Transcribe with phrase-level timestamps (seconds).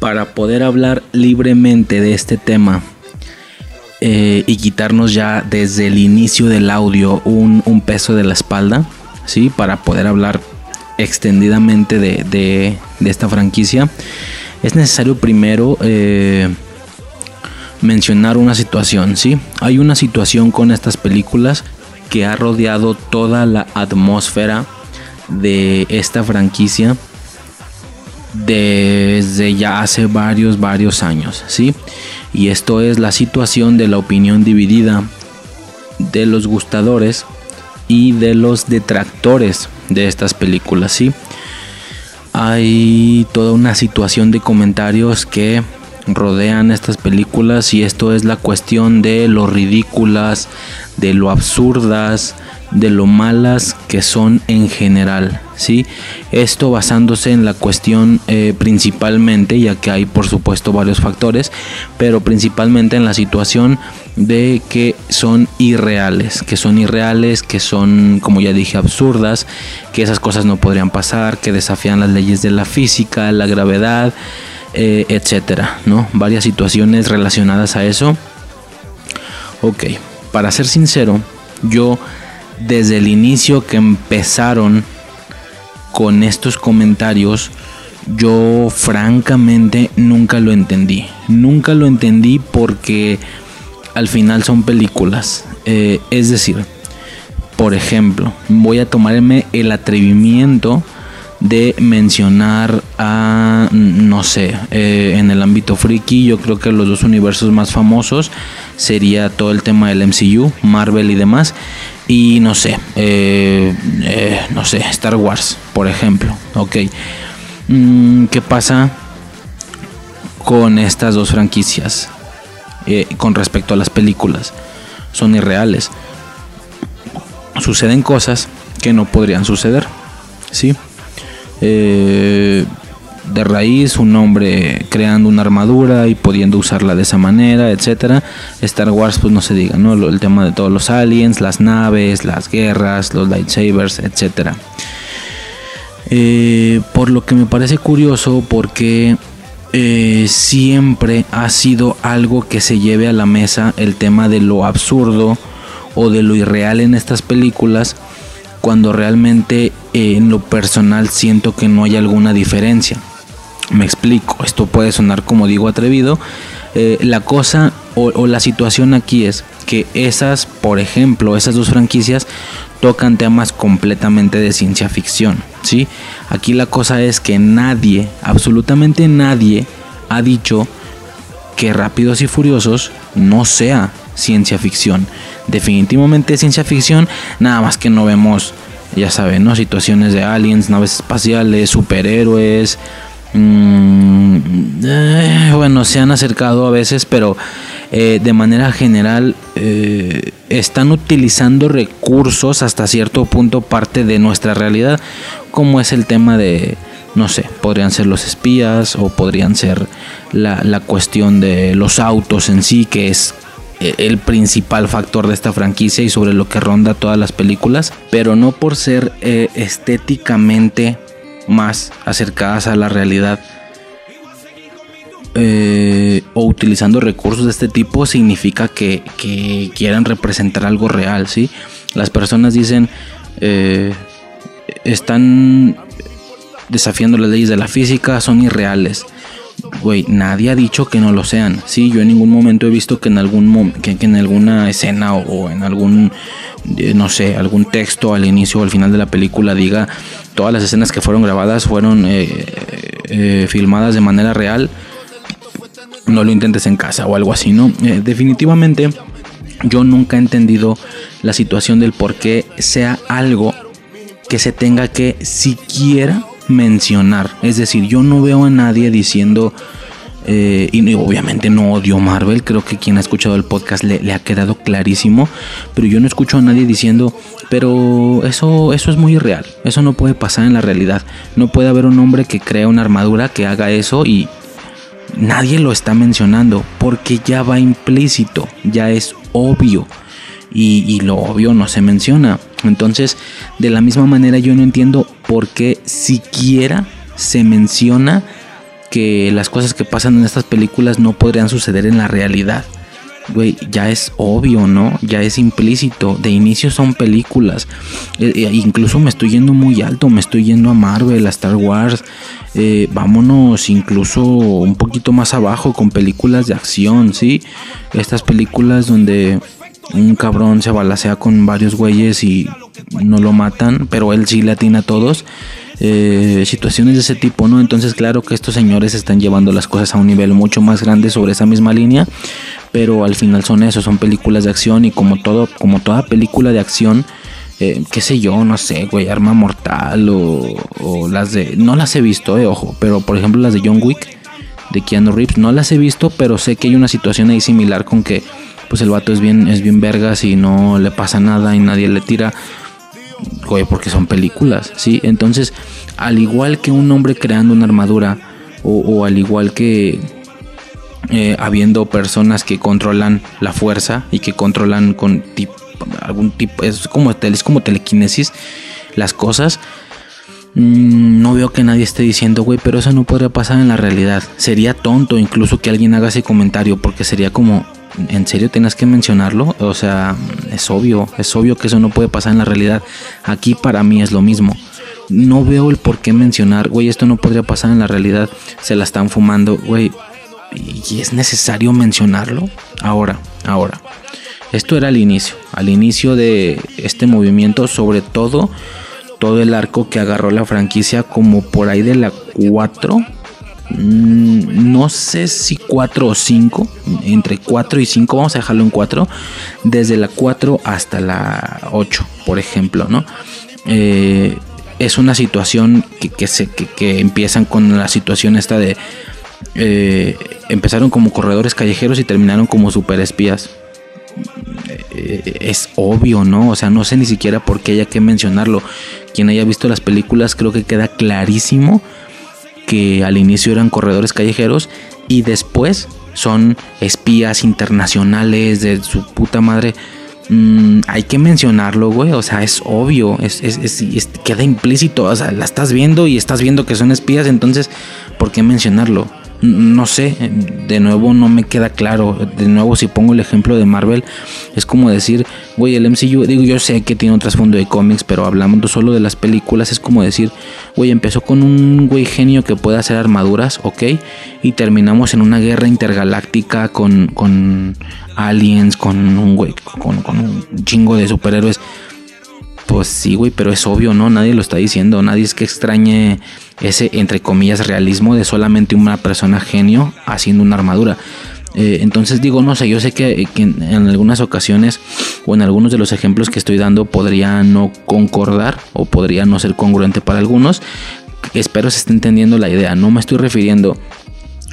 [0.00, 2.82] para poder hablar libremente de este tema
[4.00, 8.86] eh, y quitarnos ya desde el inicio del audio un, peso de la espalda,
[9.26, 9.50] ¿sí?
[9.54, 10.40] Para poder hablar
[10.96, 13.90] extendidamente de, esta franquicia,
[14.62, 16.48] es necesario primero eh,
[17.82, 19.38] mencionar una situación, ¿sí?
[19.60, 21.64] Hay una situación con estas películas
[22.08, 24.64] que ha rodeado toda la atmósfera
[25.28, 26.96] de esta franquicia
[28.32, 31.74] desde ya hace varios, varios años, ¿sí?
[32.32, 35.02] Y esto es la situación de la opinión dividida
[35.98, 37.24] de los gustadores
[37.88, 41.12] y de los detractores de estas películas, ¿sí?
[42.32, 45.62] Hay toda una situación de comentarios que
[46.06, 50.48] rodean estas películas y esto es la cuestión de lo ridículas,
[50.96, 52.36] de lo absurdas,
[52.70, 55.86] de lo malas que son en general, ¿sí?
[56.30, 61.50] Esto basándose en la cuestión eh, principalmente, ya que hay por supuesto varios factores,
[61.98, 63.78] pero principalmente en la situación
[64.16, 69.46] de que son irreales, que son irreales, que son, como ya dije, absurdas,
[69.92, 74.12] que esas cosas no podrían pasar, que desafían las leyes de la física, la gravedad,
[74.74, 76.06] eh, etcétera, ¿no?
[76.12, 78.16] Varias situaciones relacionadas a eso.
[79.62, 79.84] Ok,
[80.32, 81.20] para ser sincero,
[81.62, 81.98] yo
[82.66, 84.84] desde el inicio que empezaron
[85.92, 87.50] con estos comentarios,
[88.16, 91.06] yo francamente nunca lo entendí.
[91.28, 93.18] Nunca lo entendí porque
[93.94, 95.44] al final son películas.
[95.64, 96.64] Eh, es decir,
[97.56, 100.82] por ejemplo, voy a tomarme el atrevimiento
[101.40, 107.02] de mencionar a, no sé, eh, en el ámbito friki, yo creo que los dos
[107.02, 108.30] universos más famosos
[108.76, 111.54] sería todo el tema del MCU, Marvel y demás,
[112.10, 113.72] y no sé, eh,
[114.02, 116.76] eh, no sé, Star Wars, por ejemplo, ok.
[117.68, 118.90] Mm, ¿Qué pasa
[120.44, 122.08] con estas dos franquicias
[123.16, 124.52] con respecto a las películas?
[125.12, 125.88] Son irreales.
[127.60, 128.48] Suceden cosas
[128.82, 129.86] que no podrían suceder,
[130.50, 130.74] ¿sí?
[133.32, 138.22] De raíz un hombre creando una armadura y pudiendo usarla de esa manera, etcétera.
[138.60, 139.92] Star Wars, pues no se diga, ¿no?
[139.92, 144.56] El tema de todos los aliens, las naves, las guerras, los lightsabers, etcétera.
[146.10, 149.16] Eh, por lo que me parece curioso porque
[149.72, 154.64] eh, siempre ha sido algo que se lleve a la mesa el tema de lo
[154.64, 155.38] absurdo
[155.94, 157.94] o de lo irreal en estas películas
[158.60, 162.98] cuando realmente eh, en lo personal siento que no hay alguna diferencia.
[163.70, 166.18] Me explico, esto puede sonar como digo atrevido.
[166.74, 172.26] Eh, la cosa o, la situación aquí es que esas, por ejemplo, esas dos franquicias
[172.80, 175.42] tocan temas completamente de ciencia ficción.
[175.62, 175.86] ¿sí?
[176.28, 179.66] Aquí la cosa es que nadie, absolutamente nadie,
[180.08, 180.66] ha dicho
[181.56, 185.06] que Rápidos y Furiosos no sea ciencia ficción.
[185.46, 187.08] Definitivamente ciencia ficción,
[187.38, 188.54] nada más que no vemos,
[188.96, 189.54] ya saben, ¿no?
[189.54, 192.78] Situaciones de aliens, naves espaciales, superhéroes.
[193.32, 194.38] Mm,
[194.84, 197.36] eh, bueno, se han acercado a veces, pero
[197.92, 205.00] eh, de manera general eh, están utilizando recursos hasta cierto punto parte de nuestra realidad,
[205.50, 206.76] como es el tema de,
[207.14, 209.86] no sé, podrían ser los espías o podrían ser
[210.32, 213.34] la, la cuestión de los autos en sí, que es
[213.80, 218.36] el principal factor de esta franquicia y sobre lo que ronda todas las películas, pero
[218.36, 220.98] no por ser estéticamente
[221.50, 223.40] más acercadas a la realidad
[225.34, 229.02] eh, o utilizando recursos de este tipo significa que,
[229.74, 231.50] quieran representar algo real, ¿sí?
[231.94, 232.88] Las personas dicen,
[234.84, 235.76] están
[236.68, 239.04] desafiando las leyes de la física, son irreales
[239.82, 241.62] güey, nadie ha dicho que no lo sean.
[241.66, 245.50] Sí, yo en ningún momento he visto que en algún que, en alguna escena o,
[245.50, 246.12] en algún
[246.76, 249.88] eh, no sé, algún texto al inicio o al final de la película diga
[250.34, 252.46] todas las escenas que fueron grabadas fueron eh,
[253.08, 254.70] eh, filmadas de manera real.
[256.06, 257.72] No lo intentes en casa o algo así, ¿no?
[258.02, 258.90] definitivamente
[259.62, 260.76] yo nunca he entendido
[261.22, 263.54] la situación del por qué sea algo
[264.28, 267.30] que se tenga que siquiera mencionar.
[267.42, 269.52] Es decir, yo no veo a nadie diciendo,
[270.26, 274.18] eh, y obviamente no odio Marvel, creo que quien ha escuchado el podcast le, ha
[274.18, 275.28] quedado clarísimo,
[275.74, 277.14] pero yo no escucho a nadie diciendo,
[277.48, 281.02] pero eso, eso es muy irreal, eso no puede pasar en la realidad,
[281.36, 284.28] no puede haber un hombre que crea una armadura que haga eso y
[285.16, 289.86] nadie lo está mencionando, porque ya va implícito, ya es obvio.
[290.52, 292.40] Y, lo obvio no se menciona.
[292.64, 293.16] Entonces,
[293.58, 298.24] de la misma manera yo no entiendo por qué siquiera se menciona
[298.90, 302.64] que las cosas que pasan en estas películas no podrían suceder en la realidad.
[303.32, 304.98] Güey, ya es obvio, ¿no?
[305.02, 306.18] Ya es implícito.
[306.20, 307.68] De inicio son películas.
[308.18, 310.08] Eh, eh, incluso me estoy yendo muy alto.
[310.08, 312.02] Me estoy yendo a Marvel, a Star Wars.
[312.54, 317.42] Eh, vámonos incluso un poquito más abajo con películas de acción, ¿sí?
[317.94, 319.38] Estas películas donde
[319.94, 322.48] un cabrón se balacea con varios güeyes y
[323.02, 325.24] no lo matan, pero él sí le atina a todos.
[325.82, 327.58] Eh, situaciones de ese tipo, ¿no?
[327.58, 331.08] Entonces, claro que estos señores están llevando las cosas a un nivel mucho más grande
[331.08, 332.06] sobre esa misma línea,
[332.70, 336.52] pero al final son eso, son películas de acción y como todo, como toda película
[336.52, 337.06] de acción,
[337.60, 342.02] eh, qué sé yo, no sé, güey, Arma Mortal o, las de, no las he
[342.02, 344.18] visto, eh, ojo, pero por ejemplo las de John Wick,
[344.72, 347.86] de Keanu Reeves, no las he visto, pero sé que hay una situación ahí similar
[347.86, 348.22] con que
[348.70, 351.88] pues el vato es bien, es bien vergas y no le pasa nada y nadie
[351.88, 352.32] le tira.
[353.44, 355.00] Güey, porque son películas, ¿sí?
[355.02, 355.52] Entonces,
[355.96, 358.16] al igual que un hombre creando una armadura,
[358.62, 359.98] o, al igual que
[361.10, 365.24] eh, habiendo personas que controlan la fuerza y que controlan con
[366.00, 368.32] algún tipo, es como, es como telequinesis
[368.94, 369.58] las cosas,
[370.54, 373.76] mm, no veo que nadie esté diciendo, güey, pero eso no podría pasar en la
[373.76, 374.22] realidad.
[374.36, 377.66] Sería tonto incluso que alguien haga ese comentario porque sería como,
[378.08, 379.54] ¿en serio tienes que mencionarlo?
[379.58, 380.16] O sea,
[380.52, 382.82] es obvio, es obvio que eso no puede pasar en la realidad.
[383.24, 384.56] Aquí para mí es lo mismo.
[385.08, 388.30] No veo el por qué mencionar, güey, esto no podría pasar en la realidad.
[388.60, 389.92] Se la están fumando, güey.
[390.52, 392.48] ¿Y es necesario mencionarlo?
[392.82, 393.80] Ahora, ahora.
[394.52, 398.50] Esto era al inicio, al inicio de este movimiento, sobre todo
[399.20, 403.19] todo el arco que agarró la franquicia como por ahí de la 4 Mm,
[403.76, 406.68] no sé si 4 o 5,
[407.04, 409.08] entre 4 y 5, vamos a dejarlo en 4,
[409.64, 413.04] desde la 4 hasta la 8, por ejemplo, ¿no?
[413.66, 414.36] Eh,
[414.78, 415.84] es una situación
[416.16, 418.76] que, se, que, empiezan con la situación esta de...
[419.54, 420.16] Eh,
[420.48, 423.50] empezaron como corredores callejeros y terminaron como super espías.
[424.94, 426.48] Eh, es obvio, ¿no?
[426.48, 428.62] O sea, no sé ni siquiera por qué haya que mencionarlo.
[429.14, 431.82] Quien haya visto las películas creo que queda clarísimo
[432.70, 434.68] que al inicio eran corredores callejeros
[435.08, 439.74] y después son espías internacionales de su puta madre.
[440.28, 442.12] Mm, hay que mencionarlo, güey.
[442.12, 443.40] O sea, es obvio, es,
[444.24, 445.02] queda implícito.
[445.02, 447.70] O sea, la estás viendo y estás viendo que son espías, entonces,
[448.20, 449.08] ¿por qué mencionarlo?
[449.42, 450.16] No sé,
[450.68, 452.28] de nuevo no me queda claro.
[452.36, 454.04] De nuevo, si pongo el ejemplo de Marvel,
[454.54, 455.26] es como decir,
[455.56, 458.92] güey, el MCU, digo, yo sé que tiene un trasfondo de cómics, pero hablando solo
[458.92, 460.30] de las películas, es como decir,
[460.76, 463.82] güey, empezó con un güey genio que puede hacer armaduras, ok,
[464.42, 467.76] y terminamos en una guerra intergaláctica con, con
[468.16, 471.60] aliens, con un güey, con, con un chingo de superhéroes.
[472.66, 474.10] Pues sí, güey, pero es obvio, ¿no?
[474.10, 476.20] Nadie lo está diciendo, nadie es que extrañe
[476.60, 480.96] ese, entre comillas, realismo de solamente una persona genio haciendo una armadura.
[481.54, 484.78] Eh, entonces digo, no sé, yo sé que, en, algunas ocasiones
[485.26, 489.38] o en algunos de los ejemplos que estoy dando podría no concordar o podría no
[489.38, 490.62] ser congruente para algunos.
[491.34, 492.74] Espero se esté entendiendo la idea.
[492.74, 493.76] No me estoy refiriendo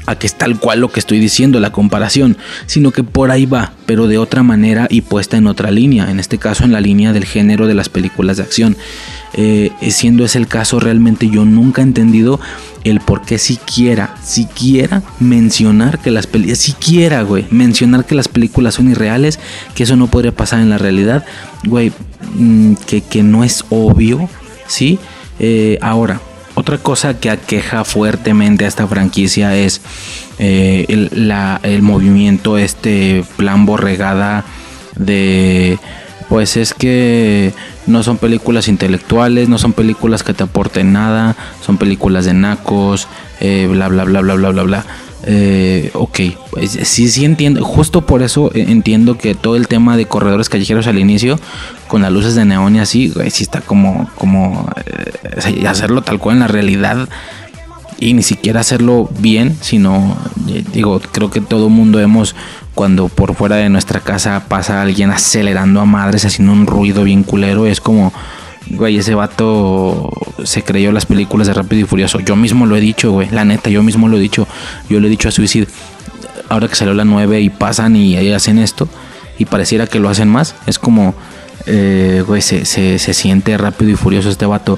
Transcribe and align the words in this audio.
a 0.07 0.17
que 0.17 0.25
es 0.25 0.35
tal 0.35 0.59
cual 0.59 0.79
lo 0.79 0.89
que 0.89 0.99
estoy 0.99 1.19
diciendo, 1.19 1.59
la 1.59 1.71
comparación, 1.71 2.37
sino 2.65 2.91
que 2.91 3.03
por 3.03 3.29
ahí 3.29 3.45
va, 3.45 3.73
pero 3.85 4.07
de 4.07 4.17
otra 4.17 4.41
manera 4.41 4.87
y 4.89 5.01
puesta 5.01 5.37
en 5.37 5.47
otra 5.47 5.69
línea, 5.69 6.09
en 6.09 6.19
este 6.19 6.37
caso 6.37 6.63
en 6.63 6.71
la 6.71 6.79
línea 6.81 7.13
del 7.13 7.25
género 7.25 7.67
de 7.67 7.75
las 7.75 7.89
películas 7.89 8.37
de 8.37 8.43
acción. 8.43 8.77
Eh, 9.33 9.71
siendo 9.89 10.25
ese 10.25 10.37
el 10.37 10.47
caso, 10.47 10.79
realmente 10.79 11.29
yo 11.29 11.45
nunca 11.45 11.81
he 11.81 11.83
entendido 11.83 12.39
el 12.83 13.01
por 13.01 13.21
qué 13.23 13.37
siquiera, 13.37 14.15
siquiera 14.23 15.03
mencionar 15.19 15.99
que 15.99 16.11
las 16.11 16.27
películas, 16.27 16.59
siquiera, 16.59 17.21
güey, 17.23 17.45
mencionar 17.51 18.05
que 18.05 18.15
las 18.15 18.27
películas 18.27 18.75
son 18.75 18.89
irreales, 18.89 19.39
que 19.75 19.83
eso 19.83 19.95
no 19.95 20.07
podría 20.07 20.31
pasar 20.31 20.59
en 20.59 20.69
la 20.69 20.77
realidad, 20.77 21.25
güey, 21.65 21.91
mm, 22.35 22.73
que, 22.87 23.01
que 23.01 23.23
no 23.23 23.43
es 23.43 23.65
obvio, 23.69 24.29
¿sí? 24.67 24.99
Eh, 25.39 25.77
ahora, 25.81 26.21
otra 26.55 26.77
cosa 26.77 27.19
que 27.19 27.29
aqueja 27.29 27.83
fuertemente 27.83 28.65
a 28.65 28.67
esta 28.67 28.87
franquicia 28.87 29.55
es 29.55 29.81
eh, 30.39 30.85
el, 30.89 31.31
el, 31.63 31.81
movimiento, 31.81 32.57
este 32.57 33.23
plan 33.35 33.65
borregada 33.65 34.45
de... 34.95 35.77
Pues 36.29 36.57
es 36.57 36.73
que 36.73 37.53
no 37.85 38.03
son 38.03 38.17
películas 38.17 38.67
intelectuales, 38.67 39.47
no 39.47 39.57
son 39.57 39.73
películas 39.73 40.23
que 40.23 40.33
te 40.33 40.43
aporten 40.43 40.91
nada, 40.91 41.35
son 41.61 41.77
películas 41.77 42.25
de 42.25 42.33
nacos, 42.33 43.07
eh, 43.39 43.67
bla, 43.71 43.87
bla, 43.87 44.03
bla, 44.03 44.21
bla, 44.21 44.35
bla, 44.35 44.49
bla, 44.49 44.63
bla. 44.63 44.85
Eh, 45.23 45.89
ok, 45.93 46.19
pues, 46.51 46.71
sí, 46.71 47.09
sí 47.09 47.25
entiendo. 47.25 47.63
Justo 47.63 48.05
por 48.05 48.21
eso 48.21 48.51
entiendo 48.53 49.17
que 49.17 49.35
todo 49.35 49.55
el 49.55 49.67
tema 49.67 49.97
de 49.97 50.05
corredores 50.05 50.49
callejeros 50.49 50.87
al 50.87 50.99
inicio, 50.99 51.39
con 51.87 52.01
las 52.01 52.11
luces 52.11 52.35
de 52.35 52.45
neón 52.45 52.75
y 52.75 52.79
así, 52.79 53.09
güey, 53.09 53.31
sí 53.31 53.43
está 53.43 53.61
como, 53.61 54.09
como 54.15 54.69
eh, 54.85 55.67
hacerlo 55.67 56.01
tal 56.01 56.19
cual 56.19 56.35
en 56.35 56.39
la 56.41 56.47
realidad 56.47 57.09
y 57.99 58.13
ni 58.13 58.23
siquiera 58.23 58.61
hacerlo 58.61 59.09
bien, 59.19 59.57
sino, 59.61 60.17
eh, 60.47 60.63
digo, 60.71 60.99
creo 61.11 61.29
que 61.29 61.41
todo 61.41 61.69
mundo 61.69 61.99
hemos, 61.99 62.35
cuando 62.75 63.09
por 63.09 63.35
fuera 63.35 63.55
de 63.55 63.69
nuestra 63.69 63.99
casa 63.99 64.45
pasa 64.47 64.81
alguien 64.81 65.11
acelerando 65.11 65.81
a 65.81 65.85
madres, 65.85 66.25
haciendo 66.25 66.53
un 66.53 66.67
ruido 66.67 67.03
bien 67.03 67.23
culero, 67.23 67.65
es 67.65 67.81
como 67.81 68.13
Güey, 68.69 68.97
ese 68.97 69.15
vato 69.15 70.11
se 70.43 70.63
creyó 70.63 70.91
las 70.91 71.05
películas 71.05 71.47
de 71.47 71.53
Rápido 71.53 71.81
y 71.81 71.85
Furioso. 71.85 72.19
Yo 72.19 72.35
mismo 72.35 72.65
lo 72.65 72.75
he 72.75 72.81
dicho, 72.81 73.11
güey. 73.11 73.29
La 73.29 73.45
neta, 73.45 73.69
yo 73.69 73.81
mismo 73.81 74.07
lo 74.07 74.17
he 74.17 74.19
dicho. 74.19 74.47
Yo 74.89 74.99
le 74.99 75.07
he 75.07 75.09
dicho 75.09 75.29
a 75.29 75.31
Suicide. 75.31 75.67
Ahora 76.49 76.67
que 76.67 76.75
salió 76.75 76.93
la 76.93 77.05
9 77.05 77.41
y 77.41 77.49
pasan 77.49 77.95
y 77.95 78.17
ahí 78.17 78.31
hacen 78.33 78.57
esto. 78.57 78.89
Y 79.37 79.45
pareciera 79.45 79.87
que 79.87 79.99
lo 79.99 80.09
hacen 80.09 80.27
más. 80.27 80.55
Es 80.65 80.79
como, 80.79 81.15
eh, 81.65 82.23
güey, 82.27 82.41
se, 82.41 82.65
se, 82.65 82.97
siente 83.13 83.57
rápido 83.57 83.91
y 83.91 83.95
furioso 83.95 84.29
este 84.29 84.45
vato. 84.45 84.77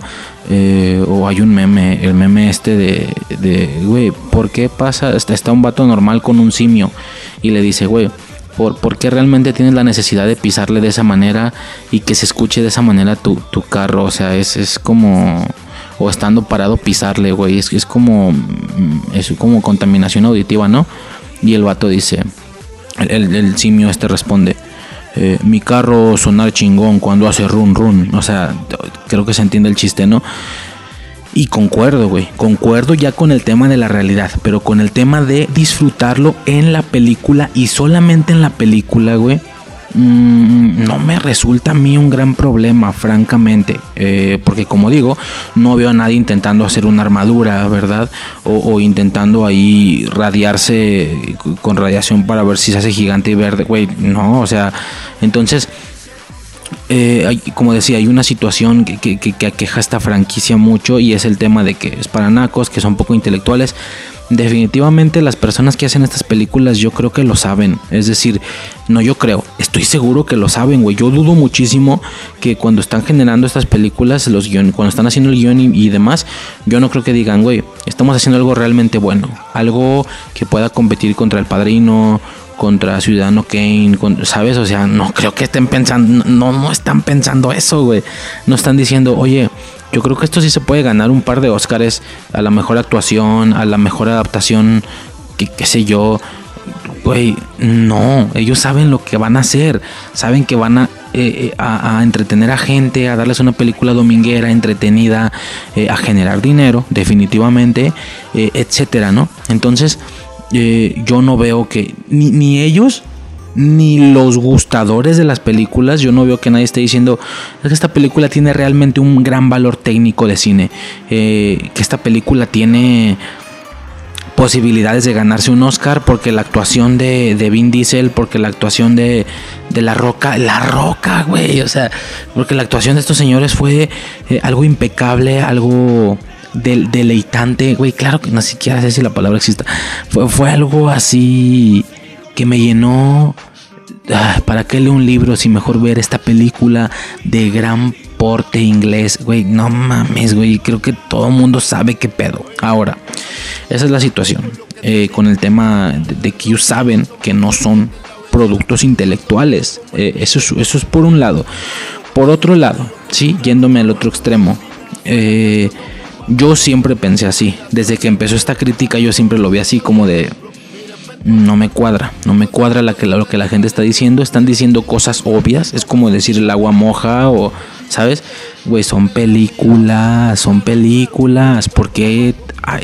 Eh, 0.50 1.03
o 1.08 1.27
hay 1.27 1.41
un 1.41 1.53
meme, 1.53 2.03
el 2.03 2.15
meme 2.15 2.50
este 2.50 2.75
de, 2.75 3.13
de 3.39 3.82
güey, 3.84 4.12
¿por 4.12 4.50
qué 4.50 4.68
pasa? 4.68 5.15
Está, 5.15 5.34
está 5.34 5.51
un 5.51 5.62
vato 5.62 5.86
normal 5.86 6.22
con 6.22 6.39
un 6.39 6.51
simio. 6.51 6.91
Y 7.41 7.51
le 7.51 7.62
dice, 7.62 7.86
güey 7.86 8.10
por, 8.68 8.98
qué 8.98 9.10
realmente 9.10 9.53
tienes 9.53 9.74
la 9.74 9.86
necesidad 9.86 10.27
de 10.27 10.36
pisarle 10.36 10.82
de 10.82 10.89
esa 10.89 11.03
manera 11.03 11.53
y 11.91 12.01
que 12.01 12.13
se 12.13 12.25
escuche 12.25 12.62
de 12.62 12.68
esa 12.68 12.82
manera 12.82 13.15
tu, 13.15 13.39
carro. 13.70 14.03
O 14.03 14.12
sea, 14.12 14.36
es, 14.36 14.58
es 14.58 14.79
como 14.79 15.46
o 15.98 16.10
estando 16.10 16.44
parado 16.44 16.75
pisarle, 16.75 17.32
güey. 17.32 17.58
Es, 17.58 17.72
es 17.72 17.86
como, 17.86 18.32
mm, 18.32 19.01
es 19.13 19.32
como 19.38 19.62
contaminación 19.62 20.25
auditiva, 20.25 20.68
¿no? 20.68 20.86
Y 21.41 21.53
el 21.53 21.63
vato 21.63 21.88
dice, 21.88 22.22
el, 22.98 23.34
el 23.34 23.58
simio 23.58 23.89
este 23.89 24.10
responde, 24.10 24.58
eh, 25.16 25.39
mi 25.44 25.60
carro 25.60 26.18
sonar 26.18 26.51
chingón 26.51 27.00
cuando 27.00 27.28
hace 27.28 27.48
run 27.48 27.75
run. 27.75 28.13
O 28.13 28.22
sea, 28.22 28.54
creo 29.08 29.25
que 29.25 29.34
se 29.34 29.42
entiende 29.42 29.70
el 29.70 29.75
chiste, 29.75 30.08
¿no? 30.08 30.22
Y 31.34 31.48
concuerdo, 31.48 32.08
güey. 32.08 32.28
Concuerdo 32.38 32.94
ya 32.94 33.12
con 33.12 33.32
el 33.32 33.44
tema 33.44 33.68
de 33.68 33.78
la 33.78 33.88
realidad, 33.88 34.32
pero 34.42 34.62
con 34.62 34.82
el 34.82 34.92
tema 34.92 35.22
de 35.22 35.48
disfrutarlo 35.54 36.36
en 36.46 36.74
la 36.74 36.82
película 36.82 37.50
y 37.54 37.68
solamente 37.68 38.34
en 38.34 38.42
la 38.42 38.50
película, 38.50 39.16
güey. 39.16 39.39
Mm, 40.00 40.86
no 40.86 40.98
me 40.98 41.20
resulta 41.20 41.72
a 41.72 41.74
mí 41.74 41.98
un 41.98 42.10
gran 42.10 42.34
problema, 42.34 42.94
francamente. 42.94 43.77
Eh, 43.98 44.39
porque 44.46 44.65
como 44.65 44.89
digo, 44.89 45.18
no 45.56 45.75
veo 45.75 45.89
a 45.89 45.94
nadie 45.94 46.15
intentando 46.15 46.63
hacer 46.63 46.86
una 46.86 47.01
armadura, 47.01 47.68
¿verdad? 47.68 48.10
O, 48.46 48.79
intentando 48.79 49.46
ahí 49.46 50.06
radiarse 50.06 51.36
con 51.62 51.75
radiación 51.75 52.25
para 52.25 52.44
ver 52.44 52.58
si 52.58 52.72
se 52.72 52.77
hace 52.77 52.91
gigante 52.91 53.32
y 53.32 53.36
verde. 53.36 53.65
Güey, 53.65 53.89
no, 54.00 54.39
o 54.39 54.48
sea, 54.48 54.72
entonces... 55.22 55.68
Eh, 56.91 57.38
como 57.53 57.74
decía, 57.74 57.98
hay 57.98 58.08
una 58.08 58.24
situación 58.24 58.84
que, 58.84 58.98
que, 58.98 59.19
que, 59.19 59.46
aqueja 59.46 59.79
esta 59.79 60.00
franquicia 60.00 60.58
mucho 60.58 61.00
y 61.00 61.13
es 61.13 61.24
el 61.24 61.38
tema 61.38 61.63
de 61.63 61.75
que 61.75 61.96
es 62.00 62.08
para 62.08 62.31
nacos, 62.31 62.72
que 62.72 62.81
son 62.81 62.96
poco 62.96 63.13
intelectuales. 63.13 63.75
Definitivamente 64.31 65.24
las 65.24 65.36
personas 65.36 65.75
que 65.75 65.88
hacen 65.88 66.03
estas 66.03 66.24
películas 66.24 66.77
yo 66.77 66.91
creo 66.91 67.12
que 67.12 67.24
lo 67.24 67.36
saben. 67.36 67.79
Es 67.89 68.08
decir, 68.08 68.41
no 68.88 69.01
yo 69.01 69.15
creo, 69.15 69.43
estoy 69.58 69.84
seguro 69.84 70.25
que 70.25 70.36
lo 70.36 70.50
saben, 70.50 70.81
güey. 70.84 70.96
Yo 70.96 71.12
dudo 71.12 71.34
muchísimo 71.34 72.01
que 72.39 72.55
cuando 72.55 72.81
están 72.81 73.03
generando 73.03 73.46
estas 73.46 73.65
películas, 73.65 74.27
los 74.27 74.48
guion, 74.48 74.72
cuando 74.72 74.89
están 74.89 75.08
haciendo 75.08 75.31
el 75.31 75.36
guion 75.36 75.60
y, 75.60 75.89
demás, 75.89 76.25
yo 76.65 76.79
no 76.79 76.89
creo 76.89 77.03
que 77.03 77.13
digan, 77.13 77.41
güey, 77.41 77.63
estamos 77.86 78.15
haciendo 78.15 78.38
algo 78.38 78.53
realmente 78.53 78.98
bueno. 79.00 79.29
Algo 79.53 80.05
que 80.34 80.46
pueda 80.46 80.69
competir 80.69 81.15
contra 81.15 81.39
el 81.39 81.46
padrino, 81.46 82.22
contra 82.60 83.00
Ciudadano 83.00 83.44
Kane, 83.44 83.98
¿sabes? 84.24 84.58
O 84.58 84.66
sea, 84.66 84.86
no 84.86 85.13
creo 85.13 85.34
que 85.34 85.46
estén 85.46 85.68
pensando, 85.68 86.25
no, 86.25 86.51
no 86.51 86.72
están 86.72 87.01
pensando 87.01 87.54
eso, 87.54 87.86
güey. 87.86 88.04
No 88.46 88.56
están 88.56 88.75
diciendo, 88.75 89.18
oye, 89.18 89.50
yo 89.94 90.01
creo 90.04 90.18
que 90.18 90.25
esto 90.25 90.42
sí 90.42 90.50
se 90.50 90.60
puede 90.60 90.84
ganar 90.84 91.10
un 91.10 91.22
par 91.22 91.39
de 91.39 91.50
Oscars 91.50 92.04
a 92.34 92.42
la 92.42 92.51
mejor 92.51 92.78
actuación, 92.78 93.54
a 93.54 93.63
la 93.63 93.78
mejor 93.78 94.10
adaptación, 94.10 94.84
qué 95.38 95.66
sé 95.66 95.86
yo. 95.86 96.20
Güey, 97.04 97.38
no, 97.60 98.30
ellos 98.36 98.60
saben 98.60 98.92
lo 98.92 99.04
que 99.04 99.16
van 99.16 99.38
a 99.38 99.39
hacer, 99.39 99.82
saben 100.13 100.44
que 100.44 100.56
van 100.56 100.80
a, 100.80 100.89
eh, 101.13 101.51
eh, 101.51 101.54
a, 101.58 102.01
entretener 102.04 102.51
a 102.51 102.58
gente, 102.58 103.08
a 103.10 103.16
darles 103.16 103.39
una 103.39 103.54
película 103.54 103.94
dominguera, 103.94 104.51
entretenida, 104.51 105.32
eh, 105.75 105.89
a 105.89 105.96
generar 105.96 106.42
dinero, 106.42 106.86
definitivamente, 106.89 107.94
etcétera, 108.34 109.12
¿no? 109.12 109.30
Entonces, 109.48 109.98
yo 110.51 111.22
no 111.22 111.38
veo 111.38 111.70
que 111.70 111.94
ni, 112.10 112.32
ni 112.32 112.60
ellos 112.60 113.03
ni 113.56 114.13
los 114.13 114.38
gustadores 114.38 115.18
de 115.18 115.24
las 115.24 115.39
películas, 115.39 116.01
yo 116.01 116.12
no 116.12 116.25
veo 116.25 116.39
que 116.39 116.50
nadie 116.50 116.65
esté 116.65 116.79
diciendo 116.79 117.20
que 117.62 117.74
esta 117.74 117.89
película 117.89 118.29
tiene 118.29 118.53
realmente 118.53 119.00
un 119.00 119.24
gran 119.24 119.50
valor 119.50 119.75
técnico 119.75 120.27
de 120.27 120.38
cine, 120.38 120.70
eh, 121.10 121.70
que 121.74 121.82
esta 121.82 121.98
película 121.98 122.46
tiene 122.46 123.18
posibilidades 124.36 125.03
de 125.03 125.12
ganarse 125.12 125.51
un 125.51 125.62
Oscar 125.63 126.06
porque 126.06 126.32
la 126.32 126.41
actuación 126.41 126.98
de, 126.98 127.36
de 127.36 127.50
Vin 127.50 127.72
Diesel, 127.72 128.12
porque 128.12 128.39
la 128.39 128.48
actuación 128.48 128.96
de, 128.96 129.25
de 129.70 129.82
La 129.82 129.94
Roca, 129.94 130.38
La 130.38 130.62
Roca, 130.62 131.24
güey, 131.24 131.60
o 131.60 131.68
sea, 131.68 131.91
porque 132.34 132.56
la 132.56 132.63
actuación 132.63 132.96
de 132.96 133.01
estos 133.01 133.18
señores 133.18 133.53
fue 133.53 133.89
eh, 134.29 134.39
algo 134.41 134.63
impecable, 134.63 135.41
algo 135.41 136.18
deleitante, 136.53 137.75
güey, 137.75 137.91
claro 137.91 138.20
que 138.20 138.32
no 138.32 138.41
siquiera 138.41 138.82
sé 138.82 138.91
si 138.91 139.01
la 139.01 139.12
palabra 139.12 139.38
exista, 139.38 139.65
fue, 140.10 140.27
fue 140.29 140.50
algo 140.50 140.89
así 140.89 141.86
que 142.39 142.46
me 142.46 142.58
llenó. 142.58 143.36
Ah, 144.12 144.41
¿Para 144.46 144.63
qué 144.63 144.79
leo 144.79 144.94
un 144.94 145.06
libro 145.06 145.36
si 145.36 145.50
mejor 145.50 145.82
ver 145.82 146.00
esta 146.00 146.18
película 146.18 146.89
de 147.25 147.50
gran 147.50 147.94
porte 148.18 148.60
inglés? 148.60 149.20
Güey, 149.22 149.44
no 149.44 149.70
mames, 149.70 150.34
güey. 150.34 150.58
Creo 150.58 150.82
que 150.82 150.94
todo 150.94 151.27
el 151.27 151.34
mundo 151.34 151.60
sabe 151.60 151.96
qué 151.96 152.08
pedo. 152.08 152.46
Ahora, 152.62 152.98
esa 153.70 153.86
es 153.86 153.91
la 153.91 154.00
situación. 154.00 154.50
Eh, 154.82 155.10
con 155.12 155.27
el 155.27 155.38
tema 155.38 155.91
de, 155.91 156.32
que 156.32 156.50
ellos 156.50 156.63
saben 156.63 157.06
que 157.22 157.34
no 157.34 157.51
son 157.51 157.89
productos 158.32 158.84
intelectuales. 158.84 159.82
Eh, 159.94 160.13
eso, 160.18 160.39
es, 160.39 160.51
eso 160.53 160.77
es 160.77 160.86
por 160.86 161.03
un 161.03 161.20
lado. 161.20 161.46
Por 162.13 162.29
otro 162.29 162.56
lado, 162.56 162.89
sí, 163.10 163.36
yéndome 163.44 163.82
al 163.82 163.89
otro 163.89 164.10
extremo. 164.10 164.58
Eh, 165.03 165.70
yo 166.30 166.56
siempre 166.56 166.96
pensé 166.96 167.26
así. 167.26 167.56
Desde 167.72 167.98
que 167.98 168.08
empezó 168.08 168.36
esta 168.36 168.56
crítica, 168.56 169.00
yo 169.00 169.12
siempre 169.12 169.40
lo 169.40 169.50
vi 169.50 169.60
así, 169.60 169.80
como 169.80 170.08
de 170.08 170.30
no 171.26 171.58
me 171.58 171.70
cuadra, 171.70 172.14
no 172.26 172.34
me 172.34 172.48
cuadra 172.48 172.82
lo 172.82 172.96
que 173.26 173.38
la 173.38 173.50
gente 173.50 173.68
está 173.68 173.82
diciendo, 173.82 174.24
están 174.24 174.46
diciendo 174.46 174.84
cosas 174.84 175.24
obvias, 175.26 175.74
es 175.74 175.84
como 175.84 176.10
decir 176.12 176.38
el 176.38 176.50
agua 176.50 176.72
moja 176.72 177.30
o, 177.30 177.52
¿sabes? 177.90 178.24
Güey, 178.66 178.84
son 178.84 179.10
películas, 179.10 180.40
son 180.40 180.62
películas, 180.62 181.68
porque 181.68 182.36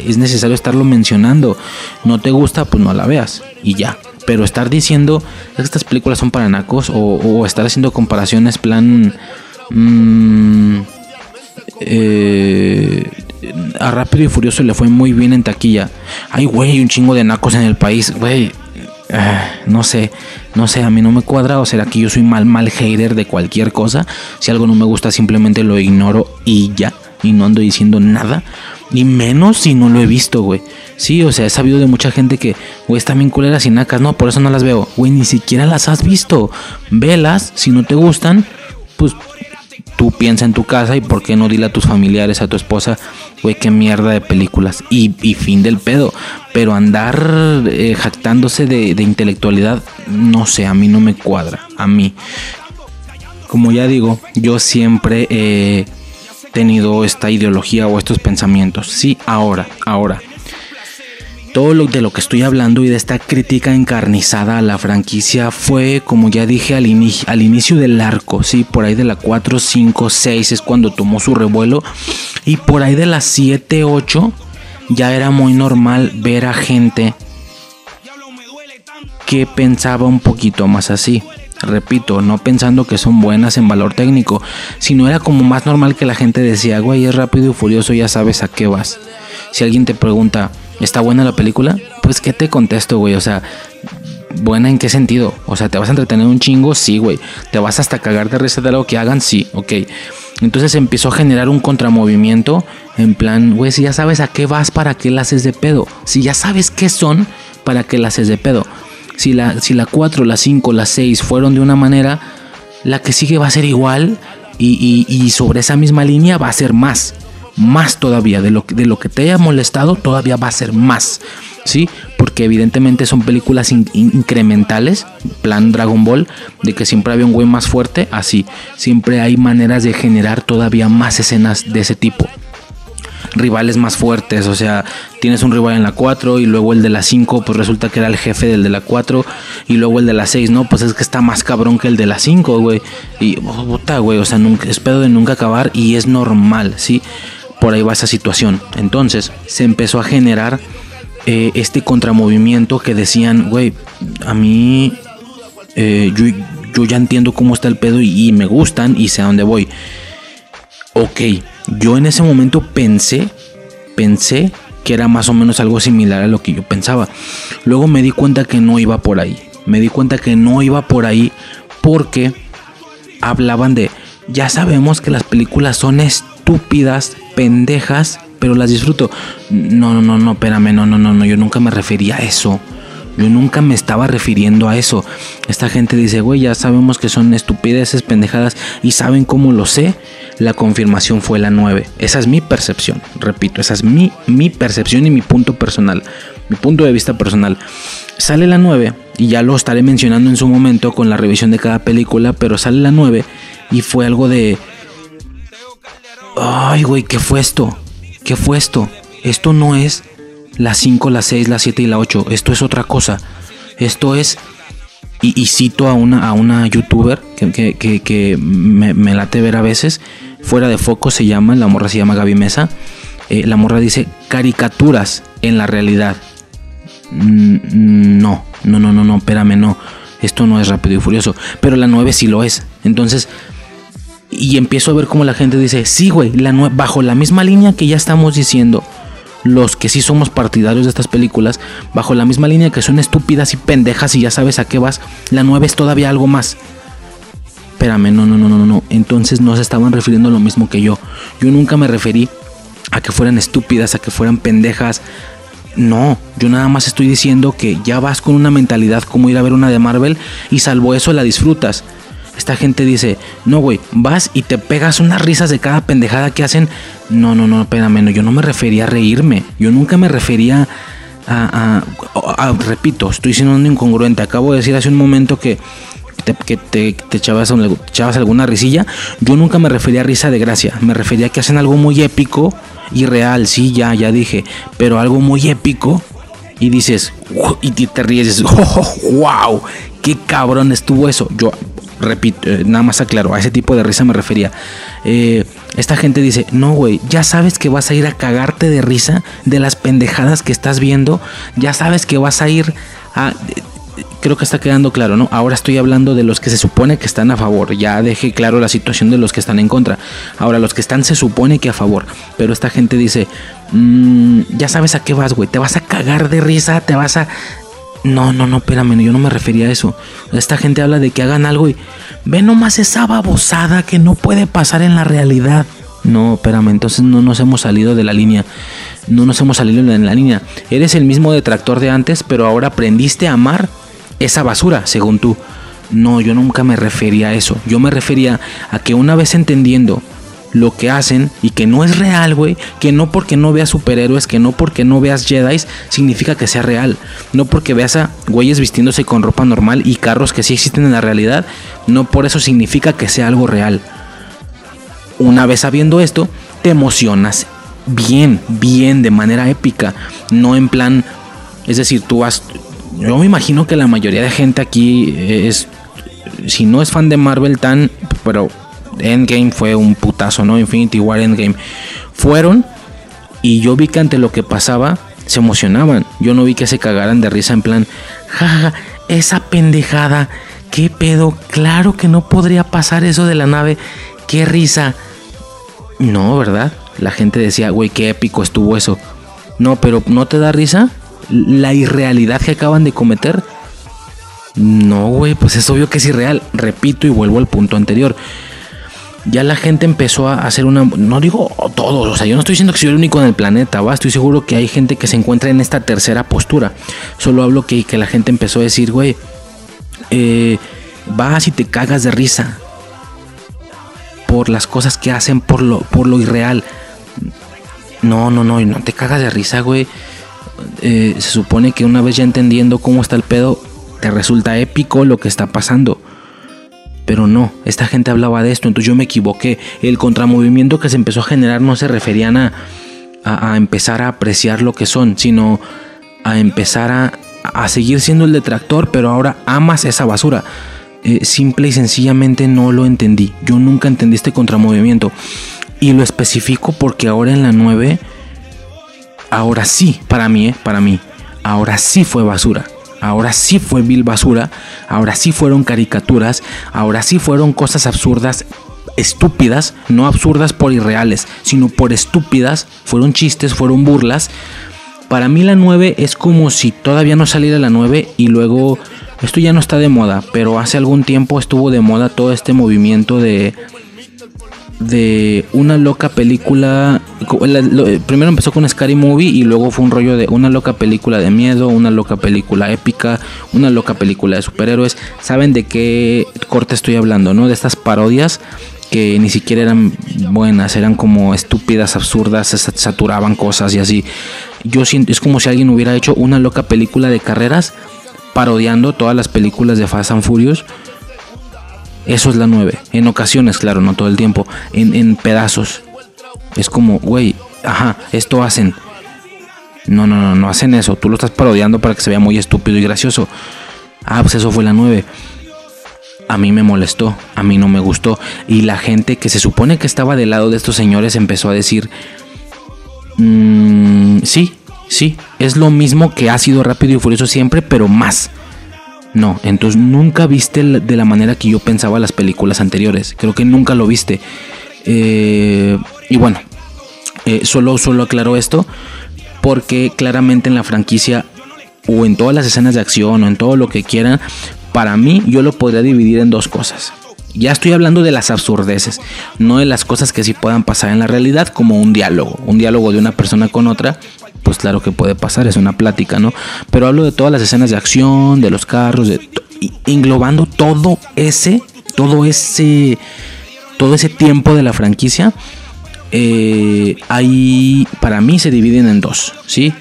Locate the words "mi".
192.27-192.41, 193.83-194.11, 194.27-194.49, 195.11-195.21, 196.49-196.57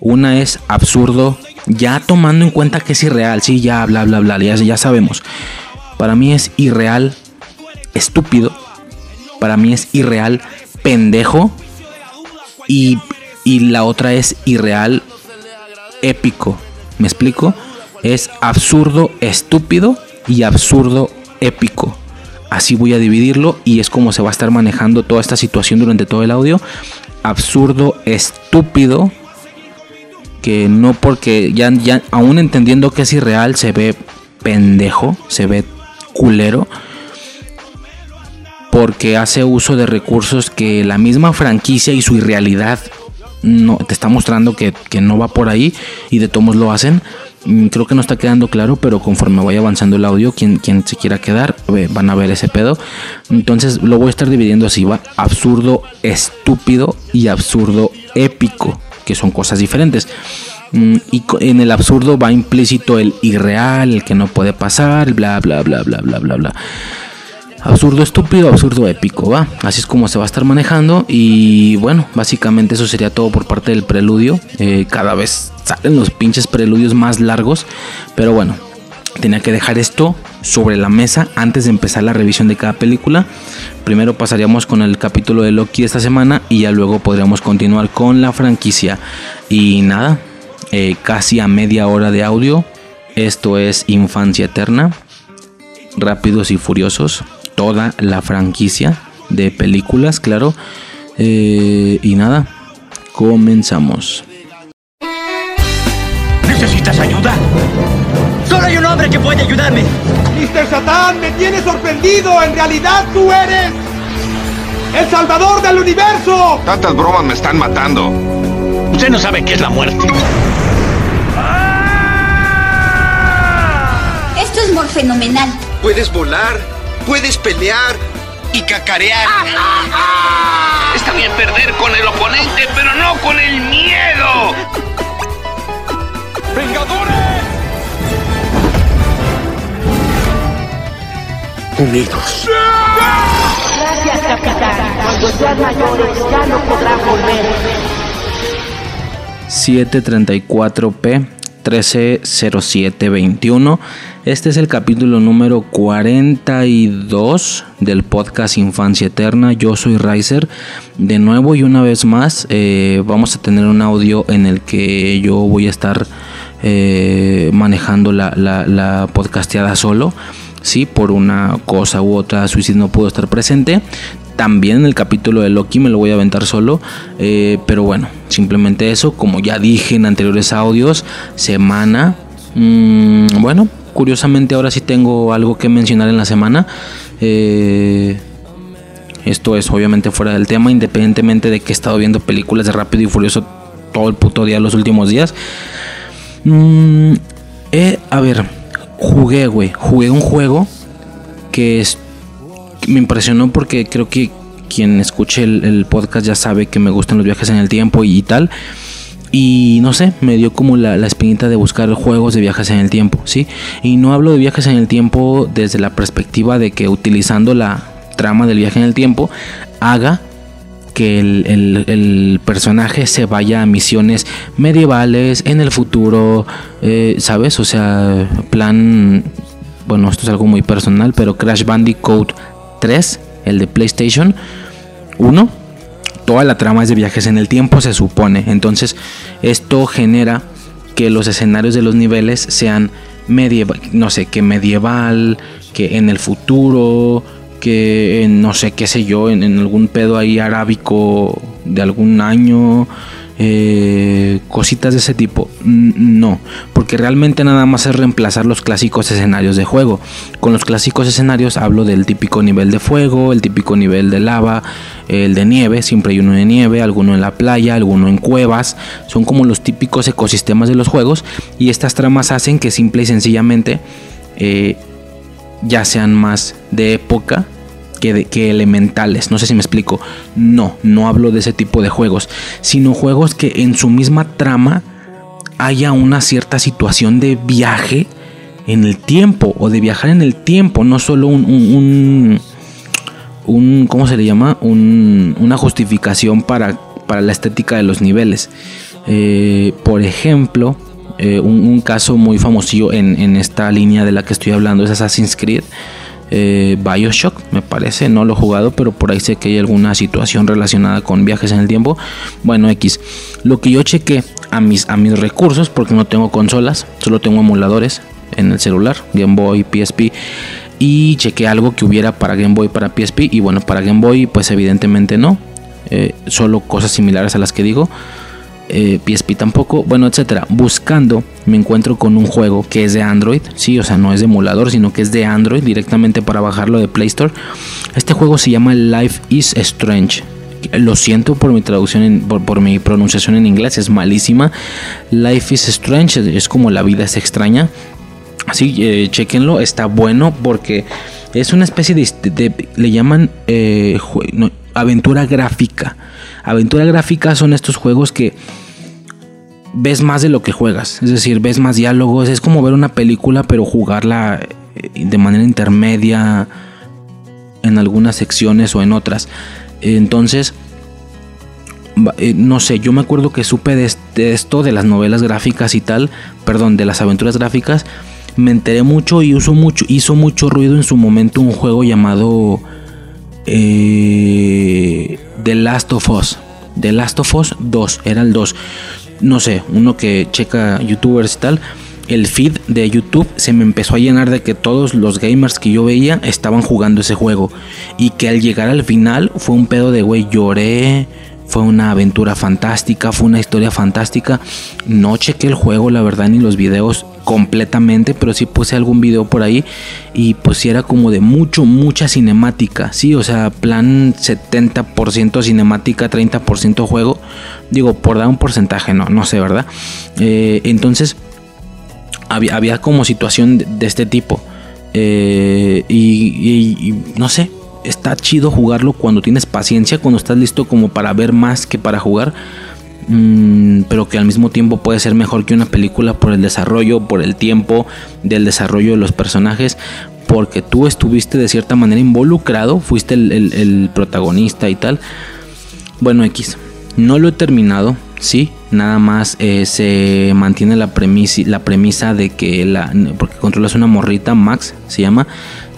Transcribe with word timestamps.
Una 0.00 0.40
es 0.40 0.58
absurdo, 0.66 1.38
ya 1.66 2.00
tomando 2.00 2.44
en 2.44 2.50
cuenta 2.50 2.80
que 2.80 2.94
es 2.94 3.02
irreal, 3.04 3.40
sí, 3.40 3.60
ya 3.60 3.86
bla 3.86 4.04
bla 4.04 4.18
bla, 4.18 4.36
ya, 4.38 4.56
ya 4.56 4.76
sabemos. 4.76 5.22
Para 5.96 6.16
mí 6.16 6.32
es 6.32 6.50
irreal, 6.56 7.14
estúpido. 7.94 8.52
Para 9.38 9.56
mí 9.56 9.72
es 9.72 9.86
irreal, 9.92 10.40
pendejo. 10.82 11.52
Y, 12.66 12.98
y 13.48 13.60
la 13.60 13.84
otra 13.84 14.12
es 14.12 14.36
irreal, 14.44 15.02
épico. 16.02 16.58
¿Me 16.98 17.08
explico? 17.08 17.54
Es 18.02 18.28
absurdo, 18.42 19.10
estúpido 19.20 19.96
y 20.26 20.42
absurdo, 20.42 21.10
épico. 21.40 21.96
Así 22.50 22.74
voy 22.74 22.92
a 22.92 22.98
dividirlo 22.98 23.58
y 23.64 23.80
es 23.80 23.88
como 23.88 24.12
se 24.12 24.20
va 24.20 24.28
a 24.28 24.32
estar 24.32 24.50
manejando 24.50 25.02
toda 25.02 25.22
esta 25.22 25.38
situación 25.38 25.80
durante 25.80 26.04
todo 26.04 26.22
el 26.22 26.30
audio. 26.30 26.60
Absurdo, 27.22 27.96
estúpido. 28.04 29.10
Que 30.42 30.68
no 30.68 30.92
porque 30.92 31.52
ya, 31.54 31.70
ya 31.72 32.02
aún 32.10 32.38
entendiendo 32.38 32.90
que 32.90 33.02
es 33.02 33.12
irreal 33.14 33.56
se 33.56 33.72
ve 33.72 33.94
pendejo, 34.42 35.16
se 35.28 35.46
ve 35.46 35.64
culero 36.12 36.68
porque 38.70 39.16
hace 39.16 39.42
uso 39.42 39.74
de 39.74 39.86
recursos 39.86 40.50
que 40.50 40.84
la 40.84 40.98
misma 40.98 41.32
franquicia 41.32 41.94
y 41.94 42.02
su 42.02 42.14
irrealidad 42.16 42.78
no 43.42 43.76
te 43.76 43.94
está 43.94 44.08
mostrando 44.08 44.54
que, 44.54 44.72
no 45.00 45.18
va 45.18 45.28
por 45.28 45.48
ahí 45.48 45.74
y 46.10 46.18
de 46.18 46.28
todos 46.28 46.56
lo 46.56 46.72
hacen. 46.72 47.02
Mm, 47.44 47.68
creo 47.68 47.86
que 47.86 47.94
no 47.94 48.00
está 48.00 48.16
quedando 48.16 48.48
claro, 48.48 48.76
pero 48.76 49.00
conforme 49.00 49.44
vaya 49.44 49.60
avanzando 49.60 49.96
el 49.96 50.04
audio, 50.04 50.32
quien, 50.32 50.56
quien 50.58 50.86
se 50.86 50.96
quiera 50.96 51.20
quedar, 51.20 51.56
van 51.90 52.10
a 52.10 52.14
ver 52.14 52.30
ese 52.30 52.48
pedo. 52.48 52.78
Entonces 53.30 53.82
lo 53.82 53.98
voy 53.98 54.08
a 54.08 54.10
estar 54.10 54.28
dividiendo 54.28 54.66
así, 54.66 54.84
va 54.84 55.00
absurdo, 55.16 55.82
estúpido 56.02 56.96
y 57.12 57.28
absurdo 57.28 57.90
épico, 58.14 58.80
que 59.04 59.14
son 59.14 59.30
cosas 59.30 59.58
diferentes. 59.58 60.08
Mm, 60.72 60.96
y 61.10 61.22
en 61.40 61.60
el 61.60 61.70
absurdo 61.70 62.18
va 62.18 62.32
implícito 62.32 62.98
el 62.98 63.14
irreal, 63.22 63.94
el 63.94 64.04
que 64.04 64.14
no 64.14 64.26
puede 64.26 64.52
pasar, 64.52 65.14
bla, 65.14 65.40
bla, 65.40 65.62
bla, 65.62 65.82
bla, 65.82 66.00
bla, 66.02 66.18
bla, 66.18 66.36
bla. 66.36 66.54
Absurdo 67.68 68.02
estúpido, 68.02 68.48
absurdo 68.48 68.88
épico, 68.88 69.28
va. 69.28 69.46
Así 69.60 69.80
es 69.80 69.86
como 69.86 70.08
se 70.08 70.16
va 70.16 70.24
a 70.24 70.26
estar 70.26 70.42
manejando. 70.42 71.04
Y 71.06 71.76
bueno, 71.76 72.06
básicamente 72.14 72.76
eso 72.76 72.88
sería 72.88 73.10
todo 73.10 73.30
por 73.30 73.44
parte 73.44 73.72
del 73.72 73.82
preludio. 73.82 74.40
Eh, 74.58 74.86
cada 74.88 75.14
vez 75.14 75.52
salen 75.64 75.96
los 75.96 76.10
pinches 76.10 76.46
preludios 76.46 76.94
más 76.94 77.20
largos. 77.20 77.66
Pero 78.14 78.32
bueno, 78.32 78.54
tenía 79.20 79.40
que 79.40 79.52
dejar 79.52 79.78
esto 79.78 80.16
sobre 80.40 80.78
la 80.78 80.88
mesa 80.88 81.28
antes 81.36 81.64
de 81.64 81.70
empezar 81.70 82.04
la 82.04 82.14
revisión 82.14 82.48
de 82.48 82.56
cada 82.56 82.72
película. 82.72 83.26
Primero 83.84 84.16
pasaríamos 84.16 84.64
con 84.64 84.80
el 84.80 84.96
capítulo 84.96 85.42
de 85.42 85.52
Loki 85.52 85.84
esta 85.84 86.00
semana 86.00 86.40
y 86.48 86.60
ya 86.62 86.70
luego 86.70 87.00
podríamos 87.00 87.42
continuar 87.42 87.90
con 87.90 88.22
la 88.22 88.32
franquicia. 88.32 88.98
Y 89.50 89.82
nada, 89.82 90.18
eh, 90.72 90.96
casi 91.02 91.38
a 91.38 91.48
media 91.48 91.86
hora 91.86 92.10
de 92.10 92.24
audio. 92.24 92.64
Esto 93.14 93.58
es 93.58 93.84
Infancia 93.88 94.46
Eterna, 94.46 94.90
Rápidos 95.98 96.50
y 96.50 96.56
Furiosos, 96.56 97.24
toda 97.58 97.92
la 97.98 98.22
franquicia 98.22 98.96
de 99.30 99.50
películas, 99.50 100.20
claro. 100.20 100.54
Eh, 101.18 101.98
y 102.00 102.14
nada, 102.14 102.46
comenzamos. 103.12 104.22
¿Necesitas 106.46 107.00
ayuda? 107.00 107.34
Solo 108.48 108.64
hay 108.64 108.76
un 108.76 108.84
hombre 108.86 109.10
que 109.10 109.18
puede 109.18 109.42
ayudarme. 109.42 109.82
Mr. 109.82 110.70
Satán, 110.70 111.20
me 111.20 111.32
tienes 111.32 111.64
sorprendido. 111.64 112.40
En 112.44 112.54
realidad 112.54 113.04
tú 113.12 113.32
eres 113.32 113.72
el 114.96 115.10
salvador 115.10 115.60
del 115.60 115.78
universo. 115.78 116.60
Tantas 116.64 116.94
bromas 116.94 117.24
me 117.24 117.34
están 117.34 117.58
matando. 117.58 118.10
Usted 118.92 119.10
no 119.10 119.18
sabe 119.18 119.44
qué 119.44 119.54
es 119.54 119.60
la 119.60 119.70
muerte. 119.70 120.06
Esto 124.40 124.60
es 124.60 124.72
muy 124.72 124.86
fenomenal. 124.86 125.48
Puedes 125.82 126.12
volar, 126.12 126.77
puedes 127.08 127.38
pelear 127.38 127.96
y 128.52 128.60
cacarear. 128.60 129.26
Está 130.94 131.12
bien 131.12 131.32
perder 131.32 131.72
con 131.72 131.94
el 131.94 132.06
oponente, 132.06 132.68
pero 132.74 132.94
no 132.94 133.14
con 133.22 133.40
el 133.40 133.62
miedo. 133.62 134.54
¡Vengadores! 136.54 137.14
Unidos. 141.78 142.46
Gracias, 143.78 144.20
capitán. 144.20 144.98
Cuando 145.02 145.30
sean 145.30 145.62
mayores 145.62 146.18
ya 146.30 146.46
no 146.46 146.58
podrán 146.60 146.98
volver. 147.06 147.46
734p 149.48 151.26
130721. 151.68 153.78
Este 154.24 154.48
es 154.48 154.56
el 154.56 154.66
capítulo 154.68 155.20
número 155.20 155.60
42 155.62 157.64
del 157.80 158.02
podcast 158.04 158.56
Infancia 158.58 159.06
Eterna. 159.08 159.52
Yo 159.52 159.74
soy 159.76 159.98
Riser. 159.98 160.48
De 160.96 161.18
nuevo 161.18 161.54
y 161.54 161.62
una 161.62 161.82
vez 161.82 162.06
más 162.06 162.46
eh, 162.50 163.02
vamos 163.04 163.36
a 163.36 163.42
tener 163.42 163.66
un 163.66 163.82
audio 163.82 164.24
en 164.28 164.46
el 164.46 164.62
que 164.62 165.20
yo 165.20 165.36
voy 165.36 165.66
a 165.66 165.70
estar 165.70 166.06
eh, 166.62 167.50
manejando 167.52 168.12
la, 168.12 168.32
la 168.36 169.08
podcasteada 169.12 169.76
solo. 169.76 170.14
Sí, 170.62 170.86
por 170.86 171.10
una 171.10 171.58
cosa 171.64 172.00
u 172.02 172.14
otra, 172.14 172.46
Suicide 172.48 172.78
no 172.78 172.88
pudo 172.88 173.08
estar 173.08 173.28
presente. 173.28 173.82
También 174.38 174.86
el 174.86 174.94
capítulo 174.94 175.40
de 175.40 175.48
Loki 175.48 175.80
me 175.80 175.88
lo 175.88 175.98
voy 175.98 176.12
a 176.12 176.14
aventar 176.14 176.46
solo. 176.46 176.80
Eh, 177.18 177.58
pero 177.66 177.82
bueno, 177.82 178.08
simplemente 178.28 178.92
eso. 178.92 179.14
Como 179.14 179.40
ya 179.40 179.58
dije 179.58 179.96
en 179.96 180.06
anteriores 180.06 180.52
audios, 180.52 181.04
semana. 181.34 182.14
Mm, 182.54 183.26
bueno, 183.40 183.66
curiosamente 183.94 184.54
ahora 184.54 184.70
sí 184.70 184.80
tengo 184.80 185.32
algo 185.32 185.58
que 185.58 185.68
mencionar 185.68 186.08
en 186.08 186.16
la 186.16 186.24
semana. 186.24 186.68
Eh, 187.20 188.16
esto 189.24 189.56
es 189.56 189.68
obviamente 189.72 190.12
fuera 190.12 190.34
del 190.34 190.46
tema, 190.46 190.70
independientemente 190.70 191.50
de 191.50 191.58
que 191.58 191.72
he 191.72 191.74
estado 191.74 191.98
viendo 191.98 192.20
películas 192.20 192.64
de 192.64 192.70
Rápido 192.70 193.02
y 193.02 193.06
Furioso 193.06 193.44
todo 193.92 194.08
el 194.08 194.14
puto 194.14 194.44
día 194.44 194.60
los 194.60 194.74
últimos 194.74 195.08
días. 195.08 195.34
Mm, 196.44 197.14
eh, 197.72 197.98
a 198.08 198.20
ver, 198.20 198.44
jugué, 198.98 199.48
güey. 199.48 199.72
Jugué 199.76 200.10
un 200.10 200.20
juego 200.20 200.68
que 201.50 201.80
es 201.80 201.98
me 202.88 202.98
impresionó 202.98 203.50
porque 203.52 203.86
creo 203.86 204.08
que 204.08 204.30
quien 204.68 205.00
escuche 205.00 205.42
el, 205.42 205.86
podcast 205.88 206.26
ya 206.26 206.34
sabe 206.34 206.66
que 206.66 206.78
me 206.78 206.90
gustan 206.90 207.18
los 207.18 207.24
viajes 207.24 207.48
en 207.50 207.56
el 207.56 207.68
tiempo 207.68 208.04
y, 208.04 208.22
tal. 208.22 208.50
Y 209.30 209.80
no 209.82 209.92
sé, 209.92 210.12
me 210.20 210.36
dio 210.36 210.52
como 210.52 210.76
la, 210.76 210.94
espinita 211.06 211.48
de 211.48 211.56
buscar 211.56 211.92
juegos 211.92 212.34
de 212.34 212.40
viajes 212.40 212.70
en 212.70 212.78
el 212.78 212.90
tiempo, 212.90 213.20
¿sí? 213.24 213.46
Y 213.82 213.96
no 213.96 214.12
hablo 214.12 214.32
de 214.32 214.38
viajes 214.38 214.66
en 214.66 214.76
el 214.76 214.88
tiempo 214.88 215.50
desde 215.52 215.78
la 215.78 215.90
perspectiva 215.90 216.58
de 216.58 216.70
que 216.70 216.88
utilizando 216.88 217.54
la 217.54 217.82
trama 218.16 218.46
del 218.46 218.58
viaje 218.58 218.78
en 218.78 218.84
el 218.84 218.94
tiempo 218.94 219.30
haga 219.80 220.20
que 220.94 221.20
el, 221.20 222.40
personaje 222.44 223.06
se 223.06 223.26
vaya 223.26 223.62
a 223.62 223.66
misiones 223.66 224.26
medievales 224.56 225.42
en 225.46 225.60
el 225.60 225.70
futuro, 225.70 226.44
eh, 226.82 227.16
¿sabes? 227.18 227.60
O 227.60 227.64
sea, 227.64 228.28
plan, 228.50 229.22
bueno, 229.86 230.10
esto 230.10 230.24
es 230.24 230.28
algo 230.28 230.46
muy 230.46 230.62
personal, 230.62 231.12
pero 231.12 231.36
Crash 231.36 231.64
Bandicoot 231.64 232.34
3, 232.80 233.20
el 233.44 233.58
de 233.58 233.66
PlayStation 233.66 234.34
1, 235.18 235.48
toda 236.24 236.44
la 236.44 236.58
trama 236.58 236.82
es 236.82 236.88
de 236.88 236.94
viajes 236.94 237.26
en 237.26 237.38
el 237.38 237.48
tiempo, 237.48 237.80
se 237.80 237.94
supone. 237.94 238.44
Entonces, 238.46 238.96
esto 239.42 239.86
genera 239.86 240.42
que 240.94 241.10
los 241.10 241.26
escenarios 241.26 241.74
de 241.74 241.82
los 241.82 241.94
niveles 241.94 242.40
sean 242.40 242.90
medieval, 243.28 243.80
no 243.92 244.10
sé, 244.10 244.26
que 244.26 244.42
medieval, 244.42 245.38
que 245.72 245.96
en 245.96 246.10
el 246.10 246.18
futuro, 246.18 247.22
que 247.60 248.24
en 248.24 248.40
no 248.40 248.54
sé 248.54 248.72
qué 248.72 248.86
sé 248.86 249.04
yo, 249.04 249.30
en, 249.30 249.42
en 249.42 249.58
algún 249.58 249.88
pedo 249.88 250.16
ahí 250.16 250.38
arábico 250.38 251.40
de 251.64 251.82
algún 251.82 252.20
año, 252.20 252.88
eh, 253.40 254.40
cositas 254.48 254.94
de 254.94 254.98
ese 254.98 255.14
tipo. 255.14 255.48
No, 255.64 256.40
porque 256.72 256.96
realmente 256.96 257.44
nada 257.44 257.66
más 257.66 257.86
es 257.86 257.94
reemplazar 257.94 258.46
los 258.46 258.62
clásicos 258.62 259.10
escenarios 259.10 259.56
de 259.56 259.64
juego. 259.64 260.00
Con 260.40 260.52
los 260.52 260.64
clásicos 260.64 261.06
escenarios 261.06 261.56
hablo 261.56 261.84
del 261.84 262.04
típico 262.04 262.42
nivel 262.42 262.70
de 262.72 262.80
fuego, 262.80 263.32
el 263.32 263.40
típico 263.40 263.76
nivel 263.76 264.10
de 264.10 264.20
lava, 264.20 264.64
el 265.06 265.34
de 265.34 265.44
nieve, 265.44 265.82
siempre 265.82 266.12
hay 266.12 266.18
uno 266.18 266.32
de 266.32 266.44
nieve, 266.44 266.82
alguno 266.82 267.14
en 267.14 267.20
la 267.20 267.34
playa, 267.34 267.76
alguno 267.76 268.08
en 268.08 268.18
cuevas. 268.18 268.76
Son 269.06 269.24
como 269.24 269.44
los 269.44 269.60
típicos 269.60 270.08
ecosistemas 270.08 270.68
de 270.68 270.74
los 270.74 270.88
juegos 270.88 271.24
y 271.58 271.70
estas 271.70 271.94
tramas 271.94 272.32
hacen 272.32 272.58
que 272.58 272.72
simple 272.72 273.04
y 273.04 273.06
sencillamente 273.06 273.78
eh, 274.36 274.76
ya 275.62 275.84
sean 275.84 276.12
más 276.12 276.56
de 276.72 276.94
época 276.94 277.46
que, 277.98 278.50
elementales. 278.50 279.30
No 279.30 279.38
sé 279.38 279.46
si 279.46 279.54
me 279.54 279.60
explico. 279.60 280.00
No, 280.36 280.76
no 280.82 281.08
hablo 281.08 281.30
de 281.30 281.40
ese 281.40 281.52
tipo 281.52 281.82
de 281.82 281.88
juegos, 281.88 282.28
sino 282.60 282.94
juegos 282.94 283.34
que 283.34 283.52
en 283.56 283.76
su 283.76 283.90
misma 283.90 284.24
trama 284.36 284.82
haya 285.58 285.92
una 285.92 286.20
cierta 286.20 286.58
situación 286.58 287.20
de 287.20 287.36
viaje 287.36 288.06
en 288.66 288.84
el 288.84 288.96
tiempo 288.96 289.54
o 289.58 289.70
de 289.70 289.80
viajar 289.80 290.10
en 290.10 290.22
el 290.22 290.34
tiempo, 290.34 290.84
no 290.84 290.98
solo 290.98 291.26
un, 291.26 292.38
un, 293.46 293.86
¿cómo 293.86 294.06
se 294.06 294.16
le 294.16 294.24
llama? 294.24 294.58
una 294.60 295.56
justificación 295.56 296.42
para, 296.42 296.78
para 297.06 297.22
la 297.22 297.32
estética 297.32 297.76
de 297.76 297.82
los 297.82 298.00
niveles. 298.00 298.50
Eh, 299.06 299.72
por 299.84 300.02
ejemplo, 300.02 300.76
eh, 301.18 301.40
un, 301.40 301.80
caso 301.80 302.16
muy 302.16 302.38
famoso 302.38 302.92
en, 302.92 303.18
en 303.18 303.36
esta 303.36 303.72
línea 303.72 304.04
de 304.04 304.12
la 304.12 304.22
que 304.22 304.32
estoy 304.32 304.52
hablando 304.52 304.84
es 304.84 304.90
Assassin's 304.90 305.34
Creed. 305.34 305.64
Eh, 306.30 306.76
Bioshock, 306.78 307.40
me 307.52 307.62
parece, 307.62 308.08
no 308.08 308.24
lo 308.24 308.34
he 308.34 308.36
jugado, 308.36 308.70
pero 308.70 308.92
por 308.92 309.10
ahí 309.10 309.20
sé 309.20 309.36
que 309.36 309.48
hay 309.48 309.58
alguna 309.58 309.94
situación 309.94 310.46
relacionada 310.46 311.00
con 311.00 311.24
viajes 311.24 311.52
en 311.52 311.60
el 311.60 311.68
tiempo. 311.68 311.96
Bueno, 312.42 312.68
X. 312.70 313.00
Lo 313.44 313.60
que 313.60 313.70
yo 313.70 313.82
chequé 313.82 314.22
a 314.50 314.60
mis, 314.60 314.88
a 314.88 314.96
mis 314.96 315.18
recursos, 315.18 315.70
porque 315.70 315.94
no 315.94 316.04
tengo 316.04 316.30
consolas, 316.30 316.86
solo 316.98 317.20
tengo 317.20 317.40
emuladores 317.40 318.02
en 318.36 318.52
el 318.52 318.60
celular, 318.60 318.96
Game 319.14 319.34
Boy, 319.34 319.64
PSP. 319.64 320.12
Y 320.78 321.16
chequé 321.16 321.48
algo 321.48 321.74
que 321.74 321.84
hubiera 321.84 322.12
para 322.12 322.36
Game 322.36 322.54
Boy, 322.54 322.68
para 322.68 322.88
PSP. 322.88 323.28
Y 323.30 323.40
bueno, 323.40 323.60
para 323.60 323.80
Game 323.80 324.00
Boy, 324.00 324.26
pues 324.26 324.50
evidentemente 324.50 325.18
no. 325.18 325.38
Eh, 325.90 326.14
solo 326.26 326.60
cosas 326.60 326.90
similares 326.90 327.34
a 327.34 327.38
las 327.38 327.52
que 327.52 327.62
digo. 327.62 327.88
PSP 328.68 329.30
eh, 329.30 329.34
tampoco, 329.34 329.82
bueno, 329.82 330.06
etcétera. 330.06 330.46
Buscando, 330.48 331.24
me 331.46 331.56
encuentro 331.56 331.96
con 331.96 332.16
un 332.16 332.26
juego 332.26 332.66
que 332.68 332.84
es 332.84 332.92
de 332.92 333.02
Android, 333.02 333.40
sí, 333.54 333.78
o 333.78 333.82
sea, 333.82 333.96
no 333.96 334.12
es 334.12 334.20
de 334.20 334.24
emulador, 334.24 334.70
sino 334.70 334.92
que 334.92 335.02
es 335.02 335.12
de 335.12 335.24
Android 335.24 335.62
directamente 335.62 336.22
para 336.22 336.40
bajarlo 336.40 336.78
de 336.78 336.88
Play 336.88 337.08
Store. 337.08 337.32
Este 337.94 338.12
juego 338.12 338.38
se 338.38 338.50
llama 338.50 338.74
Life 338.74 339.20
is 339.30 339.54
Strange. 339.56 340.22
Lo 340.72 340.96
siento 340.96 341.34
por 341.34 341.52
mi 341.52 341.62
traducción, 341.62 342.24
por, 342.28 342.60
mi 342.60 342.78
pronunciación 342.78 343.36
en 343.36 343.46
inglés, 343.46 343.78
es 343.78 343.90
malísima. 343.90 344.52
Life 345.10 345.54
is 345.54 345.68
Strange 345.68 346.36
es 346.36 346.48
como 346.48 346.70
la 346.70 346.82
vida 346.82 347.04
es 347.04 347.16
extraña. 347.16 347.68
Así, 348.46 348.74
eh, 348.78 349.08
chequenlo, 349.10 349.60
está 349.60 349.86
bueno 349.86 350.34
porque 350.42 350.84
es 351.34 351.52
una 351.52 351.64
especie 351.64 351.94
de, 351.94 352.68
le 352.76 352.90
llaman 352.90 353.30
eh, 353.46 353.98
aventura 354.74 355.26
gráfica. 355.26 355.96
Aventura 356.48 356.84
gráfica 356.84 357.34
son 357.34 357.52
estos 357.52 357.76
juegos 357.76 358.10
que 358.10 358.34
ves 359.74 360.02
más 360.02 360.22
de 360.22 360.28
lo 360.28 360.42
que 360.42 360.52
juegas. 360.52 361.02
Es 361.02 361.10
decir, 361.10 361.40
ves 361.40 361.58
más 361.58 361.76
diálogos. 361.76 362.28
Es 362.28 362.40
como 362.40 362.62
ver 362.62 362.72
una 362.72 362.88
película, 362.88 363.42
pero 363.42 363.64
jugarla 363.64 364.40
eh, 364.74 365.04
de 365.04 365.18
manera 365.18 365.44
intermedia 365.44 366.48
en 367.62 367.78
algunas 367.78 368.16
secciones 368.16 368.74
o 368.74 368.82
en 368.82 368.92
otras. 368.92 369.28
Entonces, 369.80 370.54
eh, 372.16 372.34
no 372.34 372.60
sé, 372.60 372.78
yo 372.80 372.92
me 372.92 373.00
acuerdo 373.00 373.30
que 373.30 373.44
supe 373.44 373.76
de, 373.76 373.84
esto, 374.16 374.62
de 374.62 374.72
las 374.72 374.84
novelas 374.84 375.22
gráficas 375.22 375.74
y 375.74 375.80
tal, 375.80 376.10
perdón, 376.44 376.76
de 376.76 376.84
las 376.84 377.00
aventuras 377.00 377.36
gráficas. 377.36 377.84
Me 378.36 378.52
enteré 378.52 378.82
mucho 378.82 379.22
y 379.22 379.36
hizo 379.36 379.52
mucho, 379.52 379.84
hizo 379.88 380.14
mucho 380.14 380.48
ruido 380.48 380.76
en 380.76 380.82
su 380.82 380.96
momento 380.96 381.40
un 381.40 381.52
juego 381.52 381.82
llamado 381.82 382.60
eh, 383.46 385.18
The 385.42 385.54
Last 385.54 385.92
of 385.92 386.08
Us. 386.10 386.38
The 386.80 386.92
Last 386.92 387.20
of 387.20 387.34
Us 387.34 387.54
2, 387.58 388.00
era 388.04 388.22
el 388.22 388.32
2. 388.32 388.54
No 389.20 389.40
sé, 389.40 389.62
uno 389.72 389.96
que 389.96 390.28
checa 390.30 390.80
youtubers 390.82 391.34
y 391.34 391.38
tal. 391.38 391.60
El 392.08 392.26
feed 392.26 392.58
de 392.68 392.88
YouTube 392.88 393.28
se 393.36 393.52
me 393.52 393.64
empezó 393.64 393.94
a 393.94 393.98
llenar 393.98 394.30
de 394.30 394.42
que 394.42 394.54
todos 394.54 394.94
los 394.94 395.18
gamers 395.18 395.58
que 395.58 395.70
yo 395.70 395.84
veía 395.84 396.20
estaban 396.22 396.62
jugando 396.62 397.02
ese 397.02 397.14
juego. 397.14 397.50
Y 397.98 398.10
que 398.10 398.28
al 398.28 398.40
llegar 398.40 398.68
al 398.68 398.84
final 398.84 399.30
fue 399.36 399.54
un 399.54 399.66
pedo 399.66 399.90
de, 399.90 400.02
güey, 400.02 400.26
lloré, 400.30 401.06
fue 401.46 401.62
una 401.62 401.90
aventura 401.90 402.34
fantástica, 402.34 403.12
fue 403.12 403.26
una 403.26 403.40
historia 403.40 403.70
fantástica. 403.70 404.40
No 404.86 405.16
chequé 405.16 405.48
el 405.48 405.54
juego, 405.54 405.90
la 405.90 406.02
verdad, 406.02 406.28
ni 406.28 406.38
los 406.38 406.56
videos 406.56 407.04
completamente, 407.28 408.14
pero 408.14 408.32
sí 408.32 408.46
puse 408.46 408.74
algún 408.74 409.02
video 409.02 409.26
por 409.26 409.42
ahí 409.42 409.62
y 410.14 410.32
pues 410.32 410.56
sí 410.56 410.70
era 410.70 410.82
como 410.82 411.10
de 411.10 411.20
mucho, 411.20 411.66
mucha 411.66 412.08
cinemática, 412.08 412.90
sí, 412.94 413.14
o 413.14 413.22
sea, 413.22 413.50
plan 413.50 414.14
70% 414.14 415.42
cinemática, 415.42 416.08
30% 416.08 416.86
juego, 416.86 417.20
digo, 417.70 417.92
por 417.92 418.16
dar 418.16 418.28
un 418.28 418.38
porcentaje, 418.38 418.94
no, 418.94 419.10
no 419.10 419.26
sé, 419.26 419.40
¿verdad? 419.40 419.66
Eh, 420.18 420.62
entonces, 420.64 421.16
había, 422.30 422.56
había, 422.56 422.80
como 422.80 423.04
situación 423.04 423.58
de, 423.58 423.86
este 423.86 424.06
tipo 424.06 424.40
eh, 424.94 425.84
y 425.86 426.94
no 427.16 427.28
sé, 427.28 427.50
está 427.84 428.16
chido 428.16 428.50
jugarlo 428.50 428.94
cuando 428.94 429.20
tienes 429.20 429.44
paciencia, 429.44 429.98
cuando 429.98 430.16
estás 430.16 430.38
listo 430.38 430.66
como 430.66 430.88
para 430.88 431.12
ver 431.12 431.34
más 431.34 431.66
que 431.66 431.78
para 431.78 431.98
jugar. 431.98 432.32
Mm, 433.08 433.82
pero 433.88 434.08
que 434.08 434.18
al 434.18 434.26
mismo 434.26 434.50
tiempo 434.50 434.82
puede 434.82 435.00
ser 435.00 435.14
mejor 435.14 435.46
que 435.46 435.54
una 435.54 435.66
película 435.66 436.14
por 436.14 436.32
el 436.32 436.42
desarrollo, 436.42 437.00
por 437.00 437.22
el 437.22 437.36
tiempo 437.36 437.86
del 438.22 438.44
desarrollo 438.44 438.92
de 438.92 438.96
los 438.98 439.12
personajes, 439.12 439.78
porque 440.26 440.60
tú 440.60 440.86
estuviste 440.86 441.38
de 441.38 441.48
cierta 441.48 441.74
manera 441.74 442.00
involucrado, 442.00 442.80
fuiste 442.80 443.14
el, 443.14 443.90
protagonista 443.94 444.68
y 444.68 444.74
tal. 444.74 445.00
Bueno, 446.00 446.22
X, 446.24 446.58
no 446.98 447.18
lo 447.18 447.28
he 447.28 447.32
terminado, 447.32 447.96
sí, 448.20 448.50
nada 448.70 448.98
más 448.98 449.36
eh, 449.38 449.64
se 449.64 450.32
mantiene 450.34 450.76
la 450.76 450.92
premisa, 450.92 452.12
de 452.12 452.28
que 452.28 452.78
porque 453.16 453.36
controlas 453.38 453.74
una 453.74 453.86
morrita 453.86 454.34
Max 454.34 454.74
se 454.86 455.00
llama 455.00 455.26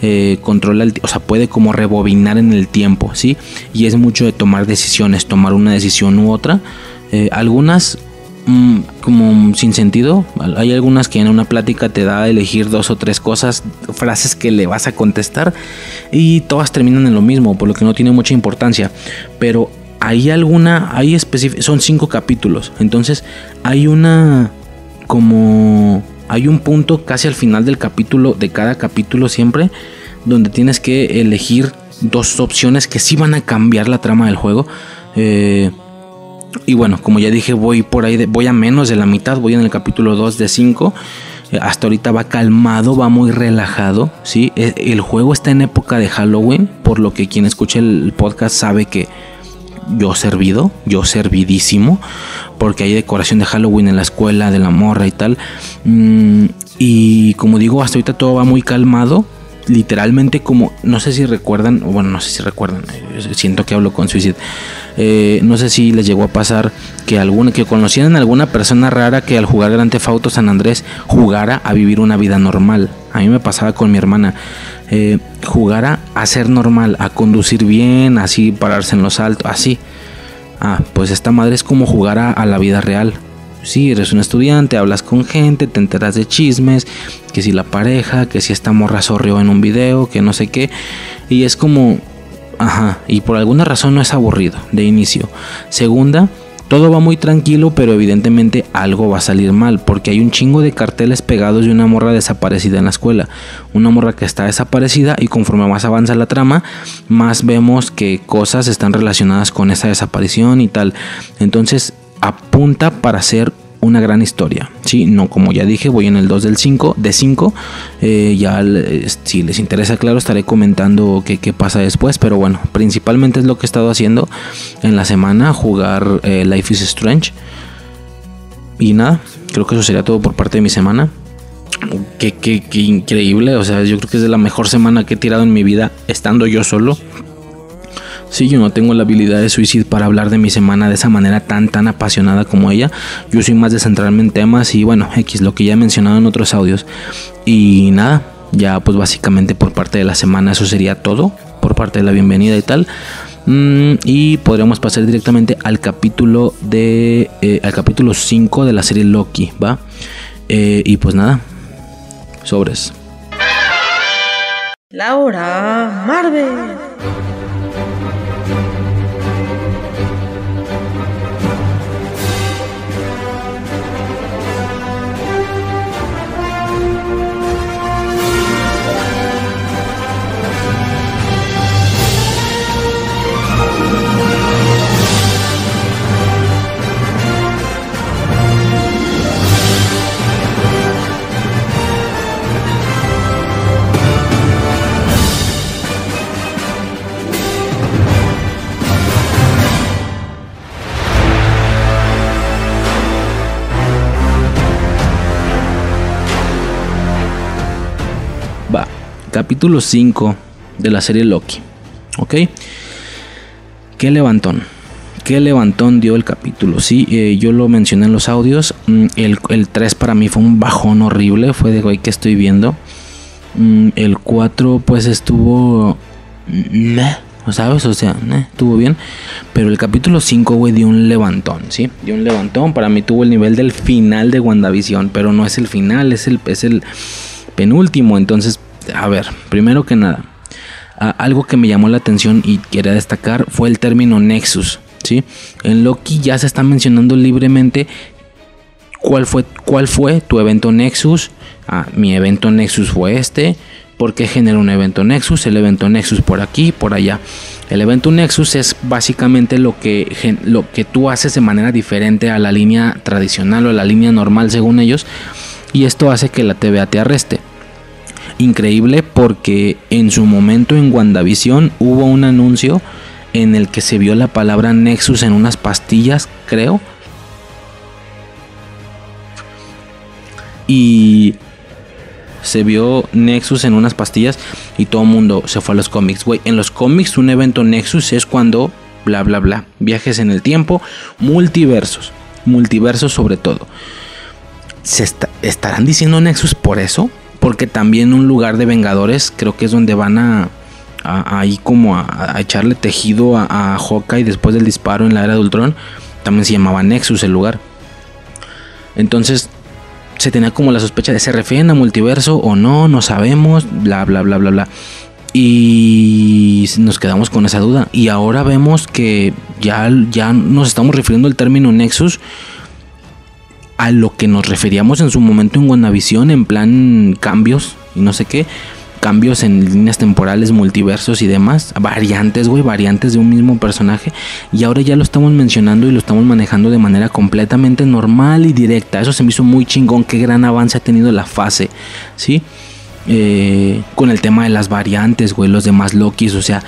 eh, 0.02 0.38
controla 0.40 0.82
el, 0.84 0.94
o 1.02 1.08
sea 1.08 1.20
puede 1.20 1.48
como 1.48 1.72
rebobinar 1.72 2.38
en 2.38 2.54
el 2.54 2.68
tiempo 2.68 3.14
sí 3.14 3.36
y 3.74 3.84
es 3.84 3.96
mucho 3.96 4.24
de 4.24 4.32
tomar 4.32 4.66
decisiones 4.66 5.26
tomar 5.26 5.52
una 5.52 5.72
decisión 5.72 6.18
u 6.18 6.32
otra 6.32 6.60
eh, 7.12 7.28
algunas 7.32 7.98
mm, 8.46 8.80
como 9.00 9.54
sin 9.54 9.72
sentido 9.72 10.24
hay 10.56 10.72
algunas 10.72 11.08
que 11.08 11.20
en 11.20 11.28
una 11.28 11.44
plática 11.44 11.88
te 11.88 12.04
da 12.04 12.22
a 12.22 12.28
elegir 12.28 12.70
dos 12.70 12.90
o 12.90 12.96
tres 12.96 13.20
cosas 13.20 13.62
frases 13.92 14.36
que 14.36 14.50
le 14.50 14.66
vas 14.66 14.86
a 14.86 14.92
contestar 14.92 15.52
y 16.12 16.40
todas 16.42 16.72
terminan 16.72 17.06
en 17.06 17.14
lo 17.14 17.22
mismo 17.22 17.56
por 17.56 17.68
lo 17.68 17.74
que 17.74 17.84
no 17.84 17.94
tiene 17.94 18.10
mucha 18.12 18.34
importancia 18.34 18.90
pero 19.38 19.70
hay 20.00 20.30
alguna, 20.30 20.90
hay 20.92 21.18
son 21.18 21.80
cinco 21.80 22.08
capítulos, 22.08 22.72
entonces 22.80 23.22
hay 23.62 23.86
una 23.86 24.50
como 25.06 26.02
hay 26.28 26.48
un 26.48 26.60
punto 26.60 27.04
casi 27.04 27.28
al 27.28 27.34
final 27.34 27.64
del 27.64 27.76
capítulo, 27.76 28.34
de 28.34 28.48
cada 28.50 28.76
capítulo 28.76 29.28
siempre, 29.28 29.70
donde 30.24 30.48
tienes 30.48 30.80
que 30.80 31.20
elegir 31.20 31.72
dos 32.00 32.40
opciones 32.40 32.86
que 32.86 32.98
sí 32.98 33.16
van 33.16 33.34
a 33.34 33.40
cambiar 33.40 33.88
la 33.88 34.00
trama 34.00 34.26
del 34.26 34.36
juego. 34.36 34.66
Eh, 35.16 35.70
y 36.66 36.74
bueno, 36.74 36.98
como 37.02 37.18
ya 37.18 37.30
dije, 37.30 37.52
voy 37.52 37.82
por 37.82 38.04
ahí, 38.04 38.24
voy 38.26 38.46
a 38.46 38.52
menos 38.52 38.88
de 38.88 38.96
la 38.96 39.06
mitad, 39.06 39.38
voy 39.38 39.54
en 39.54 39.60
el 39.60 39.70
capítulo 39.70 40.16
2 40.16 40.38
de 40.38 40.48
5. 40.48 40.94
Eh, 41.52 41.58
hasta 41.60 41.86
ahorita 41.86 42.12
va 42.12 42.24
calmado, 42.24 42.96
va 42.96 43.08
muy 43.08 43.30
relajado. 43.30 44.10
¿sí? 44.22 44.52
E, 44.56 44.74
el 44.76 45.00
juego 45.00 45.32
está 45.32 45.50
en 45.50 45.62
época 45.62 45.98
de 45.98 46.08
Halloween, 46.08 46.68
por 46.82 46.98
lo 46.98 47.12
que 47.12 47.28
quien 47.28 47.46
escuche 47.46 47.78
el 47.78 48.12
podcast 48.16 48.54
sabe 48.54 48.86
que 48.86 49.08
yo 49.96 50.14
servido, 50.14 50.70
yo 50.86 51.04
servidísimo, 51.04 52.00
porque 52.58 52.84
hay 52.84 52.94
decoración 52.94 53.40
de 53.40 53.46
Halloween 53.46 53.88
en 53.88 53.96
la 53.96 54.02
escuela, 54.02 54.50
de 54.50 54.58
la 54.58 54.70
morra 54.70 55.06
y 55.06 55.10
tal. 55.10 55.38
Mm, 55.84 56.46
y 56.78 57.34
como 57.34 57.58
digo, 57.58 57.82
hasta 57.82 57.98
ahorita 57.98 58.14
todo 58.14 58.34
va 58.34 58.44
muy 58.44 58.62
calmado. 58.62 59.24
Literalmente 59.70 60.40
como, 60.40 60.72
no 60.82 60.98
sé 60.98 61.12
si 61.12 61.24
recuerdan, 61.26 61.80
bueno, 61.80 62.10
no 62.10 62.20
sé 62.20 62.30
si 62.30 62.42
recuerdan, 62.42 62.82
eh, 62.92 63.34
siento 63.34 63.64
que 63.64 63.74
hablo 63.74 63.92
con 63.92 64.08
Suicide. 64.08 64.34
Eh, 64.96 65.40
no 65.42 65.56
sé 65.56 65.70
si 65.70 65.92
les 65.92 66.06
llegó 66.06 66.24
a 66.24 66.28
pasar 66.28 66.72
que 67.06 67.18
alguna, 67.18 67.52
que 67.52 67.64
conocieran 67.64 68.16
a 68.16 68.18
alguna 68.18 68.46
persona 68.46 68.90
rara 68.90 69.20
que 69.20 69.38
al 69.38 69.46
jugar 69.46 69.70
Grand 69.70 69.90
Theft 69.90 70.08
Auto 70.08 70.30
San 70.30 70.48
Andrés 70.48 70.84
jugara 71.06 71.60
a 71.64 71.72
vivir 71.72 72.00
una 72.00 72.16
vida 72.16 72.38
normal. 72.38 72.90
A 73.12 73.20
mí 73.20 73.28
me 73.28 73.40
pasaba 73.40 73.72
con 73.72 73.90
mi 73.92 73.98
hermana. 73.98 74.34
Eh, 74.90 75.18
jugara 75.46 76.00
a 76.14 76.26
ser 76.26 76.48
normal, 76.48 76.96
a 76.98 77.10
conducir 77.10 77.64
bien, 77.64 78.18
así 78.18 78.50
pararse 78.50 78.96
en 78.96 79.02
los 79.02 79.20
altos, 79.20 79.50
así. 79.50 79.78
Ah, 80.60 80.80
pues 80.92 81.10
esta 81.10 81.30
madre 81.30 81.54
es 81.54 81.64
como 81.64 81.86
jugar 81.86 82.18
a, 82.18 82.44
la 82.44 82.58
vida 82.58 82.80
real. 82.80 83.14
Si 83.62 83.90
eres 83.90 84.12
un 84.12 84.20
estudiante, 84.20 84.76
hablas 84.76 85.02
con 85.02 85.24
gente, 85.24 85.66
te 85.66 85.80
enteras 85.80 86.14
de 86.14 86.26
chismes, 86.26 86.86
que 87.32 87.42
si 87.42 87.52
la 87.52 87.64
pareja, 87.64 88.26
que 88.26 88.40
si 88.40 88.52
esta 88.52 88.72
morra 88.72 89.02
sorrió 89.02 89.40
en 89.40 89.48
un 89.48 89.60
video, 89.60 90.08
que 90.08 90.22
no 90.22 90.32
sé 90.32 90.46
qué. 90.46 90.70
Y 91.28 91.44
es 91.44 91.56
como, 91.56 91.98
ajá, 92.58 92.98
y 93.06 93.20
por 93.20 93.36
alguna 93.36 93.64
razón 93.64 93.94
no 93.94 94.00
es 94.00 94.14
aburrido 94.14 94.58
de 94.72 94.84
inicio. 94.84 95.28
Segunda, 95.68 96.28
todo 96.70 96.88
va 96.88 97.00
muy 97.00 97.16
tranquilo, 97.16 97.72
pero 97.72 97.92
evidentemente 97.92 98.64
algo 98.72 99.08
va 99.08 99.18
a 99.18 99.20
salir 99.20 99.52
mal, 99.52 99.80
porque 99.80 100.12
hay 100.12 100.20
un 100.20 100.30
chingo 100.30 100.60
de 100.60 100.70
carteles 100.70 101.20
pegados 101.20 101.64
de 101.64 101.72
una 101.72 101.88
morra 101.88 102.12
desaparecida 102.12 102.78
en 102.78 102.84
la 102.84 102.90
escuela. 102.90 103.28
Una 103.74 103.90
morra 103.90 104.12
que 104.12 104.24
está 104.24 104.44
desaparecida 104.44 105.16
y 105.18 105.26
conforme 105.26 105.66
más 105.66 105.84
avanza 105.84 106.14
la 106.14 106.26
trama, 106.26 106.62
más 107.08 107.44
vemos 107.44 107.90
que 107.90 108.20
cosas 108.24 108.68
están 108.68 108.92
relacionadas 108.92 109.50
con 109.50 109.72
esa 109.72 109.88
desaparición 109.88 110.60
y 110.60 110.68
tal. 110.68 110.94
Entonces 111.40 111.92
apunta 112.20 112.90
para 112.90 113.22
ser 113.22 113.52
una 113.80 114.00
gran 114.00 114.22
historia. 114.22 114.70
Sí, 114.84 115.06
no, 115.06 115.28
como 115.28 115.52
ya 115.52 115.64
dije, 115.64 115.88
voy 115.88 116.06
en 116.06 116.16
el 116.16 116.28
2 116.28 116.42
del 116.42 116.56
5, 116.56 116.94
de 116.98 117.12
5. 117.12 117.54
Eh, 118.02 118.36
ya 118.38 118.62
si 119.24 119.42
les 119.42 119.58
interesa, 119.58 119.96
claro, 119.96 120.18
estaré 120.18 120.44
comentando 120.44 121.22
qué, 121.24 121.38
qué, 121.38 121.52
pasa 121.52 121.80
después. 121.80 122.18
Pero 122.18 122.36
bueno, 122.36 122.60
principalmente 122.72 123.40
es 123.40 123.46
lo 123.46 123.56
que 123.58 123.64
he 123.64 123.68
estado 123.68 123.90
haciendo 123.90 124.28
en 124.82 124.96
la 124.96 125.04
semana, 125.04 125.52
jugar 125.52 126.20
eh, 126.22 126.44
Life 126.46 126.72
is 126.74 126.82
Strange. 126.82 127.32
Y 128.78 128.92
nada, 128.92 129.20
creo 129.52 129.66
que 129.66 129.74
eso 129.74 129.84
sería 129.84 130.02
todo 130.02 130.20
por 130.20 130.34
parte 130.34 130.58
de 130.58 130.62
mi 130.62 130.70
semana. 130.70 131.08
Qué, 132.18 132.32
qué, 132.32 132.60
qué 132.60 132.80
increíble, 132.80 133.56
o 133.56 133.64
sea, 133.64 133.82
yo 133.84 133.96
creo 133.96 134.10
que 134.10 134.18
es 134.18 134.22
de 134.22 134.28
la 134.28 134.36
mejor 134.36 134.68
semana 134.68 135.04
que 135.04 135.14
he 135.14 135.16
tirado 135.16 135.42
en 135.42 135.52
mi 135.52 135.62
vida 135.62 135.90
estando 136.08 136.46
yo 136.46 136.62
solo. 136.64 136.98
Sí, 138.30 138.48
yo 138.48 138.60
no 138.60 138.70
tengo 138.70 138.94
la 138.94 139.02
habilidad 139.02 139.40
de 139.40 139.48
suicidio 139.48 139.86
para 139.86 140.06
hablar 140.06 140.30
de 140.30 140.38
mi 140.38 140.50
semana 140.50 140.88
de 140.88 140.94
esa 140.94 141.08
manera 141.08 141.40
tan 141.40 141.68
tan 141.68 141.88
apasionada 141.88 142.44
como 142.44 142.70
ella. 142.70 142.90
Yo 143.30 143.42
soy 143.42 143.54
más 143.54 143.72
de 143.72 143.80
centrarme 143.80 144.22
en 144.22 144.30
temas 144.30 144.74
y 144.74 144.84
bueno, 144.84 145.08
X, 145.14 145.40
lo 145.40 145.54
que 145.54 145.64
ya 145.64 145.72
he 145.72 145.76
mencionado 145.76 146.18
en 146.18 146.26
otros 146.26 146.54
audios. 146.54 146.86
Y 147.44 147.90
nada, 147.92 148.22
ya 148.52 148.78
pues 148.80 148.96
básicamente 148.96 149.56
por 149.56 149.72
parte 149.72 149.98
de 149.98 150.04
la 150.04 150.14
semana 150.14 150.52
eso 150.52 150.64
sería 150.64 151.02
todo. 151.02 151.32
Por 151.60 151.74
parte 151.74 151.98
de 151.98 152.04
la 152.04 152.12
bienvenida 152.12 152.56
y 152.56 152.62
tal. 152.62 152.86
Mm, 153.46 153.94
y 154.04 154.36
podríamos 154.38 154.78
pasar 154.78 155.06
directamente 155.06 155.58
al 155.64 155.80
capítulo 155.80 156.54
de 156.60 157.30
eh, 157.42 157.60
al 157.64 157.72
capítulo 157.72 158.14
5 158.14 158.64
de 158.64 158.72
la 158.72 158.84
serie 158.84 159.04
Loki, 159.04 159.50
¿va? 159.62 159.78
Eh, 160.48 160.82
y 160.84 160.98
pues 160.98 161.16
nada, 161.16 161.40
sobres. 162.44 162.92
Laura 164.90 166.04
Marvel. 166.06 167.29
Capítulo 209.40 209.80
5 209.80 210.36
de 210.76 210.90
la 210.90 211.00
serie 211.00 211.24
Loki. 211.24 211.60
¿Ok? 212.18 212.34
¿Qué 213.96 214.10
levantón? 214.10 214.64
¿Qué 215.24 215.40
levantón 215.40 215.98
dio 215.98 216.14
el 216.14 216.24
capítulo? 216.24 216.78
Sí, 216.78 217.06
eh, 217.10 217.38
yo 217.38 217.50
lo 217.50 217.66
mencioné 217.66 218.04
en 218.04 218.12
los 218.12 218.28
audios. 218.28 218.74
Mm, 218.86 219.06
el, 219.16 219.38
el, 219.48 219.68
3 219.68 219.94
para 219.94 220.14
mí 220.14 220.28
fue 220.28 220.42
un 220.42 220.60
bajón 220.60 221.00
horrible. 221.00 221.54
Fue 221.54 221.70
de, 221.70 221.80
güey, 221.80 221.96
que 221.96 222.10
estoy 222.10 222.34
viendo? 222.34 222.76
Mm, 223.54 223.88
el 223.96 224.18
4 224.18 224.82
pues 224.84 225.06
estuvo... 225.06 225.96
¿Sabes? 227.50 227.86
O 227.86 227.94
sea, 227.94 228.14
estuvo 228.52 228.76
bien. 228.76 228.98
Pero 229.54 229.70
el 229.70 229.78
capítulo 229.78 230.20
5, 230.20 230.54
güey, 230.56 230.74
dio 230.74 230.86
un 230.86 231.08
levantón, 231.08 231.62
¿sí? 231.70 231.88
Dio 232.04 232.14
un 232.14 232.24
levantón. 232.24 232.74
Para 232.74 232.90
mí 232.90 233.00
tuvo 233.00 233.24
el 233.24 233.30
nivel 233.30 233.56
del 233.56 233.72
final 233.72 234.30
de 234.30 234.38
WandaVision. 234.38 235.08
Pero 235.08 235.32
no 235.32 235.46
es 235.46 235.56
el 235.56 235.66
final, 235.66 236.12
es 236.12 236.26
el, 236.26 236.40
es 236.44 236.62
el 236.62 236.82
penúltimo. 237.54 238.18
Entonces, 238.18 238.60
a 238.94 239.08
ver, 239.08 239.26
primero 239.48 239.84
que 239.84 239.96
nada, 239.96 240.24
algo 241.00 241.44
que 241.44 241.56
me 241.56 241.68
llamó 241.68 241.88
la 241.88 241.96
atención 241.96 242.42
y 242.44 242.58
quería 242.58 242.92
destacar 242.92 243.46
fue 243.48 243.68
el 243.68 243.78
término 243.78 244.20
Nexus. 244.20 244.80
¿sí? 245.02 245.24
En 245.64 245.82
Loki 245.82 246.20
ya 246.20 246.38
se 246.38 246.46
está 246.46 246.62
mencionando 246.62 247.16
libremente 247.16 247.86
cuál 249.00 249.26
fue, 249.26 249.44
cuál 249.64 249.88
fue 249.88 250.20
tu 250.20 250.38
evento 250.40 250.72
Nexus. 250.72 251.30
Ah, 251.66 251.86
mi 251.96 252.14
evento 252.14 252.50
Nexus 252.50 252.90
fue 252.90 253.16
este. 253.16 253.56
¿Por 253.96 254.14
qué 254.14 254.26
genera 254.26 254.58
un 254.58 254.70
evento 254.70 255.04
Nexus? 255.04 255.46
El 255.46 255.56
evento 255.56 255.88
Nexus 255.88 256.20
por 256.20 256.40
aquí, 256.40 256.72
por 256.72 256.94
allá. 256.94 257.18
El 257.70 257.80
evento 257.80 258.10
Nexus 258.10 258.54
es 258.56 258.76
básicamente 258.82 259.58
lo 259.58 259.78
que, 259.78 260.36
lo 260.42 260.70
que 260.70 260.84
tú 260.84 261.10
haces 261.10 261.34
de 261.34 261.40
manera 261.40 261.70
diferente 261.70 262.30
a 262.30 262.38
la 262.38 262.50
línea 262.50 262.96
tradicional 263.02 263.66
o 263.66 263.70
a 263.70 263.74
la 263.74 263.84
línea 263.84 264.10
normal 264.12 264.50
según 264.50 264.80
ellos. 264.80 265.06
Y 265.72 265.84
esto 265.84 266.10
hace 266.10 266.30
que 266.30 266.44
la 266.44 266.54
TVA 266.54 266.86
te 266.86 266.98
arreste 266.98 267.40
increíble 268.40 269.02
porque 269.02 269.76
en 269.90 270.10
su 270.10 270.24
momento 270.24 270.76
en 270.76 270.92
WandaVision 270.92 271.72
hubo 271.78 272.04
un 272.04 272.24
anuncio 272.24 272.80
en 273.32 273.54
el 273.54 273.68
que 273.68 273.80
se 273.80 273.98
vio 273.98 274.14
la 274.14 274.28
palabra 274.28 274.72
Nexus 274.72 275.22
en 275.22 275.32
unas 275.32 275.56
pastillas, 275.56 276.28
creo. 276.46 276.80
Y 280.66 281.34
se 282.42 282.64
vio 282.64 283.08
Nexus 283.12 283.64
en 283.64 283.74
unas 283.74 283.94
pastillas 283.94 284.38
y 284.78 284.86
todo 284.86 285.02
el 285.02 285.08
mundo 285.08 285.42
se 285.46 285.60
fue 285.60 285.74
a 285.74 285.76
los 285.76 285.88
cómics. 285.88 286.24
Güey, 286.24 286.40
en 286.44 286.56
los 286.56 286.70
cómics 286.70 287.18
un 287.18 287.30
evento 287.30 287.62
Nexus 287.62 288.12
es 288.12 288.26
cuando 288.26 288.72
bla 289.04 289.22
bla 289.22 289.38
bla, 289.38 289.64
viajes 289.78 290.18
en 290.18 290.30
el 290.30 290.42
tiempo, 290.42 290.80
multiversos. 291.18 292.12
multiversos 292.46 293.12
sobre 293.12 293.36
todo. 293.36 293.66
¿Se 294.82 295.04
estarán 295.42 295.84
diciendo 295.84 296.20
Nexus 296.22 296.54
por 296.54 296.78
eso? 296.78 297.10
Porque 297.40 297.66
también 297.66 298.12
un 298.12 298.28
lugar 298.28 298.56
de 298.56 298.66
Vengadores 298.66 299.32
creo 299.34 299.56
que 299.56 299.64
es 299.64 299.70
donde 299.70 299.94
van 299.94 300.18
a, 300.18 300.48
ahí 301.02 301.58
como 301.62 301.96
a, 301.96 302.36
echarle 302.38 302.74
tejido 302.74 303.36
a, 303.36 303.46
a 303.48 303.78
Hawkeye 303.78 304.24
después 304.24 304.54
del 304.54 304.64
disparo 304.64 305.06
en 305.06 305.14
la 305.14 305.24
era 305.24 305.34
de 305.34 305.40
Ultron. 305.40 305.74
También 306.22 306.44
se 306.44 306.52
llamaba 306.52 306.82
Nexus 306.82 307.22
el 307.22 307.32
lugar. 307.32 307.58
Entonces 308.94 309.48
se 310.20 310.30
tenía 310.30 310.50
como 310.50 310.70
la 310.70 310.80
sospecha 310.80 311.12
de 311.12 311.18
se 311.18 311.32
refieren 311.32 311.70
a 311.70 311.74
multiverso 311.74 312.36
o 312.36 312.54
no, 312.54 312.88
no 312.88 313.00
sabemos, 313.00 313.66
bla, 313.70 314.04
bla, 314.04 314.20
bla, 314.20 314.36
bla, 314.36 314.50
bla. 314.50 314.68
Y 315.32 316.68
nos 316.76 316.98
quedamos 316.98 317.30
con 317.30 317.46
esa 317.46 317.58
duda. 317.58 317.88
Y 317.92 318.08
ahora 318.08 318.42
vemos 318.42 318.86
que 318.86 319.32
ya, 319.62 319.90
ya 320.10 320.34
nos 320.34 320.68
estamos 320.68 320.94
refiriendo 320.94 321.26
al 321.26 321.36
término 321.36 321.72
Nexus 321.72 322.20
a 323.80 323.92
lo 323.92 324.14
que 324.14 324.28
nos 324.28 324.46
referíamos 324.46 325.00
en 325.00 325.10
su 325.10 325.20
momento 325.20 325.58
en 325.58 325.66
WandaVision, 325.66 326.30
en 326.30 326.44
plan 326.44 327.16
cambios 327.18 327.76
y 327.96 328.00
no 328.00 328.12
sé 328.12 328.26
qué 328.26 328.44
cambios 329.00 329.42
en 329.42 329.64
líneas 329.64 329.96
temporales, 329.96 330.52
multiversos 330.52 331.22
y 331.22 331.26
demás, 331.26 331.72
variantes, 331.80 332.46
güey, 332.46 332.62
variantes 332.62 333.14
de 333.14 333.18
un 333.18 333.30
mismo 333.30 333.56
personaje. 333.56 334.12
Y 334.52 334.64
ahora 334.64 334.82
ya 334.82 334.96
lo 334.96 335.02
estamos 335.02 335.32
mencionando 335.32 335.88
y 335.88 335.92
lo 335.92 335.98
estamos 335.98 336.22
manejando 336.26 336.68
de 336.68 336.76
manera 336.76 337.08
completamente 337.08 337.86
normal 337.86 338.44
y 338.44 338.52
directa. 338.52 339.00
Eso 339.00 339.14
se 339.14 339.22
me 339.22 339.30
hizo 339.30 339.42
muy 339.42 339.64
chingón, 339.64 340.04
qué 340.04 340.18
gran 340.18 340.44
avance 340.44 340.76
ha 340.76 340.82
tenido 340.82 341.10
la 341.12 341.24
fase, 341.24 341.70
¿sí? 342.16 342.42
Eh, 343.06 343.80
con 343.94 344.10
el 344.10 344.20
tema 344.20 344.42
de 344.42 344.50
las 344.50 344.68
variantes, 344.68 345.32
güey, 345.32 345.48
los 345.48 345.64
demás 345.64 345.94
Lokis, 345.94 346.34
o 346.34 346.42
sea, 346.42 346.62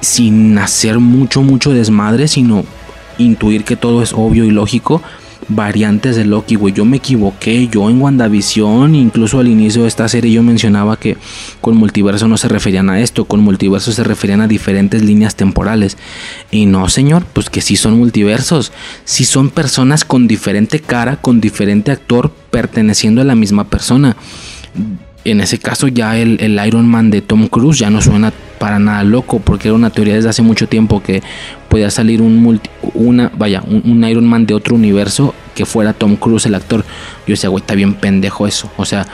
sin 0.00 0.58
hacer 0.58 0.98
mucho, 0.98 1.42
mucho 1.42 1.70
desmadre, 1.70 2.26
sino 2.26 2.64
intuir 3.18 3.62
que 3.62 3.76
todo 3.76 4.02
es 4.02 4.12
obvio 4.12 4.44
y 4.44 4.50
lógico 4.50 5.00
variantes 5.48 6.16
de 6.16 6.24
Loki, 6.24 6.54
güey. 6.54 6.74
Yo 6.74 6.84
me 6.84 6.98
equivoqué. 6.98 7.68
Yo 7.68 7.88
en 7.88 8.00
WandaVision, 8.00 8.94
incluso 8.94 9.40
al 9.40 9.48
inicio 9.48 9.82
de 9.82 9.88
esta 9.88 10.08
serie, 10.08 10.32
yo 10.32 10.42
mencionaba 10.42 10.98
que 10.98 11.16
con 11.60 11.76
multiverso 11.76 12.28
no 12.28 12.36
se 12.36 12.48
referían 12.48 12.90
a 12.90 13.00
esto. 13.00 13.24
Con 13.24 13.40
multiverso 13.40 13.92
se 13.92 14.04
referían 14.04 14.40
a 14.40 14.48
diferentes 14.48 15.02
líneas 15.02 15.34
temporales. 15.34 15.96
Y 16.50 16.66
no, 16.66 16.88
señor, 16.88 17.24
pues 17.32 17.50
que 17.50 17.60
sí 17.60 17.76
son 17.76 17.98
multiversos. 17.98 18.72
Sí 19.04 19.24
son 19.24 19.50
personas 19.50 20.04
con 20.04 20.28
diferente 20.28 20.80
cara, 20.80 21.16
con 21.16 21.40
diferente 21.40 21.90
actor, 21.90 22.30
perteneciendo 22.50 23.20
a 23.20 23.24
la 23.24 23.34
misma 23.34 23.64
persona. 23.64 24.16
En 25.24 25.40
ese 25.40 25.58
caso, 25.58 25.88
ya 25.88 26.16
el, 26.18 26.38
el 26.40 26.64
Iron 26.66 26.86
Man 26.86 27.10
de 27.10 27.20
Tom 27.20 27.48
Cruise 27.48 27.78
ya 27.78 27.90
no 27.90 28.00
suena 28.00 28.32
para 28.58 28.78
nada 28.78 29.04
loco, 29.04 29.40
porque 29.40 29.68
era 29.68 29.74
una 29.74 29.90
teoría 29.90 30.14
desde 30.14 30.28
hace 30.28 30.42
mucho 30.42 30.68
tiempo 30.68 31.02
que 31.02 31.22
podía 31.68 31.90
salir 31.90 32.22
un 32.22 32.36
multi, 32.36 32.70
una, 32.94 33.30
vaya, 33.36 33.62
un, 33.66 34.04
Iron 34.04 34.26
Man 34.26 34.46
de 34.46 34.54
otro 34.54 34.74
universo 34.74 35.34
que 35.54 35.66
fuera 35.66 35.92
Tom 35.92 36.16
Cruise 36.16 36.46
el 36.46 36.54
actor. 36.54 36.84
Yo 37.26 37.32
decía, 37.32 37.50
güey, 37.50 37.60
está 37.60 37.74
bien 37.74 37.94
pendejo 37.94 38.46
eso. 38.46 38.70
O 38.76 38.84
sea, 38.84 39.06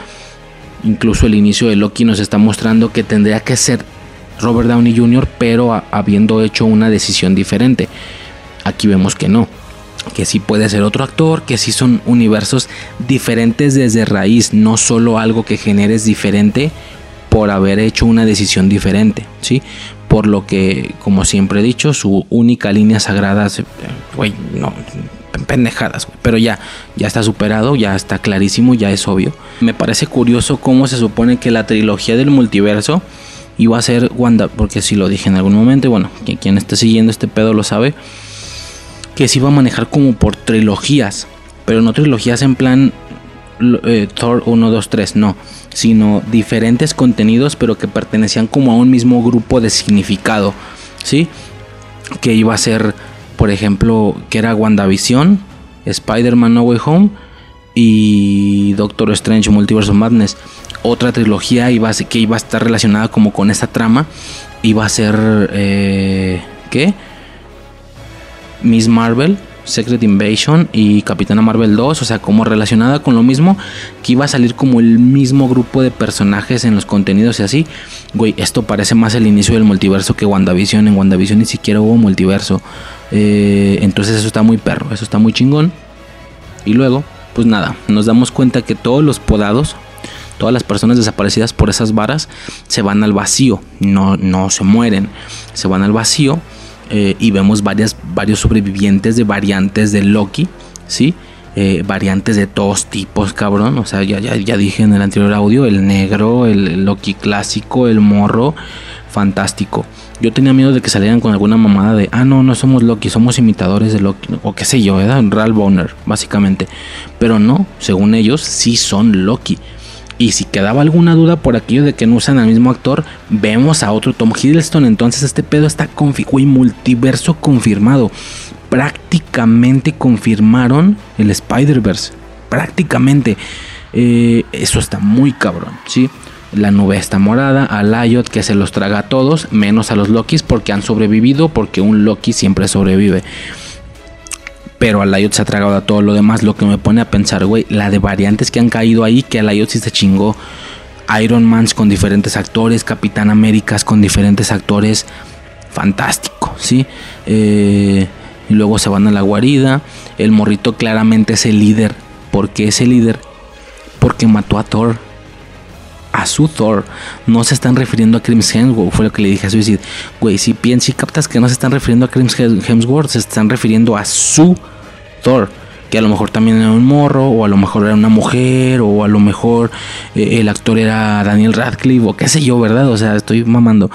incluso 0.84 1.26
el 1.26 1.34
inicio 1.34 1.68
de 1.68 1.76
Loki 1.76 2.05
nos 2.05 2.20
está 2.20 2.38
mostrando 2.38 2.92
que 2.92 3.02
tendría 3.02 3.40
que 3.40 3.57
ser 3.57 3.84
Robert 4.40 4.68
Downey 4.68 4.96
Jr., 4.96 5.28
pero 5.38 5.82
habiendo 5.90 6.42
hecho 6.42 6.64
una 6.64 6.90
decisión 6.90 7.34
diferente. 7.34 7.88
Aquí 8.64 8.86
vemos 8.86 9.14
que 9.14 9.28
no. 9.28 9.48
Que 10.14 10.26
sí 10.26 10.38
puede 10.38 10.68
ser 10.68 10.82
otro 10.82 11.02
actor, 11.02 11.42
que 11.42 11.57
sí 11.57 11.72
son 11.72 12.02
universos 12.05 12.68
diferentes 13.09 13.74
desde 13.74 14.05
raíz, 14.05 14.52
no 14.52 14.76
solo 14.76 15.18
algo 15.18 15.44
que 15.44 15.57
generes 15.57 16.05
diferente 16.05 16.70
por 17.30 17.50
haber 17.50 17.80
hecho 17.80 18.07
una 18.07 18.24
decisión 18.24 18.68
diferente, 18.68 19.26
¿sí? 19.40 19.61
Por 20.14 20.28
lo 20.28 20.46
que, 20.46 20.94
como 21.02 21.24
siempre 21.24 21.58
he 21.58 21.62
dicho, 21.64 21.92
su 21.92 22.24
única 22.30 22.70
línea 22.70 23.00
sagrada, 23.00 23.48
güey, 24.14 24.32
no, 24.54 24.72
pendejadas, 25.48 26.06
pero 26.22 26.38
ya, 26.38 26.60
ya 26.94 27.08
está 27.08 27.24
superado, 27.24 27.74
ya 27.74 27.96
está 27.96 28.20
clarísimo, 28.20 28.74
ya 28.74 28.92
es 28.92 29.08
obvio. 29.08 29.32
Me 29.60 29.74
parece 29.74 30.06
curioso 30.06 30.58
cómo 30.58 30.86
se 30.86 30.98
supone 30.98 31.38
que 31.38 31.50
la 31.50 31.66
trilogía 31.66 32.14
del 32.14 32.30
multiverso 32.30 33.02
iba 33.58 33.76
a 33.76 33.82
ser 33.82 34.12
Wanda, 34.14 34.46
porque 34.46 34.82
si 34.82 34.94
lo 34.94 35.08
dije 35.08 35.28
en 35.28 35.34
algún 35.34 35.54
momento, 35.54 35.90
bueno, 35.90 36.10
quien, 36.40 36.58
esté 36.58 36.76
siguiendo 36.76 37.10
este 37.10 37.26
pedo 37.26 37.52
lo 37.52 37.64
sabe, 37.64 37.92
que 39.16 39.26
se 39.26 39.40
iba 39.40 39.48
a 39.48 39.50
manejar 39.50 39.90
como 39.90 40.12
por 40.12 40.36
trilogías, 40.36 41.26
pero 41.64 41.82
no 41.82 41.92
trilogías 41.92 42.40
en 42.42 42.54
plan 42.54 42.92
eh, 43.82 44.06
Thor 44.14 44.44
1, 44.46 44.70
2, 44.70 44.88
3, 44.88 45.16
no 45.16 45.34
sino 45.75 46.22
diferentes 46.31 46.95
contenidos, 46.95 47.57
pero 47.57 47.77
que 47.77 47.89
pertenecían 47.89 48.47
como 48.47 48.72
a 48.72 48.77
un 48.77 48.91
mismo 48.91 49.22
grupo 49.22 49.61
de 49.61 49.68
significado, 49.68 50.55
¿sí? 51.03 51.29
Que 52.20 52.33
iba 52.33 52.55
a 52.55 52.59
ser, 52.59 52.95
por 53.37 53.51
ejemplo, 53.51 54.16
que 54.31 54.39
era 54.39 54.55
WandaVision, 54.55 55.41
Spider-Man 55.85 56.55
No 56.55 56.62
Way 56.62 56.79
Home 56.87 57.11
y 57.75 58.72
Doctor 58.75 59.11
Strange 59.12 59.51
Multiverse 59.51 59.93
Madness. 59.93 60.37
Otra 60.83 61.12
trilogía 61.12 61.66
que 62.09 62.18
iba 62.18 62.37
a 62.37 62.39
estar 62.39 62.62
relacionada 62.62 63.09
como 63.09 63.33
con 63.33 63.51
esta 63.51 63.66
trama, 63.66 64.07
iba 64.62 64.87
a 64.87 64.89
ser, 64.89 65.51
eh, 65.53 66.41
¿qué? 66.70 66.95
Miss 68.62 68.89
Marvel, 68.89 69.39
Secret 69.64 70.02
Invasion 70.02 70.68
y 70.72 71.02
Capitana 71.02 71.42
Marvel 71.42 71.76
2, 71.76 72.02
o 72.02 72.04
sea, 72.04 72.18
como 72.18 72.44
relacionada 72.44 73.00
con 73.00 73.14
lo 73.14 73.22
mismo, 73.22 73.56
que 74.02 74.12
iba 74.12 74.24
a 74.24 74.28
salir 74.28 74.54
como 74.54 74.80
el 74.80 74.98
mismo 74.98 75.48
grupo 75.48 75.82
de 75.82 75.90
personajes 75.90 76.64
en 76.64 76.74
los 76.74 76.86
contenidos 76.86 77.40
y 77.40 77.42
así. 77.42 77.66
Güey, 78.14 78.34
esto 78.36 78.62
parece 78.62 78.94
más 78.94 79.14
el 79.14 79.26
inicio 79.26 79.54
del 79.54 79.64
multiverso 79.64 80.14
que 80.14 80.26
WandaVision. 80.26 80.86
En 80.88 80.96
WandaVision 80.96 81.38
ni 81.38 81.46
siquiera 81.46 81.80
hubo 81.80 81.96
multiverso. 81.96 82.60
Eh, 83.10 83.78
entonces 83.82 84.16
eso 84.16 84.26
está 84.26 84.42
muy 84.42 84.58
perro, 84.58 84.92
eso 84.92 85.04
está 85.04 85.18
muy 85.18 85.32
chingón. 85.32 85.72
Y 86.64 86.74
luego, 86.74 87.04
pues 87.34 87.46
nada, 87.46 87.76
nos 87.88 88.06
damos 88.06 88.30
cuenta 88.30 88.62
que 88.62 88.74
todos 88.74 89.02
los 89.02 89.18
podados, 89.18 89.76
todas 90.38 90.52
las 90.52 90.62
personas 90.62 90.96
desaparecidas 90.96 91.52
por 91.52 91.70
esas 91.70 91.94
varas, 91.94 92.28
se 92.68 92.82
van 92.82 93.02
al 93.02 93.12
vacío, 93.12 93.60
no, 93.80 94.16
no 94.16 94.50
se 94.50 94.64
mueren, 94.64 95.08
se 95.52 95.68
van 95.68 95.82
al 95.82 95.92
vacío 95.92 96.40
eh, 96.91 97.16
y 97.18 97.30
vemos 97.30 97.62
varias, 97.62 97.97
varios 98.14 98.41
sobrevivientes 98.41 99.16
de 99.16 99.24
variantes 99.24 99.93
de 99.93 100.03
Loki, 100.03 100.49
¿sí? 100.87 101.14
Eh, 101.57 101.85
variantes 101.87 102.35
de 102.35 102.49
todos 102.49 102.87
tipos, 102.87 103.32
cabrón. 103.32 103.78
O 103.78 103.87
sea, 103.87 104.03
ya, 104.03 104.18
ya, 104.18 104.35
ya, 104.37 104.57
dije 104.57 104.82
en 104.82 104.93
el 104.93 105.03
anterior 105.03 105.32
audio, 105.32 105.66
el 105.66 105.87
negro, 105.87 106.47
el, 106.47 106.85
Loki 106.85 107.14
clásico, 107.14 107.87
el 107.87 108.01
morro, 108.01 108.55
fantástico. 109.09 109.87
Yo 110.20 110.32
tenía 110.32 110.53
miedo 110.53 110.72
de 110.72 110.80
que 110.80 110.91
salieran 110.91 111.20
con 111.20 111.32
alguna 111.32 111.57
mamada 111.57 111.95
de, 111.95 112.09
ah, 112.12 112.24
no, 112.24 112.43
no 112.43 112.55
somos 112.55 112.82
Loki, 112.82 113.09
somos 113.09 113.39
imitadores 113.39 113.93
de 113.93 114.01
Loki, 114.01 114.28
o 114.43 114.53
qué 114.53 114.64
sé 114.64 114.82
yo, 114.82 114.97
¿verdad? 114.97 115.22
Ralph 115.28 115.55
Bonner, 115.55 115.95
básicamente. 116.07 116.66
Pero 117.18 117.39
no, 117.39 117.66
según 117.78 118.14
ellos, 118.14 118.41
sí 118.41 118.76
son 118.76 119.24
Loki. 119.24 119.59
Y 120.18 120.32
si 120.32 120.44
quedaba 120.44 120.82
alguna 120.82 121.14
duda 121.14 121.36
por 121.36 121.56
aquello 121.56 121.82
de 121.82 121.94
que 121.94 122.06
no 122.06 122.16
usan 122.16 122.38
al 122.38 122.46
mismo 122.46 122.70
actor, 122.70 123.04
vemos 123.30 123.82
a 123.82 123.92
otro 123.92 124.12
Tom 124.12 124.32
Hiddleston. 124.40 124.84
Entonces 124.84 125.22
este 125.22 125.42
pedo 125.42 125.66
está 125.66 125.88
y 126.38 126.46
multiverso 126.46 127.34
confirmado. 127.34 128.10
Prácticamente 128.68 129.92
confirmaron 129.92 130.96
el 131.18 131.30
Spider-Verse. 131.30 132.12
Prácticamente. 132.48 133.36
Eh, 133.92 134.44
eso 134.52 134.80
está 134.80 134.98
muy 134.98 135.32
cabrón, 135.32 135.72
¿sí? 135.86 136.10
La 136.52 136.70
nube 136.70 136.96
está 136.96 137.18
morada, 137.18 137.64
a 137.64 137.82
Lyot 137.82 138.28
que 138.28 138.42
se 138.42 138.54
los 138.54 138.70
traga 138.70 139.00
a 139.00 139.08
todos, 139.08 139.48
menos 139.50 139.90
a 139.90 139.96
los 139.96 140.08
Lokis 140.08 140.42
porque 140.42 140.72
han 140.72 140.82
sobrevivido, 140.82 141.48
porque 141.48 141.80
un 141.80 142.04
Loki 142.04 142.32
siempre 142.32 142.68
sobrevive. 142.68 143.22
Pero 144.85 145.01
a 145.01 145.07
Lyot 145.07 145.32
se 145.32 145.41
ha 145.41 145.47
tragado 145.47 145.74
a 145.74 145.80
todo 145.80 146.03
lo 146.03 146.12
demás. 146.12 146.43
Lo 146.43 146.57
que 146.57 146.66
me 146.66 146.76
pone 146.76 147.01
a 147.01 147.11
pensar, 147.11 147.47
güey, 147.47 147.64
la 147.70 147.89
de 147.89 147.99
variantes 147.99 148.51
que 148.51 148.61
han 148.61 148.68
caído 148.68 149.03
ahí, 149.03 149.22
que 149.22 149.41
a 149.41 149.43
Lyot 149.43 149.70
sí 149.70 149.78
se 149.78 149.91
chingó. 149.91 150.37
Iron 151.22 151.43
Mans 151.43 151.72
con 151.72 151.89
diferentes 151.89 152.37
actores, 152.37 152.85
Capitán 152.85 153.30
Américas 153.30 153.82
con 153.82 154.03
diferentes 154.03 154.53
actores. 154.53 155.07
Fantástico, 155.70 156.55
¿sí? 156.59 156.85
Eh, 157.24 158.07
y 158.51 158.53
luego 158.53 158.78
se 158.78 158.91
van 158.91 159.07
a 159.07 159.11
la 159.11 159.22
guarida. 159.22 159.80
El 160.18 160.32
morrito 160.32 160.76
claramente 160.76 161.32
es 161.32 161.47
el 161.47 161.61
líder. 161.61 161.95
¿Por 162.30 162.51
qué 162.51 162.68
es 162.68 162.82
el 162.82 162.91
líder? 162.91 163.18
Porque 164.01 164.26
mató 164.26 164.59
a 164.59 164.64
Thor 164.64 164.99
a 166.14 166.26
su 166.26 166.48
Thor. 166.48 166.84
No 167.26 167.44
se 167.44 167.54
están 167.54 167.76
refiriendo 167.76 168.16
a 168.16 168.22
Crims 168.22 168.54
Hemsworth, 168.54 168.92
fue 168.92 169.04
lo 169.04 169.12
que 169.12 169.20
le 169.20 169.28
dije 169.28 169.48
a 169.48 169.50
Suicide. 169.50 169.80
Güey, 170.20 170.38
si 170.38 170.54
piensas 170.54 170.90
y 170.90 170.92
captas 170.92 171.28
que 171.28 171.40
no 171.40 171.48
se 171.48 171.54
están 171.54 171.72
refiriendo 171.72 172.06
a 172.06 172.08
Crims 172.08 172.38
Hemsworth, 172.38 173.10
se 173.10 173.18
están 173.18 173.50
refiriendo 173.50 173.96
a 173.96 174.04
su 174.04 174.56
Thor. 175.22 175.50
Que 175.90 175.98
a 175.98 176.02
lo 176.02 176.08
mejor 176.08 176.30
también 176.30 176.58
era 176.58 176.70
un 176.70 176.84
morro, 176.84 177.26
o 177.26 177.44
a 177.44 177.48
lo 177.48 177.56
mejor 177.56 177.84
era 177.84 177.94
una 177.94 178.08
mujer, 178.08 178.80
o 178.80 179.04
a 179.04 179.08
lo 179.08 179.18
mejor 179.18 179.70
eh, 180.14 180.40
el 180.40 180.48
actor 180.48 180.78
era 180.78 181.22
Daniel 181.24 181.52
Radcliffe, 181.52 182.06
o 182.06 182.16
qué 182.16 182.28
sé 182.28 182.40
yo, 182.40 182.58
¿verdad? 182.60 182.88
O 182.88 182.96
sea, 182.96 183.16
estoy 183.16 183.44
mamando. 183.44 183.90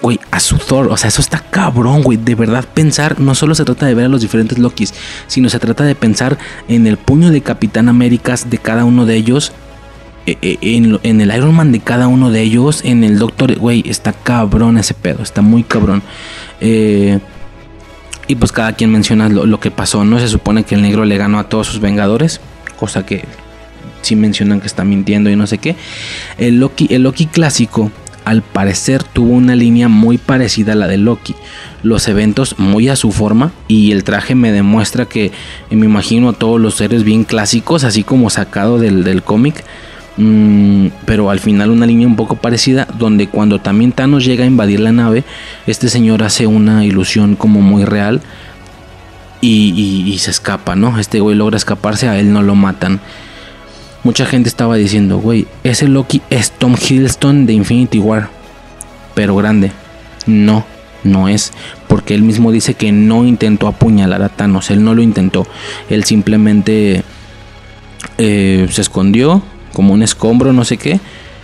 Güey, 0.00 0.20
a 0.30 0.40
su 0.40 0.56
Thor, 0.56 0.88
o 0.90 0.96
sea, 0.96 1.08
eso 1.08 1.20
está 1.20 1.38
cabrón, 1.38 2.02
güey. 2.02 2.18
De 2.18 2.34
verdad, 2.34 2.64
pensar, 2.72 3.20
no 3.20 3.34
solo 3.34 3.54
se 3.54 3.64
trata 3.64 3.86
de 3.86 3.94
ver 3.94 4.06
a 4.06 4.08
los 4.08 4.20
diferentes 4.22 4.58
Lokis, 4.58 4.94
sino 5.26 5.48
se 5.48 5.58
trata 5.58 5.84
de 5.84 5.94
pensar 5.94 6.38
en 6.68 6.86
el 6.86 6.96
puño 6.96 7.30
de 7.30 7.42
Capitán 7.42 7.88
Américas 7.88 8.48
de 8.48 8.58
cada 8.58 8.84
uno 8.84 9.04
de 9.06 9.16
ellos 9.16 9.52
eh, 10.26 10.38
eh, 10.42 10.58
en, 10.60 11.20
el 11.20 11.34
Iron 11.34 11.54
Man 11.54 11.70
de 11.70 11.78
cada 11.78 12.08
uno 12.08 12.30
de 12.30 12.42
ellos, 12.42 12.80
en 12.84 13.04
el 13.04 13.18
Doctor, 13.18 13.56
güey, 13.56 13.84
está 13.86 14.12
cabrón 14.12 14.76
ese 14.76 14.92
pedo, 14.92 15.22
está 15.22 15.40
muy 15.40 15.62
cabrón. 15.62 16.02
Eh, 16.60 17.20
Y 18.28 18.34
pues 18.34 18.50
cada 18.50 18.72
quien 18.72 18.90
menciona 18.90 19.28
lo, 19.28 19.60
que 19.60 19.70
pasó, 19.70 20.04
¿no? 20.04 20.18
Se 20.18 20.26
supone 20.26 20.64
que 20.64 20.74
el 20.74 20.82
negro 20.82 21.04
le 21.04 21.16
ganó 21.16 21.38
a 21.38 21.48
todos 21.48 21.68
sus 21.68 21.78
vengadores, 21.78 22.40
cosa 22.76 23.06
que 23.06 23.24
sí 24.02 24.16
mencionan 24.16 24.60
que 24.60 24.66
está 24.66 24.82
mintiendo 24.82 25.30
y 25.30 25.36
no 25.36 25.46
sé 25.46 25.58
qué. 25.58 25.76
El 26.36 26.58
Loki, 26.58 26.88
el 26.90 27.04
Loki 27.04 27.26
clásico, 27.26 27.92
al 28.24 28.42
parecer, 28.42 29.04
tuvo 29.04 29.32
una 29.32 29.54
línea 29.54 29.86
muy 29.86 30.18
parecida 30.18 30.72
a 30.72 30.74
la 30.74 30.88
de 30.88 30.96
Loki. 30.96 31.36
Los 31.84 32.08
eventos 32.08 32.58
muy 32.58 32.88
a 32.88 32.96
su 32.96 33.12
forma 33.12 33.52
y 33.68 33.92
el 33.92 34.02
traje 34.02 34.34
me 34.34 34.50
demuestra 34.50 35.06
que 35.06 35.30
me 35.70 35.86
imagino 35.86 36.30
a 36.30 36.32
todos 36.32 36.60
los 36.60 36.74
seres 36.74 37.04
bien 37.04 37.22
clásicos, 37.22 37.84
así 37.84 38.02
como 38.02 38.28
sacado 38.28 38.80
del 38.80 39.22
cómic. 39.22 39.62
Mm, 40.18 40.88
pero 41.04 41.30
al 41.30 41.40
final 41.40 41.70
una 41.70 41.84
línea 41.84 42.06
un 42.06 42.16
poco 42.16 42.36
parecida 42.36 42.88
donde 42.98 43.28
cuando 43.28 43.60
también 43.60 43.92
Thanos 43.92 44.24
llega 44.24 44.44
a 44.44 44.46
invadir 44.46 44.80
la 44.80 44.92
nave, 44.92 45.24
este 45.66 45.88
señor 45.88 46.22
hace 46.22 46.46
una 46.46 46.84
ilusión 46.84 47.36
como 47.36 47.60
muy 47.60 47.84
real 47.84 48.22
y, 49.42 50.16
se 50.18 50.30
escapa, 50.30 50.74
¿no? 50.74 50.98
Este 50.98 51.20
güey 51.20 51.36
logra 51.36 51.56
escaparse, 51.56 52.08
a 52.08 52.18
él 52.18 52.32
no 52.32 52.42
lo 52.42 52.54
matan. 52.54 53.00
Mucha 54.02 54.26
gente 54.26 54.48
estaba 54.48 54.76
diciendo, 54.76 55.18
güey, 55.18 55.46
ese 55.62 55.86
Loki 55.86 56.22
es 56.30 56.50
Tom 56.50 56.74
Hiddleston 56.74 57.46
de 57.46 57.52
Infinity 57.52 57.98
War, 57.98 58.30
pero 59.14 59.36
grande. 59.36 59.70
No, 60.26 60.64
no 61.04 61.28
es, 61.28 61.52
porque 61.86 62.14
él 62.14 62.22
mismo 62.22 62.50
dice 62.50 62.74
que 62.74 62.90
no 62.90 63.24
intentó 63.24 63.68
apuñalar 63.68 64.22
a 64.22 64.30
Thanos, 64.30 64.70
él 64.70 64.82
no 64.82 64.94
lo 64.94 65.02
intentó, 65.02 65.46
él 65.88 66.02
simplemente 66.04 67.04
eh, 68.18 68.66
se 68.70 68.80
escondió 68.80 69.44
como 69.76 69.92
un 69.92 70.02
escombro, 70.02 70.54
no 70.54 70.64
sé 70.64 70.78
qué, 70.78 71.00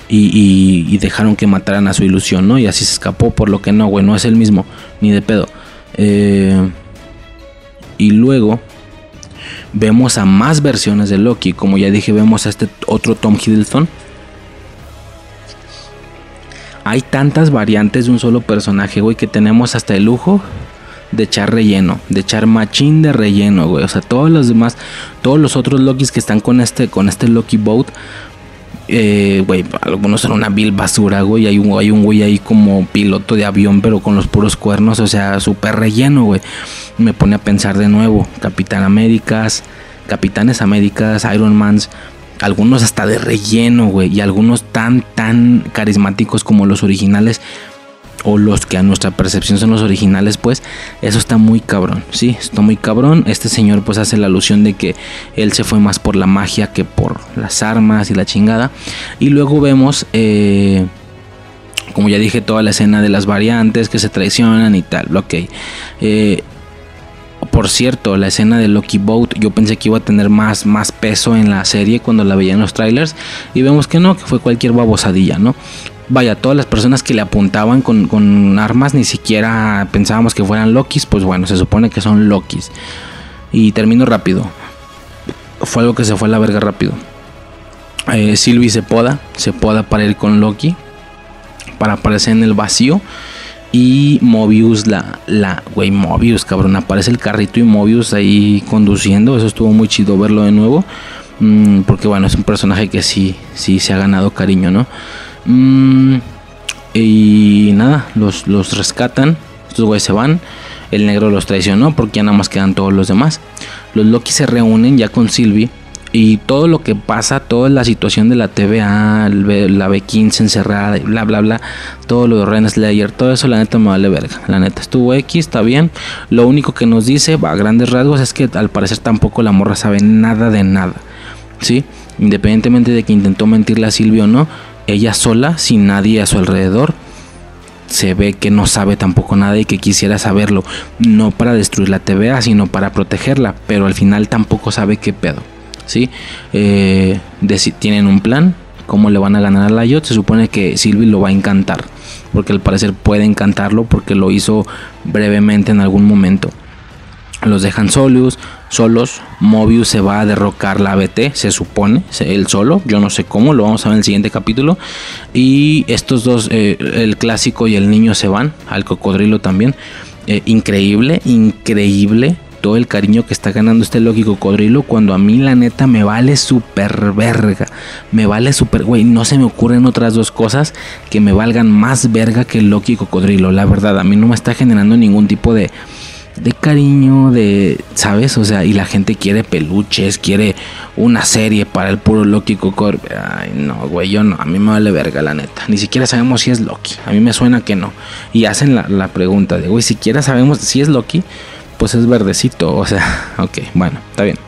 y, 0.09 0.97
dejaron 0.97 1.37
que 1.37 1.47
mataran 1.47 1.87
a 1.87 1.93
su 1.93 2.03
ilusión, 2.03 2.49
¿no? 2.49 2.59
Y 2.59 2.67
así 2.67 2.83
se 2.83 2.95
escapó, 2.95 3.31
por 3.31 3.51
lo 3.51 3.61
que 3.61 3.73
no, 3.73 3.89
güey, 3.89 4.03
no 4.03 4.17
es 4.17 4.25
el 4.25 4.37
mismo, 4.37 4.65
ni 5.03 5.11
de 5.11 5.21
pedo. 5.21 5.49
Eh, 5.99 6.71
y 7.99 8.13
luego 8.13 8.59
vemos 9.75 10.17
a 10.17 10.25
más 10.25 10.63
versiones 10.63 11.11
de 11.11 11.19
Loki, 11.19 11.53
como 11.53 11.77
ya 11.77 11.91
dije, 11.91 12.11
vemos 12.13 12.47
a 12.47 12.49
este 12.49 12.69
otro 12.87 13.17
Tom 13.17 13.37
Hiddleston. 13.37 13.87
Hay 16.85 17.03
tantas 17.03 17.51
variantes 17.51 18.07
de 18.07 18.13
un 18.13 18.19
solo 18.19 18.41
personaje, 18.41 19.03
güey, 19.03 19.15
que 19.15 19.27
tenemos 19.27 19.75
hasta 19.75 19.95
el 19.95 20.05
lujo 20.05 20.41
de 21.13 21.25
echar 21.25 21.53
relleno, 21.53 22.01
de 22.09 22.21
echar 22.21 22.47
machín 22.47 23.03
de 23.03 23.13
relleno, 23.13 23.69
güey. 23.69 23.85
O 23.85 23.89
sea, 23.89 24.01
todos 24.01 24.31
los 24.31 24.49
demás, 24.49 24.77
todos 25.21 25.39
los 25.39 25.57
otros 25.57 25.81
Lokis 25.81 26.11
que 26.11 26.21
están 26.21 26.41
con 26.41 26.61
este, 26.61 26.89
con 26.89 27.09
este 27.09 27.29
Loki 27.29 27.59
Boat, 27.59 27.89
eh, 28.89 29.45
güey, 29.47 29.65
algunos 29.81 30.21
son 30.23 30.33
una 30.33 30.49
vil 30.49 30.73
basura, 30.73 31.23
güey. 31.23 31.47
Hay 31.47 31.59
un, 31.59 31.79
hay 31.79 31.91
un 31.91 32.03
güey 32.03 32.23
ahí 32.23 32.39
como 32.39 32.85
piloto 32.87 33.37
de 33.37 33.45
avión, 33.45 33.81
pero 33.81 34.01
con 34.01 34.17
los 34.17 34.27
puros 34.27 34.57
cuernos, 34.57 34.99
o 35.01 35.07
sea, 35.07 35.39
súper 35.41 35.77
relleno, 35.77 36.25
güey. 36.25 36.41
Me 36.99 37.13
pone 37.13 37.37
a 37.37 37.39
pensar 37.39 37.79
de 37.79 37.89
nuevo, 37.89 38.27
Capitán 38.41 38.83
Américas, 38.83 39.63
Capitanes 40.09 40.63
Américas, 40.63 41.27
Iron 41.33 41.55
Mans, 41.55 41.91
algunos 42.41 42.83
hasta 42.83 43.07
de 43.07 43.19
relleno, 43.19 43.87
güey, 43.87 44.13
y 44.13 44.21
algunos 44.21 44.65
tan, 44.65 45.05
tan 45.15 45.65
carismáticos 45.73 46.43
como 46.45 46.67
los 46.67 46.83
originales 46.83 47.41
o 48.25 48.39
los 48.39 48.67
que 48.67 48.77
a 48.77 48.83
nuestra 48.83 49.11
percepción 49.11 49.59
son 49.59 49.71
los 49.71 49.83
originales, 49.83 50.37
pues 50.37 50.63
eso 51.01 51.19
está 51.19 51.37
muy 51.39 51.61
cabrón, 51.61 52.05
sí, 52.11 52.37
está 52.39 52.61
muy 52.61 52.77
cabrón. 52.77 53.25
Este 53.27 53.49
señor 53.49 53.83
pues 53.83 53.99
hace 53.99 54.17
la 54.17 54.27
alusión 54.27 54.65
de 54.65 54.75
que 54.75 54.95
él 55.37 55.53
se 55.53 55.65
fue 55.65 55.81
más 55.81 55.99
por 55.99 56.17
la 56.17 56.27
magia 56.27 56.73
que 56.73 56.85
por 56.85 57.21
las 57.37 57.63
armas 57.63 58.11
y 58.11 58.15
la 58.15 58.25
chingada. 58.25 58.71
Y 59.19 59.31
luego 59.31 59.61
vemos, 59.61 60.07
eh, 60.13 60.87
como 61.95 62.09
ya 62.09 62.19
dije, 62.19 62.41
toda 62.41 62.63
la 62.63 62.71
escena 62.71 63.03
de 63.03 63.09
las 63.09 63.27
variantes 63.27 63.89
que 63.89 63.99
se 63.99 64.09
traicionan 64.09 64.75
y 64.75 64.83
tal, 64.83 65.17
ok. 65.17 65.35
Eh, 66.01 66.43
por 67.51 67.69
cierto, 67.69 68.17
la 68.17 68.29
escena 68.29 68.59
de 68.59 68.69
Loki 68.69 68.99
Boat, 68.99 69.35
yo 69.37 69.51
pensé 69.51 69.77
que 69.77 69.89
iba 69.89 69.99
a 69.99 70.01
tener 70.01 70.29
más, 70.29 70.65
más 70.65 70.93
peso 70.93 71.37
en 71.37 71.51
la 71.51 71.65
serie 71.65 71.99
cuando 71.99 72.23
la 72.23 72.37
veía 72.37 72.55
en 72.55 72.61
los 72.61 72.73
trailers. 72.73 73.17
Y 73.53 73.63
vemos 73.63 73.89
que 73.89 73.99
no, 73.99 74.17
que 74.17 74.25
fue 74.25 74.39
cualquier 74.39 74.73
babosadilla, 74.73 75.39
¿no? 75.39 75.57
Vaya, 76.13 76.35
todas 76.35 76.55
las 76.55 76.67
personas 76.67 77.03
que 77.03 77.15
le 77.15 77.23
apuntaban 77.23 77.81
con, 77.81 78.07
con 78.07 78.59
armas 78.59 78.93
ni 78.93 79.03
siquiera 79.03 79.89
pensábamos 79.93 80.35
que 80.35 80.45
fueran 80.45 80.75
Lokis. 80.75 81.07
Pues 81.07 81.25
bueno, 81.25 81.47
se 81.47 81.57
supone 81.57 81.89
que 81.89 82.03
son 82.03 82.29
Lokis. 82.29 82.71
Y 83.51 83.73
termino 83.73 84.05
rápido. 84.05 84.47
Fue 85.63 85.83
algo 85.83 85.95
que 85.95 86.05
se 86.05 86.15
fue 86.15 86.29
a 86.29 86.31
la 86.31 86.39
verga 86.39 86.61
rápido. 86.61 86.93
Eh, 88.13 88.37
Sylvie 88.37 88.69
se 88.69 88.83
poda, 88.83 89.21
se 89.39 89.55
poda 89.55 89.85
para 89.85 90.05
ir 90.05 90.17
con 90.17 90.39
Loki. 90.39 90.77
Para 91.79 91.95
aparecer 91.95 92.33
en 92.33 92.43
el 92.43 92.53
vacío. 92.53 93.01
Y 93.73 94.19
Mobius, 94.21 94.87
la, 94.87 95.19
la, 95.27 95.63
güey, 95.75 95.91
Mobius, 95.91 96.45
cabrón, 96.45 96.77
aparece 96.77 97.11
el 97.11 97.17
carrito 97.17 97.59
y 97.59 97.63
Mobius 97.63 98.13
ahí 98.13 98.63
conduciendo. 98.69 99.39
Eso 99.39 99.47
estuvo 99.47 99.73
muy 99.73 99.89
chido 99.89 100.19
verlo 100.19 100.43
de 100.43 100.53
nuevo. 100.53 100.85
Mm, 101.41 101.83
porque 101.83 102.07
bueno, 102.07 102.27
es 102.27 102.35
un 102.35 102.43
personaje 102.43 102.89
que 102.89 103.03
sí, 103.03 103.35
sí 103.55 103.81
se 103.81 103.95
ha 103.95 103.97
ganado 103.97 104.33
cariño, 104.33 104.71
¿no? 104.71 104.87
Mm, 105.45 106.17
y 106.95 107.71
nada, 107.75 108.07
los, 108.15 108.47
los 108.47 108.77
rescatan. 108.77 109.37
Estos 109.69 109.85
güeyes 109.85 110.03
se 110.03 110.13
van. 110.13 110.41
El 110.91 111.07
negro 111.07 111.31
los 111.31 111.47
traicionó 111.47 111.97
porque 111.97 112.17
ya 112.17 112.23
nada 112.23 112.37
más 112.37 112.49
quedan 112.49 112.75
todos 112.75 112.93
los 112.93 113.09
demás. 113.09 113.41
Los 113.95 114.07
Loki 114.07 114.33
se 114.33 114.47
reúnen 114.47 114.99
ya 114.99 115.09
con 115.09 115.31
Sylvie. 115.31 115.71
Y 116.15 116.37
todo 116.37 116.69
lo 116.69 116.83
que 116.83 116.95
pasa, 116.95 117.41
toda 117.41 117.71
la 117.71 117.85
situación 117.85 118.29
de 118.29 118.37
la 118.37 118.49
TVA, 118.49 119.31
la 119.31 119.89
B15 119.89 120.41
encerrada, 120.41 120.99
bla, 120.99 121.25
bla, 121.25 121.41
bla, 121.41 121.61
todo 122.07 122.29
lo 122.29 122.41
de 122.41 122.45
Ren 122.45 122.69
Slayer, 122.69 123.11
todo 123.11 123.33
eso 123.33 123.49
la 123.49 123.57
neta 123.57 123.79
me 123.79 123.89
vale 123.89 124.11
verga. 124.11 124.43
La 124.47 124.61
neta 124.61 124.83
estuvo 124.83 125.15
X, 125.15 125.47
está 125.47 125.63
bien. 125.63 125.91
Lo 126.29 126.47
único 126.47 126.75
que 126.75 126.85
nos 126.85 127.07
dice, 127.07 127.39
a 127.43 127.55
grandes 127.55 127.89
rasgos, 127.89 128.21
es 128.21 128.35
que 128.35 128.51
al 128.53 128.69
parecer 128.69 128.99
tampoco 128.99 129.43
la 129.43 129.53
morra 129.53 129.75
sabe 129.75 130.01
nada 130.03 130.51
de 130.51 130.65
nada. 130.65 130.93
¿Sí? 131.63 131.83
Independientemente 132.19 132.91
de 132.91 133.05
que 133.05 133.15
intentó 133.15 133.47
mentirle 133.47 133.87
a 133.87 133.91
Silvio 133.91 134.25
o 134.25 134.27
no, 134.27 134.49
ella 134.87 135.15
sola, 135.15 135.59
sin 135.59 135.87
nadie 135.87 136.21
a 136.21 136.27
su 136.27 136.39
alrededor, 136.39 136.95
se 137.93 138.15
ve 138.15 138.33
que 138.33 138.51
no 138.51 138.67
sabe 138.67 138.97
tampoco 138.97 139.37
nada 139.37 139.59
y 139.59 139.65
que 139.65 139.79
quisiera 139.79 140.19
saberlo. 140.19 140.65
No 140.99 141.31
para 141.31 141.53
destruir 141.53 141.91
la 141.91 141.99
TVA, 141.99 142.41
sino 142.43 142.67
para 142.67 142.93
protegerla. 142.93 143.55
Pero 143.67 143.87
al 143.87 143.95
final 143.95 144.29
tampoco 144.29 144.73
sabe 144.73 144.97
qué 144.97 145.13
pedo. 145.13 145.43
¿Sí? 145.87 146.09
Eh, 146.53 147.21
tienen 147.79 148.07
un 148.07 148.21
plan. 148.21 148.55
¿Cómo 148.87 149.11
le 149.11 149.19
van 149.19 149.37
a 149.37 149.41
ganar 149.41 149.65
a 149.65 149.71
Layot? 149.71 150.05
Se 150.05 150.15
supone 150.15 150.49
que 150.49 150.77
Sylvie 150.77 151.07
lo 151.07 151.21
va 151.21 151.29
a 151.29 151.33
encantar. 151.33 151.85
Porque 152.33 152.53
al 152.53 152.61
parecer 152.61 152.95
puede 152.95 153.25
encantarlo 153.25 153.85
porque 153.85 154.15
lo 154.15 154.31
hizo 154.31 154.67
brevemente 155.05 155.71
en 155.71 155.81
algún 155.81 156.05
momento. 156.05 156.51
Los 157.45 157.63
dejan 157.63 157.91
solos, 157.91 158.39
solos. 158.69 159.21
Mobius 159.41 159.89
se 159.89 160.01
va 160.01 160.21
a 160.21 160.27
derrocar 160.27 160.81
la 160.81 160.93
ABT, 160.93 161.35
se 161.35 161.51
supone, 161.51 162.05
él 162.21 162.47
solo. 162.47 162.83
Yo 162.85 163.01
no 163.01 163.11
sé 163.11 163.25
cómo, 163.25 163.53
lo 163.53 163.65
vamos 163.65 163.85
a 163.85 163.89
ver 163.89 163.95
en 163.95 163.99
el 163.99 164.05
siguiente 164.05 164.31
capítulo. 164.31 164.79
Y 165.35 165.85
estos 165.89 166.25
dos, 166.25 166.49
eh, 166.51 166.77
el 166.79 167.17
clásico 167.17 167.67
y 167.67 167.77
el 167.77 167.91
niño 167.91 168.15
se 168.15 168.29
van, 168.29 168.53
al 168.69 168.85
cocodrilo 168.85 169.41
también. 169.41 169.75
Eh, 170.29 170.43
increíble, 170.45 171.21
increíble 171.25 172.37
todo 172.63 172.77
el 172.77 172.87
cariño 172.87 173.27
que 173.27 173.35
está 173.35 173.53
ganando 173.53 173.85
este 173.85 174.01
Loki 174.01 174.23
cocodrilo. 174.23 174.83
Cuando 174.83 175.13
a 175.13 175.19
mí, 175.19 175.37
la 175.37 175.55
neta, 175.55 175.87
me 175.87 176.05
vale 176.05 176.37
súper 176.37 177.13
verga. 177.13 177.67
Me 178.13 178.25
vale 178.25 178.55
súper, 178.55 178.85
güey. 178.85 179.05
No 179.05 179.27
se 179.27 179.37
me 179.37 179.45
ocurren 179.45 179.85
otras 179.85 180.15
dos 180.15 180.31
cosas 180.31 180.73
que 181.11 181.21
me 181.21 181.33
valgan 181.33 181.71
más 181.71 182.13
verga 182.13 182.45
que 182.45 182.61
el 182.61 182.71
Loki 182.71 182.97
cocodrilo. 182.97 183.51
La 183.51 183.67
verdad, 183.67 183.99
a 183.99 184.05
mí 184.05 184.17
no 184.17 184.29
me 184.29 184.35
está 184.35 184.55
generando 184.55 184.97
ningún 184.97 185.27
tipo 185.27 185.53
de 185.53 185.71
de 186.37 186.53
cariño, 186.53 187.31
de, 187.31 187.79
¿sabes? 187.95 188.39
O 188.39 188.45
sea, 188.45 188.65
y 188.65 188.73
la 188.73 188.85
gente 188.85 189.15
quiere 189.15 189.45
peluches, 189.45 190.19
quiere 190.19 190.55
una 190.97 191.25
serie 191.25 191.67
para 191.67 191.91
el 191.91 191.99
puro 191.99 192.25
Loki 192.25 192.57
Cocor. 192.57 192.99
Ay, 193.11 193.53
no, 193.55 193.89
güey, 193.89 194.11
yo 194.11 194.25
no, 194.25 194.37
a 194.39 194.45
mí 194.45 194.59
me 194.59 194.71
vale 194.71 194.91
verga, 194.91 195.23
la 195.23 195.35
neta. 195.35 195.63
Ni 195.69 195.79
siquiera 195.79 196.07
sabemos 196.07 196.43
si 196.43 196.51
es 196.51 196.61
Loki. 196.61 196.95
A 197.07 197.13
mí 197.13 197.21
me 197.21 197.33
suena 197.33 197.61
que 197.61 197.77
no. 197.77 197.93
Y 198.33 198.47
hacen 198.47 198.75
la, 198.75 198.89
la 198.89 199.09
pregunta 199.09 199.59
de, 199.59 199.69
güey, 199.69 199.83
siquiera 199.83 200.23
sabemos 200.23 200.59
si 200.59 200.81
es 200.81 200.89
Loki, 200.89 201.23
pues 201.77 201.95
es 201.95 202.07
verdecito. 202.07 202.75
O 202.75 202.87
sea, 202.87 203.35
ok, 203.39 203.59
bueno, 203.75 203.99
está 204.11 204.25
bien. 204.25 204.39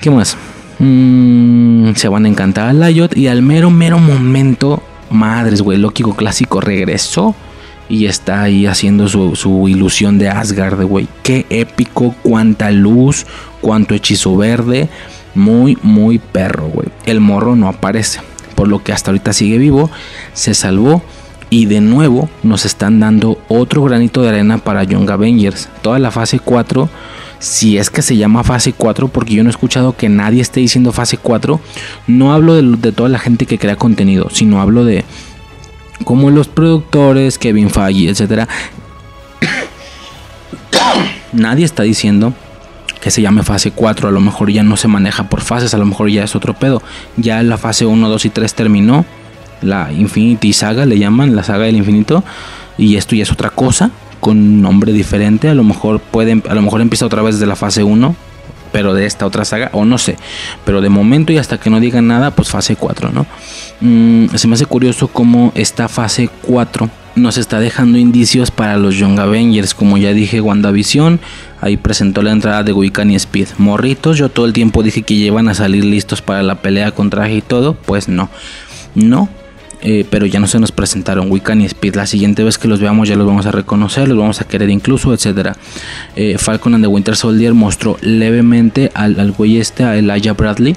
¿Qué 0.00 0.10
más? 0.10 0.36
Mm, 0.78 1.94
se 1.94 2.08
van 2.08 2.26
a 2.26 2.28
encantar 2.28 2.68
a 2.68 2.72
Layot 2.72 3.16
y 3.16 3.26
al 3.26 3.42
mero, 3.42 3.70
mero 3.70 3.98
momento, 3.98 4.82
madres, 5.10 5.62
güey, 5.62 5.78
Loki 5.78 6.04
clásico 6.04 6.60
regresó 6.60 7.34
y 7.88 8.06
está 8.06 8.42
ahí 8.42 8.66
haciendo 8.66 9.08
su, 9.08 9.34
su 9.34 9.68
ilusión 9.68 10.18
de 10.18 10.28
Asgard, 10.28 10.82
güey. 10.82 11.08
Qué 11.22 11.46
épico, 11.48 12.14
cuánta 12.22 12.70
luz, 12.70 13.26
cuánto 13.60 13.94
hechizo 13.94 14.36
verde. 14.36 14.88
Muy, 15.34 15.78
muy 15.82 16.18
perro, 16.18 16.68
güey. 16.68 16.88
El 17.06 17.20
morro 17.20 17.56
no 17.56 17.68
aparece, 17.68 18.20
por 18.54 18.68
lo 18.68 18.82
que 18.82 18.92
hasta 18.92 19.10
ahorita 19.10 19.32
sigue 19.32 19.58
vivo, 19.58 19.90
se 20.34 20.54
salvó. 20.54 21.02
Y 21.50 21.64
de 21.64 21.80
nuevo 21.80 22.28
nos 22.42 22.66
están 22.66 23.00
dando 23.00 23.40
otro 23.48 23.82
granito 23.82 24.20
de 24.20 24.28
arena 24.28 24.58
para 24.58 24.84
Young 24.84 25.10
Avengers. 25.10 25.70
Toda 25.80 25.98
la 25.98 26.10
fase 26.10 26.40
4, 26.40 26.90
si 27.38 27.78
es 27.78 27.88
que 27.88 28.02
se 28.02 28.18
llama 28.18 28.44
fase 28.44 28.74
4, 28.74 29.08
porque 29.08 29.32
yo 29.32 29.42
no 29.42 29.48
he 29.48 29.52
escuchado 29.52 29.96
que 29.96 30.10
nadie 30.10 30.42
esté 30.42 30.60
diciendo 30.60 30.92
fase 30.92 31.16
4. 31.16 31.58
No 32.06 32.34
hablo 32.34 32.54
de, 32.54 32.76
de 32.76 32.92
toda 32.92 33.08
la 33.08 33.18
gente 33.18 33.46
que 33.46 33.58
crea 33.58 33.76
contenido, 33.76 34.28
sino 34.30 34.60
hablo 34.60 34.84
de 34.84 35.06
como 36.04 36.30
los 36.30 36.48
productores, 36.48 37.38
Kevin 37.38 37.70
Feige, 37.70 38.10
etcétera, 38.10 38.48
nadie 41.32 41.64
está 41.64 41.82
diciendo 41.82 42.32
que 43.00 43.10
se 43.10 43.22
llame 43.22 43.42
fase 43.42 43.70
4, 43.70 44.08
a 44.08 44.10
lo 44.10 44.20
mejor 44.20 44.50
ya 44.50 44.62
no 44.62 44.76
se 44.76 44.88
maneja 44.88 45.28
por 45.28 45.40
fases, 45.40 45.72
a 45.74 45.78
lo 45.78 45.86
mejor 45.86 46.10
ya 46.10 46.24
es 46.24 46.34
otro 46.34 46.54
pedo. 46.54 46.82
Ya 47.16 47.42
la 47.42 47.56
fase 47.56 47.86
1, 47.86 48.08
2 48.08 48.24
y 48.24 48.30
3 48.30 48.54
terminó, 48.54 49.04
la 49.62 49.92
Infinity 49.92 50.52
Saga 50.52 50.84
le 50.84 50.98
llaman, 50.98 51.36
la 51.36 51.44
saga 51.44 51.66
del 51.66 51.76
infinito, 51.76 52.24
y 52.76 52.96
esto 52.96 53.14
ya 53.14 53.22
es 53.22 53.32
otra 53.32 53.50
cosa, 53.50 53.90
con 54.20 54.62
nombre 54.62 54.92
diferente, 54.92 55.48
a 55.48 55.54
lo 55.54 55.62
mejor 55.62 56.00
puede, 56.00 56.42
a 56.48 56.54
lo 56.54 56.62
mejor 56.62 56.80
empieza 56.80 57.06
otra 57.06 57.22
vez 57.22 57.38
de 57.38 57.46
la 57.46 57.56
fase 57.56 57.84
1, 57.84 58.16
pero 58.70 58.94
de 58.94 59.06
esta 59.06 59.26
otra 59.26 59.44
saga, 59.44 59.70
o 59.72 59.84
no 59.84 59.98
sé, 59.98 60.16
pero 60.64 60.80
de 60.80 60.88
momento 60.88 61.32
y 61.32 61.38
hasta 61.38 61.58
que 61.58 61.70
no 61.70 61.80
digan 61.80 62.06
nada, 62.06 62.30
pues 62.30 62.48
fase 62.48 62.76
4, 62.76 63.10
¿no? 63.12 63.26
Mm, 63.80 64.34
se 64.34 64.48
me 64.48 64.54
hace 64.54 64.66
curioso 64.66 65.08
cómo 65.08 65.52
esta 65.54 65.88
fase 65.88 66.28
4 66.42 66.90
nos 67.18 67.36
está 67.36 67.58
dejando 67.60 67.98
indicios 67.98 68.50
para 68.50 68.76
los 68.76 68.96
Young 68.96 69.18
Avengers, 69.18 69.74
como 69.74 69.98
ya 69.98 70.12
dije, 70.12 70.40
WandaVision, 70.40 71.20
ahí 71.60 71.76
presentó 71.76 72.22
la 72.22 72.32
entrada 72.32 72.62
de 72.62 72.72
Wiccan 72.72 73.10
y 73.10 73.16
Speed. 73.16 73.48
Morritos, 73.58 74.18
yo 74.18 74.28
todo 74.28 74.46
el 74.46 74.52
tiempo 74.52 74.82
dije 74.82 75.02
que 75.02 75.14
iban 75.14 75.48
a 75.48 75.54
salir 75.54 75.84
listos 75.84 76.22
para 76.22 76.42
la 76.42 76.56
pelea 76.56 76.92
con 76.92 77.10
traje 77.10 77.34
y 77.34 77.42
todo, 77.42 77.74
pues 77.74 78.08
no, 78.08 78.30
no, 78.94 79.28
eh, 79.80 80.04
pero 80.10 80.26
ya 80.26 80.40
no 80.40 80.48
se 80.48 80.58
nos 80.58 80.72
presentaron 80.72 81.30
Wiccan 81.30 81.60
y 81.60 81.66
Speed. 81.66 81.94
La 81.94 82.06
siguiente 82.06 82.42
vez 82.42 82.58
que 82.58 82.66
los 82.66 82.80
veamos 82.80 83.08
ya 83.08 83.16
los 83.16 83.26
vamos 83.26 83.46
a 83.46 83.52
reconocer, 83.52 84.08
los 84.08 84.18
vamos 84.18 84.40
a 84.40 84.44
querer 84.44 84.70
incluso, 84.70 85.14
etc. 85.14 85.52
Eh, 86.16 86.36
Falcon 86.38 86.74
and 86.74 86.84
the 86.84 86.88
Winter 86.88 87.16
Soldier 87.16 87.54
mostró 87.54 87.96
levemente 88.00 88.90
al, 88.94 89.20
al 89.20 89.32
güey 89.32 89.58
este, 89.58 89.84
a 89.84 89.96
Elijah 89.96 90.32
Bradley, 90.32 90.76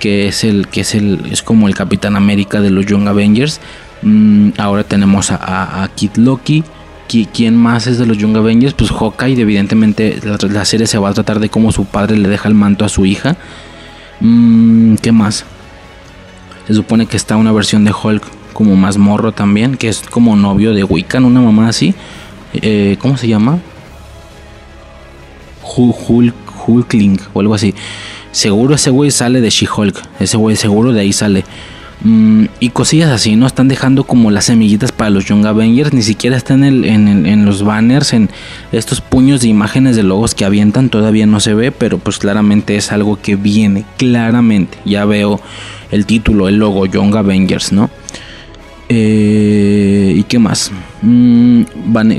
que 0.00 0.26
es 0.26 0.42
el 0.42 0.66
que 0.68 0.80
es 0.80 0.94
el 0.94 1.20
es 1.30 1.42
como 1.42 1.68
el 1.68 1.74
Capitán 1.74 2.16
América 2.16 2.60
de 2.60 2.70
los 2.70 2.86
Young 2.86 3.06
Avengers. 3.06 3.60
Mm, 4.02 4.50
ahora 4.58 4.82
tenemos 4.82 5.30
a, 5.30 5.88
Kid 5.94 6.16
Loki. 6.16 6.64
¿Quién 7.34 7.54
más 7.56 7.86
es 7.86 7.98
de 7.98 8.06
los 8.06 8.16
Young 8.16 8.36
Avengers? 8.38 8.72
Pues 8.72 8.90
Hawkeye. 8.90 9.38
Evidentemente 9.38 10.18
la, 10.24 10.38
la, 10.48 10.64
serie 10.64 10.86
se 10.86 10.96
va 10.96 11.10
a 11.10 11.12
tratar 11.12 11.40
de 11.40 11.50
cómo 11.50 11.70
su 11.70 11.84
padre 11.84 12.16
le 12.16 12.26
deja 12.26 12.48
el 12.48 12.54
manto 12.54 12.86
a 12.86 12.88
su 12.88 13.04
hija. 13.04 13.36
Mm, 14.20 14.94
¿Qué 14.96 15.12
más? 15.12 15.44
Se 16.72 16.76
supone 16.76 17.04
que 17.04 17.18
está 17.18 17.36
una 17.36 17.52
versión 17.52 17.84
de 17.84 17.92
Hulk 17.92 18.24
como 18.54 18.76
más 18.76 18.96
morro 18.96 19.32
también, 19.32 19.76
que 19.76 19.88
es 19.88 20.00
como 20.00 20.36
novio 20.36 20.72
de 20.72 20.84
Wiccan, 20.84 21.26
una 21.26 21.42
mamá 21.42 21.68
así. 21.68 21.94
Eh, 22.54 22.96
¿Cómo 22.98 23.18
se 23.18 23.28
llama? 23.28 23.58
Hulk, 25.62 26.34
Hulkling 26.66 27.20
o 27.34 27.40
algo 27.40 27.54
así. 27.54 27.74
Seguro 28.30 28.74
ese 28.74 28.88
güey 28.88 29.10
sale 29.10 29.42
de 29.42 29.50
She-Hulk. 29.50 30.02
Ese 30.18 30.38
güey 30.38 30.56
seguro 30.56 30.94
de 30.94 31.02
ahí 31.02 31.12
sale. 31.12 31.44
Mm, 32.04 32.46
y 32.58 32.70
cosillas 32.70 33.10
así, 33.10 33.36
¿no? 33.36 33.46
Están 33.46 33.68
dejando 33.68 34.04
como 34.04 34.30
las 34.30 34.46
semillitas 34.46 34.90
para 34.90 35.10
los 35.10 35.24
Young 35.26 35.46
Avengers. 35.46 35.92
Ni 35.92 36.02
siquiera 36.02 36.36
están 36.36 36.64
en, 36.64 37.44
los 37.44 37.62
banners, 37.62 38.12
en 38.12 38.30
estos 38.72 39.00
puños 39.00 39.42
de 39.42 39.48
imágenes 39.48 39.96
de 39.96 40.02
logos 40.02 40.34
que 40.34 40.44
avientan. 40.44 40.88
Todavía 40.88 41.26
no 41.26 41.40
se 41.40 41.54
ve, 41.54 41.70
pero 41.70 41.98
pues 41.98 42.18
claramente 42.18 42.76
es 42.76 42.90
algo 42.92 43.18
que 43.20 43.36
viene. 43.36 43.84
Claramente. 43.98 44.78
Ya 44.84 45.04
veo 45.04 45.40
el 45.90 46.06
título, 46.06 46.48
el 46.48 46.56
logo 46.56 46.86
Young 46.86 47.14
Avengers, 47.16 47.72
¿no? 47.72 47.90
Eh, 48.88 50.12
¿Y 50.16 50.24
qué 50.24 50.38
más? 50.38 50.70
Mm, 51.02 51.62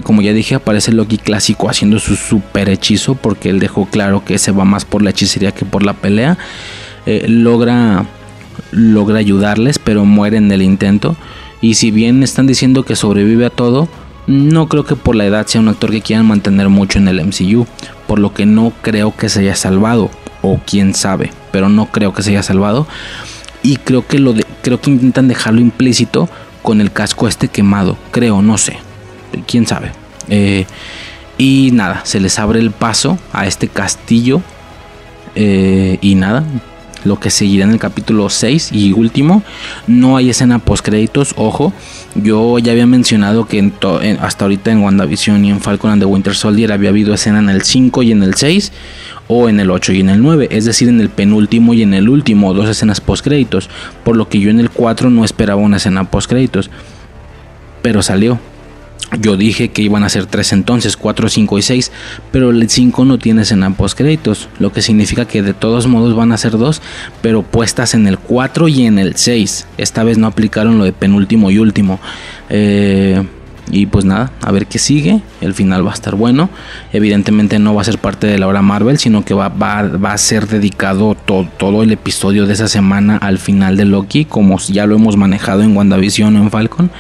como 0.02 0.22
ya 0.22 0.34
dije, 0.34 0.56
aparece 0.56 0.92
Loki 0.92 1.18
clásico 1.18 1.70
haciendo 1.70 2.00
su 2.00 2.16
super 2.16 2.70
hechizo 2.70 3.16
porque 3.16 3.50
él 3.50 3.60
dejó 3.60 3.86
claro 3.86 4.24
que 4.26 4.40
se 4.40 4.52
va 4.52 4.66
más 4.66 4.84
por 4.86 5.04
la 5.04 5.12
hechicería 5.12 5.52
que 5.52 5.66
por 5.66 5.84
la 5.84 5.94
pelea. 5.94 6.38
Eh, 7.06 7.26
logra, 7.28 8.06
logra 8.74 9.20
ayudarles, 9.20 9.80
pero 9.80 10.06
muere 10.06 10.38
en 10.38 10.52
el 10.52 10.62
intento. 10.62 11.16
Y 11.62 11.76
si 11.76 11.92
bien 11.92 12.24
están 12.24 12.48
diciendo 12.48 12.84
que 12.84 12.96
sobrevive 12.96 13.46
a 13.46 13.50
todo, 13.50 13.88
no 14.28 14.68
creo 14.68 14.86
que 14.86 14.96
por 14.96 15.16
la 15.16 15.26
edad 15.26 15.48
sea 15.48 15.62
un 15.62 15.70
actor 15.70 15.92
que 15.92 16.02
quieran 16.02 16.26
mantener 16.26 16.70
mucho 16.70 17.00
en 17.00 17.08
el 17.08 17.24
MCU. 17.26 17.66
Por 18.08 18.20
lo 18.20 18.34
que 18.34 18.46
no 18.46 18.74
creo 18.82 19.16
que 19.16 19.30
se 19.30 19.42
haya 19.42 19.56
salvado. 19.56 20.10
O 20.42 20.60
quién 20.66 20.94
sabe. 20.94 21.32
Pero 21.52 21.70
no 21.70 21.86
creo 21.86 22.14
que 22.14 22.24
se 22.24 22.32
haya 22.32 22.44
salvado. 22.44 22.88
Y 23.62 23.78
creo 23.78 24.06
que 24.06 24.20
lo 24.20 24.34
de, 24.34 24.46
creo 24.62 24.82
que 24.82 24.92
intentan 24.92 25.28
dejarlo 25.30 25.62
implícito 25.62 26.28
con 26.62 26.82
el 26.82 26.92
casco 26.92 27.28
este 27.28 27.50
quemado, 27.50 27.98
creo, 28.12 28.42
no 28.42 28.58
sé, 28.58 28.78
quién 29.46 29.68
sabe. 29.68 29.92
Eh, 30.30 30.66
y 31.38 31.72
nada, 31.74 32.02
se 32.06 32.20
les 32.20 32.40
abre 32.40 32.60
el 32.60 32.72
paso 32.72 33.20
a 33.32 33.46
este 33.46 33.68
castillo. 33.68 34.42
Eh, 35.36 35.98
y 36.02 36.16
nada, 36.16 36.44
lo 37.06 37.20
que 37.20 37.30
seguirá 37.30 37.66
en 37.66 37.72
el 37.72 37.80
capítulo 37.80 38.30
6 38.30 38.72
y 38.72 38.94
último. 38.94 39.44
No 39.88 40.18
hay 40.18 40.30
escena 40.30 40.60
post 40.60 40.86
créditos, 40.86 41.34
ojo. 41.38 41.74
Yo 42.16 42.60
ya 42.60 42.72
había 42.72 42.86
mencionado 42.86 43.48
que 43.48 43.60
en 43.60 43.74
hasta 44.22 44.46
ahorita 44.46 44.72
en 44.72 44.84
WandaVision 44.84 45.46
y 45.46 45.52
en 45.52 45.60
Falcon 45.60 45.92
and 45.92 46.02
the 46.02 46.06
Winter 46.06 46.36
Soldier 46.36 46.72
había 46.72 46.90
habido 46.90 47.14
escena 47.14 47.40
en 47.40 47.50
el 47.50 47.64
5 47.64 48.04
y 48.04 48.12
en 48.12 48.24
el 48.24 48.36
6 48.36 48.72
o 49.28 49.50
en 49.50 49.60
el 49.60 49.72
8 49.72 49.94
y 49.94 50.00
en 50.02 50.10
el 50.10 50.22
9, 50.22 50.50
es 50.52 50.66
decir, 50.66 50.90
en 50.90 51.00
el 51.00 51.10
penúltimo 51.10 51.74
y 51.74 51.82
en 51.82 51.94
el 51.94 52.10
último, 52.10 52.54
dos 52.54 52.70
escenas 52.70 53.02
post 53.02 53.24
créditos, 53.24 53.70
por 54.04 54.18
lo 54.18 54.28
que 54.28 54.40
yo 54.40 54.50
en 54.50 54.60
el 54.60 54.70
4 54.70 55.10
no 55.10 55.24
esperaba 55.24 55.62
una 55.62 55.78
escena 55.78 56.10
post 56.10 56.30
créditos, 56.30 56.70
pero 57.82 58.02
salió. 58.02 58.40
Yo 59.20 59.38
dije 59.38 59.70
que 59.70 59.82
iban 59.82 60.04
a 60.04 60.10
ser 60.10 60.26
3 60.26 60.54
entonces, 60.54 60.98
4, 60.98 61.30
5 61.30 61.58
y 61.58 61.62
6, 61.62 61.92
pero 62.32 62.50
el 62.50 62.70
5 62.70 63.06
no 63.06 63.18
tiene 63.18 63.44
escena 63.44 63.70
post 63.72 63.98
créditos, 63.98 64.50
lo 64.60 64.72
que 64.72 64.82
significa 64.82 65.26
que 65.26 65.42
de 65.44 65.54
todos 65.54 65.88
modos 65.88 66.16
van 66.16 66.32
a 66.32 66.38
ser 66.38 66.58
2, 66.58 66.82
pero 67.22 67.44
puestas 67.44 67.94
en 67.94 68.08
el 68.08 68.18
4 68.18 68.68
y 68.68 68.86
en 68.86 68.98
el 68.98 69.16
6. 69.16 69.68
Esta 69.78 70.04
vez 70.04 70.18
no 70.18 70.28
aplicaron 70.28 70.78
lo 70.78 70.84
de 70.84 70.94
penúltimo 70.94 71.52
y 71.52 71.60
último. 71.60 72.00
Eh, 72.50 73.24
y 73.72 73.86
pues 73.86 74.04
nada, 74.04 74.32
a 74.42 74.52
ver 74.52 74.68
qué 74.68 74.78
sigue. 74.78 75.22
El 75.42 75.54
final 75.54 75.86
va 75.86 75.92
a 75.92 75.94
estar 75.94 76.16
bueno. 76.16 76.50
Evidentemente 76.92 77.60
no 77.60 77.74
va 77.74 77.82
a 77.82 77.86
ser 77.86 77.98
parte 77.98 78.28
de 78.28 78.38
la 78.38 78.48
hora 78.48 78.62
Marvel, 78.62 78.98
sino 78.98 79.24
que 79.24 79.34
va, 79.34 79.48
va, 79.48 80.12
a 80.12 80.18
ser 80.18 80.48
dedicado 80.48 81.16
todo 81.16 81.84
el 81.84 81.92
episodio 81.92 82.46
de 82.46 82.54
esa 82.54 82.68
semana 82.68 83.18
al 83.18 83.38
final 83.40 83.78
de 83.78 83.86
Loki, 83.86 84.26
como 84.26 84.60
ya 84.60 84.86
lo 84.86 84.96
hemos 84.96 85.18
manejado 85.18 85.64
en 85.64 85.76
WandaVision 85.76 86.36
o 86.36 86.40
en 86.40 86.52
Falcon. 86.52 86.92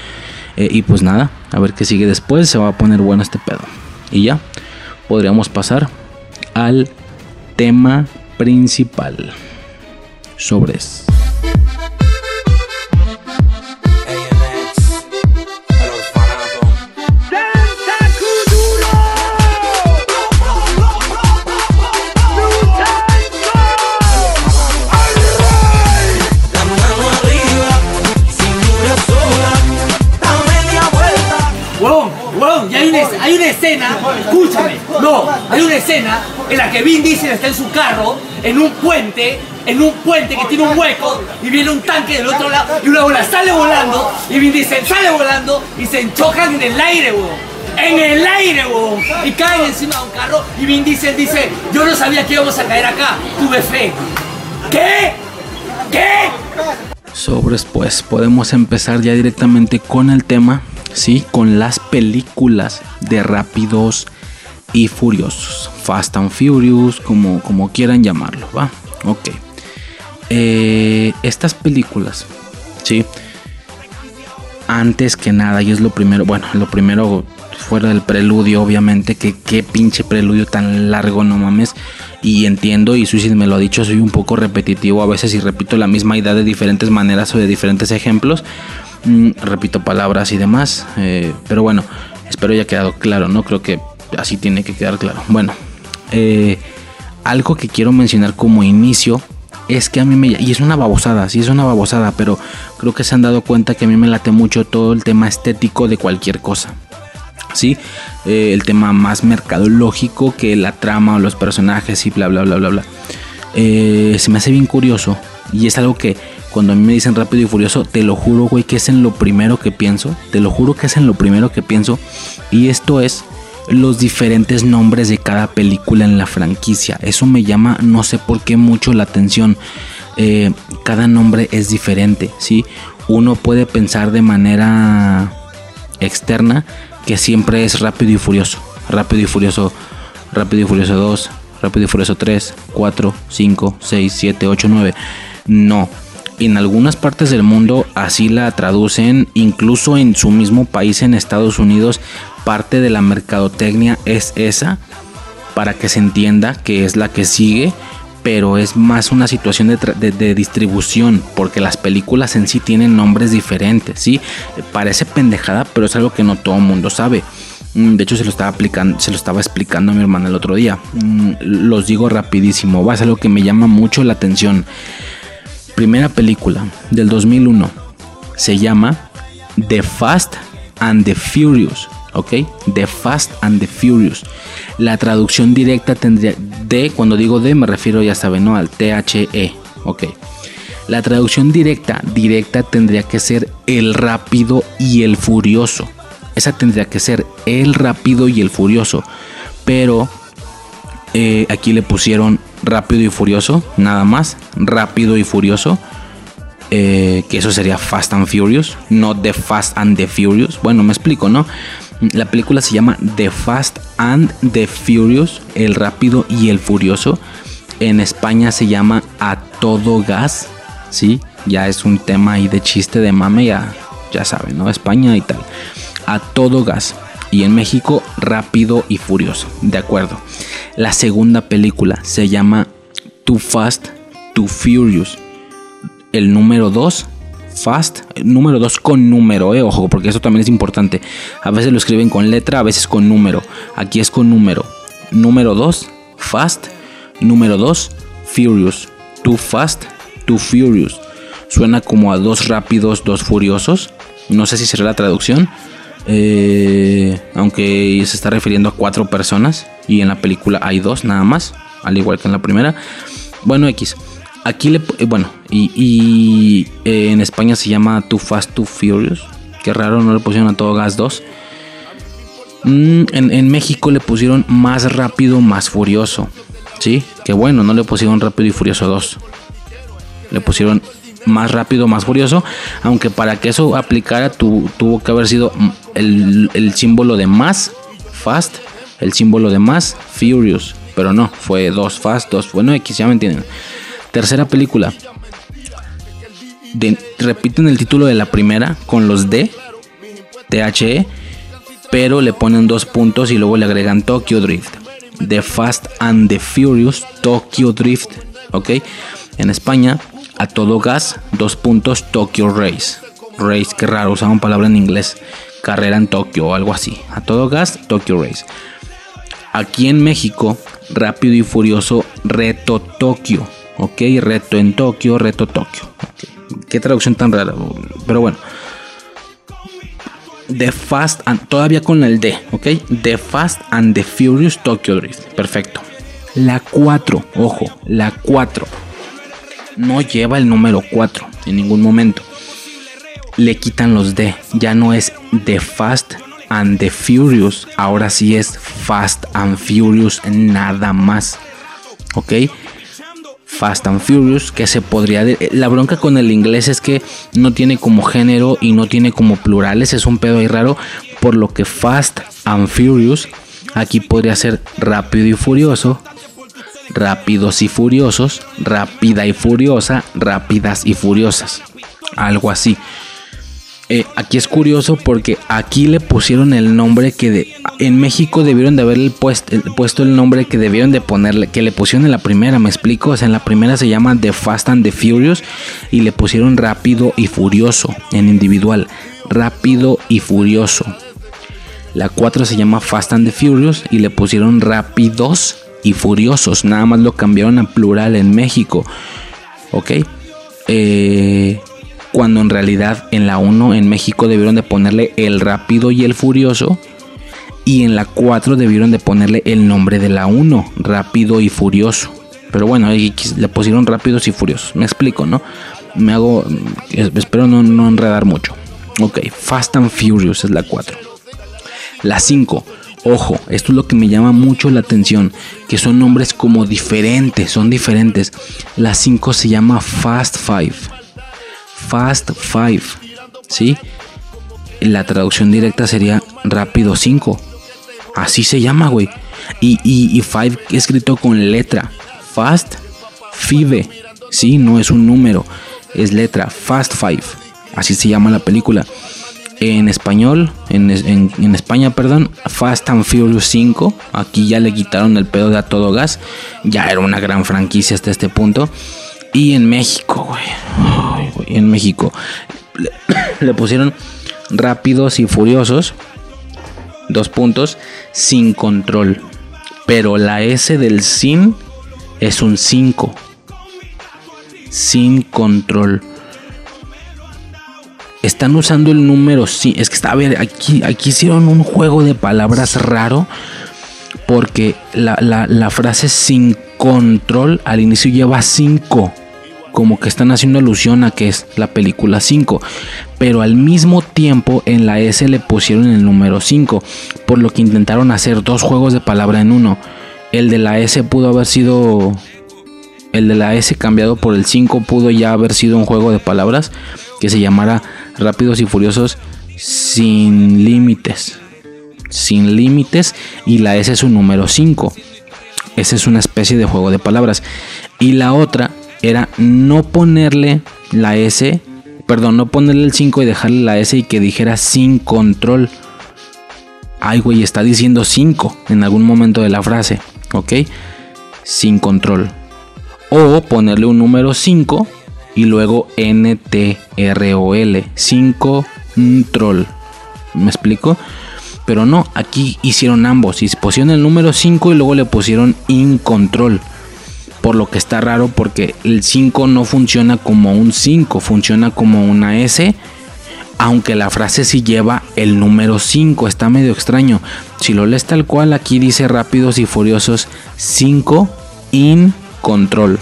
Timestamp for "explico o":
382.69-383.17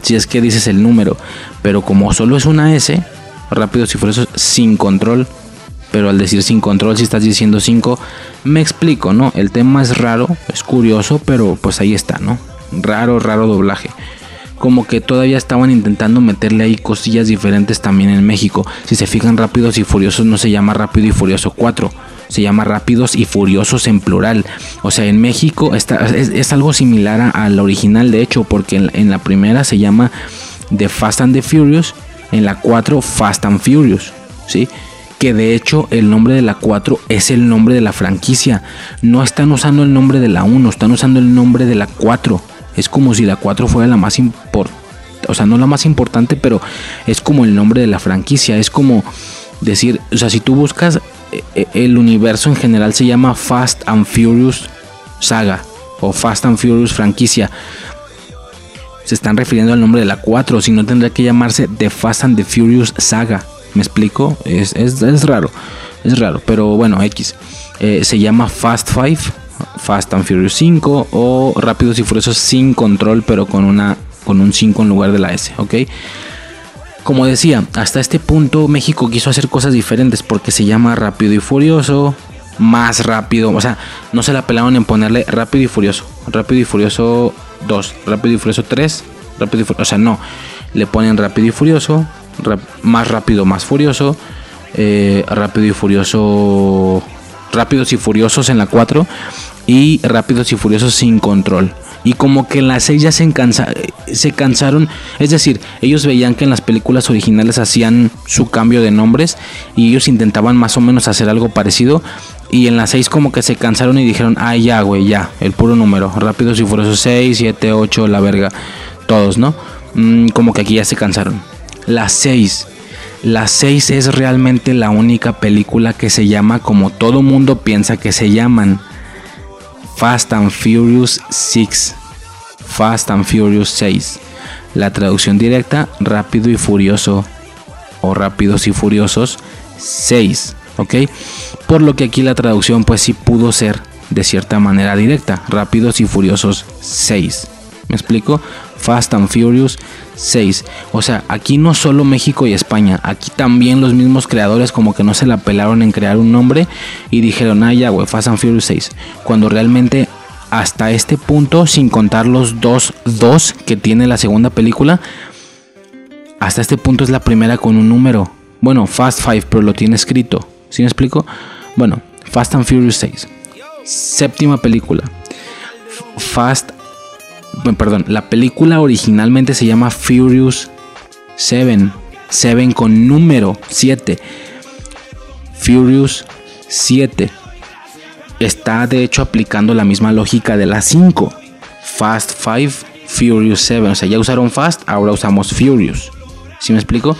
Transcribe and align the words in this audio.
Si 0.00 0.14
es 0.14 0.26
que 0.26 0.40
dices 0.40 0.66
el 0.66 0.82
número, 0.82 1.18
pero 1.60 1.82
como 1.82 2.12
solo 2.14 2.38
es 2.38 2.46
una 2.46 2.74
S, 2.74 3.02
Rápidos 3.50 3.94
y 3.94 3.98
Furiosos 3.98 4.28
sin 4.34 4.78
control. 4.78 5.26
Pero 5.90 6.08
al 6.08 6.16
decir 6.16 6.42
sin 6.42 6.62
control, 6.62 6.96
si 6.96 7.02
estás 7.02 7.22
diciendo 7.22 7.60
5, 7.60 7.98
me 8.44 8.60
explico, 8.62 9.12
¿no? 9.12 9.32
El 9.34 9.50
tema 9.50 9.82
es 9.82 9.98
raro, 9.98 10.28
es 10.52 10.62
curioso, 10.62 11.20
pero 11.22 11.58
pues 11.60 11.80
ahí 11.80 11.94
está, 11.94 12.18
¿no? 12.18 12.38
Raro, 12.72 13.18
raro 13.18 13.46
doblaje 13.46 13.90
como 14.58 14.86
que 14.86 15.00
todavía 15.00 15.38
estaban 15.38 15.70
intentando 15.70 16.20
meterle 16.20 16.64
ahí 16.64 16.76
cosillas 16.76 17.28
diferentes 17.28 17.80
también 17.80 18.10
en 18.10 18.24
México. 18.24 18.66
Si 18.84 18.96
se 18.96 19.06
fijan, 19.06 19.36
Rápidos 19.36 19.78
y 19.78 19.84
Furiosos 19.84 20.26
no 20.26 20.36
se 20.36 20.50
llama 20.50 20.74
Rápido 20.74 21.06
y 21.06 21.12
Furioso 21.12 21.52
4, 21.52 21.90
se 22.28 22.42
llama 22.42 22.64
Rápidos 22.64 23.14
y 23.14 23.24
Furiosos 23.24 23.86
en 23.86 24.00
plural. 24.00 24.44
O 24.82 24.90
sea, 24.90 25.06
en 25.06 25.20
México 25.20 25.74
está, 25.74 26.06
es, 26.06 26.52
algo 26.52 26.72
similar 26.72 27.32
al 27.34 27.58
original, 27.58 28.10
de 28.10 28.20
hecho, 28.20 28.44
porque 28.44 28.76
en, 28.76 29.10
la 29.10 29.18
primera 29.18 29.64
se 29.64 29.78
llama 29.78 30.10
The 30.76 30.88
Fast 30.88 31.20
and 31.20 31.34
the 31.34 31.42
Furious, 31.42 31.94
en 32.32 32.44
la 32.44 32.56
4 32.56 33.00
Fast 33.00 33.44
and 33.44 33.60
Furious, 33.60 34.12
¿sí? 34.46 34.68
que 35.18 35.34
de 35.34 35.56
hecho 35.56 35.88
el 35.90 36.10
nombre 36.10 36.34
de 36.34 36.42
la 36.42 36.54
4 36.54 37.00
es 37.08 37.32
el 37.32 37.48
nombre 37.48 37.74
de 37.74 37.80
la 37.80 37.92
franquicia. 37.92 38.62
No 39.02 39.22
están 39.22 39.50
usando 39.50 39.82
el 39.82 39.92
nombre 39.92 40.20
de 40.20 40.28
la 40.28 40.44
1, 40.44 40.68
están 40.68 40.92
usando 40.92 41.18
el 41.18 41.34
nombre 41.34 41.64
de 41.64 41.74
la 41.74 41.86
4 41.86 42.40
es 42.78 42.88
como 42.88 43.14
si 43.14 43.24
la 43.24 43.36
4 43.36 43.68
fuera 43.68 43.88
la 43.88 43.96
más 43.96 44.18
importante, 44.18 44.78
o 45.26 45.34
sea, 45.34 45.46
no 45.46 45.58
la 45.58 45.66
más 45.66 45.84
importante, 45.84 46.36
pero 46.36 46.60
es 47.06 47.20
como 47.20 47.44
el 47.44 47.54
nombre 47.54 47.80
de 47.80 47.86
la 47.86 47.98
franquicia, 47.98 48.56
es 48.56 48.70
como 48.70 49.04
decir, 49.60 50.00
o 50.12 50.16
sea, 50.16 50.30
si 50.30 50.40
tú 50.40 50.54
buscas 50.54 51.00
eh, 51.32 51.42
eh, 51.54 51.66
el 51.74 51.98
universo 51.98 52.48
en 52.48 52.56
general 52.56 52.94
se 52.94 53.04
llama 53.04 53.34
Fast 53.34 53.82
and 53.86 54.06
Furious 54.06 54.68
Saga 55.20 55.62
o 56.00 56.12
Fast 56.12 56.46
and 56.46 56.58
Furious 56.58 56.92
franquicia. 56.92 57.50
Se 59.04 59.14
están 59.14 59.36
refiriendo 59.36 59.72
al 59.72 59.80
nombre 59.80 60.00
de 60.00 60.06
la 60.06 60.18
4, 60.18 60.60
si 60.60 60.70
no 60.70 60.84
tendría 60.84 61.10
que 61.10 61.22
llamarse 61.22 61.66
The 61.66 61.90
Fast 61.90 62.24
and 62.24 62.36
the 62.36 62.44
Furious 62.44 62.94
Saga. 62.98 63.42
¿Me 63.74 63.82
explico? 63.82 64.36
Es, 64.44 64.74
raro, 65.22 65.50
es 66.04 66.18
raro, 66.18 66.42
pero 66.44 66.76
bueno, 66.76 67.02
X. 67.02 67.34
Eh, 67.80 68.04
se 68.04 68.18
llama 68.18 68.48
Fast 68.48 68.90
Five 68.92 69.18
Fast 69.78 70.12
and 70.14 70.24
Furious 70.24 70.54
5 70.54 71.08
o 71.12 71.54
Rápidos 71.56 71.98
y 71.98 72.02
Furiosos 72.02 72.38
sin 72.38 72.74
control, 72.74 73.22
pero 73.26 73.46
con, 73.46 73.64
una, 73.64 73.96
con 74.24 74.40
un 74.40 74.52
5 74.52 74.82
en 74.82 74.88
lugar 74.88 75.12
de 75.12 75.18
la 75.18 75.32
S, 75.32 75.52
¿ok? 75.56 75.74
Como 77.02 77.26
decía, 77.26 77.64
hasta 77.74 78.00
este 78.00 78.18
punto 78.18 78.68
México 78.68 79.08
quiso 79.08 79.30
hacer 79.30 79.48
cosas 79.48 79.72
diferentes 79.72 80.22
porque 80.22 80.50
se 80.50 80.64
llama 80.64 80.94
Rápido 80.94 81.32
y 81.32 81.40
Furioso, 81.40 82.14
más 82.58 83.06
rápido, 83.06 83.50
o 83.52 83.60
sea, 83.60 83.78
no 84.12 84.22
se 84.22 84.32
la 84.32 84.46
pelaron 84.46 84.76
en 84.76 84.84
ponerle 84.84 85.24
Rápido 85.28 85.64
y 85.64 85.68
Furioso, 85.68 86.04
Rápido 86.26 86.60
y 86.60 86.64
Furioso 86.64 87.32
2, 87.66 87.94
Rápido 88.06 88.34
y 88.34 88.38
Furioso 88.38 88.64
3, 88.64 89.04
Rápido 89.38 89.62
y 89.62 89.64
Furioso, 89.64 89.82
o 89.82 89.84
sea, 89.84 89.98
no, 89.98 90.18
le 90.74 90.86
ponen 90.86 91.16
Rápido 91.16 91.48
y 91.48 91.50
Furioso, 91.50 92.06
más 92.82 93.08
rápido, 93.08 93.44
más 93.44 93.64
furioso, 93.64 94.16
eh, 94.74 95.24
Rápido 95.28 95.66
y 95.66 95.72
Furioso 95.72 97.02
Rápidos 97.52 97.92
y 97.92 97.96
Furiosos 97.96 98.48
en 98.48 98.58
la 98.58 98.66
4 98.66 99.06
y 99.66 100.00
Rápidos 100.02 100.52
y 100.52 100.56
Furiosos 100.56 100.94
sin 100.94 101.18
control. 101.18 101.72
Y 102.04 102.14
como 102.14 102.48
que 102.48 102.60
en 102.60 102.68
las 102.68 102.84
6 102.84 103.02
ya 103.02 103.12
se, 103.12 103.32
se 104.12 104.32
cansaron, 104.32 104.88
es 105.18 105.30
decir, 105.30 105.60
ellos 105.82 106.06
veían 106.06 106.34
que 106.34 106.44
en 106.44 106.50
las 106.50 106.60
películas 106.60 107.10
originales 107.10 107.58
hacían 107.58 108.10
su 108.26 108.48
cambio 108.50 108.80
de 108.80 108.90
nombres 108.90 109.36
y 109.76 109.88
ellos 109.88 110.08
intentaban 110.08 110.56
más 110.56 110.76
o 110.76 110.80
menos 110.80 111.08
hacer 111.08 111.28
algo 111.28 111.48
parecido. 111.48 112.02
Y 112.50 112.66
en 112.66 112.76
las 112.76 112.90
6 112.90 113.10
como 113.10 113.30
que 113.30 113.42
se 113.42 113.56
cansaron 113.56 113.98
y 113.98 114.06
dijeron, 114.06 114.36
ay 114.38 114.62
ya, 114.62 114.80
güey, 114.80 115.06
ya, 115.06 115.30
el 115.40 115.52
puro 115.52 115.76
número. 115.76 116.10
Rápidos 116.16 116.58
y 116.60 116.64
Furiosos 116.64 117.00
6, 117.00 117.36
7, 117.36 117.72
8, 117.72 118.08
la 118.08 118.20
verga. 118.20 118.48
Todos, 119.06 119.36
¿no? 119.36 119.54
Mm, 119.94 120.28
como 120.28 120.52
que 120.52 120.62
aquí 120.62 120.74
ya 120.74 120.84
se 120.84 120.96
cansaron. 120.96 121.42
Las 121.86 122.12
6 122.12 122.66
la 123.22 123.48
6 123.48 123.90
es 123.90 124.14
realmente 124.14 124.74
la 124.74 124.90
única 124.90 125.40
película 125.40 125.92
que 125.92 126.08
se 126.08 126.28
llama 126.28 126.60
como 126.60 126.90
todo 126.90 127.22
mundo 127.22 127.60
piensa 127.60 127.96
que 127.96 128.12
se 128.12 128.30
llaman. 128.30 128.80
Fast 129.96 130.32
and 130.32 130.50
Furious 130.52 131.20
6. 131.30 131.94
Fast 132.64 133.10
and 133.10 133.24
Furious 133.24 133.70
6. 133.70 134.20
La 134.74 134.92
traducción 134.92 135.38
directa, 135.38 135.88
Rápido 135.98 136.48
y 136.48 136.56
Furioso. 136.56 137.24
O 138.00 138.14
Rápidos 138.14 138.68
y 138.68 138.72
Furiosos 138.72 139.38
6. 139.78 140.54
¿Ok? 140.76 140.94
Por 141.66 141.82
lo 141.82 141.96
que 141.96 142.04
aquí 142.04 142.22
la 142.22 142.36
traducción 142.36 142.84
pues 142.84 143.00
sí 143.00 143.12
pudo 143.12 143.50
ser 143.50 143.80
de 144.10 144.22
cierta 144.22 144.60
manera 144.60 144.94
directa. 144.94 145.42
Rápidos 145.48 146.00
y 146.00 146.06
Furiosos 146.06 146.64
6. 146.80 147.48
¿Me 147.88 147.96
explico? 147.96 148.40
Fast 148.78 149.14
and 149.14 149.28
Furious 149.28 149.78
6. 150.14 150.64
O 150.92 151.02
sea, 151.02 151.24
aquí 151.28 151.58
no 151.58 151.74
solo 151.74 152.04
México 152.04 152.46
y 152.46 152.52
España, 152.52 153.00
aquí 153.02 153.30
también 153.34 153.80
los 153.80 153.94
mismos 153.94 154.26
creadores 154.26 154.72
como 154.72 154.94
que 154.94 155.04
no 155.04 155.14
se 155.14 155.26
la 155.26 155.38
pelaron 155.38 155.82
en 155.82 155.92
crear 155.92 156.16
un 156.16 156.32
nombre 156.32 156.66
y 157.10 157.20
dijeron, 157.20 157.62
ah, 157.62 157.74
ya, 157.74 157.90
güey, 157.90 158.06
Fast 158.06 158.28
and 158.28 158.38
Furious 158.38 158.64
6. 158.64 158.90
Cuando 159.24 159.48
realmente 159.48 160.08
hasta 160.50 160.90
este 160.90 161.18
punto, 161.18 161.66
sin 161.66 161.88
contar 161.90 162.26
los 162.26 162.60
dos, 162.60 162.94
dos 163.04 163.54
que 163.66 163.76
tiene 163.76 164.06
la 164.06 164.16
segunda 164.16 164.50
película, 164.50 165.00
hasta 166.40 166.60
este 166.60 166.76
punto 166.76 167.04
es 167.04 167.10
la 167.10 167.20
primera 167.20 167.58
con 167.58 167.76
un 167.76 167.88
número. 167.88 168.30
Bueno, 168.60 168.86
Fast 168.86 169.20
5, 169.20 169.46
pero 169.50 169.62
lo 169.62 169.74
tiene 169.74 169.96
escrito. 169.96 170.48
¿Sí 170.70 170.82
me 170.82 170.88
explico? 170.88 171.26
Bueno, 171.76 172.00
Fast 172.24 172.54
and 172.54 172.64
Furious 172.64 172.96
6. 172.96 173.28
Séptima 173.84 174.56
película. 174.58 175.04
Fast. 176.16 176.70
Perdón, 177.76 178.04
la 178.08 178.28
película 178.28 178.80
originalmente 178.80 179.54
se 179.54 179.66
llama 179.66 179.90
Furious 179.90 180.70
7. 181.36 181.90
7 182.30 182.74
con 182.74 183.06
número 183.06 183.58
7. 183.68 184.18
Furious 185.58 186.24
7. 186.68 187.30
Está 188.40 188.86
de 188.86 189.02
hecho 189.02 189.22
aplicando 189.22 189.74
la 189.74 189.84
misma 189.84 190.12
lógica 190.12 190.56
de 190.56 190.66
la 190.66 190.82
5. 190.82 191.32
Fast 191.82 192.32
5, 192.38 192.86
Furious 193.06 193.60
7. 193.60 193.88
O 193.88 193.94
sea, 193.94 194.08
ya 194.08 194.18
usaron 194.18 194.50
Fast, 194.50 194.82
ahora 194.86 195.12
usamos 195.12 195.52
Furious. 195.52 196.10
¿Sí 196.60 196.72
me 196.72 196.78
explico? 196.78 197.16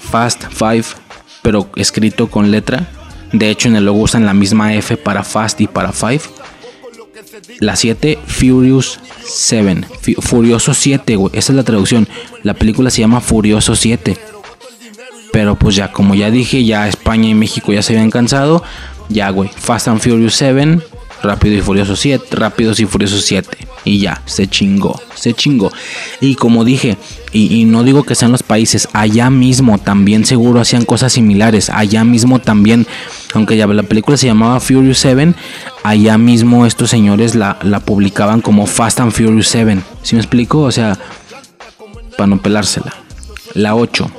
Fast 0.00 0.44
5, 0.50 0.98
pero 1.42 1.68
escrito 1.76 2.28
con 2.28 2.50
letra. 2.50 2.88
De 3.32 3.50
hecho, 3.50 3.68
en 3.68 3.76
el 3.76 3.84
logo 3.84 4.00
usan 4.00 4.24
la 4.24 4.34
misma 4.34 4.74
F 4.74 4.96
para 4.96 5.22
Fast 5.22 5.60
y 5.60 5.66
para 5.66 5.92
5. 5.92 6.24
La 7.60 7.76
7, 7.76 8.18
Furious 8.26 9.00
7. 9.24 9.86
Furioso 10.20 10.74
7, 10.74 11.16
güey. 11.16 11.30
Esa 11.34 11.52
es 11.52 11.56
la 11.56 11.64
traducción. 11.64 12.08
La 12.42 12.54
película 12.54 12.90
se 12.90 13.00
llama 13.00 13.20
Furioso 13.20 13.76
7. 13.76 14.16
Pero 15.32 15.56
pues 15.56 15.76
ya, 15.76 15.92
como 15.92 16.14
ya 16.14 16.30
dije, 16.30 16.64
ya 16.64 16.88
España 16.88 17.28
y 17.28 17.34
México 17.34 17.72
ya 17.72 17.82
se 17.82 17.94
habían 17.94 18.10
cansado. 18.10 18.62
Ya, 19.08 19.30
güey. 19.30 19.50
Fast 19.54 19.88
and 19.88 20.00
Furious 20.00 20.34
7. 20.34 20.80
Rápido 21.22 21.56
y 21.56 21.60
Furioso 21.60 21.96
7. 21.96 22.36
Rápidos 22.36 22.80
y 22.80 22.86
Furiosos 22.86 23.24
7. 23.24 23.56
Y 23.84 24.00
ya, 24.00 24.22
se 24.26 24.46
chingó. 24.46 25.00
Se 25.14 25.32
chingó. 25.34 25.72
Y 26.20 26.34
como 26.34 26.64
dije, 26.64 26.96
y, 27.32 27.64
no 27.64 27.84
digo 27.84 28.04
que 28.04 28.14
sean 28.14 28.32
los 28.32 28.42
países, 28.42 28.88
allá 28.92 29.30
mismo 29.30 29.78
también 29.78 30.24
seguro 30.24 30.60
hacían 30.60 30.84
cosas 30.84 31.12
similares. 31.12 31.70
Allá 31.70 32.04
mismo 32.04 32.38
también, 32.38 32.86
aunque 33.34 33.56
ya 33.56 33.66
la 33.66 33.82
película 33.82 34.16
se 34.16 34.26
llamaba 34.26 34.60
Furious 34.60 34.98
7, 34.98 35.34
allá 35.82 36.18
mismo 36.18 36.66
estos 36.66 36.90
señores 36.90 37.34
la, 37.34 37.58
la 37.62 37.80
publicaban 37.80 38.40
como 38.40 38.66
Fast 38.66 39.00
and 39.00 39.12
Furious 39.12 39.48
7. 39.48 39.78
¿Sí 40.02 40.14
me 40.14 40.20
explico? 40.20 40.60
O 40.60 40.72
sea, 40.72 40.98
para 42.16 42.26
no 42.26 42.40
pelársela. 42.40 42.94
La 43.54 43.74
8. 43.74 44.10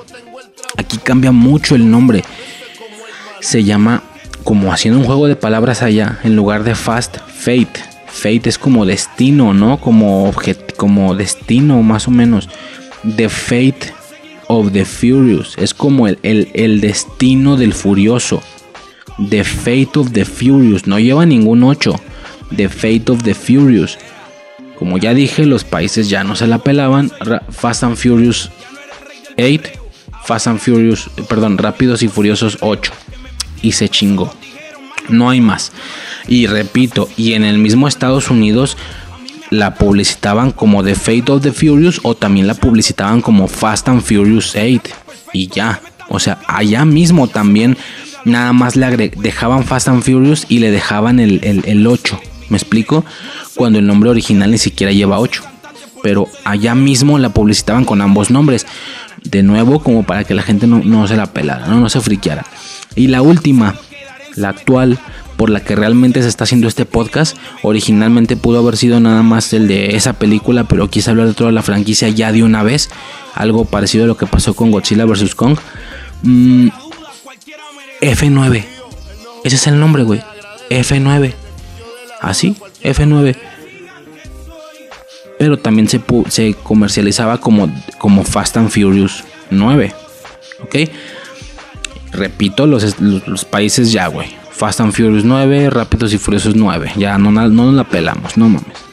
Aquí 0.77 0.97
cambia 0.97 1.31
mucho 1.31 1.75
el 1.75 1.89
nombre. 1.89 2.23
Se 3.39 3.63
llama 3.63 4.03
como 4.47 4.71
haciendo 4.71 5.01
un 5.01 5.05
juego 5.05 5.27
de 5.27 5.35
palabras 5.35 5.81
allá, 5.81 6.19
en 6.23 6.37
lugar 6.37 6.63
de 6.63 6.73
Fast, 6.73 7.17
Fate. 7.17 7.81
Fate 8.05 8.47
es 8.47 8.57
como 8.57 8.85
destino, 8.85 9.53
¿no? 9.53 9.77
Como, 9.81 10.33
como 10.77 11.15
destino, 11.15 11.83
más 11.83 12.07
o 12.07 12.11
menos. 12.11 12.47
The 13.17 13.27
Fate 13.27 13.93
of 14.47 14.71
the 14.71 14.85
Furious. 14.85 15.57
Es 15.57 15.73
como 15.73 16.07
el, 16.07 16.17
el, 16.23 16.79
destino 16.79 17.57
del 17.57 17.73
furioso. 17.73 18.41
The 19.29 19.43
Fate 19.43 19.99
of 19.99 20.13
the 20.13 20.23
Furious. 20.23 20.87
No 20.87 20.97
lleva 20.97 21.25
ningún 21.25 21.61
8. 21.61 21.99
The 22.55 22.69
Fate 22.69 23.11
of 23.11 23.23
the 23.23 23.33
Furious. 23.33 23.97
Como 24.79 24.97
ya 24.97 25.13
dije, 25.13 25.45
los 25.45 25.65
países 25.65 26.09
ya 26.09 26.23
no 26.23 26.37
se 26.37 26.47
la 26.47 26.59
pelaban. 26.59 27.11
Fast 27.49 27.83
and 27.83 27.97
Furious 27.97 28.49
8. 29.37 29.71
Fast 30.23 30.47
and 30.47 30.59
Furious, 30.59 31.09
perdón, 31.27 31.57
Rápidos 31.57 32.01
y 32.01 32.07
Furiosos 32.07 32.59
8 32.61 32.93
y 33.62 33.74
se 33.74 33.89
chingó. 33.89 34.34
No 35.10 35.30
hay 35.30 35.41
más. 35.41 35.72
Y 36.28 36.47
repito, 36.47 37.10
y 37.18 37.34
en 37.34 37.43
el 37.43 37.58
mismo 37.58 37.88
Estados 37.88 38.30
Unidos 38.30 38.78
la 39.49 39.76
publicitaban 39.76 40.51
como 40.51 40.84
The 40.84 40.95
Fate 40.95 41.32
of 41.32 41.41
the 41.41 41.51
Furious 41.51 42.01
o 42.03 42.16
también 42.16 42.47
la 42.47 42.53
publicitaban 42.53 43.22
como 43.22 43.47
Fast 43.47 43.88
and 43.88 44.01
Furious 44.01 44.55
8 44.55 44.82
y 45.34 45.47
ya. 45.47 45.82
O 46.10 46.20
sea, 46.20 46.39
allá 46.47 46.86
mismo 46.86 47.28
también 47.28 47.78
nada 48.26 48.53
más 48.53 48.76
le 48.76 48.95
dejaban 49.10 49.64
Fast 49.64 49.88
and 49.88 50.03
Furious 50.03 50.45
y 50.49 50.60
le 50.60 50.72
dejaban 50.72 51.20
el, 51.20 51.39
el, 51.43 51.88
8. 51.88 52.20
¿Me 52.49 52.58
explico? 52.58 53.05
Cuando 53.55 53.80
el 53.80 53.88
nombre 53.88 54.10
original 54.10 54.51
ni 54.51 54.58
siquiera 54.58 54.91
lleva 54.91 55.20
8. 55.20 55.43
Pero 56.03 56.28
allá 56.43 56.76
mismo 56.76 57.18
la 57.18 57.30
publicitaban 57.30 57.86
con 57.86 58.01
ambos 58.01 58.30
nombres. 58.30 58.66
De 59.24 59.43
nuevo, 59.43 59.80
como 59.82 60.03
para 60.03 60.24
que 60.24 60.34
la 60.34 60.43
gente 60.43 60.68
no, 60.68 60.80
no 60.84 61.08
se 61.08 61.18
la 61.18 61.34
pelara, 61.34 61.68
¿no? 61.68 61.80
no 61.80 61.89
se 61.89 61.99
friqueara. 61.99 62.45
Y 62.97 63.07
la 63.07 63.21
última, 63.21 63.75
la 64.35 64.49
actual, 64.49 64.97
por 65.37 65.51
la 65.51 65.61
que 65.61 65.75
realmente 65.75 66.21
se 66.23 66.27
está 66.27 66.45
haciendo 66.45 66.67
este 66.67 66.85
podcast, 66.85 67.37
originalmente 67.61 68.35
pudo 68.35 68.59
haber 68.59 68.75
sido 68.75 68.99
nada 68.99 69.21
más 69.21 69.53
el 69.53 69.67
de 69.67 69.95
esa 69.95 70.13
película, 70.13 70.63
pero 70.63 70.89
quise 70.89 71.11
hablar 71.11 71.27
de 71.27 71.35
toda 71.35 71.51
la 71.51 71.61
franquicia 71.61 72.09
ya 72.09 72.31
de 72.31 72.41
una 72.41 72.63
vez. 72.63 72.89
Algo 73.35 73.65
parecido 73.65 74.05
a 74.05 74.07
lo 74.07 74.17
que 74.17 74.25
pasó 74.25 74.55
con 74.55 74.71
Godzilla 74.71 75.05
vs. 75.05 75.35
Kong. 75.35 75.57
Mm, 76.23 76.69
F9. 78.01 78.63
Ese 79.43 79.55
es 79.55 79.67
el 79.67 79.79
nombre, 79.79 80.03
güey. 80.03 80.21
F9. 80.71 81.33
Así, 82.19 82.55
F9. 82.83 83.35
Pero 85.37 85.57
también 85.57 85.87
se, 85.87 86.01
se 86.29 86.55
comercializaba 86.55 87.39
como, 87.39 87.71
como 87.99 88.23
Fast 88.23 88.57
and 88.57 88.71
Furious 88.71 89.23
9. 89.51 89.93
¿Ok? 90.63 90.75
Repito, 92.12 92.68
los, 92.68 92.99
los, 92.99 93.45
países 93.45 93.91
ya, 93.91 94.08
güey. 94.08 94.28
Fast 94.51 94.82
and 94.82 94.93
Furious 94.93 95.24
9, 95.24 95.70
Rápidos 95.70 96.14
y 96.14 96.18
Furiosos 96.18 96.55
9. 96.55 96.93
Ya 96.97 97.18
no, 97.18 97.32
no 97.32 97.47
nos 97.49 97.74
la 97.74 97.84
pelamos, 97.84 98.38
no 98.38 98.49
mames. 98.49 98.88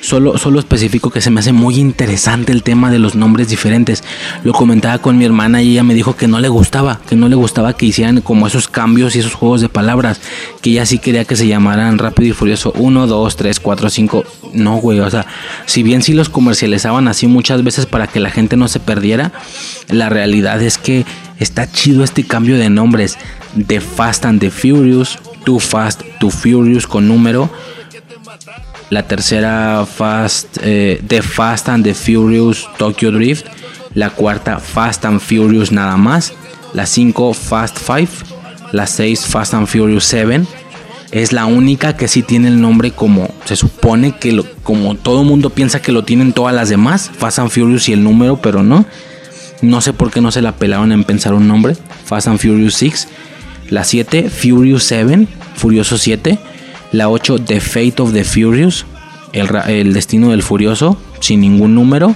Solo, 0.00 0.38
solo 0.38 0.58
específico 0.58 1.10
que 1.10 1.20
se 1.20 1.30
me 1.30 1.40
hace 1.40 1.52
muy 1.52 1.76
interesante 1.76 2.52
el 2.52 2.62
tema 2.62 2.90
de 2.90 2.98
los 2.98 3.14
nombres 3.14 3.48
diferentes. 3.48 4.02
Lo 4.44 4.54
comentaba 4.54 4.98
con 4.98 5.18
mi 5.18 5.26
hermana 5.26 5.62
y 5.62 5.72
ella 5.72 5.82
me 5.82 5.94
dijo 5.94 6.16
que 6.16 6.26
no 6.26 6.40
le 6.40 6.48
gustaba, 6.48 7.00
que 7.06 7.16
no 7.16 7.28
le 7.28 7.36
gustaba 7.36 7.74
que 7.74 7.86
hicieran 7.86 8.22
como 8.22 8.46
esos 8.46 8.66
cambios 8.66 9.14
y 9.14 9.18
esos 9.18 9.34
juegos 9.34 9.60
de 9.60 9.68
palabras. 9.68 10.20
Que 10.62 10.70
ella 10.70 10.86
sí 10.86 10.98
quería 10.98 11.26
que 11.26 11.36
se 11.36 11.46
llamaran 11.46 11.98
Rápido 11.98 12.30
y 12.30 12.32
Furioso 12.32 12.72
1, 12.76 13.06
2, 13.06 13.36
3, 13.36 13.60
4, 13.60 13.90
5. 13.90 14.24
No, 14.54 14.76
güey, 14.76 15.00
o 15.00 15.10
sea, 15.10 15.26
si 15.66 15.82
bien 15.82 16.02
sí 16.02 16.14
los 16.14 16.30
comercializaban 16.30 17.06
así 17.06 17.26
muchas 17.26 17.62
veces 17.62 17.84
para 17.84 18.06
que 18.06 18.20
la 18.20 18.30
gente 18.30 18.56
no 18.56 18.68
se 18.68 18.80
perdiera, 18.80 19.32
la 19.90 20.08
realidad 20.08 20.62
es 20.62 20.78
que 20.78 21.04
está 21.40 21.70
chido 21.70 22.04
este 22.04 22.24
cambio 22.24 22.56
de 22.56 22.70
nombres 22.70 23.18
de 23.54 23.80
Fast 23.80 24.24
and 24.26 24.40
the 24.40 24.50
Furious, 24.50 25.18
Too 25.44 25.58
Fast, 25.58 26.02
Too 26.20 26.30
Furious 26.30 26.86
con 26.86 27.08
número. 27.08 27.50
La 28.90 29.06
tercera 29.06 29.86
Fast, 29.86 30.58
eh, 30.62 31.02
The 31.06 31.22
Fast 31.22 31.68
and 31.68 31.84
the 31.84 31.94
Furious 31.94 32.68
Tokyo 32.78 33.10
Drift. 33.10 33.46
La 33.94 34.10
cuarta 34.10 34.58
Fast 34.58 35.04
and 35.04 35.20
Furious 35.20 35.72
nada 35.72 35.96
más. 35.96 36.32
La 36.74 36.86
5 36.86 37.34
Fast 37.34 37.78
5. 37.78 38.36
La 38.72 38.86
6 38.86 39.26
Fast 39.26 39.54
and 39.54 39.66
Furious 39.66 40.04
7. 40.04 40.42
Es 41.10 41.32
la 41.32 41.46
única 41.46 41.96
que 41.96 42.06
sí 42.06 42.22
tiene 42.22 42.48
el 42.48 42.60
nombre 42.60 42.92
como 42.92 43.34
se 43.44 43.56
supone 43.56 44.16
que 44.16 44.30
lo, 44.30 44.44
como 44.62 44.94
todo 44.94 45.24
mundo 45.24 45.50
piensa 45.50 45.82
que 45.82 45.90
lo 45.90 46.04
tienen 46.04 46.32
todas 46.32 46.54
las 46.54 46.68
demás. 46.68 47.10
Fast 47.16 47.40
and 47.40 47.50
Furious 47.50 47.88
y 47.88 47.92
el 47.92 48.04
número, 48.04 48.40
pero 48.40 48.62
no. 48.62 48.84
No 49.62 49.80
sé 49.80 49.92
por 49.92 50.10
qué 50.10 50.20
no 50.20 50.30
se 50.32 50.42
la 50.42 50.52
pelaron 50.52 50.92
en 50.92 51.04
pensar 51.04 51.34
un 51.34 51.46
nombre. 51.46 51.76
Fast 52.04 52.28
and 52.28 52.38
Furious 52.38 52.74
6. 52.74 53.08
La 53.68 53.84
7, 53.84 54.30
Furious 54.30 54.84
7. 54.84 55.26
Furioso 55.54 55.98
7. 55.98 56.38
La 56.92 57.08
8, 57.08 57.38
The 57.40 57.60
Fate 57.60 57.94
of 57.98 58.12
the 58.12 58.24
Furious. 58.24 58.86
El, 59.32 59.92
destino 59.92 60.30
del 60.30 60.42
Furioso. 60.42 61.00
Sin 61.20 61.40
ningún 61.40 61.74
número. 61.74 62.14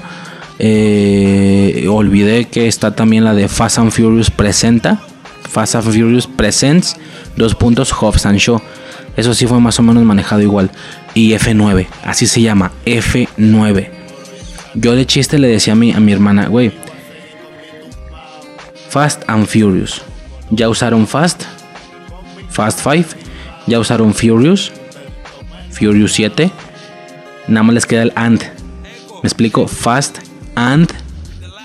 Eh, 0.59 1.86
olvidé 1.90 2.47
que 2.47 2.66
está 2.66 2.95
también 2.95 3.24
la 3.24 3.34
de 3.34 3.49
Fast 3.49 3.78
and 3.78 3.90
Furious 3.90 4.30
Presenta. 4.30 5.01
Fast 5.49 5.74
and 5.74 5.84
Furious 5.84 6.26
Presents. 6.26 6.97
Dos 7.36 7.55
puntos 7.55 7.92
Hobbs 7.92 8.24
and 8.24 8.38
Show. 8.38 8.61
Eso 9.16 9.34
sí 9.34 9.47
fue 9.47 9.61
más 9.61 9.78
o 9.78 9.82
menos 9.82 10.03
manejado 10.03 10.40
igual. 10.40 10.70
Y 11.12 11.32
F9. 11.32 11.86
Así 12.05 12.26
se 12.26 12.40
llama. 12.40 12.72
F9. 12.86 13.90
Yo 14.74 14.97
de 14.97 15.07
chiste 15.07 15.38
le 15.38 15.49
decía 15.49 15.74
a 15.74 15.76
mi, 15.76 15.92
a 15.92 16.01
mi 16.01 16.12
hermana, 16.12 16.49
güey, 16.49 16.72
Fast 18.95 19.24
and 19.26 19.49
Furious. 19.49 20.03
Ya 20.51 20.68
usaron 20.68 21.09
Fast, 21.09 21.42
Fast 22.49 22.78
5, 22.78 23.16
ya 23.66 23.80
usaron 23.80 24.14
Furious, 24.14 24.70
Furious 25.72 26.12
7. 26.12 26.53
Nada 27.49 27.64
más 27.64 27.74
les 27.74 27.86
queda 27.86 28.03
el 28.05 28.12
and. 28.14 28.40
Me 29.20 29.26
explico, 29.26 29.66
Fast 29.66 30.18
and, 30.55 30.88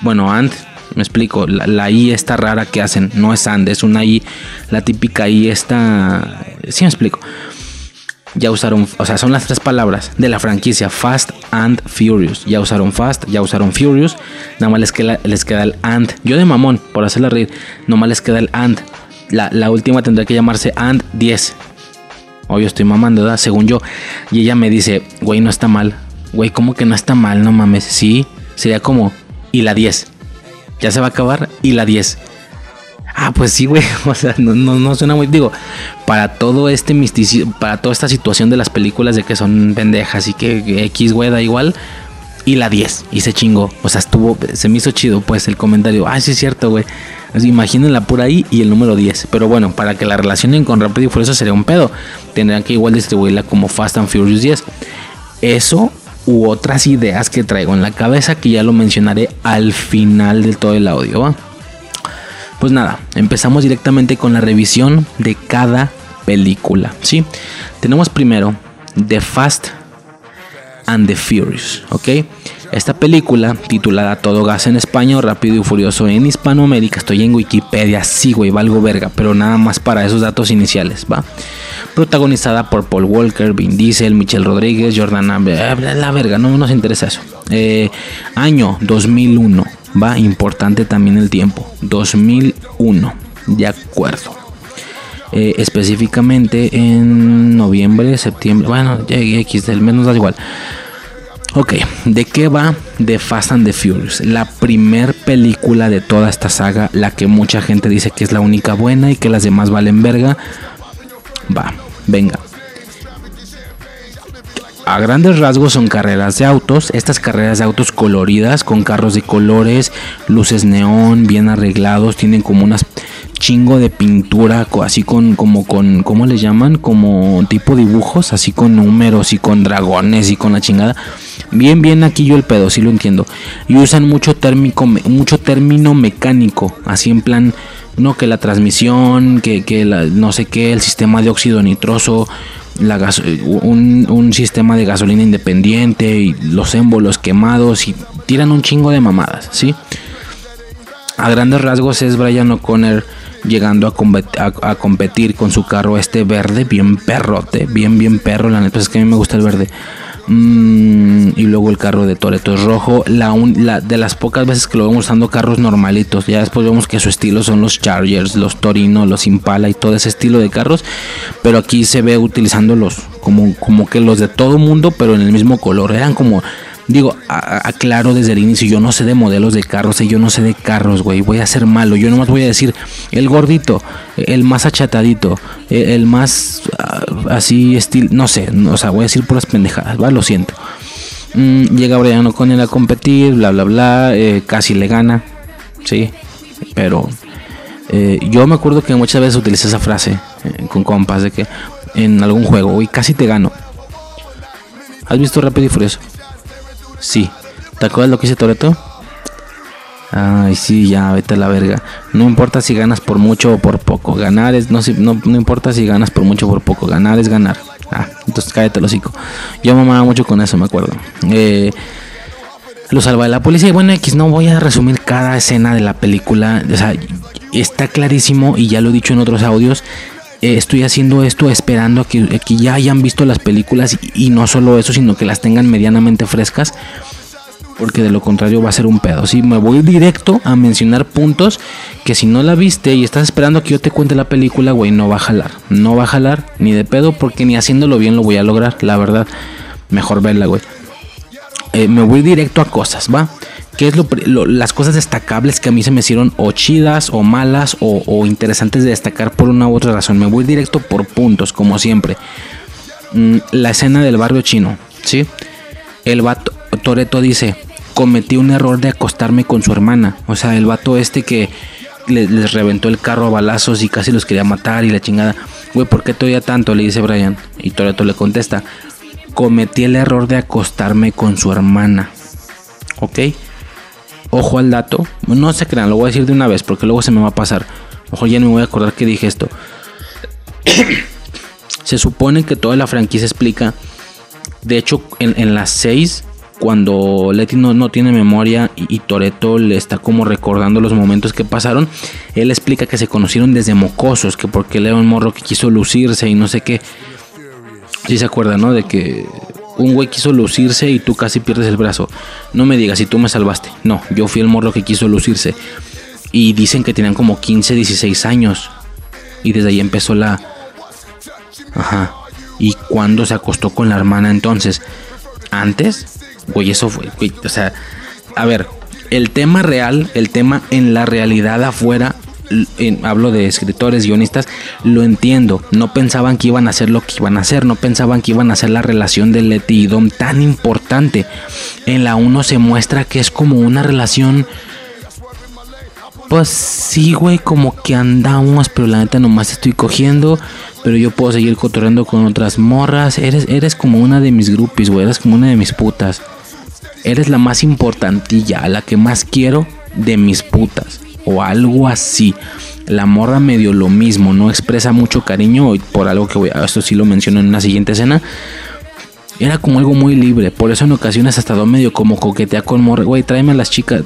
bueno, 0.01 0.31
and 0.31 0.51
Me 0.95 1.03
explico, 1.03 1.45
la, 1.45 1.91
I 1.91 2.09
está 2.09 2.35
rara 2.35 2.65
que 2.65 2.81
hacen, 2.81 3.11
no 3.13 3.31
es 3.31 3.45
and, 3.45 3.69
es 3.69 3.83
una 3.83 4.03
I, 4.03 4.23
la 4.71 4.81
típica 4.81 5.29
I 5.29 5.49
está... 5.49 6.47
Sí 6.67 6.83
me 6.83 6.89
explico. 6.89 7.19
Ya 8.35 8.51
usaron, 8.51 8.87
o 8.97 9.05
sea, 9.05 9.17
son 9.17 9.31
las 9.31 9.45
tres 9.45 9.59
palabras 9.59 10.11
de 10.17 10.29
la 10.29 10.39
franquicia 10.39 10.89
Fast 10.89 11.31
and 11.51 11.81
Furious. 11.87 12.45
Ya 12.45 12.59
usaron 12.59 12.93
Fast, 12.93 13.25
ya 13.27 13.41
usaron 13.41 13.73
Furious. 13.73 14.17
Nada 14.59 14.69
más 14.69 14.79
les 14.79 14.91
queda, 14.91 15.19
les 15.23 15.45
queda 15.45 15.63
el 15.63 15.75
and. 15.81 16.13
Yo 16.23 16.37
de 16.37 16.45
mamón, 16.45 16.79
por 16.93 17.03
hacerla 17.03 17.29
reír, 17.29 17.49
nomás 17.87 18.09
les 18.09 18.21
queda 18.21 18.39
el 18.39 18.49
and. 18.53 18.79
La, 19.31 19.49
la 19.51 19.71
última 19.71 20.01
tendrá 20.01 20.25
que 20.25 20.33
llamarse 20.33 20.73
and 20.75 21.03
10. 21.13 21.55
Obvio, 22.47 22.65
estoy 22.65 22.85
mamando, 22.85 23.21
¿verdad? 23.21 23.37
Según 23.37 23.67
yo. 23.67 23.79
Y 24.31 24.41
ella 24.41 24.55
me 24.55 24.69
dice, 24.69 25.03
güey, 25.21 25.39
no 25.39 25.49
está 25.49 25.67
mal. 25.67 25.95
Güey, 26.33 26.49
¿cómo 26.49 26.73
que 26.73 26.85
no 26.85 26.95
está 26.95 27.13
mal? 27.13 27.43
No 27.43 27.51
mames. 27.51 27.83
Sí, 27.83 28.25
sería 28.55 28.79
como, 28.79 29.11
y 29.51 29.61
la 29.61 29.75
10. 29.75 30.07
Ya 30.79 30.91
se 30.91 30.99
va 30.99 31.07
a 31.07 31.09
acabar, 31.09 31.49
y 31.61 31.73
la 31.73 31.85
10. 31.85 32.17
Ah, 33.21 33.33
pues 33.33 33.51
sí, 33.51 33.65
güey. 33.65 33.83
O 34.05 34.15
sea, 34.15 34.33
no, 34.37 34.55
no, 34.55 34.95
suena 34.95 35.13
muy. 35.13 35.27
Digo, 35.27 35.51
para 36.05 36.29
todo 36.35 36.69
este 36.69 36.93
misticismo, 36.93 37.53
para 37.59 37.77
toda 37.77 37.91
esta 37.91 38.07
situación 38.07 38.49
de 38.49 38.55
las 38.55 38.69
películas 38.69 39.15
de 39.17 39.23
que 39.23 39.35
son 39.35 39.73
pendejas 39.75 40.27
y 40.29 40.33
que 40.33 40.85
X, 40.85 41.11
güey, 41.11 41.29
da 41.29 41.41
igual. 41.41 41.75
Y 42.45 42.55
la 42.55 42.69
10, 42.69 43.05
y 43.11 43.19
se 43.21 43.33
chingó. 43.33 43.69
O 43.83 43.89
sea, 43.89 43.99
estuvo, 43.99 44.37
se 44.53 44.69
me 44.69 44.77
hizo 44.77 44.91
chido, 44.91 45.19
pues, 45.19 45.49
el 45.49 45.57
comentario. 45.57 46.07
Ah, 46.07 46.19
sí, 46.21 46.31
es 46.31 46.39
cierto, 46.39 46.69
güey. 46.69 46.85
Imagínenla 47.35 48.01
por 48.07 48.21
ahí 48.21 48.45
y 48.49 48.61
el 48.61 48.69
número 48.69 48.95
10. 48.95 49.27
Pero 49.29 49.49
bueno, 49.49 49.73
para 49.73 49.95
que 49.95 50.05
la 50.05 50.15
relacionen 50.15 50.63
con 50.63 50.79
Rápido 50.79 51.07
y 51.07 51.11
Furioso 51.11 51.35
sería 51.35 51.53
un 51.53 51.65
pedo. 51.65 51.91
Tendrán 52.33 52.63
que 52.63 52.73
igual 52.73 52.93
distribuirla 52.93 53.43
como 53.43 53.67
Fast 53.67 53.97
and 53.97 54.07
Furious 54.07 54.41
10. 54.41 54.63
Eso 55.41 55.91
u 56.25 56.47
otras 56.49 56.87
ideas 56.87 57.29
que 57.29 57.43
traigo 57.43 57.73
en 57.73 57.81
la 57.81 57.91
cabeza 57.91 58.35
que 58.35 58.49
ya 58.49 58.63
lo 58.63 58.71
mencionaré 58.71 59.29
al 59.43 59.73
final 59.73 60.41
de 60.41 60.55
todo 60.55 60.73
el 60.73 60.87
audio, 60.87 61.19
¿va? 61.21 61.35
Pues 62.59 62.71
nada, 62.73 62.99
empezamos 63.15 63.63
directamente 63.63 64.17
con 64.17 64.33
la 64.33 64.41
revisión 64.41 65.05
de 65.17 65.35
cada 65.35 65.91
película, 66.25 66.93
¿sí? 67.01 67.23
Tenemos 67.79 68.09
primero 68.09 68.53
The 69.07 69.21
Fast 69.21 69.67
and 70.85 71.07
the 71.07 71.15
Furious, 71.15 71.83
¿ok? 71.89 72.09
Esta 72.71 72.93
película, 72.93 73.55
titulada 73.55 74.17
Todo 74.17 74.43
Gas 74.43 74.67
en 74.67 74.75
España 74.75 75.19
Rápido 75.21 75.55
y 75.55 75.63
Furioso 75.63 76.07
en 76.07 76.25
Hispanoamérica, 76.25 76.99
estoy 76.99 77.23
en 77.23 77.33
Wikipedia, 77.33 78.03
sí, 78.03 78.33
güey, 78.33 78.51
valgo 78.51 78.81
verga, 78.81 79.09
pero 79.15 79.33
nada 79.33 79.57
más 79.57 79.79
para 79.79 80.05
esos 80.05 80.21
datos 80.21 80.51
iniciales, 80.51 81.07
¿va? 81.11 81.23
Protagonizada 81.95 82.69
por 82.69 82.85
Paul 82.85 83.05
Walker, 83.05 83.53
Vin 83.53 83.75
Diesel, 83.75 84.13
Michelle 84.13 84.45
Rodríguez, 84.45 84.95
Jordana, 84.95 85.39
bla, 85.39 85.73
bla, 85.75 85.95
la 85.95 86.11
verga, 86.11 86.37
no 86.37 86.55
nos 86.57 86.69
interesa 86.69 87.07
eso. 87.07 87.21
Eh, 87.49 87.89
año 88.35 88.77
2001, 88.81 89.65
va, 90.01 90.17
importante 90.17 90.85
también 90.85 91.17
el 91.17 91.29
tiempo, 91.29 91.71
2001, 91.81 93.13
de 93.47 93.67
acuerdo. 93.67 94.35
Eh, 95.31 95.53
específicamente 95.57 96.75
en 96.75 97.55
noviembre, 97.55 98.17
septiembre, 98.17 98.67
bueno, 98.67 98.97
X, 99.07 99.67
del 99.67 99.81
menos 99.81 100.07
da 100.07 100.15
igual. 100.15 100.35
Ok, 101.55 101.73
¿de 102.05 102.25
qué 102.25 102.47
va 102.47 102.75
The 103.03 103.17
Fast 103.17 103.51
and 103.51 103.65
the 103.65 103.73
Furious? 103.73 104.21
La 104.21 104.45
primer 104.45 105.13
película 105.13 105.89
de 105.89 106.01
toda 106.01 106.29
esta 106.29 106.49
saga, 106.49 106.89
la 106.93 107.11
que 107.11 107.27
mucha 107.27 107.61
gente 107.61 107.89
dice 107.89 108.11
que 108.11 108.23
es 108.23 108.31
la 108.31 108.39
única 108.39 108.73
buena 108.73 109.11
y 109.11 109.15
que 109.15 109.29
las 109.29 109.43
demás 109.43 109.69
valen 109.69 110.03
verga. 110.03 110.37
Va, 111.55 111.73
venga. 112.05 112.39
A 114.89 114.99
grandes 114.99 115.37
rasgos 115.37 115.73
son 115.73 115.87
carreras 115.87 116.39
de 116.39 116.45
autos, 116.45 116.89
estas 116.95 117.19
carreras 117.19 117.59
de 117.59 117.63
autos 117.63 117.91
coloridas 117.91 118.63
con 118.63 118.81
carros 118.81 119.13
de 119.13 119.21
colores, 119.21 119.91
luces 120.27 120.65
neón, 120.65 121.27
bien 121.27 121.47
arreglados, 121.47 122.15
tienen 122.15 122.41
como 122.41 122.63
unas 122.63 122.83
chingo 123.33 123.77
de 123.77 123.91
pintura, 123.91 124.67
así 124.81 125.03
con 125.03 125.35
como 125.35 125.67
con 125.67 126.01
¿cómo 126.01 126.25
le 126.25 126.39
llaman? 126.39 126.79
Como 126.79 127.45
tipo 127.47 127.75
dibujos, 127.75 128.33
así 128.33 128.51
con 128.51 128.77
números 128.77 129.31
y 129.31 129.37
con 129.37 129.63
dragones 129.63 130.31
y 130.31 130.35
con 130.35 130.53
la 130.53 130.59
chingada. 130.59 130.95
Bien, 131.51 131.83
bien 131.83 132.03
aquí 132.03 132.25
yo 132.25 132.35
el 132.35 132.41
pedo, 132.41 132.71
sí 132.71 132.81
lo 132.81 132.89
entiendo. 132.89 133.27
Y 133.67 133.75
usan 133.75 134.09
mucho 134.09 134.35
térmico, 134.35 134.87
mucho 134.87 135.37
término 135.37 135.93
mecánico, 135.93 136.75
así 136.85 137.11
en 137.11 137.21
plan 137.21 137.53
no 137.99 138.15
que 138.15 138.27
la 138.27 138.37
transmisión, 138.37 139.41
que, 139.41 139.63
que 139.63 139.85
la- 139.85 140.05
no 140.05 140.31
sé 140.31 140.45
qué, 140.45 140.73
el 140.73 140.81
sistema 140.81 141.21
de 141.21 141.29
óxido 141.29 141.61
nitroso, 141.61 142.27
la 142.79 142.97
gas- 142.97 143.21
un, 143.43 144.07
un 144.09 144.33
sistema 144.33 144.75
de 144.77 144.85
gasolina 144.85 145.21
independiente 145.23 146.17
y 146.19 146.33
los 146.33 146.73
émbolos 146.75 147.17
quemados 147.17 147.87
y 147.87 147.95
tiran 148.25 148.51
un 148.51 148.61
chingo 148.61 148.91
de 148.91 149.01
mamadas, 149.01 149.49
¿sí? 149.51 149.75
A 151.17 151.29
grandes 151.29 151.61
rasgos 151.61 152.01
es 152.01 152.15
Brian 152.15 152.49
O'Connor 152.51 153.05
llegando 153.43 153.87
a, 153.87 154.75
competir 154.75 155.35
con 155.35 155.51
su 155.51 155.65
carro 155.65 155.97
este 155.97 156.23
verde, 156.23 156.63
bien 156.63 156.97
perrote, 156.97 157.65
bien, 157.65 157.97
bien 157.97 158.19
perro, 158.19 158.49
la 158.49 158.59
neta 158.59 158.73
pues 158.73 158.83
es 158.83 158.89
que 158.89 158.99
a 158.99 159.03
mí 159.03 159.09
me 159.09 159.15
gusta 159.15 159.37
el 159.37 159.43
verde. 159.43 159.67
Mm, 160.27 161.29
y 161.37 161.43
luego 161.43 161.71
el 161.71 161.79
carro 161.79 162.05
de 162.05 162.15
Toreto 162.15 162.53
es 162.53 162.61
rojo. 162.61 163.03
La- 163.07 163.81
de 163.81 163.97
las 163.97 164.13
pocas 164.13 164.45
veces 164.45 164.67
que 164.67 164.77
lo 164.77 164.87
vemos 164.87 165.05
usando 165.05 165.29
carros 165.29 165.57
normalitos. 165.57 166.27
Ya 166.27 166.39
después 166.39 166.65
vemos 166.65 166.87
que 166.87 166.99
su 166.99 167.09
estilo 167.09 167.41
son 167.41 167.61
los 167.61 167.79
Chargers, 167.79 168.35
los 168.35 168.57
Torino, 168.57 169.07
los 169.07 169.25
Impala 169.25 169.69
y 169.69 169.73
todo 169.73 169.95
ese 169.95 170.09
estilo 170.09 170.37
de 170.37 170.51
carros. 170.51 170.85
Pero 171.41 171.57
aquí 171.57 171.83
se 171.83 172.03
ve 172.03 172.19
utilizándolos 172.19 172.97
como, 173.21 173.55
como 173.55 173.87
que 173.87 174.01
los 174.01 174.19
de 174.19 174.27
todo 174.27 174.59
mundo, 174.59 174.91
pero 174.91 175.15
en 175.15 175.21
el 175.21 175.31
mismo 175.31 175.57
color. 175.57 175.93
Eran 175.93 176.13
como 176.13 176.43
Digo, 176.89 177.15
aclaro 177.27 178.15
desde 178.15 178.31
el 178.31 178.39
inicio, 178.39 178.67
yo 178.67 178.79
no 178.79 178.91
sé 178.91 179.05
de 179.05 179.13
modelos 179.13 179.53
de 179.53 179.61
carros, 179.61 180.01
eh, 180.01 180.07
yo 180.07 180.17
no 180.17 180.31
sé 180.31 180.41
de 180.41 180.55
carros, 180.55 181.03
güey, 181.03 181.21
voy 181.21 181.37
a 181.37 181.45
ser 181.45 181.67
malo, 181.67 181.95
yo 181.95 182.09
nomás 182.09 182.29
voy 182.29 182.41
a 182.41 182.47
decir 182.47 182.73
el 183.11 183.29
gordito, 183.29 183.79
el 184.17 184.43
más 184.43 184.65
achatadito, 184.65 185.39
eh, 185.69 185.93
el 185.93 186.07
más 186.07 186.63
ah, 186.79 187.05
así 187.29 187.77
estilo, 187.77 188.09
no 188.11 188.27
sé, 188.27 188.49
o 188.67 188.75
sea, 188.75 188.89
voy 188.89 189.01
a 189.01 189.03
decir 189.03 189.23
puras 189.23 189.45
pendejadas, 189.45 190.01
va, 190.01 190.09
lo 190.09 190.23
siento. 190.23 190.55
Mm, 191.35 191.75
llega 191.75 191.99
Brian 191.99 192.25
O'Connell 192.25 192.61
a 192.61 192.65
competir, 192.65 193.35
bla, 193.35 193.51
bla, 193.51 193.65
bla, 193.65 194.15
eh, 194.15 194.41
casi 194.43 194.73
le 194.73 194.87
gana, 194.87 195.23
sí, 195.85 196.09
pero 196.73 197.07
yo 198.31 198.47
me 198.47 198.55
acuerdo 198.55 198.83
que 198.83 198.95
muchas 198.95 199.21
veces 199.21 199.35
utilicé 199.35 199.67
esa 199.67 199.79
frase 199.79 200.19
con 200.69 200.83
compas 200.83 201.21
de 201.21 201.29
que 201.29 201.45
en 201.93 202.23
algún 202.23 202.45
juego, 202.45 202.73
uy, 202.73 202.87
casi 202.87 203.13
te 203.13 203.27
gano. 203.27 203.51
¿Has 205.05 205.19
visto 205.19 205.39
Rápido 205.39 205.65
y 205.65 205.69
Furioso? 205.69 205.99
Sí. 206.99 207.29
¿Te 207.79 207.85
acuerdas 207.85 208.09
lo 208.09 208.19
que 208.19 208.27
hice 208.27 208.35
Toreto? 208.35 208.75
Ay, 210.11 210.55
sí, 210.55 210.89
ya, 210.89 211.13
vete 211.13 211.35
a 211.35 211.37
la 211.37 211.47
verga. 211.47 211.81
No 212.13 212.25
importa 212.25 212.61
si 212.61 212.73
ganas 212.73 212.99
por 212.99 213.19
mucho 213.19 213.53
o 213.53 213.57
por 213.59 213.79
poco. 213.79 214.15
Ganar 214.15 214.55
es, 214.55 214.71
no, 214.71 214.79
no, 214.97 215.21
no 215.23 215.37
importa 215.37 215.71
si 215.71 215.85
ganas 215.85 216.09
por 216.09 216.23
mucho 216.23 216.47
o 216.47 216.49
por 216.49 216.61
poco. 216.61 216.87
Ganar 216.87 217.19
es 217.19 217.27
ganar. 217.27 217.57
Ah, 217.91 218.07
entonces 218.27 218.51
cállate 218.51 218.79
el 218.79 218.85
hocico. 218.85 219.13
Yo 219.63 219.75
mamaba 219.75 220.03
mucho 220.03 220.25
con 220.25 220.41
eso, 220.41 220.57
me 220.57 220.65
acuerdo. 220.65 220.93
Eh, 221.29 221.71
lo 222.89 223.01
salva 223.01 223.25
de 223.25 223.29
la 223.29 223.41
policía. 223.41 223.69
Y 223.69 223.71
bueno, 223.71 223.93
X, 223.93 224.15
no 224.15 224.29
voy 224.29 224.47
a 224.47 224.59
resumir 224.59 225.01
cada 225.01 225.37
escena 225.37 225.75
de 225.75 225.81
la 225.81 225.93
película. 225.93 226.63
O 226.71 226.77
sea, 226.77 226.95
está 227.53 227.87
clarísimo 227.87 228.57
y 228.57 228.67
ya 228.67 228.81
lo 228.81 228.89
he 228.89 228.93
dicho 228.93 229.13
en 229.13 229.19
otros 229.19 229.43
audios. 229.43 229.83
Eh, 230.41 230.57
estoy 230.57 230.83
haciendo 230.83 231.23
esto 231.23 231.49
esperando 231.49 232.01
a 232.01 232.07
que, 232.07 232.39
que 232.39 232.55
ya 232.55 232.75
hayan 232.75 233.01
visto 233.01 233.25
las 233.25 233.39
películas 233.39 233.97
y, 234.01 234.27
y 234.27 234.29
no 234.29 234.47
solo 234.47 234.79
eso, 234.79 234.93
sino 234.93 235.15
que 235.15 235.25
las 235.25 235.41
tengan 235.41 235.69
medianamente 235.69 236.25
frescas. 236.25 236.73
Porque 237.77 238.03
de 238.03 238.09
lo 238.09 238.19
contrario 238.19 238.61
va 238.61 238.69
a 238.69 238.73
ser 238.73 238.85
un 238.85 238.99
pedo. 238.99 239.25
Si 239.25 239.41
me 239.41 239.57
voy 239.57 239.81
directo 239.81 240.41
a 240.43 240.57
mencionar 240.57 241.05
puntos 241.05 241.61
que 242.03 242.13
si 242.13 242.25
no 242.25 242.43
la 242.43 242.55
viste 242.55 242.93
y 242.93 243.05
estás 243.05 243.23
esperando 243.23 243.63
que 243.63 243.69
yo 243.69 243.79
te 243.79 243.89
cuente 243.89 244.15
la 244.15 244.25
película, 244.27 244.73
güey, 244.73 244.91
no 244.91 245.07
va 245.07 245.15
a 245.15 245.19
jalar. 245.19 245.51
No 245.69 245.95
va 245.95 246.03
a 246.03 246.07
jalar 246.07 246.45
ni 246.59 246.73
de 246.73 246.83
pedo 246.83 247.13
porque 247.13 247.45
ni 247.45 247.55
haciéndolo 247.55 247.97
bien 247.97 248.17
lo 248.17 248.23
voy 248.23 248.35
a 248.35 248.43
lograr, 248.43 248.75
la 248.81 248.97
verdad. 248.97 249.27
Mejor 249.89 250.21
verla, 250.21 250.47
güey. 250.47 250.61
Eh, 251.71 251.87
me 251.87 252.01
voy 252.01 252.21
directo 252.21 252.59
a 252.61 252.65
cosas, 252.65 253.07
¿va? 253.13 253.29
¿Qué 253.79 253.87
es 253.87 253.95
lo, 253.95 254.45
las 254.45 254.73
cosas 254.73 254.95
destacables 254.95 255.61
que 255.61 255.69
a 255.69 255.71
mí 255.71 255.83
se 255.83 255.91
me 255.91 256.01
hicieron 256.01 256.33
o 256.35 256.51
chidas 256.51 257.11
o 257.11 257.23
malas 257.23 257.77
o, 257.79 258.25
interesantes 258.25 258.83
de 258.83 258.89
destacar 258.89 259.31
por 259.31 259.47
una 259.47 259.69
u 259.69 259.75
otra 259.77 259.93
razón? 259.93 260.19
Me 260.19 260.25
voy 260.25 260.43
directo 260.43 260.81
por 260.81 261.05
puntos, 261.07 261.53
como 261.53 261.79
siempre. 261.79 262.17
Mm, 263.13 263.37
la 263.53 263.69
escena 263.69 264.03
del 264.03 264.17
barrio 264.17 264.41
chino, 264.41 264.77
¿sí? 265.05 265.25
El 266.03 266.21
vato, 266.21 266.51
Toreto 266.83 267.21
dice, 267.21 267.55
cometí 267.93 268.35
un 268.35 268.51
error 268.51 268.81
de 268.81 268.89
acostarme 268.89 269.45
con 269.45 269.63
su 269.63 269.71
hermana. 269.71 270.17
O 270.27 270.35
sea, 270.35 270.57
el 270.57 270.65
vato 270.65 270.97
este 270.97 271.23
que 271.23 271.47
le- 272.07 272.27
les 272.27 272.51
reventó 272.51 272.89
el 272.89 272.99
carro 272.99 273.27
a 273.27 273.29
balazos 273.29 273.81
y 273.81 273.87
casi 273.87 274.11
los 274.11 274.25
quería 274.25 274.43
matar 274.43 274.83
y 274.83 274.89
la 274.89 274.99
chingada. 274.99 275.37
Güey, 275.73 275.87
¿por 275.87 276.03
qué 276.03 276.13
te 276.13 276.25
odia 276.25 276.41
tanto? 276.41 276.75
Le 276.75 276.83
dice 276.83 276.99
Brian. 276.99 277.37
Y 277.57 277.71
Toreto 277.71 278.03
le 278.03 278.13
contesta, 278.13 278.61
cometí 279.33 279.85
el 279.85 279.95
error 279.95 280.27
de 280.27 280.35
acostarme 280.35 281.13
con 281.13 281.37
su 281.37 281.49
hermana. 281.53 282.09
¿Ok? 282.99 283.19
Ojo 284.31 284.59
al 284.59 284.69
dato. 284.69 285.05
No 285.27 285.53
se 285.53 285.65
crean, 285.65 285.89
lo 285.89 285.95
voy 285.95 286.05
a 286.05 286.07
decir 286.07 286.25
de 286.25 286.33
una 286.33 286.47
vez 286.47 286.63
porque 286.63 286.85
luego 286.85 287.01
se 287.01 287.11
me 287.11 287.21
va 287.21 287.27
a 287.29 287.35
pasar. 287.35 287.65
Ojo, 288.11 288.27
ya 288.27 288.39
no 288.39 288.47
me 288.47 288.53
voy 288.53 288.61
a 288.61 288.65
acordar 288.65 288.93
que 288.93 289.05
dije 289.05 289.27
esto. 289.27 289.49
se 291.83 291.97
supone 291.97 292.43
que 292.43 292.55
toda 292.55 292.75
la 292.75 292.87
franquicia 292.87 293.25
explica. 293.25 293.73
De 294.61 294.77
hecho, 294.77 295.01
en, 295.19 295.33
en 295.37 295.55
las 295.55 295.69
6 295.71 296.25
cuando 296.59 297.31
Letty 297.33 297.55
no, 297.55 297.73
no 297.73 297.89
tiene 297.89 298.11
memoria 298.11 298.69
y, 298.75 298.93
y 298.93 298.99
Toreto 298.99 299.57
le 299.57 299.77
está 299.77 299.97
como 299.97 300.25
recordando 300.25 300.81
los 300.81 300.93
momentos 300.93 301.33
que 301.33 301.45
pasaron, 301.45 301.87
él 302.35 302.51
explica 302.51 302.85
que 302.85 302.97
se 302.97 303.07
conocieron 303.07 303.53
desde 303.53 303.73
mocosos, 303.73 304.37
que 304.37 304.47
porque 304.47 304.79
un 304.91 305.07
morro 305.07 305.33
que 305.33 305.41
quiso 305.41 305.69
lucirse 305.69 306.27
y 306.27 306.35
no 306.35 306.47
sé 306.47 306.61
qué. 306.61 306.81
Si 308.07 308.17
se 308.17 308.25
acuerda, 308.25 308.57
¿no? 308.57 308.73
De 308.73 308.83
que 308.83 309.25
un 309.79 309.93
güey 309.93 310.09
quiso 310.09 310.31
lucirse 310.33 310.89
y 310.89 310.99
tú 310.99 311.15
casi 311.15 311.39
pierdes 311.39 311.67
el 311.67 311.77
brazo. 311.77 312.09
No 312.53 312.65
me 312.65 312.77
digas 312.77 312.97
si 312.97 313.05
tú 313.05 313.17
me 313.17 313.29
salvaste. 313.29 313.69
No, 313.83 314.01
yo 314.13 314.27
fui 314.27 314.41
el 314.41 314.47
morro 314.47 314.73
que 314.73 314.83
quiso 314.83 315.07
lucirse. 315.07 315.55
Y 316.31 316.53
dicen 316.53 316.83
que 316.83 316.93
tenían 316.93 317.13
como 317.13 317.39
15, 317.39 317.75
16 317.75 318.25
años. 318.25 318.69
Y 319.41 319.53
desde 319.53 319.69
ahí 319.69 319.79
empezó 319.79 320.15
la... 320.15 320.39
Ajá. 321.73 322.13
¿Y 322.59 322.73
cuando 322.89 323.25
se 323.25 323.33
acostó 323.33 323.69
con 323.69 323.87
la 323.87 323.95
hermana 323.95 324.29
entonces? 324.29 324.81
¿Antes? 325.49 326.19
Güey, 326.47 326.71
eso 326.71 326.89
fue... 326.89 327.09
O 327.43 327.49
sea, 327.49 327.73
a 328.35 328.45
ver, 328.45 328.67
el 329.09 329.31
tema 329.31 329.61
real, 329.61 330.11
el 330.13 330.29
tema 330.29 330.61
en 330.71 330.93
la 330.93 331.05
realidad 331.05 331.63
afuera, 331.63 332.15
hablo 333.03 333.31
de 333.31 333.47
escritores, 333.47 334.05
guionistas, 334.05 334.47
lo 334.83 335.03
entiendo. 335.03 335.61
No 335.71 335.93
pensaban 335.93 336.37
que 336.37 336.47
iban 336.47 336.67
a 336.67 336.71
hacer 336.71 336.89
lo 336.89 337.01
que 337.01 337.15
iban 337.17 337.37
a 337.37 337.41
hacer, 337.41 337.65
no 337.65 337.75
pensaban 337.75 338.21
que 338.21 338.31
iban 338.31 338.49
a 338.49 338.53
hacer 338.53 338.69
la 338.69 338.81
relación 338.81 339.31
de 339.31 339.41
Letty 339.41 339.83
y 339.83 339.87
Dom 339.87 340.09
tan 340.09 340.41
importante. 340.41 341.25
En 341.85 342.03
la 342.03 342.15
1 342.15 342.43
se 342.43 342.57
muestra 342.57 343.03
que 343.03 343.19
es 343.19 343.31
como 343.31 343.59
una 343.59 343.83
relación. 343.83 344.47
Pues 346.29 346.47
sí, 346.47 347.13
güey, 347.13 347.39
como 347.39 347.75
que 347.75 347.95
andamos, 347.95 348.69
pero 348.69 348.87
la 348.87 348.99
neta 348.99 349.19
nomás 349.19 349.51
estoy 349.51 349.73
cogiendo. 349.73 350.39
Pero 350.83 350.95
yo 350.95 351.11
puedo 351.11 351.31
seguir 351.31 351.55
cotorreando 351.55 352.05
con 352.05 352.25
otras 352.25 352.59
morras. 352.59 353.17
Eres, 353.17 353.47
eres 353.49 353.75
como 353.75 353.99
una 353.99 354.21
de 354.21 354.31
mis 354.31 354.49
groupies, 354.49 354.89
güey. 354.89 355.05
Eres 355.05 355.19
como 355.19 355.35
una 355.35 355.47
de 355.47 355.55
mis 355.55 355.73
putas. 355.73 356.21
Eres 357.03 357.29
la 357.29 357.37
más 357.37 357.63
importantilla, 357.63 358.67
la 358.67 358.81
que 358.81 358.95
más 358.95 359.25
quiero 359.25 359.65
de 359.95 360.17
mis 360.17 360.43
putas. 360.43 360.99
O 361.31 361.43
algo 361.43 361.87
así. 361.87 362.33
La 362.87 363.05
morra 363.05 363.39
medio 363.39 363.71
lo 363.71 363.87
mismo, 363.87 364.33
no 364.33 364.49
expresa 364.49 364.91
mucho 364.91 365.23
cariño 365.23 365.73
por 365.91 366.07
algo 366.07 366.27
que 366.27 366.39
voy 366.39 366.49
a... 366.49 366.65
Esto 366.65 366.81
sí 366.81 366.95
lo 366.95 367.05
menciono 367.05 367.39
en 367.39 367.47
una 367.47 367.61
siguiente 367.61 367.91
escena. 367.91 368.19
Era 369.39 369.59
como 369.59 369.77
algo 369.77 369.93
muy 369.93 370.15
libre. 370.15 370.49
Por 370.49 370.71
eso 370.71 370.85
en 370.85 370.91
ocasiones 370.91 371.37
hasta 371.37 371.53
do 371.53 371.67
medio 371.67 371.93
como 371.93 372.19
coquetea 372.19 372.63
con 372.63 372.81
morra. 372.81 373.03
Güey, 373.03 373.21
tráeme 373.21 373.53
las 373.53 373.69
chicas. 373.69 374.01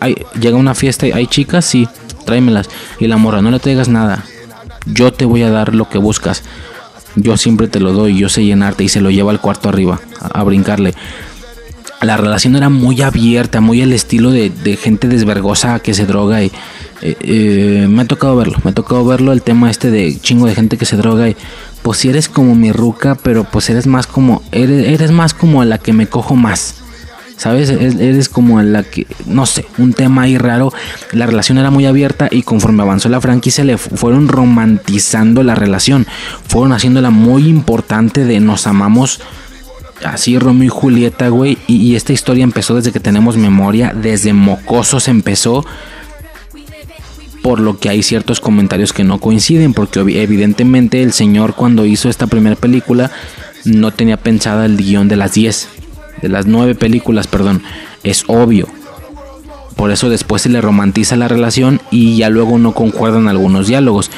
Hay, 0.00 0.16
llega 0.38 0.58
una 0.58 0.74
fiesta 0.74 1.06
y 1.06 1.12
hay 1.12 1.26
chicas, 1.26 1.64
sí, 1.64 1.88
tráemelas. 2.26 2.68
Y 3.00 3.06
la 3.06 3.16
morra, 3.16 3.40
no 3.40 3.50
le 3.50 3.58
traigas 3.58 3.88
nada. 3.88 4.22
Yo 4.84 5.10
te 5.12 5.24
voy 5.24 5.42
a 5.42 5.50
dar 5.50 5.74
lo 5.74 5.88
que 5.88 5.96
buscas. 5.96 6.42
Yo 7.16 7.38
siempre 7.38 7.68
te 7.68 7.80
lo 7.80 7.92
doy, 7.92 8.18
yo 8.18 8.28
sé 8.28 8.44
llenarte 8.44 8.84
y 8.84 8.88
se 8.88 9.00
lo 9.00 9.10
lleva 9.10 9.32
al 9.32 9.40
cuarto 9.40 9.70
arriba 9.70 9.98
a 10.20 10.42
brincarle. 10.44 10.94
La 12.02 12.16
relación 12.16 12.54
era 12.54 12.68
muy 12.68 13.02
abierta, 13.02 13.60
muy 13.60 13.82
al 13.82 13.92
estilo 13.92 14.30
de, 14.30 14.50
de 14.50 14.76
gente 14.76 15.08
desvergosa 15.08 15.80
que 15.80 15.94
se 15.94 16.06
droga 16.06 16.44
y 16.44 16.52
eh, 17.02 17.16
eh, 17.20 17.86
me 17.90 18.02
ha 18.02 18.04
tocado 18.04 18.36
verlo, 18.36 18.56
me 18.64 18.70
ha 18.70 18.74
tocado 18.74 19.04
verlo 19.04 19.32
el 19.32 19.42
tema 19.42 19.68
este 19.70 19.90
de 19.90 20.16
chingo 20.20 20.46
de 20.46 20.54
gente 20.54 20.76
que 20.76 20.84
se 20.84 20.96
droga 20.96 21.28
y 21.28 21.36
pues 21.82 21.98
si 21.98 22.08
eres 22.08 22.28
como 22.28 22.54
mi 22.54 22.70
ruca, 22.70 23.16
pero 23.16 23.44
pues 23.44 23.68
eres 23.70 23.86
más 23.88 24.06
como 24.06 24.42
eres, 24.52 24.86
eres 24.86 25.10
más 25.10 25.34
como 25.34 25.64
la 25.64 25.78
que 25.78 25.92
me 25.92 26.06
cojo 26.06 26.36
más. 26.36 26.76
¿Sabes? 27.36 27.68
Es- 27.70 27.94
Eres 27.94 28.28
como 28.28 28.58
a 28.58 28.64
la 28.64 28.82
que, 28.82 29.06
no 29.26 29.46
sé, 29.46 29.64
un 29.78 29.92
tema 29.92 30.22
ahí 30.22 30.36
raro. 30.36 30.72
La 31.12 31.24
relación 31.24 31.56
era 31.58 31.70
muy 31.70 31.86
abierta 31.86 32.26
y 32.32 32.42
conforme 32.42 32.82
avanzó 32.82 33.08
la 33.08 33.20
franquicia 33.20 33.62
le 33.62 33.78
fu- 33.78 33.96
fueron 33.96 34.26
romantizando 34.26 35.44
la 35.44 35.54
relación. 35.54 36.04
Fueron 36.48 36.72
haciéndola 36.72 37.10
muy 37.10 37.46
importante 37.46 38.24
de 38.24 38.40
nos 38.40 38.66
amamos 38.66 39.20
así 40.04 40.38
Romeo 40.38 40.66
y 40.66 40.68
Julieta, 40.68 41.28
güey. 41.28 41.58
Y, 41.66 41.96
esta 41.96 42.12
historia 42.12 42.44
empezó 42.44 42.74
desde 42.74 42.92
que 42.92 43.00
tenemos 43.00 43.36
memoria, 43.36 43.92
desde 43.94 44.32
mocosos 44.32 45.08
empezó. 45.08 45.64
Por 47.42 47.60
lo 47.60 47.78
que 47.78 47.88
hay 47.88 48.02
ciertos 48.02 48.40
comentarios 48.40 48.92
que 48.92 49.04
no 49.04 49.20
coinciden, 49.20 49.72
porque 49.72 50.00
evidentemente 50.00 51.02
el 51.02 51.12
señor 51.12 51.54
cuando 51.54 51.86
hizo 51.86 52.08
esta 52.08 52.26
primera 52.26 52.56
película 52.56 53.10
no 53.64 53.92
tenía 53.92 54.16
pensada 54.16 54.66
el 54.66 54.76
guion 54.76 55.08
de 55.08 55.16
las 55.16 55.32
10, 55.34 55.68
de 56.20 56.28
las 56.28 56.46
9 56.46 56.74
películas, 56.74 57.26
perdón. 57.26 57.62
Es 58.02 58.24
obvio. 58.26 58.68
Por 59.76 59.92
eso 59.92 60.10
después 60.10 60.42
se 60.42 60.48
le 60.48 60.60
romantiza 60.60 61.16
la 61.16 61.28
relación 61.28 61.80
y 61.92 62.16
ya 62.16 62.28
luego 62.30 62.58
no 62.58 62.72
concuerdan 62.72 63.28
algunos 63.28 63.68
diálogos. 63.68 64.10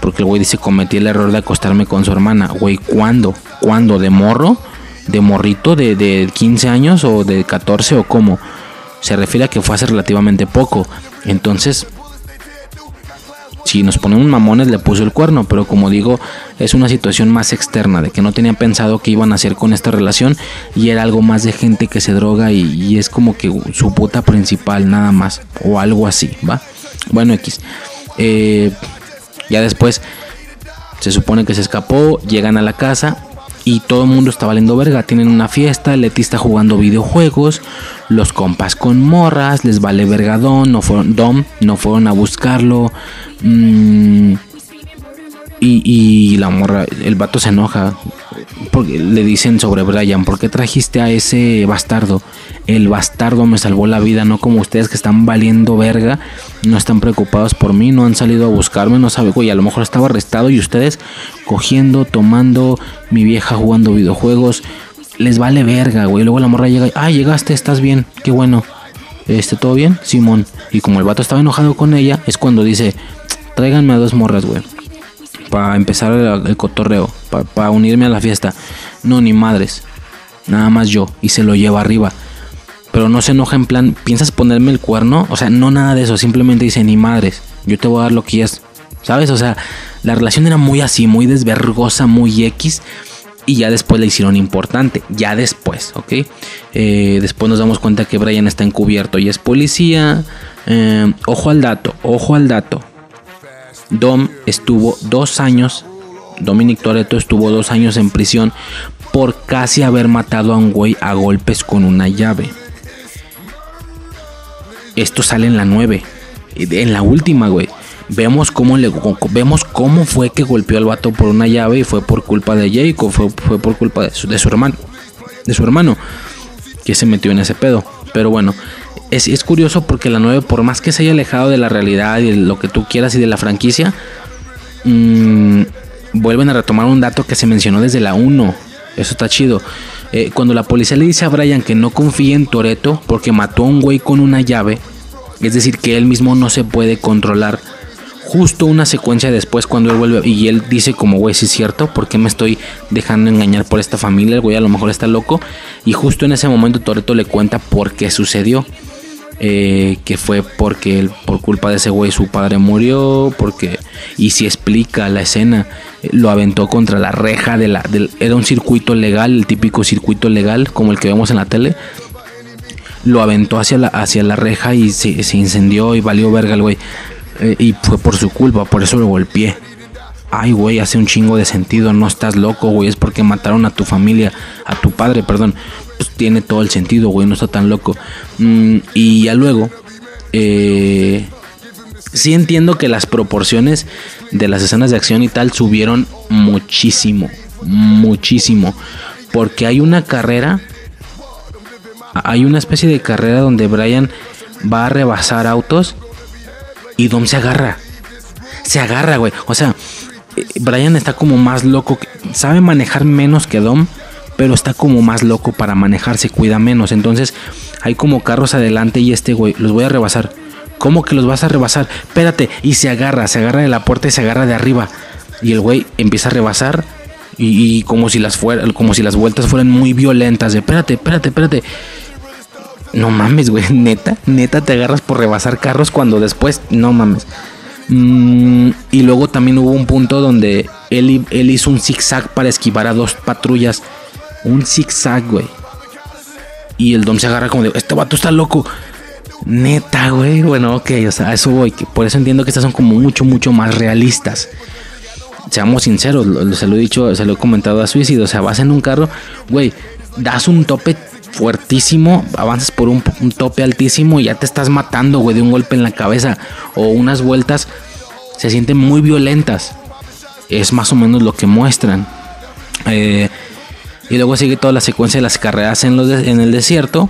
Porque 0.00 0.22
el 0.22 0.26
güey 0.26 0.38
dice, 0.38 0.58
cometí 0.58 0.98
el 0.98 1.06
error 1.06 1.32
de 1.32 1.38
acostarme 1.38 1.86
con 1.86 2.04
su 2.04 2.12
hermana. 2.12 2.48
Güey, 2.48 2.76
¿cuándo? 2.76 3.34
¿Cuándo? 3.60 3.98
¿De 3.98 4.10
morro? 4.10 4.58
¿De 5.06 5.20
morrito? 5.20 5.76
¿De, 5.76 5.94
de 5.94 6.30
15 6.32 6.68
años 6.68 7.04
o 7.04 7.24
de 7.24 7.44
14 7.44 7.96
o 7.96 8.04
cómo? 8.04 8.38
Se 9.00 9.16
refiere 9.16 9.44
a 9.44 9.48
que 9.48 9.62
fue 9.62 9.74
hace 9.74 9.86
relativamente 9.86 10.46
poco. 10.46 10.86
Entonces, 11.24 11.86
si 13.66 13.82
nos 13.82 13.98
ponemos 13.98 14.26
mamones 14.26 14.68
le 14.68 14.78
puso 14.78 15.02
el 15.02 15.12
cuerno, 15.12 15.44
pero 15.44 15.64
como 15.64 15.90
digo, 15.90 16.20
es 16.58 16.72
una 16.72 16.88
situación 16.88 17.28
más 17.30 17.52
externa, 17.52 18.00
de 18.00 18.10
que 18.10 18.22
no 18.22 18.32
tenían 18.32 18.54
pensado 18.54 19.00
qué 19.00 19.10
iban 19.10 19.32
a 19.32 19.34
hacer 19.34 19.56
con 19.56 19.72
esta 19.72 19.90
relación 19.90 20.36
y 20.76 20.90
era 20.90 21.02
algo 21.02 21.20
más 21.20 21.42
de 21.42 21.52
gente 21.52 21.88
que 21.88 22.00
se 22.00 22.12
droga 22.12 22.52
y, 22.52 22.60
y 22.60 22.98
es 22.98 23.08
como 23.10 23.36
que 23.36 23.52
su 23.72 23.92
puta 23.92 24.22
principal 24.22 24.88
nada 24.88 25.10
más, 25.10 25.42
o 25.64 25.80
algo 25.80 26.06
así, 26.06 26.30
¿va? 26.48 26.62
Bueno, 27.10 27.34
X. 27.34 27.60
Eh, 28.18 28.72
ya 29.50 29.60
después 29.60 30.00
se 31.00 31.10
supone 31.10 31.44
que 31.44 31.54
se 31.54 31.60
escapó, 31.60 32.20
llegan 32.20 32.56
a 32.56 32.62
la 32.62 32.72
casa 32.72 33.18
y 33.66 33.80
todo 33.80 34.04
el 34.04 34.10
mundo 34.10 34.30
está 34.30 34.46
valiendo 34.46 34.76
verga. 34.76 35.02
Tienen 35.02 35.26
una 35.26 35.48
fiesta, 35.48 35.96
Leti 35.96 36.22
está 36.22 36.38
jugando 36.38 36.78
videojuegos, 36.78 37.62
los 38.08 38.32
compas 38.32 38.76
con 38.76 39.02
morras, 39.02 39.64
les 39.64 39.80
vale 39.80 40.04
vergadón, 40.04 40.70
no 40.70 40.82
fueron, 40.82 41.16
Dom, 41.16 41.42
no 41.60 41.76
fueron 41.76 42.06
a 42.06 42.12
buscarlo. 42.12 42.92
mm, 43.42 44.34
y, 45.60 45.82
y 45.84 46.36
la 46.36 46.50
morra, 46.50 46.84
el 47.02 47.14
vato 47.14 47.38
se 47.38 47.48
enoja. 47.48 47.96
Porque 48.70 48.98
le 48.98 49.24
dicen 49.24 49.58
sobre 49.60 49.82
Brian, 49.82 50.24
¿por 50.24 50.38
qué 50.38 50.48
trajiste 50.48 51.00
a 51.00 51.10
ese 51.10 51.64
bastardo? 51.66 52.22
El 52.66 52.88
bastardo 52.88 53.46
me 53.46 53.58
salvó 53.58 53.86
la 53.86 54.00
vida, 54.00 54.24
no 54.24 54.38
como 54.38 54.60
ustedes 54.60 54.88
que 54.88 54.96
están 54.96 55.24
valiendo 55.24 55.76
verga, 55.76 56.18
no 56.64 56.76
están 56.76 57.00
preocupados 57.00 57.54
por 57.54 57.72
mí, 57.72 57.92
no 57.92 58.04
han 58.04 58.14
salido 58.14 58.46
a 58.46 58.50
buscarme, 58.50 58.98
no 58.98 59.08
sabe, 59.08 59.30
güey, 59.30 59.50
a 59.50 59.54
lo 59.54 59.62
mejor 59.62 59.82
estaba 59.82 60.06
arrestado 60.06 60.50
y 60.50 60.58
ustedes 60.58 60.98
cogiendo, 61.46 62.04
tomando, 62.04 62.78
mi 63.10 63.24
vieja 63.24 63.54
jugando 63.54 63.92
videojuegos, 63.92 64.62
les 65.18 65.38
vale 65.38 65.64
verga, 65.64 66.06
güey. 66.06 66.24
Luego 66.24 66.40
la 66.40 66.48
morra 66.48 66.68
llega, 66.68 66.88
y, 66.88 66.92
ah, 66.94 67.10
llegaste, 67.10 67.54
estás 67.54 67.80
bien, 67.80 68.04
qué 68.24 68.30
bueno. 68.30 68.64
Este, 69.26 69.56
¿todo 69.56 69.74
bien? 69.74 69.98
Simón. 70.02 70.46
Y 70.70 70.80
como 70.80 71.00
el 71.00 71.04
vato 71.04 71.22
estaba 71.22 71.40
enojado 71.40 71.74
con 71.74 71.94
ella, 71.94 72.20
es 72.26 72.38
cuando 72.38 72.62
dice, 72.62 72.94
tráiganme 73.56 73.92
a 73.92 73.96
dos 73.96 74.14
morras, 74.14 74.44
güey 74.44 74.62
para 75.50 75.76
empezar 75.76 76.12
el, 76.12 76.56
cotorreo, 76.56 77.10
para 77.54 77.70
unirme 77.70 78.06
a 78.06 78.08
la 78.08 78.20
fiesta. 78.20 78.54
No, 79.02 79.20
ni 79.20 79.32
madres. 79.32 79.82
Nada 80.46 80.70
más 80.70 80.88
yo. 80.88 81.08
Y 81.20 81.30
se 81.30 81.42
lo 81.42 81.54
lleva 81.54 81.80
arriba. 81.80 82.12
Pero 82.92 83.08
no 83.08 83.20
se 83.20 83.32
enoja 83.32 83.56
en 83.56 83.66
plan, 83.66 83.96
¿piensas 84.04 84.30
ponerme 84.30 84.72
el 84.72 84.80
cuerno? 84.80 85.26
O 85.30 85.36
sea, 85.36 85.50
no 85.50 85.70
nada 85.70 85.94
de 85.94 86.02
eso. 86.02 86.16
Simplemente 86.16 86.64
dice, 86.64 86.82
ni 86.82 86.96
madres. 86.96 87.42
Yo 87.66 87.78
te 87.78 87.88
voy 87.88 88.00
a 88.00 88.02
dar 88.04 88.12
lo 88.12 88.24
que 88.24 88.42
es. 88.42 88.62
¿Sabes? 89.02 89.30
O 89.30 89.36
sea, 89.36 89.56
la 90.02 90.14
relación 90.14 90.46
era 90.46 90.56
muy 90.56 90.80
así, 90.80 91.06
muy 91.06 91.26
desvergosa, 91.26 92.06
muy 92.06 92.44
X. 92.44 92.82
Y 93.44 93.56
ya 93.56 93.70
después 93.70 94.00
la 94.00 94.06
hicieron 94.06 94.34
importante. 94.34 95.02
Ya 95.08 95.36
después, 95.36 95.92
¿ok? 95.94 96.26
Eh, 96.74 97.18
después 97.20 97.48
nos 97.48 97.58
damos 97.58 97.78
cuenta 97.78 98.04
que 98.04 98.18
Brian 98.18 98.46
está 98.46 98.64
encubierto 98.64 99.18
y 99.18 99.28
es 99.28 99.38
policía. 99.38 100.24
Eh, 100.66 101.12
ojo 101.26 101.50
al 101.50 101.60
dato, 101.60 101.94
ojo 102.02 102.34
al 102.34 102.48
dato. 102.48 102.82
Dom 103.90 104.28
estuvo 104.46 104.98
dos 105.02 105.40
años, 105.40 105.84
Dominic 106.40 106.80
Toretto 106.80 107.16
estuvo 107.16 107.50
dos 107.50 107.70
años 107.70 107.96
en 107.96 108.10
prisión 108.10 108.52
por 109.12 109.44
casi 109.46 109.82
haber 109.82 110.08
matado 110.08 110.52
a 110.52 110.56
un 110.56 110.72
güey 110.72 110.96
a 111.00 111.14
golpes 111.14 111.64
con 111.64 111.84
una 111.84 112.08
llave. 112.08 112.50
Esto 114.96 115.22
sale 115.22 115.46
en 115.46 115.56
la 115.56 115.64
9, 115.64 116.02
en 116.56 116.92
la 116.92 117.02
última, 117.02 117.48
güey. 117.48 117.68
Vemos 118.08 118.50
cómo, 118.50 118.78
le, 118.78 118.92
vemos 119.30 119.64
cómo 119.64 120.04
fue 120.04 120.30
que 120.30 120.42
golpeó 120.42 120.78
al 120.78 120.84
vato 120.84 121.12
por 121.12 121.28
una 121.28 121.46
llave 121.46 121.80
y 121.80 121.84
fue 121.84 122.02
por 122.02 122.24
culpa 122.24 122.54
de 122.54 122.70
Jacob, 122.70 123.10
fue, 123.10 123.30
fue 123.30 123.58
por 123.58 123.76
culpa 123.76 124.04
de 124.04 124.10
su, 124.10 124.28
de 124.28 124.38
su 124.38 124.48
hermano, 124.48 124.76
de 125.44 125.54
su 125.54 125.64
hermano, 125.64 125.96
que 126.84 126.94
se 126.94 127.04
metió 127.04 127.32
en 127.32 127.40
ese 127.40 127.54
pedo. 127.54 127.84
Pero 128.12 128.30
bueno, 128.30 128.54
es, 129.10 129.28
es, 129.28 129.44
curioso 129.44 129.86
porque 129.86 130.10
la 130.10 130.18
9, 130.18 130.42
por 130.42 130.62
más 130.62 130.80
que 130.80 130.92
se 130.92 131.02
haya 131.02 131.12
alejado 131.12 131.48
de 131.48 131.58
la 131.58 131.68
realidad 131.68 132.18
y 132.18 132.30
de 132.30 132.36
lo 132.36 132.58
que 132.58 132.68
tú 132.68 132.86
quieras 132.88 133.14
y 133.14 133.20
de 133.20 133.26
la 133.26 133.36
franquicia, 133.36 133.94
mmm, 134.84 135.62
vuelven 136.12 136.48
a 136.50 136.52
retomar 136.52 136.86
un 136.86 137.00
dato 137.00 137.24
que 137.24 137.34
se 137.34 137.46
mencionó 137.46 137.80
desde 137.80 138.00
la 138.00 138.14
1. 138.14 138.54
Eso 138.96 139.12
está 139.12 139.28
chido. 139.28 139.60
Eh, 140.12 140.30
cuando 140.32 140.54
la 140.54 140.62
policía 140.62 140.96
le 140.96 141.04
dice 141.04 141.24
a 141.24 141.28
Brian 141.28 141.62
que 141.62 141.74
no 141.74 141.90
confíe 141.90 142.34
en 142.34 142.46
Toreto 142.46 143.02
porque 143.06 143.32
mató 143.32 143.64
a 143.64 143.66
un 143.66 143.80
güey 143.80 143.98
con 143.98 144.20
una 144.20 144.40
llave, 144.40 144.78
es 145.40 145.54
decir, 145.54 145.78
que 145.78 145.96
él 145.96 146.06
mismo 146.06 146.34
no 146.34 146.48
se 146.48 146.64
puede 146.64 146.98
controlar, 146.98 147.60
Justo 148.26 148.66
una 148.66 148.86
secuencia 148.86 149.30
después 149.30 149.68
cuando 149.68 149.92
él 149.92 149.98
vuelve 149.98 150.28
y 150.28 150.48
él 150.48 150.64
dice 150.68 150.94
como, 150.94 151.16
güey, 151.18 151.32
sí 151.32 151.46
es 151.46 151.52
cierto, 151.52 151.94
¿por 151.94 152.08
qué 152.08 152.18
me 152.18 152.26
estoy 152.26 152.58
dejando 152.90 153.30
engañar 153.30 153.64
por 153.64 153.78
esta 153.78 153.98
familia? 153.98 154.34
El 154.34 154.40
güey 154.40 154.56
a 154.56 154.60
lo 154.60 154.68
mejor 154.68 154.90
está 154.90 155.06
loco. 155.06 155.40
Y 155.84 155.92
justo 155.92 156.24
en 156.24 156.32
ese 156.32 156.48
momento 156.48 156.80
Toreto 156.80 157.14
le 157.14 157.24
cuenta 157.24 157.60
por 157.60 157.92
qué 157.92 158.10
sucedió. 158.10 158.66
Eh, 159.38 159.98
que 160.06 160.16
fue 160.16 160.42
porque 160.42 160.98
él, 160.98 161.10
por 161.26 161.42
culpa 161.42 161.68
de 161.68 161.76
ese 161.76 161.90
güey 161.90 162.10
su 162.10 162.28
padre 162.28 162.56
murió, 162.56 163.34
porque 163.36 163.78
y 164.16 164.30
si 164.30 164.46
explica 164.46 165.10
la 165.10 165.20
escena, 165.20 165.66
eh, 166.02 166.08
lo 166.12 166.30
aventó 166.30 166.68
contra 166.68 166.98
la 166.98 167.12
reja 167.12 167.58
de 167.58 167.68
la 167.68 167.82
del, 167.82 168.10
era 168.18 168.34
un 168.34 168.44
circuito 168.44 168.94
legal, 168.94 169.36
el 169.36 169.46
típico 169.46 169.84
circuito 169.84 170.30
legal 170.30 170.72
como 170.72 170.90
el 170.90 170.98
que 170.98 171.08
vemos 171.08 171.30
en 171.30 171.36
la 171.36 171.44
tele. 171.44 171.76
Lo 173.04 173.20
aventó 173.20 173.58
hacia 173.58 173.76
la 173.76 173.88
hacia 173.88 174.22
la 174.22 174.36
reja 174.36 174.74
y 174.74 174.90
se, 174.90 175.22
se 175.22 175.36
incendió 175.36 175.94
y 175.94 176.00
valió 176.00 176.32
verga 176.32 176.54
el 176.54 176.62
güey. 176.62 176.78
Eh, 177.40 177.56
y 177.58 177.74
fue 177.74 177.98
por 177.98 178.16
su 178.16 178.30
culpa, 178.30 178.64
por 178.64 178.82
eso 178.82 178.96
lo 178.96 179.06
golpeé. 179.06 179.54
Ay, 180.30 180.52
güey, 180.52 180.78
hace 180.78 180.96
un 180.96 181.06
chingo 181.06 181.36
de 181.36 181.44
sentido, 181.44 181.92
no 181.92 182.06
estás 182.08 182.36
loco, 182.36 182.68
güey, 182.68 182.88
es 182.88 182.96
porque 182.96 183.22
mataron 183.22 183.66
a 183.66 183.70
tu 183.70 183.84
familia, 183.84 184.32
a 184.64 184.74
tu 184.74 184.90
padre, 184.90 185.22
perdón 185.22 185.54
tiene 186.16 186.42
todo 186.42 186.62
el 186.62 186.70
sentido, 186.70 187.10
güey, 187.10 187.26
no 187.26 187.34
está 187.34 187.46
tan 187.46 187.68
loco. 187.68 187.96
Mm, 188.38 188.78
y 188.94 189.24
ya 189.24 189.34
luego, 189.34 189.70
eh, 190.32 191.26
sí 192.12 192.34
entiendo 192.34 192.78
que 192.78 192.88
las 192.88 193.06
proporciones 193.06 193.86
de 194.32 194.48
las 194.48 194.62
escenas 194.62 194.90
de 194.90 194.96
acción 194.96 195.22
y 195.22 195.28
tal 195.28 195.52
subieron 195.52 196.06
muchísimo, 196.28 197.30
muchísimo. 197.62 198.74
Porque 199.32 199.66
hay 199.66 199.80
una 199.80 200.02
carrera, 200.02 200.60
hay 202.14 202.44
una 202.44 202.58
especie 202.58 202.88
de 202.88 203.00
carrera 203.00 203.40
donde 203.40 203.66
Brian 203.66 204.10
va 204.72 204.86
a 204.86 204.88
rebasar 204.88 205.46
autos 205.46 205.94
y 206.96 207.08
Dom 207.08 207.26
se 207.26 207.36
agarra. 207.36 207.76
Se 208.62 208.80
agarra, 208.80 209.18
güey. 209.18 209.32
O 209.46 209.54
sea, 209.54 209.74
eh, 210.36 210.44
Brian 210.60 210.96
está 210.96 211.12
como 211.12 211.36
más 211.36 211.64
loco, 211.64 211.98
sabe 212.32 212.60
manejar 212.60 213.04
menos 213.04 213.46
que 213.46 213.60
Dom 213.60 213.86
pero 214.36 214.54
está 214.54 214.74
como 214.74 215.02
más 215.02 215.22
loco 215.22 215.52
para 215.52 215.74
manejarse, 215.74 216.30
cuida 216.30 216.58
menos. 216.58 216.92
Entonces 216.92 217.34
hay 217.82 217.94
como 217.94 218.22
carros 218.22 218.54
adelante 218.54 219.00
y 219.00 219.12
este 219.12 219.32
güey, 219.32 219.54
los 219.58 219.72
voy 219.72 219.84
a 219.84 219.88
rebasar. 219.88 220.30
¿Cómo 220.78 221.02
que 221.02 221.14
los 221.14 221.26
vas 221.26 221.42
a 221.42 221.48
rebasar? 221.48 221.88
Espérate, 222.02 222.50
y 222.62 222.74
se 222.74 222.90
agarra, 222.90 223.26
se 223.28 223.38
agarra 223.38 223.62
de 223.62 223.68
la 223.68 223.84
puerta 223.84 224.08
y 224.08 224.10
se 224.10 224.20
agarra 224.20 224.46
de 224.46 224.54
arriba. 224.54 224.88
Y 225.42 225.52
el 225.52 225.60
güey 225.60 225.86
empieza 225.96 226.28
a 226.28 226.32
rebasar 226.32 226.84
y, 227.38 227.82
como 227.82 228.08
si 228.08 228.18
las 228.18 228.38
como 228.74 228.94
si 228.94 229.02
las 229.02 229.16
vueltas 229.16 229.46
fueran 229.46 229.70
muy 229.70 229.94
violentas. 229.94 230.52
De, 230.52 230.60
espérate, 230.60 230.94
espérate, 230.94 231.30
espérate. 231.30 231.62
No 232.92 233.10
mames, 233.10 233.50
güey, 233.50 233.64
neta, 233.70 234.16
neta 234.26 234.60
te 234.60 234.74
agarras 234.74 235.00
por 235.00 235.18
rebasar 235.18 235.58
carros 235.58 235.90
cuando 235.90 236.20
después, 236.20 236.60
no 236.70 236.92
mames. 236.92 237.26
Mm, 237.88 238.70
y 238.90 239.02
luego 239.02 239.28
también 239.28 239.58
hubo 239.58 239.70
un 239.70 239.86
punto 239.86 240.20
donde 240.20 240.68
él, 240.90 241.24
él 241.30 241.50
hizo 241.50 241.70
un 241.70 241.80
zigzag 241.80 242.28
para 242.34 242.48
esquivar 242.48 242.86
a 242.86 242.94
dos 242.94 243.14
patrullas 243.14 243.82
un 244.46 244.64
zigzag, 244.64 245.26
güey. 245.28 245.46
Y 246.78 246.94
el 246.94 247.04
Dom 247.04 247.18
se 247.18 247.26
agarra 247.26 247.48
como 247.48 247.64
de, 247.64 247.72
este 247.74 247.94
vato 247.94 248.16
está 248.16 248.30
loco. 248.30 248.66
Neta, 249.44 250.10
güey. 250.10 250.42
Bueno, 250.42 250.76
ok, 250.76 250.90
o 251.08 251.12
sea, 251.12 251.32
eso 251.32 251.50
voy. 251.50 251.70
Por 251.70 252.06
eso 252.06 252.18
entiendo 252.18 252.44
que 252.44 252.50
estas 252.50 252.62
son 252.62 252.72
como 252.72 252.94
mucho, 252.94 253.24
mucho 253.24 253.52
más 253.52 253.74
realistas. 253.74 254.48
Seamos 255.50 255.84
sinceros, 255.84 256.26
se 256.58 256.66
lo 256.66 256.76
he 256.76 256.78
dicho, 256.78 257.14
se 257.14 257.24
lo 257.24 257.34
he 257.34 257.36
comentado 257.36 257.82
a 257.82 257.86
Suicidio. 257.86 258.24
O 258.24 258.26
sea, 258.26 258.40
vas 258.40 258.58
en 258.58 258.70
un 258.70 258.80
carro, 258.80 259.08
güey, 259.48 259.72
das 260.16 260.48
un 260.48 260.64
tope 260.64 260.96
fuertísimo, 261.32 262.24
avanzas 262.36 262.70
por 262.70 262.88
un, 262.88 263.02
un, 263.20 263.30
tope 263.30 263.62
altísimo 263.62 264.18
y 264.20 264.24
ya 264.24 264.34
te 264.34 264.46
estás 264.46 264.70
matando, 264.70 265.18
güey, 265.18 265.36
de 265.36 265.42
un 265.42 265.50
golpe 265.50 265.76
en 265.76 265.82
la 265.82 265.92
cabeza. 265.92 266.38
O 266.74 266.88
unas 266.88 267.22
vueltas 267.22 267.68
se 268.36 268.50
sienten 268.50 268.76
muy 268.76 269.00
violentas. 269.00 269.74
Es 270.48 270.72
más 270.72 270.92
o 270.92 270.96
menos 270.96 271.22
lo 271.22 271.32
que 271.32 271.46
muestran. 271.46 272.06
Eh, 272.86 273.28
y 274.08 274.16
luego 274.16 274.36
sigue 274.36 274.56
toda 274.56 274.72
la 274.72 274.80
secuencia 274.80 275.18
de 275.18 275.22
las 275.22 275.38
carreras 275.38 275.84
en, 275.84 275.96
los 275.96 276.10
en 276.10 276.40
el 276.40 276.52
desierto, 276.52 277.08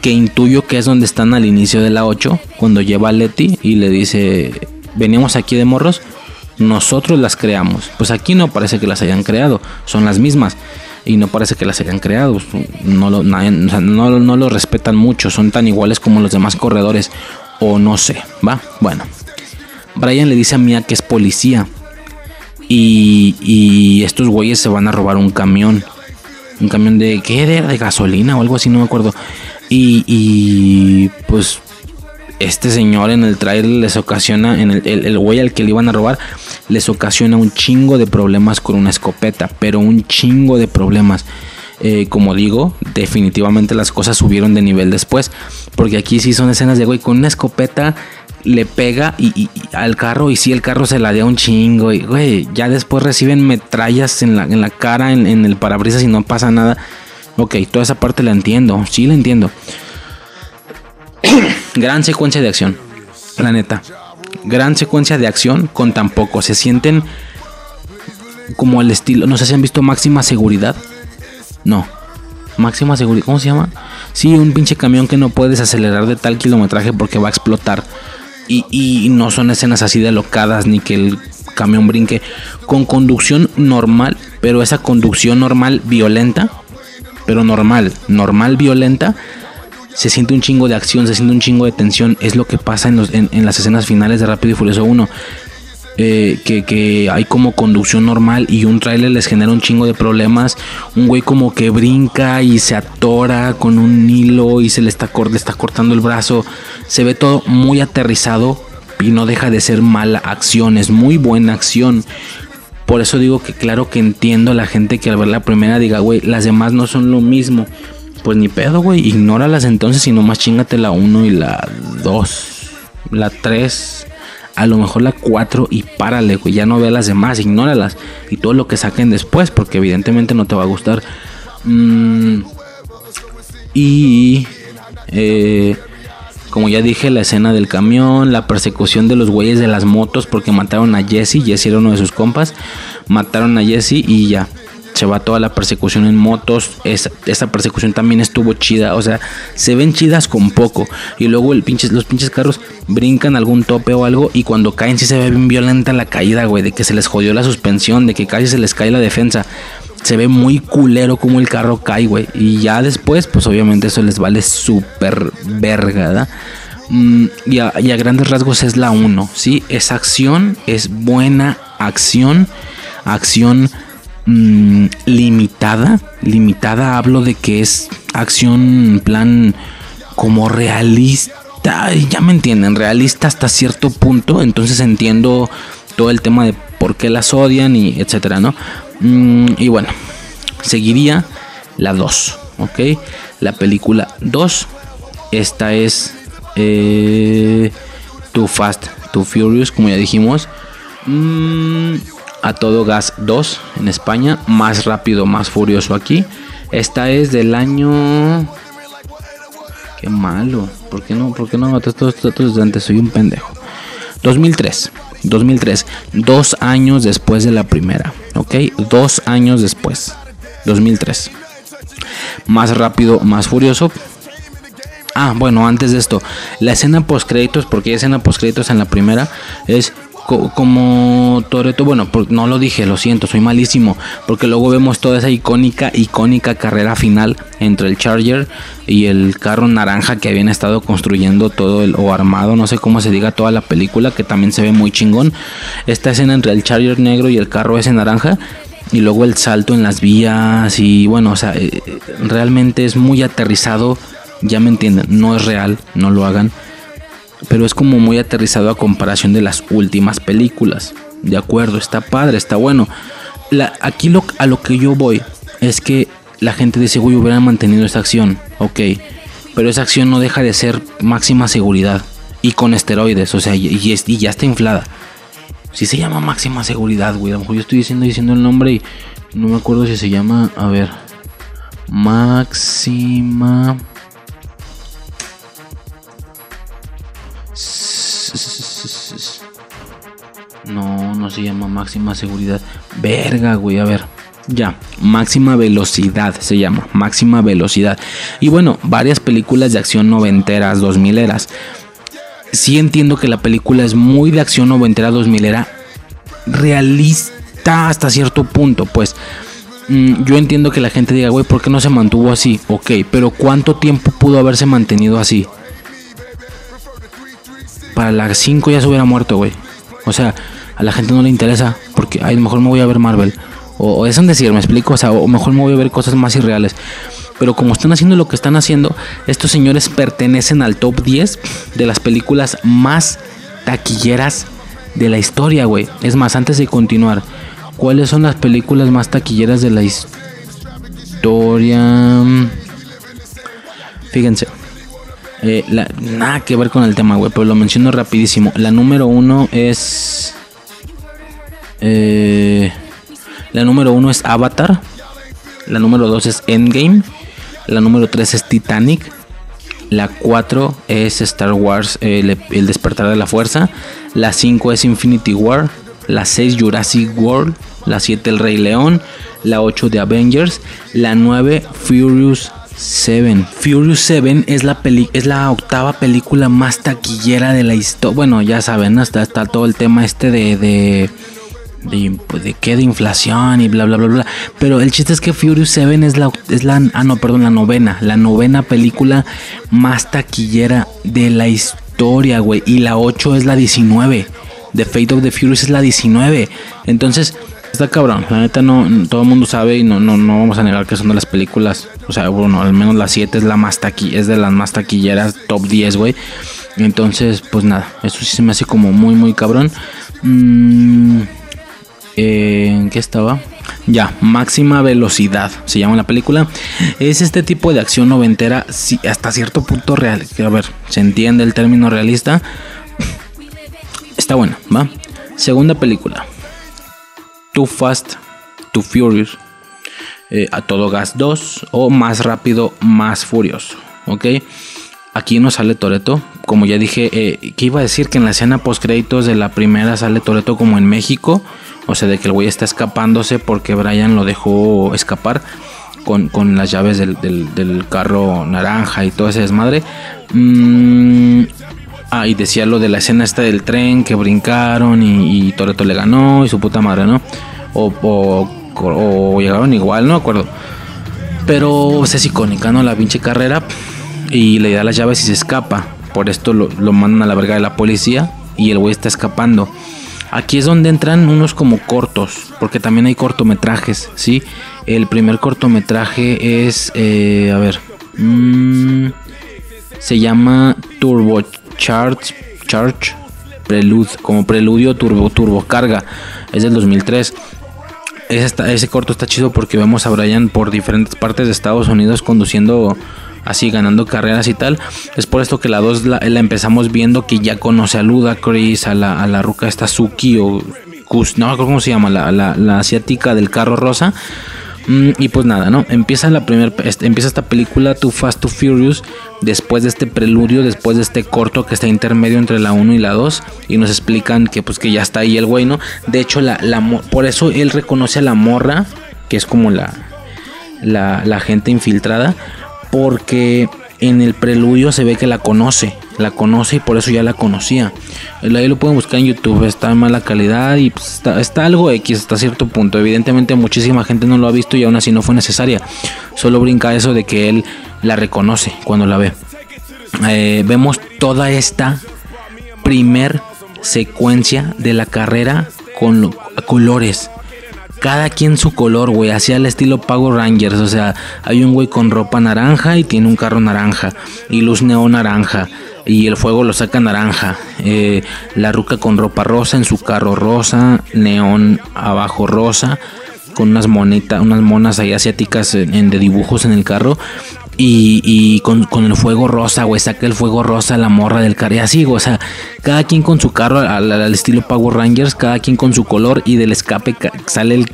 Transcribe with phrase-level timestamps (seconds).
[0.00, 3.58] que intuyo que es donde están al inicio de la 8, cuando lleva a Leti
[3.62, 6.02] y le dice, veníamos aquí de morros,
[6.58, 7.90] nosotros las creamos.
[7.98, 10.56] Pues aquí no parece que las hayan creado, son las mismas.
[11.04, 12.40] Y no parece que las hayan creado,
[12.84, 17.10] no lo, no, no respetan mucho, son tan iguales como los demás corredores,
[17.58, 18.60] o no sé, ¿va?
[18.78, 19.02] Bueno,
[19.96, 21.66] Brian le dice a Mia que es policía.
[22.68, 25.84] Y, y estos güeyes se van a robar un camión
[26.60, 27.66] un camión de, ¿qué era?
[27.66, 29.14] De gasolina o algo así, no me acuerdo.
[29.68, 31.60] Y, y pues
[32.38, 35.88] este señor en el trailer les ocasiona, en el, el, güey al que le iban
[35.88, 36.18] a robar,
[36.68, 41.24] les ocasiona un chingo de problemas con una escopeta, pero un chingo de problemas.
[41.84, 45.32] Eh, como digo, definitivamente las cosas subieron de nivel después,
[45.74, 47.96] porque aquí sí son escenas de güey con una escopeta
[48.44, 52.00] le pega y, al carro y si el carro se la da un chingo y
[52.00, 56.22] güey, ya después reciben metrallas en la, en la cara, en, el parabrisas y no
[56.22, 56.76] pasa nada.
[57.36, 59.50] Ok, toda esa parte la entiendo, sí la entiendo.
[61.74, 62.76] Gran secuencia de acción,
[63.38, 63.82] la neta.
[64.44, 66.42] Gran secuencia de acción con tan poco.
[66.42, 67.02] Se sienten
[68.56, 69.26] como el estilo.
[69.26, 70.74] No sé si han visto máxima seguridad.
[71.64, 71.86] No.
[72.56, 73.24] Máxima seguridad.
[73.24, 73.68] ¿Cómo se llama?
[74.12, 77.84] Sí, un pinche camión que no puedes acelerar de tal kilometraje porque va a explotar.
[78.48, 81.18] Y, no son escenas así de locadas ni que el
[81.54, 82.20] camión brinque.
[82.66, 86.50] Con conducción normal, pero esa conducción normal violenta,
[87.26, 89.14] pero normal, normal violenta,
[89.94, 92.16] se siente un chingo de acción, se siente un chingo de tensión.
[92.20, 95.08] Es lo que pasa en, en las escenas finales de Rápido y Furioso 1.
[95.98, 100.56] Eh, que, hay como conducción normal y un trailer les genera un chingo de problemas.
[100.96, 105.10] Un güey como que brinca y se atora con un hilo y se le está,
[105.30, 106.44] le está cortando el brazo.
[106.86, 108.62] Se ve todo muy aterrizado
[109.00, 112.04] y no deja de ser mala acción, es muy buena acción.
[112.86, 115.78] Por eso digo que claro que entiendo a la gente que al ver la primera
[115.78, 117.66] diga, güey, las demás no son lo mismo.
[118.22, 121.68] Pues ni pedo, güey, ignóralas entonces y nomás chingate la 1 y la
[122.04, 122.48] 2.
[123.10, 124.06] La 3
[124.54, 127.96] a lo mejor la 4 y párale, güey, ya no veas las demás, ignóralas
[128.30, 131.02] y todo lo que saquen después, porque evidentemente no te va a gustar.
[131.64, 132.42] Mm,
[133.74, 134.46] y
[135.08, 135.76] eh,
[136.50, 140.26] como ya dije, la escena del camión, la persecución de los güeyes de las motos,
[140.26, 142.54] porque mataron a Jesse, Jesse era uno de sus compas,
[143.08, 144.48] mataron a Jesse y ya,
[144.94, 146.70] se va toda la persecución en motos.
[146.84, 148.94] esa persecución también estuvo chida.
[148.94, 149.20] O sea,
[149.54, 150.86] se ven chidas con poco.
[151.18, 154.30] Y luego el pinches, los pinches carros brincan algún tope o algo.
[154.32, 156.62] Y cuando caen, sí se ve bien violenta la caída, güey.
[156.62, 159.46] De que se les jodió la suspensión, de que casi se les cae la defensa.
[160.02, 162.28] Se ve muy culero como el carro cae, güey.
[162.34, 166.28] Y ya después, pues obviamente eso les vale súper verga, ¿verdad?
[166.88, 169.62] Mm, y, a, grandes rasgos es la 1, ¿sí?
[169.68, 172.48] Es acción, es buena acción,
[173.04, 173.70] acción
[174.26, 179.54] mm, limitada, limitada hablo de que es acción plan
[180.16, 185.48] como realista, ya me entienden, realista hasta cierto punto, entonces entiendo
[185.96, 188.54] todo el tema de por qué las odian y etcétera, ¿no?
[189.00, 189.88] Mm, y bueno,
[190.62, 191.24] seguiría
[191.76, 192.98] la 2, ¿ok?
[193.40, 194.68] La película 2,
[195.32, 196.14] esta es
[196.56, 197.72] eh,
[198.32, 200.48] Too Fast, Too Furious, como ya dijimos.
[201.06, 201.94] Mm,
[202.42, 206.24] a todo gas 2 en España, más rápido, más furioso aquí.
[206.72, 208.46] Esta es del año.
[210.00, 210.68] Qué malo.
[210.90, 212.84] ¿Por qué no, por qué no notas todos estos datos desde antes?
[212.84, 213.52] Soy un pendejo.
[214.22, 214.90] 2003.
[215.22, 215.86] 2003.
[216.12, 218.12] Dos años después de la primera.
[218.34, 218.54] ¿Ok?
[218.90, 220.14] Dos años después.
[220.64, 221.30] 2003.
[222.46, 223.92] Más rápido, más furioso.
[225.14, 226.22] Ah, bueno, antes de esto.
[226.58, 229.28] La escena post créditos, porque hay escena post créditos en la primera,
[229.66, 229.92] es
[230.26, 233.96] como Toreto, bueno, no lo dije, lo siento, soy malísimo,
[234.26, 238.48] porque luego vemos toda esa icónica, icónica carrera final entre el Charger
[238.86, 243.00] y el carro naranja que habían estado construyendo todo el, o armado, no sé cómo
[243.00, 245.32] se diga toda la película, que también se ve muy chingón.
[245.86, 248.38] Esta escena entre el Charger negro y el carro ese naranja,
[248.92, 251.82] y luego el salto en las vías, y bueno, o sea, eh,
[252.22, 253.98] realmente es muy aterrizado,
[254.42, 256.52] ya me entienden, no es real, no lo hagan
[257.48, 260.94] pero es como muy aterrizado a comparación de las últimas películas.
[261.22, 262.88] De acuerdo, está padre, está bueno.
[263.80, 265.22] Aquí lo, a lo que yo voy
[265.60, 266.08] es que
[266.40, 268.80] la gente dice, uy, hubieran mantenido esa acción, ok,
[269.54, 272.02] pero esa acción no deja de ser máxima seguridad
[272.40, 273.68] y con esteroides, o sea, y,
[274.18, 274.84] ya está inflada.
[275.72, 278.72] Si se llama máxima seguridad, güey, a lo mejor yo estoy diciendo, diciendo el nombre
[278.72, 278.82] y
[279.34, 280.90] no me acuerdo si se llama, a ver,
[281.88, 282.56] máxima
[290.64, 292.60] No, no se llama máxima seguridad.
[293.00, 294.04] Verga, güey, a ver.
[294.48, 297.98] Ya, máxima velocidad se llama, máxima velocidad.
[298.40, 301.48] Y bueno, varias películas de acción noventeras, dos mileras.
[302.52, 305.68] Sí entiendo que la película es muy de acción noventera, dos milera,
[306.46, 309.14] realista hasta cierto punto, pues.
[309.88, 312.60] Mm, yo entiendo que la gente diga, güey, ¿por qué no se mantuvo así?
[312.68, 315.46] Ok, pero ¿cuánto tiempo pudo haberse mantenido así?
[317.94, 319.52] Para las 5 ya se hubiera muerto, güey.
[320.04, 320.34] O sea,
[320.76, 323.34] a la gente no le interesa porque, ay, mejor me voy a ver Marvel.
[323.78, 326.14] O, es un decir, me explico, o sea, o mejor me voy a ver cosas
[326.14, 326.74] más irreales.
[327.38, 328.94] Pero como están haciendo lo que están haciendo,
[329.26, 331.38] estos señores pertenecen al top 10
[331.74, 333.18] de las películas más
[333.64, 334.46] taquilleras
[334.94, 335.88] de la historia, güey.
[336.02, 337.22] Es más, antes de continuar,
[337.76, 340.20] ¿cuáles son las películas más taquilleras de la historia?
[344.12, 344.46] Fíjense.
[345.42, 345.64] Eh,
[346.00, 348.52] nada que ver con el tema, güey, pero lo menciono rapidísimo.
[348.54, 350.34] La número uno es...
[351.80, 352.72] Eh,
[353.52, 354.80] la número uno es Avatar.
[355.66, 357.02] La número dos es Endgame.
[357.66, 359.10] La número tres es Titanic.
[359.90, 363.68] La cuatro es Star Wars, el, despertar de la fuerza.
[364.14, 365.68] La cinco es Infinity War.
[366.06, 367.54] La seis Jurassic World.
[367.84, 369.02] La siete El Rey León.
[369.42, 370.60] La ocho de Avengers.
[370.94, 372.52] La nueve Furious
[372.82, 373.46] 7.
[373.60, 378.14] Furious 7 es la, peli es la octava película más taquillera de la historia.
[378.14, 381.10] Bueno, ya saben, está, está, todo el tema este de, de,
[381.84, 384.26] de, de, qué, de inflación y bla, bla, bla, bla.
[384.58, 387.50] Pero el chiste es que Furious 7 es la, es la, ah, no, perdón, la
[387.50, 389.24] novena, la novena película
[389.70, 392.62] más taquillera de la historia, güey.
[392.66, 394.26] Y la 8 es la 19.
[394.74, 396.48] The Fate of the Furious es la 19.
[396.86, 397.34] Entonces,
[397.72, 400.62] Está cabrón, la neta no, todo el mundo sabe y no, no, no vamos a
[400.62, 401.88] negar que son de las películas.
[402.06, 404.72] O sea, bueno, al menos la 7 es la más taqui, es de las más
[404.72, 406.14] taquilleras, top 10, güey.
[406.76, 409.70] Entonces, pues nada, eso sí se me hace como muy, muy cabrón.
[410.22, 411.22] Mm,
[412.16, 413.40] eh, ¿En qué estaba?
[413.86, 416.48] Ya, máxima velocidad, se llama la película.
[417.00, 420.22] Es este tipo de acción noventera, sí, hasta cierto punto real.
[420.44, 422.42] A ver, se entiende el término realista.
[424.18, 424.88] Está buena, ¿va?
[425.36, 426.26] Segunda película.
[427.52, 428.14] Too Fast,
[428.72, 429.38] Too Furious,
[430.30, 433.76] eh, a todo gas 2 o más rápido, más furioso.
[434.06, 434.26] ¿Ok?
[435.14, 436.22] Aquí no sale Toreto.
[436.46, 439.34] Como ya dije, eh, que iba a decir que en la escena post créditos de
[439.34, 441.42] la primera sale Toreto como en México.
[441.86, 445.42] O sea, de que el güey está escapándose porque Brian lo dejó escapar
[446.04, 449.82] con, las llaves del, carro naranja y todo ese desmadre.
[450.32, 451.44] Mm,
[452.14, 455.82] Ah, y decía lo de la escena esta del tren que brincaron y, y Toreto
[455.82, 457.22] le ganó y su puta madre, ¿no?
[457.72, 460.46] O, llegaron igual, no me acuerdo.
[461.46, 462.82] Pero es icónica, ¿no?
[462.82, 463.62] La pinche carrera
[464.28, 465.86] y le da las llaves y se escapa.
[466.12, 469.70] por esto lo, mandan a la verga de la policía y el güey está escapando.
[470.30, 474.42] Aquí es donde entran unos como cortos, porque también hay cortometrajes, ¿sí?
[474.84, 477.80] El primer cortometraje es, eh, a ver,
[478.18, 479.12] mm,
[479.98, 481.38] se llama Turbo
[481.76, 482.34] Charge,
[482.66, 483.14] Charge
[483.66, 486.04] Prelude, como preludio turbo, turbo carga,
[486.52, 487.34] es del 2003.
[488.28, 492.96] Ese, corto está chido porque vemos a Brian por diferentes partes de Estados Unidos conduciendo
[493.44, 494.78] así, ganando carreras y tal.
[495.16, 498.94] Es por esto que la 2 la, empezamos viendo que ya conoce a Ludacris, a
[498.94, 500.62] la, a la ruca esta Suki o
[501.04, 504.14] Kus, no cómo se llama, la, la- la asiática del carro rosa.
[504.86, 505.86] Mm, y pues nada, ¿no?
[505.88, 509.04] Empieza la primer, este, empieza esta película Too Fast Too Furious
[509.40, 512.98] después de este preludio, después de este corto que está intermedio entre la 1 y
[512.98, 515.78] la 2 y nos explican que pues que ya está ahí el güey, ¿no?
[516.06, 516.80] De hecho, la, la
[517.10, 518.86] por eso él reconoce a la morra,
[519.28, 519.92] que es como la,
[520.82, 522.34] la, la gente infiltrada,
[522.90, 523.68] porque
[524.02, 527.34] en el preludio se ve que la conoce, la conoce y por eso ya la
[527.34, 527.92] conocía.
[528.42, 532.18] Ahí lo pueden buscar en YouTube, está en mala calidad y pues, está, algo X
[532.18, 532.98] hasta cierto punto.
[532.98, 535.80] Evidentemente muchísima gente no lo ha visto y aún así no fue necesaria.
[536.34, 537.64] Solo brinca eso de que él
[538.02, 539.32] la reconoce cuando la ve.
[540.28, 541.98] Eh, vemos toda esta
[542.82, 543.40] primer
[543.82, 545.68] secuencia de la carrera
[545.98, 546.34] con lo-
[546.66, 547.30] colores.
[548.02, 550.74] Cada quien su color, güey, así al estilo Power Rangers.
[550.80, 551.14] O sea,
[551.44, 554.12] hay un güey con ropa naranja y tiene un carro naranja.
[554.50, 555.68] Y luz neón naranja.
[556.04, 557.56] Y el fuego lo saca naranja.
[557.84, 558.24] Eh,
[558.56, 561.04] la ruca con ropa rosa en su carro rosa.
[561.14, 562.98] Neón abajo rosa.
[563.54, 567.18] Con unas monitas, unas monas ahí asiáticas en- de dibujos en el carro.
[567.78, 571.74] Y, con, el fuego rosa, güey, saca el fuego rosa la morra del carro.
[571.74, 572.38] Y así, güey, o sea,
[572.82, 576.56] cada quien con su carro al, estilo Power Rangers, cada quien con su color y
[576.56, 577.86] del escape ca- sale el,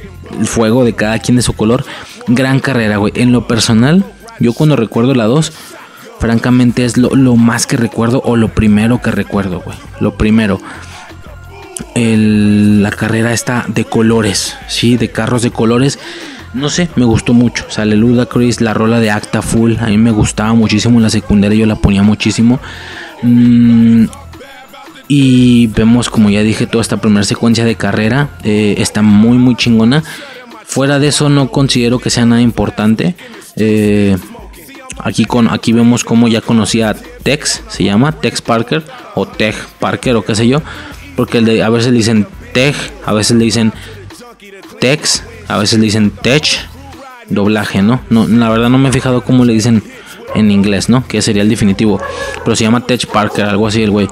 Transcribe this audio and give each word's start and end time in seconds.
fuego 0.46 0.84
de 0.84 0.94
cada 0.94 1.18
quien 1.20 1.36
de 1.36 1.42
su 1.42 1.52
color. 1.55 1.84
Gran 2.26 2.60
carrera, 2.60 2.96
güey. 2.98 3.12
En 3.16 3.32
lo 3.32 3.46
personal, 3.46 4.05
yo 4.40 4.52
cuando 4.52 4.76
recuerdo 4.76 5.14
la 5.14 5.24
2, 5.24 5.52
francamente 6.18 6.84
es 6.84 6.96
lo, 6.96 7.36
más 7.36 7.66
que 7.66 7.76
recuerdo 7.76 8.20
o 8.24 8.36
lo 8.36 8.48
primero 8.48 9.00
que 9.00 9.10
recuerdo, 9.10 9.60
güey. 9.60 9.78
Lo 10.00 10.16
primero. 10.16 10.60
La 11.94 12.90
carrera 12.90 13.32
está 13.32 13.64
de 13.68 13.84
colores, 13.84 14.56
sí, 14.68 14.96
de 14.96 15.10
carros 15.10 15.42
de 15.42 15.50
colores. 15.50 15.98
No 16.54 16.68
sé, 16.70 16.88
me 16.96 17.04
gustó 17.04 17.34
mucho. 17.34 17.66
Sale 17.68 17.96
Ludacris, 17.96 18.60
la 18.60 18.74
rola 18.74 19.00
de 19.00 19.10
Acta 19.10 19.42
Full. 19.42 19.76
A 19.80 19.86
mí 19.86 19.98
me 19.98 20.10
gustaba 20.10 20.54
muchísimo 20.54 20.98
en 20.98 21.02
la 21.02 21.10
secundaria, 21.10 21.58
yo 21.58 21.66
la 21.66 21.76
ponía 21.76 22.02
muchísimo. 22.02 22.58
Mm, 23.22 24.06
y 25.08 25.66
vemos, 25.68 26.10
como 26.10 26.30
ya 26.30 26.42
dije, 26.42 26.66
toda 26.66 26.82
esta 26.82 26.98
primera 26.98 27.24
secuencia 27.24 27.64
de 27.64 27.74
carrera. 27.74 28.28
eh, 28.44 28.76
está 28.78 29.02
muy, 29.02 29.38
muy 29.38 29.56
chingona. 29.56 30.02
Fuera 30.64 30.98
de 30.98 31.08
eso, 31.08 31.28
no 31.30 31.50
considero 31.50 31.98
que 31.98 32.10
sea 32.10 32.26
nada 32.26 32.42
importante. 32.42 33.14
Eh, 33.56 34.16
aquí, 34.98 35.24
con, 35.24 35.48
aquí 35.50 35.72
vemos 35.72 36.04
como 36.04 36.28
ya 36.28 36.40
conocía 36.42 36.90
a 36.90 36.94
Tex, 36.94 37.62
se 37.68 37.84
llama 37.84 38.12
Tex 38.12 38.42
Parker, 38.42 38.84
o 39.14 39.26
Tech 39.26 39.56
Parker, 39.78 40.16
o 40.16 40.22
qué 40.22 40.34
sé 40.34 40.46
yo. 40.46 40.62
Porque 41.16 41.38
a 41.62 41.70
veces 41.70 41.90
le 41.90 41.98
dicen 41.98 42.26
Tech, 42.52 42.76
a 43.06 43.12
veces 43.14 43.36
le 43.36 43.44
dicen 43.44 43.72
Tex, 44.78 45.24
a 45.48 45.56
veces 45.56 45.78
le 45.78 45.86
dicen 45.86 46.10
Tech, 46.10 46.68
doblaje, 47.28 47.82
¿no? 47.82 48.00
no 48.10 48.26
la 48.26 48.48
verdad 48.48 48.68
no 48.68 48.78
me 48.78 48.90
he 48.90 48.92
fijado 48.92 49.22
cómo 49.22 49.44
le 49.44 49.54
dicen 49.54 49.82
en 50.34 50.50
inglés, 50.50 50.88
¿no? 50.88 51.06
Que 51.06 51.22
sería 51.22 51.42
el 51.42 51.48
definitivo. 51.48 52.00
Pero 52.44 52.56
se 52.56 52.64
llama 52.64 52.86
Tech 52.86 53.06
Parker, 53.06 53.46
algo 53.46 53.66
así 53.66 53.82
el 53.82 53.90
güey. 53.90 54.08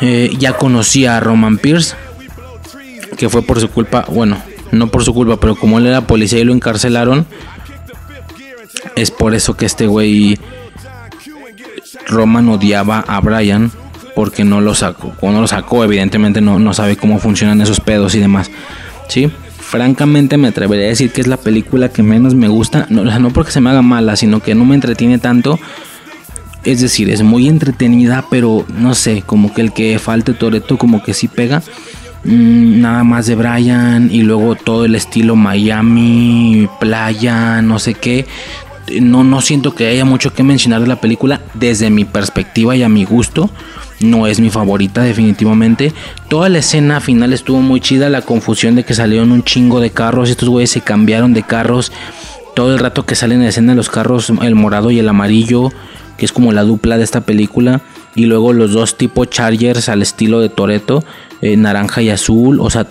Eh, 0.00 0.30
ya 0.38 0.54
conocía 0.54 1.16
a 1.16 1.20
Roman 1.20 1.58
Pierce, 1.58 1.94
que 3.18 3.28
fue 3.28 3.42
por 3.42 3.60
su 3.60 3.68
culpa, 3.68 4.06
bueno, 4.08 4.42
no 4.70 4.86
por 4.86 5.04
su 5.04 5.12
culpa, 5.12 5.38
pero 5.38 5.56
como 5.56 5.78
él 5.78 5.86
era 5.86 6.06
policía 6.06 6.38
y 6.38 6.44
lo 6.44 6.54
encarcelaron, 6.54 7.26
es 8.96 9.10
por 9.10 9.34
eso 9.34 9.56
que 9.56 9.66
este 9.66 9.86
güey 9.86 10.38
Roman 12.06 12.48
odiaba 12.48 13.00
a 13.00 13.20
Brian 13.20 13.70
porque 14.14 14.44
no 14.44 14.60
lo 14.60 14.74
sacó, 14.74 15.12
cuando 15.20 15.40
lo 15.42 15.46
sacó, 15.46 15.84
evidentemente 15.84 16.40
no, 16.40 16.58
no 16.58 16.72
sabe 16.72 16.96
cómo 16.96 17.18
funcionan 17.18 17.60
esos 17.60 17.80
pedos 17.80 18.14
y 18.14 18.20
demás. 18.20 18.50
Sí, 19.08 19.30
francamente 19.70 20.36
me 20.36 20.48
atrevería 20.48 20.86
a 20.86 20.88
decir 20.88 21.12
que 21.12 21.20
es 21.20 21.28
la 21.28 21.36
película 21.36 21.90
que 21.90 22.02
menos 22.02 22.34
me 22.34 22.48
gusta, 22.48 22.86
no, 22.90 23.04
no 23.04 23.30
porque 23.30 23.52
se 23.52 23.60
me 23.60 23.70
haga 23.70 23.82
mala, 23.82 24.16
sino 24.16 24.40
que 24.40 24.56
no 24.56 24.64
me 24.64 24.74
entretiene 24.74 25.18
tanto. 25.18 25.60
Es 26.64 26.80
decir, 26.80 27.08
es 27.08 27.22
muy 27.22 27.48
entretenida, 27.48 28.24
pero 28.28 28.66
no 28.68 28.94
sé, 28.94 29.22
como 29.24 29.54
que 29.54 29.60
el 29.62 29.72
que 29.72 29.98
falte 30.00 30.34
Toreto 30.34 30.76
como 30.76 31.02
que 31.04 31.14
sí 31.14 31.28
pega. 31.28 31.62
Mm, 32.24 32.80
nada 32.80 33.04
más 33.04 33.26
de 33.26 33.36
Brian 33.36 34.10
y 34.12 34.22
luego 34.22 34.56
todo 34.56 34.84
el 34.84 34.96
estilo 34.96 35.36
Miami, 35.36 36.68
playa, 36.80 37.62
no 37.62 37.78
sé 37.78 37.94
qué. 37.94 38.26
No, 39.00 39.22
no 39.22 39.40
siento 39.40 39.76
que 39.76 39.86
haya 39.86 40.04
mucho 40.04 40.34
que 40.34 40.42
mencionar 40.42 40.80
de 40.80 40.88
la 40.88 41.00
película 41.00 41.40
desde 41.54 41.90
mi 41.90 42.04
perspectiva 42.04 42.74
y 42.74 42.82
a 42.82 42.88
mi 42.88 43.04
gusto. 43.04 43.48
No 44.00 44.26
es 44.26 44.40
mi 44.40 44.50
favorita 44.50 45.02
definitivamente. 45.02 45.92
Toda 46.28 46.48
la 46.48 46.58
escena 46.58 47.00
final 47.00 47.32
estuvo 47.32 47.60
muy 47.60 47.80
chida. 47.80 48.08
La 48.08 48.22
confusión 48.22 48.74
de 48.74 48.84
que 48.84 48.94
salieron 48.94 49.30
un 49.30 49.44
chingo 49.44 49.80
de 49.80 49.90
carros. 49.90 50.30
Estos 50.30 50.48
güeyes 50.48 50.70
se 50.70 50.80
cambiaron 50.80 51.34
de 51.34 51.42
carros. 51.42 51.92
Todo 52.54 52.72
el 52.72 52.78
rato 52.78 53.04
que 53.04 53.14
salen 53.14 53.42
en 53.42 53.48
escena 53.48 53.74
los 53.74 53.90
carros, 53.90 54.32
el 54.42 54.54
morado 54.54 54.90
y 54.90 54.98
el 54.98 55.08
amarillo, 55.08 55.70
que 56.16 56.24
es 56.24 56.32
como 56.32 56.52
la 56.52 56.64
dupla 56.64 56.96
de 56.96 57.04
esta 57.04 57.20
película. 57.20 57.82
Y 58.14 58.24
luego 58.26 58.52
los 58.52 58.72
dos 58.72 58.96
tipo 58.96 59.26
Chargers 59.26 59.88
al 59.88 60.02
estilo 60.02 60.40
de 60.40 60.48
Toreto, 60.48 61.04
naranja 61.42 62.02
y 62.02 62.10
azul. 62.10 62.58
O 62.60 62.70
sea, 62.70 62.86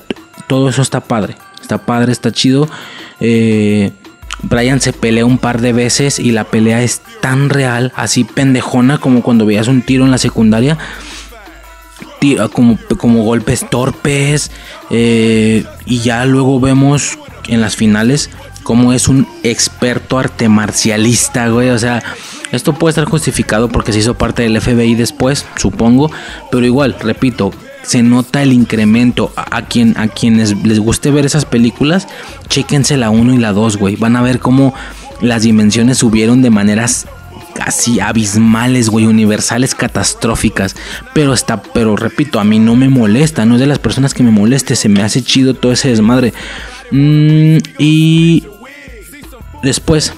todo 0.47 0.69
eso 0.69 0.81
está 0.81 1.01
padre. 1.01 1.35
Está 1.59 1.79
padre, 1.79 2.11
está 2.11 2.31
chido. 2.31 2.69
Eh, 3.19 3.91
Brian 4.43 4.79
se 4.79 4.93
pelea 4.93 5.25
un 5.25 5.37
par 5.37 5.61
de 5.61 5.73
veces 5.73 6.19
y 6.19 6.31
la 6.31 6.45
pelea 6.45 6.81
es 6.81 7.01
tan 7.21 7.49
real, 7.49 7.91
así 7.95 8.23
pendejona 8.23 8.97
como 8.97 9.21
cuando 9.21 9.45
veías 9.45 9.67
un 9.67 9.81
tiro 9.81 10.05
en 10.05 10.11
la 10.11 10.17
secundaria. 10.17 10.77
Como, 12.51 12.77
como 12.97 13.23
golpes 13.23 13.65
torpes. 13.69 14.51
eh, 14.89 15.63
y 15.85 15.99
ya 15.99 16.25
luego 16.25 16.59
vemos 16.59 17.17
en 17.47 17.61
las 17.61 17.77
finales 17.77 18.29
cómo 18.63 18.93
es 18.93 19.07
un 19.07 19.27
experto 19.43 20.19
arte 20.19 20.47
marcialista, 20.49 21.47
güey. 21.47 21.69
O 21.69 21.79
sea, 21.79 22.03
esto 22.51 22.73
puede 22.73 22.91
estar 22.91 23.05
justificado 23.05 23.69
porque 23.69 23.91
se 23.91 23.99
hizo 23.99 24.13
parte 24.13 24.43
del 24.43 24.61
FBI 24.61 24.95
después, 24.95 25.45
supongo. 25.55 26.11
Pero 26.51 26.65
igual, 26.65 26.95
repito, 26.99 27.51
se 27.83 28.03
nota 28.03 28.41
el 28.41 28.53
incremento. 28.53 29.31
A, 29.35 29.63
quien, 29.63 29.97
a 29.97 30.07
quienes 30.07 30.55
les 30.63 30.79
guste 30.79 31.11
ver 31.11 31.25
esas 31.25 31.45
películas, 31.45 32.07
chéquense 32.47 32.97
la 32.97 33.09
1 33.09 33.33
y 33.33 33.37
la 33.37 33.53
2, 33.53 33.77
güey. 33.77 33.95
Van 33.95 34.15
a 34.15 34.21
ver 34.21 34.39
cómo 34.39 34.73
las 35.21 35.43
dimensiones 35.43 35.97
subieron 35.97 36.41
de 36.41 36.49
maneras 36.49 37.07
casi 37.53 37.99
abismales, 37.99 38.89
güey, 38.89 39.05
universales, 39.05 39.75
catastróficas. 39.75 40.75
Pero 41.13 41.33
está, 41.33 41.61
pero 41.61 41.95
repito, 41.95 42.39
a 42.39 42.43
mí 42.43 42.59
no 42.59 42.75
me 42.75 42.89
molesta, 42.89 43.45
no 43.45 43.55
es 43.55 43.61
de 43.61 43.67
las 43.67 43.79
personas 43.79 44.13
que 44.13 44.23
me 44.23 44.31
moleste, 44.31 44.75
se 44.75 44.89
me 44.89 45.01
hace 45.01 45.21
chido 45.21 45.53
todo 45.53 45.71
ese 45.71 45.89
desmadre. 45.89 46.33
Mm, 46.91 47.57
y 47.77 48.45
después 49.61 50.13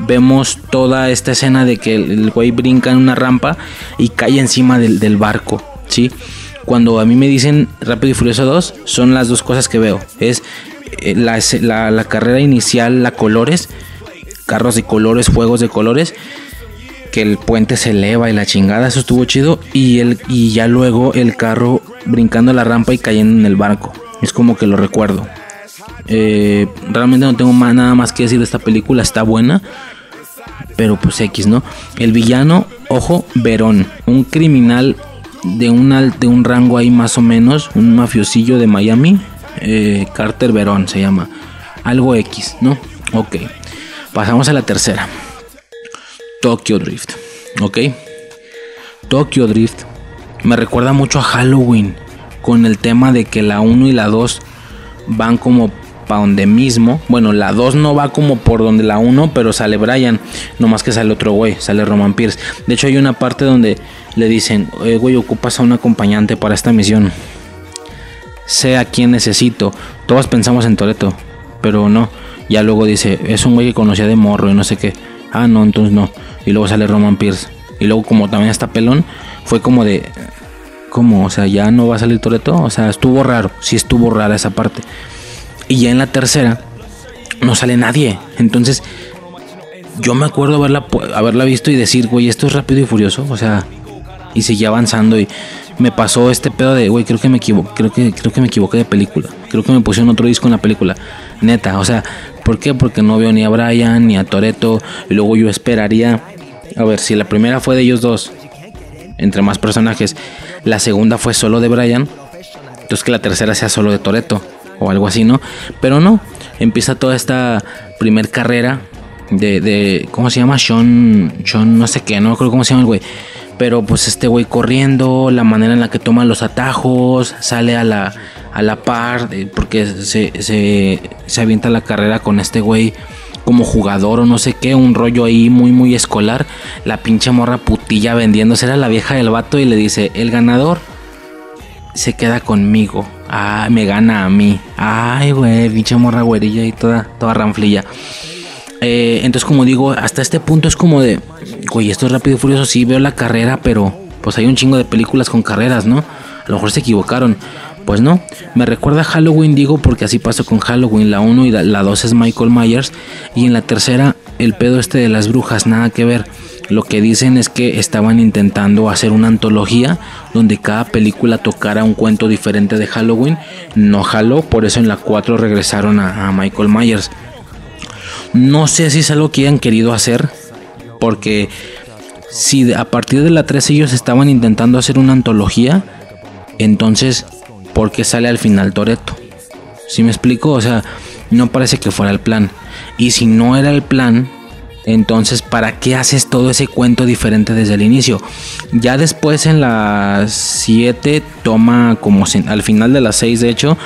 vemos 0.00 0.58
toda 0.70 1.10
esta 1.10 1.32
escena 1.32 1.64
de 1.64 1.76
que 1.76 1.94
el, 1.94 2.10
el 2.10 2.30
güey 2.30 2.50
brinca 2.50 2.90
en 2.90 2.96
una 2.96 3.14
rampa 3.14 3.56
y 3.98 4.08
cae 4.08 4.38
encima 4.38 4.78
del, 4.78 4.98
del 4.98 5.16
barco, 5.16 5.62
¿sí? 5.90 6.10
Cuando 6.64 7.00
a 7.00 7.04
mí 7.04 7.16
me 7.16 7.28
dicen 7.28 7.68
Rápido 7.80 8.10
y 8.12 8.14
Furioso 8.14 8.44
2, 8.44 8.74
son 8.84 9.14
las 9.14 9.28
dos 9.28 9.42
cosas 9.42 9.68
que 9.68 9.78
veo. 9.78 10.00
Es 10.20 10.42
eh, 11.00 11.14
la, 11.14 11.38
la- 11.60 11.90
la 11.90 12.04
carrera 12.04 12.40
inicial, 12.40 13.02
la 13.02 13.12
colores, 13.12 13.68
carros 14.46 14.74
de 14.74 14.82
colores, 14.82 15.28
juegos 15.28 15.60
de 15.60 15.68
colores. 15.68 16.14
que 17.12 17.22
el 17.22 17.38
puente 17.38 17.76
se 17.76 17.90
eleva 17.90 18.30
y 18.30 18.32
la 18.32 18.46
chingada, 18.46 18.86
eso 18.86 19.00
estuvo 19.00 19.24
chido. 19.24 19.58
Y, 19.72 19.98
el, 19.98 20.20
y 20.28 20.52
ya 20.52 20.68
luego 20.68 21.12
el 21.14 21.34
carro 21.36 21.82
brincando 22.06 22.52
la 22.52 22.62
rampa 22.62 22.94
y 22.94 22.98
cayendo 22.98 23.40
en 23.40 23.46
el 23.46 23.56
barco. 23.56 23.92
Es 24.22 24.32
como 24.32 24.56
que 24.56 24.66
lo 24.68 24.76
recuerdo. 24.76 25.26
Eh, 26.06 26.68
realmente 26.90 27.26
no 27.26 27.34
tengo 27.34 27.52
más, 27.52 27.74
nada 27.74 27.94
más 27.96 28.12
que 28.12 28.24
decir 28.24 28.38
de 28.38 28.44
esta 28.44 28.58
película, 28.60 29.02
está 29.02 29.22
buena. 29.22 29.60
Pero 30.76 30.96
pues 31.00 31.20
X, 31.20 31.46
¿no? 31.46 31.62
El 31.98 32.12
villano, 32.12 32.66
ojo, 32.88 33.26
Verón, 33.34 33.86
un 34.06 34.22
criminal 34.24 34.94
de 35.44 35.70
un, 35.70 36.12
de 36.18 36.26
un 36.26 36.44
rango 36.44 36.76
ahí 36.78 36.90
más 36.90 37.18
o 37.18 37.22
menos, 37.22 37.70
un 37.74 37.94
mafiosillo 37.96 38.58
de 38.58 38.66
Miami, 38.66 39.20
eh, 39.60 40.06
Carter 40.14 40.52
Verón 40.52 40.88
se 40.88 41.00
llama. 41.00 41.28
Algo 41.84 42.14
X, 42.14 42.56
¿no? 42.60 42.78
Ok. 43.12 43.36
Pasamos 44.12 44.48
a 44.48 44.52
la 44.52 44.62
tercera. 44.62 45.08
Tokyo 46.42 46.78
Drift. 46.78 47.12
¿Ok? 47.60 47.78
Tokyo 49.08 49.46
Drift 49.46 49.84
me 50.42 50.56
recuerda 50.56 50.92
mucho 50.92 51.18
a 51.18 51.22
Halloween. 51.22 51.96
Con 52.42 52.64
el 52.64 52.78
tema 52.78 53.12
de 53.12 53.24
que 53.24 53.42
la 53.42 53.60
1 53.60 53.88
y 53.88 53.92
la 53.92 54.06
2 54.06 54.40
van 55.08 55.36
como 55.36 55.70
donde 56.16 56.46
mismo. 56.46 57.00
Bueno, 57.08 57.32
la 57.32 57.52
2 57.52 57.74
no 57.74 57.94
va 57.94 58.10
como 58.10 58.36
por 58.36 58.60
donde 58.60 58.84
la 58.84 58.98
1, 58.98 59.32
pero 59.34 59.52
sale 59.52 59.76
Brian. 59.76 60.20
No 60.58 60.68
más 60.68 60.82
que 60.82 60.92
sale 60.92 61.12
otro 61.12 61.32
güey, 61.32 61.56
sale 61.58 61.84
Roman 61.84 62.14
Pierce. 62.14 62.38
De 62.66 62.74
hecho, 62.74 62.86
hay 62.86 62.96
una 62.96 63.12
parte 63.12 63.44
donde 63.44 63.78
le 64.16 64.26
dicen, 64.28 64.68
"Eh, 64.84 64.96
güey, 64.96 65.16
ocupas 65.16 65.60
a 65.60 65.62
un 65.62 65.72
acompañante 65.72 66.36
para 66.36 66.54
esta 66.54 66.72
misión. 66.72 67.12
Sé 68.46 68.76
a 68.76 68.84
quién 68.84 69.12
necesito. 69.12 69.72
Todos 70.06 70.26
pensamos 70.26 70.64
en 70.64 70.76
Toreto, 70.76 71.14
pero 71.60 71.88
no. 71.88 72.08
Ya 72.48 72.62
luego 72.64 72.84
dice, 72.84 73.20
es 73.28 73.46
un 73.46 73.54
güey 73.54 73.68
que 73.68 73.74
conocía 73.74 74.08
de 74.08 74.16
morro 74.16 74.50
y 74.50 74.54
no 74.54 74.64
sé 74.64 74.76
qué. 74.76 74.92
Ah, 75.32 75.46
no, 75.46 75.62
entonces 75.62 75.92
no. 75.92 76.10
Y 76.44 76.50
luego 76.50 76.66
sale 76.66 76.86
Roman 76.88 77.16
Pierce. 77.16 77.46
Y 77.78 77.86
luego, 77.86 78.02
como 78.02 78.28
también 78.28 78.50
está 78.50 78.66
pelón, 78.66 79.04
fue 79.44 79.60
como 79.60 79.84
de. 79.84 80.02
¿Cómo? 80.90 81.24
O 81.24 81.30
sea, 81.30 81.46
ya 81.46 81.70
no 81.70 81.86
va 81.86 81.94
a 81.94 81.98
salir 82.00 82.18
Toreto. 82.18 82.60
O 82.60 82.68
sea, 82.70 82.90
estuvo 82.90 83.22
raro. 83.22 83.52
Sí, 83.60 83.76
estuvo 83.76 84.10
rara 84.10 84.34
esa 84.34 84.50
parte. 84.50 84.82
Y 85.70 85.76
ya 85.76 85.90
en 85.92 85.98
la 85.98 86.08
tercera, 86.08 86.58
no 87.42 87.54
sale 87.54 87.76
nadie. 87.76 88.18
Entonces, 88.38 88.82
yo 90.00 90.14
me 90.14 90.26
acuerdo 90.26 90.56
haberla, 90.56 90.84
haberla 91.14 91.44
visto 91.44 91.70
y 91.70 91.76
decir, 91.76 92.08
güey, 92.08 92.28
esto 92.28 92.48
es 92.48 92.54
rápido 92.54 92.80
y 92.80 92.86
furioso. 92.86 93.24
O 93.30 93.36
sea, 93.36 93.64
y 94.34 94.42
seguía 94.42 94.66
avanzando 94.66 95.16
y 95.16 95.28
me 95.78 95.92
pasó 95.92 96.32
este 96.32 96.50
pedo 96.50 96.74
de, 96.74 96.88
güey, 96.88 97.04
creo 97.04 97.20
que 97.20 97.28
me 97.28 97.36
equivoqué, 97.36 97.70
creo 97.76 97.92
que, 97.92 98.10
creo 98.10 98.32
que 98.32 98.40
me 98.40 98.48
equivoqué 98.48 98.78
de 98.78 98.84
película. 98.84 99.28
Creo 99.48 99.62
que 99.62 99.70
me 99.70 99.80
pusieron 99.80 100.10
otro 100.10 100.26
disco 100.26 100.48
en 100.48 100.50
la 100.50 100.58
película. 100.58 100.96
Neta, 101.40 101.78
o 101.78 101.84
sea, 101.84 102.02
¿por 102.44 102.58
qué? 102.58 102.74
Porque 102.74 103.00
no 103.00 103.18
veo 103.18 103.32
ni 103.32 103.44
a 103.44 103.48
Brian 103.48 104.08
ni 104.08 104.16
a 104.16 104.24
Toreto. 104.24 104.80
Luego 105.08 105.36
yo 105.36 105.48
esperaría, 105.48 106.20
a 106.76 106.82
ver, 106.82 106.98
si 106.98 107.14
la 107.14 107.26
primera 107.26 107.60
fue 107.60 107.76
de 107.76 107.82
ellos 107.82 108.00
dos, 108.00 108.32
entre 109.18 109.40
más 109.42 109.58
personajes, 109.58 110.16
la 110.64 110.80
segunda 110.80 111.16
fue 111.16 111.32
solo 111.32 111.60
de 111.60 111.68
Brian, 111.68 112.08
entonces 112.82 113.04
que 113.04 113.12
la 113.12 113.20
tercera 113.20 113.54
sea 113.54 113.68
solo 113.68 113.92
de 113.92 114.00
Toreto 114.00 114.42
o 114.80 114.90
algo 114.90 115.06
así, 115.06 115.22
¿no? 115.22 115.40
Pero 115.80 116.00
no, 116.00 116.18
empieza 116.58 116.96
toda 116.96 117.14
esta 117.14 117.62
primer 118.00 118.30
carrera 118.30 118.80
de, 119.30 120.08
¿cómo 120.10 120.30
se 120.30 120.40
llama? 120.40 120.58
Sean, 120.58 121.32
Sean 121.44 121.78
no 121.78 121.86
sé 121.86 122.00
qué, 122.00 122.20
no 122.20 122.32
acuerdo 122.32 122.50
cómo 122.50 122.64
se 122.64 122.70
llama 122.70 122.80
el 122.80 122.86
güey. 122.86 123.00
Pero 123.58 123.82
pues 123.82 124.08
este 124.08 124.26
güey 124.26 124.46
corriendo, 124.46 125.30
la 125.30 125.44
manera 125.44 125.74
en 125.74 125.80
la 125.80 125.90
que 125.90 125.98
toma 125.98 126.24
los 126.24 126.42
atajos, 126.42 127.34
sale 127.40 127.76
a 127.76 127.84
la, 127.84 128.14
a 128.52 128.62
la 128.62 128.82
par, 128.82 129.28
porque 129.54 129.86
se, 129.86 130.32
se, 130.42 131.00
se 131.26 131.40
avienta 131.40 131.68
la 131.68 131.82
carrera 131.82 132.20
con 132.20 132.40
este 132.40 132.62
güey 132.62 132.94
como 133.44 133.64
jugador 133.64 134.20
o 134.20 134.26
no 134.26 134.38
sé 134.38 134.54
qué, 134.54 134.74
un 134.74 134.94
rollo 134.94 135.24
ahí 135.24 135.50
muy 135.50 135.72
muy 135.72 135.94
escolar. 135.94 136.46
La 136.86 136.98
pinche 136.98 137.30
morra 137.32 137.58
putilla 137.58 138.14
vendiéndose, 138.14 138.64
era 138.64 138.76
la 138.76 138.88
vieja 138.88 139.14
del 139.14 139.28
vato 139.28 139.58
y 139.58 139.66
le 139.66 139.76
dice, 139.76 140.10
el 140.14 140.30
ganador 140.30 140.78
se 141.94 142.14
queda 142.14 142.40
conmigo. 142.40 143.06
Ah, 143.32 143.68
me 143.70 143.84
gana 143.84 144.24
a 144.24 144.28
mí. 144.28 144.58
Ay, 144.76 145.30
güey, 145.30 145.70
pinche 145.70 145.94
morra 145.96 146.22
güerilla 146.22 146.64
y 146.64 146.72
toda, 146.72 147.04
toda 147.18 147.32
ranflilla. 147.32 147.84
Eh, 148.80 149.20
entonces, 149.22 149.44
como 149.46 149.64
digo, 149.64 149.92
hasta 149.92 150.20
este 150.22 150.40
punto 150.40 150.66
es 150.66 150.74
como 150.74 151.00
de, 151.00 151.20
güey, 151.70 151.90
esto 151.90 152.06
es 152.06 152.12
rápido 152.12 152.36
y 152.36 152.38
furioso. 152.40 152.64
Sí, 152.64 152.84
veo 152.84 152.98
la 152.98 153.14
carrera, 153.14 153.60
pero 153.62 153.94
pues 154.20 154.36
hay 154.38 154.46
un 154.46 154.56
chingo 154.56 154.76
de 154.76 154.84
películas 154.84 155.30
con 155.30 155.42
carreras, 155.42 155.86
¿no? 155.86 155.98
A 155.98 156.48
lo 156.48 156.54
mejor 156.54 156.70
se 156.72 156.80
equivocaron. 156.80 157.36
Pues 157.84 158.00
no, 158.00 158.20
me 158.54 158.66
recuerda 158.66 159.00
a 159.02 159.04
Halloween, 159.04 159.54
digo, 159.54 159.78
porque 159.78 160.04
así 160.04 160.18
pasó 160.18 160.44
con 160.44 160.58
Halloween. 160.60 161.10
La 161.10 161.20
1 161.20 161.46
y 161.46 161.50
la- 161.50 161.62
la 161.62 161.82
2 161.82 162.04
es 162.04 162.14
Michael 162.14 162.50
Myers. 162.50 162.92
Y 163.34 163.46
en 163.46 163.52
la 163.52 163.62
tercera, 163.62 164.16
el 164.40 164.54
pedo 164.54 164.80
este 164.80 164.98
de 164.98 165.08
las 165.08 165.28
brujas, 165.28 165.66
nada 165.66 165.90
que 165.90 166.04
ver. 166.04 166.24
Lo 166.68 166.82
que 166.82 167.00
dicen 167.00 167.36
es 167.36 167.48
que 167.48 167.78
estaban 167.78 168.18
intentando 168.20 168.88
hacer 168.88 169.12
una 169.12 169.28
antología 169.28 169.98
donde 170.32 170.58
cada 170.58 170.84
película 170.84 171.38
tocara 171.38 171.84
un 171.84 171.94
cuento 171.94 172.28
diferente 172.28 172.78
de 172.78 172.86
Halloween. 172.86 173.38
No 173.74 174.02
jaló, 174.02 174.42
por 174.42 174.64
eso 174.64 174.80
en 174.80 174.88
la 174.88 174.96
4 174.96 175.36
regresaron 175.36 176.00
a, 176.00 176.28
a 176.28 176.32
Michael 176.32 176.68
Myers. 176.68 177.10
No 178.32 178.66
sé 178.66 178.90
si 178.90 179.00
es 179.00 179.10
algo 179.10 179.30
que 179.30 179.42
hayan 179.42 179.58
querido 179.58 179.92
hacer, 179.92 180.28
porque 181.00 181.48
si 182.30 182.72
a 182.72 182.84
partir 182.84 183.22
de 183.22 183.30
la 183.30 183.44
3 183.44 183.70
ellos 183.70 183.92
estaban 183.92 184.28
intentando 184.28 184.78
hacer 184.78 184.98
una 184.98 185.12
antología, 185.12 185.84
entonces, 186.58 187.26
¿por 187.74 187.90
qué 187.90 188.04
sale 188.04 188.28
al 188.28 188.38
final 188.38 188.72
Toreto? 188.72 189.16
Si 189.88 190.04
me 190.04 190.10
explico? 190.10 190.52
O 190.52 190.60
sea, 190.60 190.84
no 191.30 191.50
parece 191.50 191.78
que 191.78 191.90
fuera 191.90 192.12
el 192.12 192.20
plan. 192.20 192.50
Y 192.98 193.12
si 193.12 193.26
no 193.26 193.56
era 193.56 193.70
el 193.70 193.82
plan, 193.82 194.28
entonces, 194.84 195.42
¿para 195.42 195.78
qué 195.78 195.94
haces 195.94 196.28
todo 196.28 196.50
ese 196.50 196.66
cuento 196.66 197.04
diferente 197.04 197.52
desde 197.52 197.74
el 197.74 197.82
inicio? 197.82 198.20
Ya 198.72 198.96
después 198.96 199.46
en 199.46 199.60
la 199.60 200.24
7 200.26 201.22
toma 201.42 201.96
como 202.00 202.24
al 202.46 202.62
final 202.62 202.92
de 202.92 203.00
la 203.00 203.12
6 203.12 203.40
de 203.40 203.50
hecho 203.50 203.78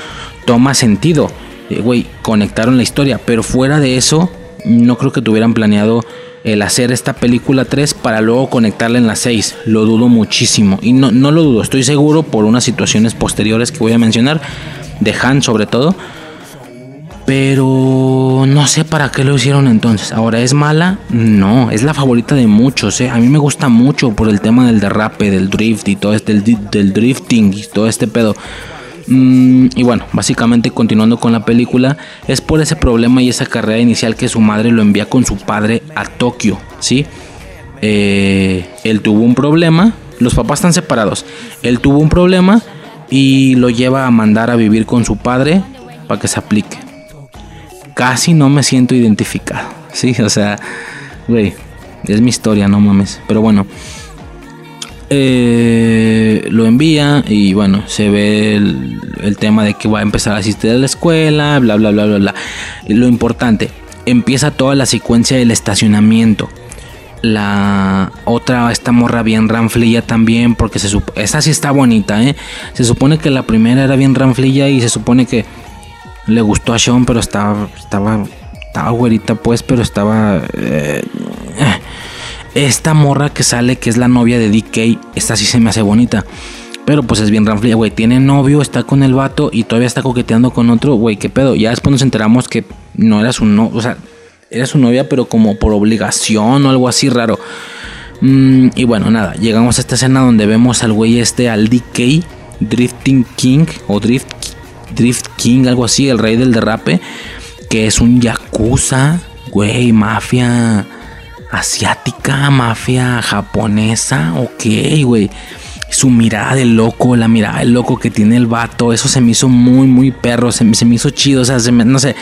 toma 0.46 0.74
sentido. 0.74 1.30
Eh, 1.70 1.80
Güey, 1.80 2.06
conectaron 2.22 2.76
la 2.76 2.82
historia, 2.82 3.20
pero 3.24 3.42
fuera 3.42 3.80
de 3.80 3.96
eso 3.96 4.30
no 4.64 4.96
creo 4.96 5.12
que 5.12 5.20
tuvieran 5.20 5.52
planeado 5.52 6.04
el 6.44 6.62
hacer 6.62 6.92
esta 6.92 7.14
película 7.14 7.64
3 7.64 7.94
para 7.94 8.20
luego 8.20 8.48
conectarla 8.48 8.98
en 8.98 9.06
la 9.06 9.16
6. 9.16 9.56
Lo 9.66 9.84
dudo 9.86 10.08
muchísimo 10.08 10.78
y 10.80 10.92
no 10.92 11.10
no 11.10 11.32
lo 11.32 11.42
dudo, 11.42 11.62
estoy 11.62 11.82
seguro 11.82 12.22
por 12.22 12.44
unas 12.44 12.64
situaciones 12.64 13.14
posteriores 13.14 13.72
que 13.72 13.78
voy 13.78 13.92
a 13.92 13.98
mencionar 13.98 14.40
de 15.00 15.14
Han 15.20 15.42
sobre 15.42 15.66
todo. 15.66 15.96
Pero 17.26 18.44
no 18.46 18.66
sé 18.66 18.84
para 18.84 19.10
qué 19.10 19.24
lo 19.24 19.36
hicieron 19.36 19.66
entonces. 19.66 20.12
Ahora, 20.12 20.40
¿es 20.40 20.52
mala? 20.52 20.98
No, 21.08 21.70
es 21.70 21.82
la 21.82 21.94
favorita 21.94 22.34
de 22.34 22.46
muchos. 22.46 23.00
¿eh? 23.00 23.08
A 23.08 23.16
mí 23.16 23.28
me 23.28 23.38
gusta 23.38 23.68
mucho 23.68 24.10
por 24.10 24.28
el 24.28 24.40
tema 24.40 24.66
del 24.66 24.80
derrape, 24.80 25.30
del 25.30 25.48
drift 25.48 25.88
y 25.88 25.96
todo 25.96 26.12
este, 26.12 26.34
del, 26.34 26.92
drifting 26.92 27.54
y 27.54 27.62
todo 27.62 27.88
este 27.88 28.06
pedo. 28.06 28.36
Mm, 29.06 29.68
y 29.74 29.82
bueno, 29.84 30.04
básicamente 30.12 30.70
continuando 30.70 31.18
con 31.18 31.32
la 31.32 31.46
película, 31.46 31.96
es 32.28 32.42
por 32.42 32.60
ese 32.60 32.76
problema 32.76 33.22
y 33.22 33.30
esa 33.30 33.46
carrera 33.46 33.78
inicial 33.78 34.16
que 34.16 34.28
su 34.28 34.40
madre 34.40 34.70
lo 34.70 34.82
envía 34.82 35.06
con 35.06 35.24
su 35.24 35.36
padre 35.36 35.82
a 35.94 36.04
Tokio, 36.04 36.58
¿sí? 36.80 37.06
Eh, 37.80 38.66
él 38.84 39.00
tuvo 39.00 39.20
un 39.20 39.34
problema, 39.34 39.92
los 40.20 40.34
papás 40.34 40.60
están 40.60 40.72
separados, 40.72 41.26
él 41.62 41.80
tuvo 41.80 41.98
un 41.98 42.08
problema 42.08 42.62
y 43.10 43.56
lo 43.56 43.68
lleva 43.68 44.06
a 44.06 44.10
mandar 44.10 44.50
a 44.50 44.56
vivir 44.56 44.86
con 44.86 45.04
su 45.04 45.16
padre 45.16 45.62
para 46.06 46.18
que 46.18 46.28
se 46.28 46.38
aplique 46.38 46.78
casi 47.94 48.34
no 48.34 48.50
me 48.50 48.62
siento 48.62 48.94
identificado. 48.94 49.68
Sí, 49.92 50.14
o 50.20 50.28
sea, 50.28 50.58
güey, 51.28 51.54
es 52.06 52.20
mi 52.20 52.30
historia, 52.30 52.68
no 52.68 52.80
mames. 52.80 53.20
Pero 53.26 53.40
bueno, 53.40 53.66
eh, 55.10 56.46
lo 56.50 56.66
envía 56.66 57.24
y 57.28 57.54
bueno, 57.54 57.84
se 57.86 58.10
ve 58.10 58.56
el, 58.56 59.36
tema 59.38 59.64
de 59.64 59.74
que 59.74 59.88
va 59.88 60.00
a 60.00 60.02
empezar 60.02 60.34
a 60.34 60.38
asistir 60.38 60.70
a 60.70 60.74
la 60.74 60.86
escuela, 60.86 61.58
bla, 61.60 61.76
bla, 61.76 61.90
bla, 61.90 62.06
bla, 62.06 62.18
bla. 62.18 62.34
Lo 62.88 63.06
importante, 63.06 63.70
empieza 64.06 64.50
toda 64.50 64.74
la 64.74 64.86
secuencia 64.86 65.36
del 65.36 65.50
estacionamiento. 65.50 66.48
La 67.22 68.12
otra, 68.26 68.70
esta 68.70 68.92
morra 68.92 69.22
bien 69.22 69.48
ranflilla 69.48 70.02
también, 70.02 70.54
porque 70.54 70.78
se 70.78 70.88
sup- 70.88 71.12
esta 71.16 71.40
sí 71.40 71.50
está 71.50 71.70
bonita, 71.70 72.22
¿eh? 72.22 72.36
Se 72.74 72.84
supone 72.84 73.16
que 73.16 73.30
la 73.30 73.44
primera 73.44 73.84
era 73.84 73.96
bien 73.96 74.14
ranflilla 74.14 74.68
y 74.68 74.82
se 74.82 74.90
supone 74.90 75.24
que 75.24 75.46
le 76.26 76.40
gustó 76.40 76.72
a 76.74 76.78
Sean, 76.78 77.04
pero 77.04 77.20
estaba, 77.20 77.68
estaba, 77.76 78.24
estaba 78.66 78.90
güerita, 78.90 79.34
pues, 79.34 79.62
pero 79.62 79.82
estaba. 79.82 80.42
eh, 80.54 81.02
eh. 81.58 81.80
esta 82.54 82.94
morra 82.94 83.30
que 83.30 83.42
sale, 83.42 83.76
que 83.76 83.90
es 83.90 83.96
la 83.96 84.08
novia 84.08 84.38
de 84.38 84.48
DK, 84.48 84.98
esta 85.16 85.36
sí 85.36 85.44
se 85.44 85.60
me 85.60 85.70
hace 85.70 85.82
bonita. 85.82 86.24
Pero 86.84 87.02
pues 87.02 87.20
es 87.20 87.30
bien 87.30 87.46
ranflilla, 87.46 87.76
güey. 87.76 87.90
Tiene 87.90 88.20
novio, 88.20 88.60
está 88.60 88.82
con 88.82 89.02
el 89.02 89.14
vato 89.14 89.48
y 89.52 89.64
todavía 89.64 89.86
está 89.86 90.02
coqueteando 90.02 90.50
con 90.50 90.68
otro, 90.68 90.94
güey. 90.94 91.16
¿Qué 91.16 91.30
pedo? 91.30 91.54
Ya 91.54 91.70
después 91.70 91.92
nos 91.92 92.02
enteramos 92.02 92.46
que 92.46 92.64
no 92.94 93.20
era 93.20 93.32
su 93.32 93.46
novio, 93.46 93.76
o 93.78 93.80
sea, 93.80 93.96
era 94.50 94.66
su 94.66 94.78
novia, 94.78 95.08
pero 95.08 95.24
como 95.24 95.58
por 95.58 95.72
obligación 95.72 96.64
o 96.66 96.70
algo 96.70 96.88
así 96.88 97.08
raro. 97.08 97.38
Mm, 98.20 98.68
y 98.76 98.84
bueno, 98.84 99.10
nada, 99.10 99.34
llegamos 99.34 99.78
a 99.78 99.80
esta 99.80 99.94
escena 99.94 100.20
donde 100.20 100.46
vemos 100.46 100.82
al 100.84 100.92
güey 100.92 101.18
este, 101.18 101.48
al 101.48 101.68
DK, 101.68 102.24
Drifting 102.60 103.24
King 103.36 103.66
o 103.88 103.98
Drift, 103.98 104.53
Drift 104.94 105.26
King, 105.36 105.66
algo 105.66 105.84
así, 105.84 106.08
el 106.08 106.18
rey 106.18 106.36
del 106.36 106.52
derrape, 106.52 107.00
que 107.70 107.86
es 107.86 108.00
un 108.00 108.20
yakuza, 108.20 109.20
güey, 109.50 109.92
mafia. 109.92 110.86
asiática, 111.50 112.50
mafia 112.50 113.22
japonesa, 113.22 114.34
ok, 114.34 114.64
güey. 115.04 115.30
Su 115.90 116.10
mirada 116.10 116.56
de 116.56 116.64
loco, 116.64 117.14
la 117.14 117.28
mirada 117.28 117.60
del 117.60 117.72
loco 117.72 117.96
que 117.98 118.10
tiene 118.10 118.36
el 118.36 118.46
vato, 118.48 118.92
eso 118.92 119.06
se 119.06 119.20
me 119.20 119.30
hizo 119.30 119.48
muy, 119.48 119.86
muy 119.86 120.10
perro, 120.10 120.50
se, 120.50 120.64
me- 120.64 120.74
se 120.74 120.84
me 120.84 120.96
hizo 120.96 121.10
chido, 121.10 121.42
o 121.42 121.44
sea, 121.44 121.60
se 121.60 121.70
me- 121.70 121.84
no 121.84 122.00
sé. 122.00 122.16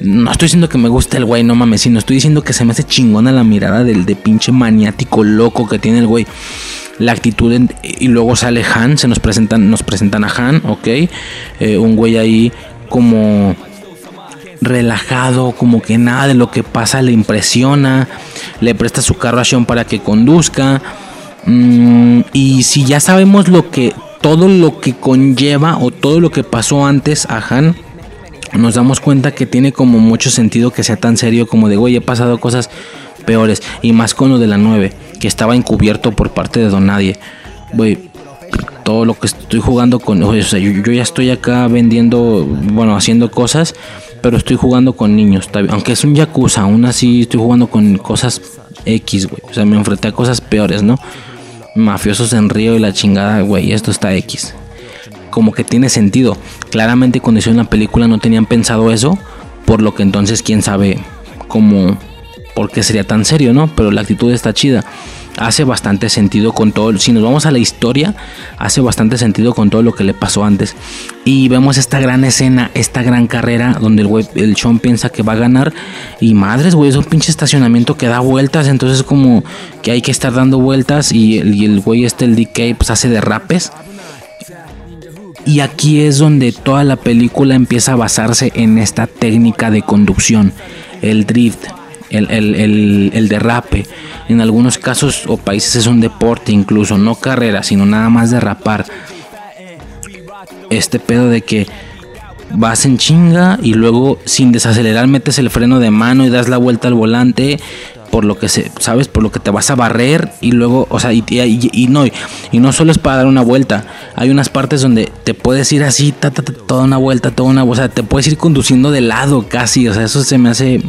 No 0.00 0.32
estoy 0.32 0.46
diciendo 0.46 0.68
que 0.68 0.78
me 0.78 0.88
guste 0.88 1.18
el 1.18 1.24
güey, 1.26 1.44
no 1.44 1.54
mames, 1.54 1.82
sino 1.82 2.00
estoy 2.00 2.16
diciendo 2.16 2.42
que 2.42 2.52
se 2.52 2.64
me 2.64 2.72
hace 2.72 2.82
chingona 2.82 3.30
la 3.30 3.44
mirada 3.44 3.84
del 3.84 4.04
de 4.04 4.16
pinche 4.16 4.50
maniático 4.50 5.22
loco 5.22 5.68
que 5.68 5.78
tiene 5.78 5.98
el 6.00 6.08
güey. 6.08 6.26
La 7.02 7.12
actitud 7.12 7.52
en- 7.52 7.70
y 7.82 8.08
luego 8.08 8.36
sale 8.36 8.62
Han, 8.64 8.96
se 8.98 9.08
nos 9.08 9.18
presentan, 9.18 9.70
nos 9.70 9.82
presentan 9.82 10.24
a 10.24 10.28
Han, 10.28 10.62
ok. 10.64 10.86
Eh, 11.60 11.78
un 11.78 11.96
güey 11.96 12.16
ahí 12.16 12.52
como 12.88 13.56
relajado, 14.60 15.52
como 15.52 15.82
que 15.82 15.98
nada 15.98 16.28
de 16.28 16.34
lo 16.34 16.50
que 16.50 16.62
pasa 16.62 17.02
le 17.02 17.12
impresiona, 17.12 18.08
le 18.60 18.74
presta 18.74 19.02
su 19.02 19.14
carro 19.14 19.40
a 19.40 19.44
Sean 19.44 19.66
para 19.66 19.84
que 19.84 20.00
conduzca. 20.00 20.80
Mm, 21.44 22.20
y 22.32 22.62
si 22.62 22.84
ya 22.84 23.00
sabemos 23.00 23.48
lo 23.48 23.70
que, 23.70 23.92
todo 24.20 24.46
lo 24.48 24.78
que 24.80 24.94
conlleva 24.94 25.78
o 25.78 25.90
todo 25.90 26.20
lo 26.20 26.30
que 26.30 26.44
pasó 26.44 26.86
antes 26.86 27.26
a 27.28 27.38
Han, 27.50 27.74
nos 28.56 28.74
damos 28.74 29.00
cuenta 29.00 29.32
que 29.32 29.46
tiene 29.46 29.72
como 29.72 29.98
mucho 29.98 30.30
sentido 30.30 30.70
que 30.72 30.84
sea 30.84 30.96
tan 30.96 31.16
serio 31.16 31.46
como 31.48 31.68
de, 31.68 31.76
güey, 31.76 31.96
he 31.96 32.00
pasado 32.00 32.38
cosas 32.38 32.70
peores. 33.26 33.62
Y 33.82 33.92
más 33.92 34.14
con 34.14 34.30
lo 34.30 34.38
de 34.38 34.46
la 34.46 34.58
9, 34.58 34.92
que 35.22 35.28
estaba 35.28 35.54
encubierto 35.54 36.10
por 36.10 36.30
parte 36.30 36.58
de 36.58 36.68
Don 36.68 36.86
Nadie. 36.86 37.16
Güey, 37.74 38.10
todo 38.82 39.04
lo 39.04 39.14
que 39.14 39.28
estoy 39.28 39.60
jugando 39.60 40.00
con, 40.00 40.20
o 40.20 40.42
sea, 40.42 40.58
yo, 40.58 40.72
ya 40.90 41.02
estoy 41.02 41.30
acá 41.30 41.68
vendiendo, 41.68 42.44
bueno, 42.44 42.96
haciendo 42.96 43.30
cosas, 43.30 43.76
pero 44.20 44.36
estoy 44.36 44.56
jugando 44.56 44.94
con 44.94 45.14
niños, 45.14 45.48
aunque 45.68 45.92
es 45.92 46.02
un 46.02 46.16
Yakuza, 46.16 46.62
aún 46.62 46.84
así 46.86 47.20
estoy 47.20 47.38
jugando 47.38 47.68
con 47.68 47.98
cosas 47.98 48.42
X, 48.84 49.28
güey, 49.28 49.40
o 49.48 49.54
sea, 49.54 49.64
me 49.64 49.76
enfrenté 49.76 50.08
a 50.08 50.12
cosas 50.12 50.40
peores, 50.40 50.82
¿no? 50.82 50.98
Mafiosos 51.76 52.32
en 52.32 52.48
Río 52.48 52.74
y 52.74 52.80
la 52.80 52.92
chingada, 52.92 53.42
güey, 53.42 53.70
esto 53.72 53.92
está 53.92 54.12
X. 54.16 54.56
Como 55.30 55.52
que 55.52 55.62
tiene 55.62 55.88
sentido. 55.88 56.36
Claramente 56.70 57.20
cuando 57.20 57.38
hicieron 57.38 57.58
la 57.58 57.70
película 57.70 58.08
no 58.08 58.18
tenían 58.18 58.46
pensado 58.46 58.90
eso, 58.90 59.16
por 59.66 59.82
lo 59.82 59.94
que 59.94 60.02
entonces 60.02 60.42
quién 60.42 60.62
sabe 60.62 60.98
cómo, 61.46 61.96
por 62.54 62.70
qué 62.70 62.82
sería 62.82 63.04
tan 63.04 63.24
serio, 63.24 63.52
¿no? 63.52 63.68
Pero 63.74 63.90
la 63.90 64.00
actitud 64.02 64.32
está 64.32 64.52
chida 64.52 64.84
hace 65.36 65.64
bastante 65.64 66.08
sentido 66.08 66.52
con 66.52 66.72
todo. 66.72 66.96
Si 66.98 67.12
nos 67.12 67.22
vamos 67.22 67.46
a 67.46 67.50
la 67.50 67.58
historia, 67.58 68.14
hace 68.58 68.80
bastante 68.80 69.18
sentido 69.18 69.54
con 69.54 69.70
todo 69.70 69.82
lo 69.82 69.94
que 69.94 70.04
le 70.04 70.14
pasó 70.14 70.44
antes. 70.44 70.76
Y 71.24 71.48
vemos 71.48 71.78
esta 71.78 72.00
gran 72.00 72.24
escena, 72.24 72.70
esta 72.74 73.02
gran 73.02 73.26
carrera 73.26 73.78
donde 73.80 74.02
el 74.02 74.08
güey, 74.08 74.26
el 74.34 74.56
Sean 74.56 74.78
piensa 74.78 75.08
que 75.08 75.22
va 75.22 75.32
a 75.32 75.36
ganar. 75.36 75.72
Y 76.20 76.34
madres, 76.34 76.74
güey, 76.74 76.90
es 76.90 76.96
un 76.96 77.04
pinche 77.04 77.30
estacionamiento 77.30 77.96
que 77.96 78.06
da 78.06 78.20
vueltas. 78.20 78.68
Entonces, 78.68 79.02
como 79.02 79.44
que 79.82 79.92
hay 79.92 80.02
que 80.02 80.10
estar 80.10 80.32
dando 80.32 80.58
vueltas. 80.58 81.12
Y 81.12 81.38
el, 81.38 81.54
y 81.54 81.64
el 81.64 81.80
güey, 81.80 82.04
este, 82.04 82.24
el 82.24 82.36
DK, 82.36 82.76
pues 82.76 82.90
hace 82.90 83.08
derrapes. 83.08 83.72
Y 85.44 85.58
aquí 85.60 86.00
es 86.00 86.18
donde 86.18 86.52
toda 86.52 86.84
la 86.84 86.96
película 86.96 87.56
empieza 87.56 87.94
a 87.94 87.96
basarse 87.96 88.52
en 88.54 88.78
esta 88.78 89.08
técnica 89.08 89.72
de 89.72 89.82
conducción, 89.82 90.52
el 91.00 91.26
drift, 91.26 91.64
el, 92.12 92.30
el, 92.30 92.54
el, 92.54 93.10
el 93.14 93.28
derrape. 93.28 93.86
En 94.28 94.40
algunos 94.40 94.78
casos 94.78 95.24
o 95.26 95.36
países 95.36 95.76
es 95.76 95.86
un 95.86 96.00
deporte 96.00 96.52
incluso, 96.52 96.98
no 96.98 97.14
carrera, 97.14 97.62
sino 97.62 97.86
nada 97.86 98.08
más 98.08 98.30
derrapar. 98.30 98.86
Este 100.70 100.98
pedo 100.98 101.28
de 101.28 101.42
que 101.42 101.66
vas 102.54 102.84
en 102.84 102.98
chinga 102.98 103.58
y 103.62 103.74
luego 103.74 104.18
sin 104.24 104.52
desacelerar 104.52 105.06
metes 105.06 105.38
el 105.38 105.50
freno 105.50 105.80
de 105.80 105.90
mano 105.90 106.24
y 106.24 106.30
das 106.30 106.48
la 106.48 106.58
vuelta 106.58 106.88
al 106.88 106.94
volante 106.94 107.58
por 108.10 108.26
lo 108.26 108.38
que 108.38 108.50
se 108.50 108.70
sabes 108.78 109.08
por 109.08 109.22
lo 109.22 109.32
que 109.32 109.40
te 109.40 109.50
vas 109.50 109.70
a 109.70 109.74
barrer 109.74 110.32
y 110.42 110.52
luego 110.52 110.86
o 110.90 111.00
sea 111.00 111.14
y, 111.14 111.22
no 111.88 112.04
y 112.06 112.58
no 112.58 112.72
solo 112.72 112.92
es 112.92 112.98
para 112.98 113.16
dar 113.16 113.26
una 113.26 113.40
vuelta 113.40 113.86
hay 114.14 114.28
unas 114.28 114.50
partes 114.50 114.82
donde 114.82 115.10
te 115.24 115.32
puedes 115.32 115.72
ir 115.72 115.82
así 115.82 116.12
toda 116.66 116.84
una 116.84 116.98
vuelta 116.98 117.30
toda 117.30 117.48
una 117.48 117.64
o 117.64 117.74
sea 117.74 117.88
te 117.88 118.02
puedes 118.02 118.26
ir 118.26 118.36
conduciendo 118.36 118.90
de 118.90 119.00
lado 119.00 119.46
casi 119.48 119.88
o 119.88 119.94
sea 119.94 120.04
eso 120.04 120.22
se 120.24 120.36
me 120.36 120.50
hace 120.50 120.82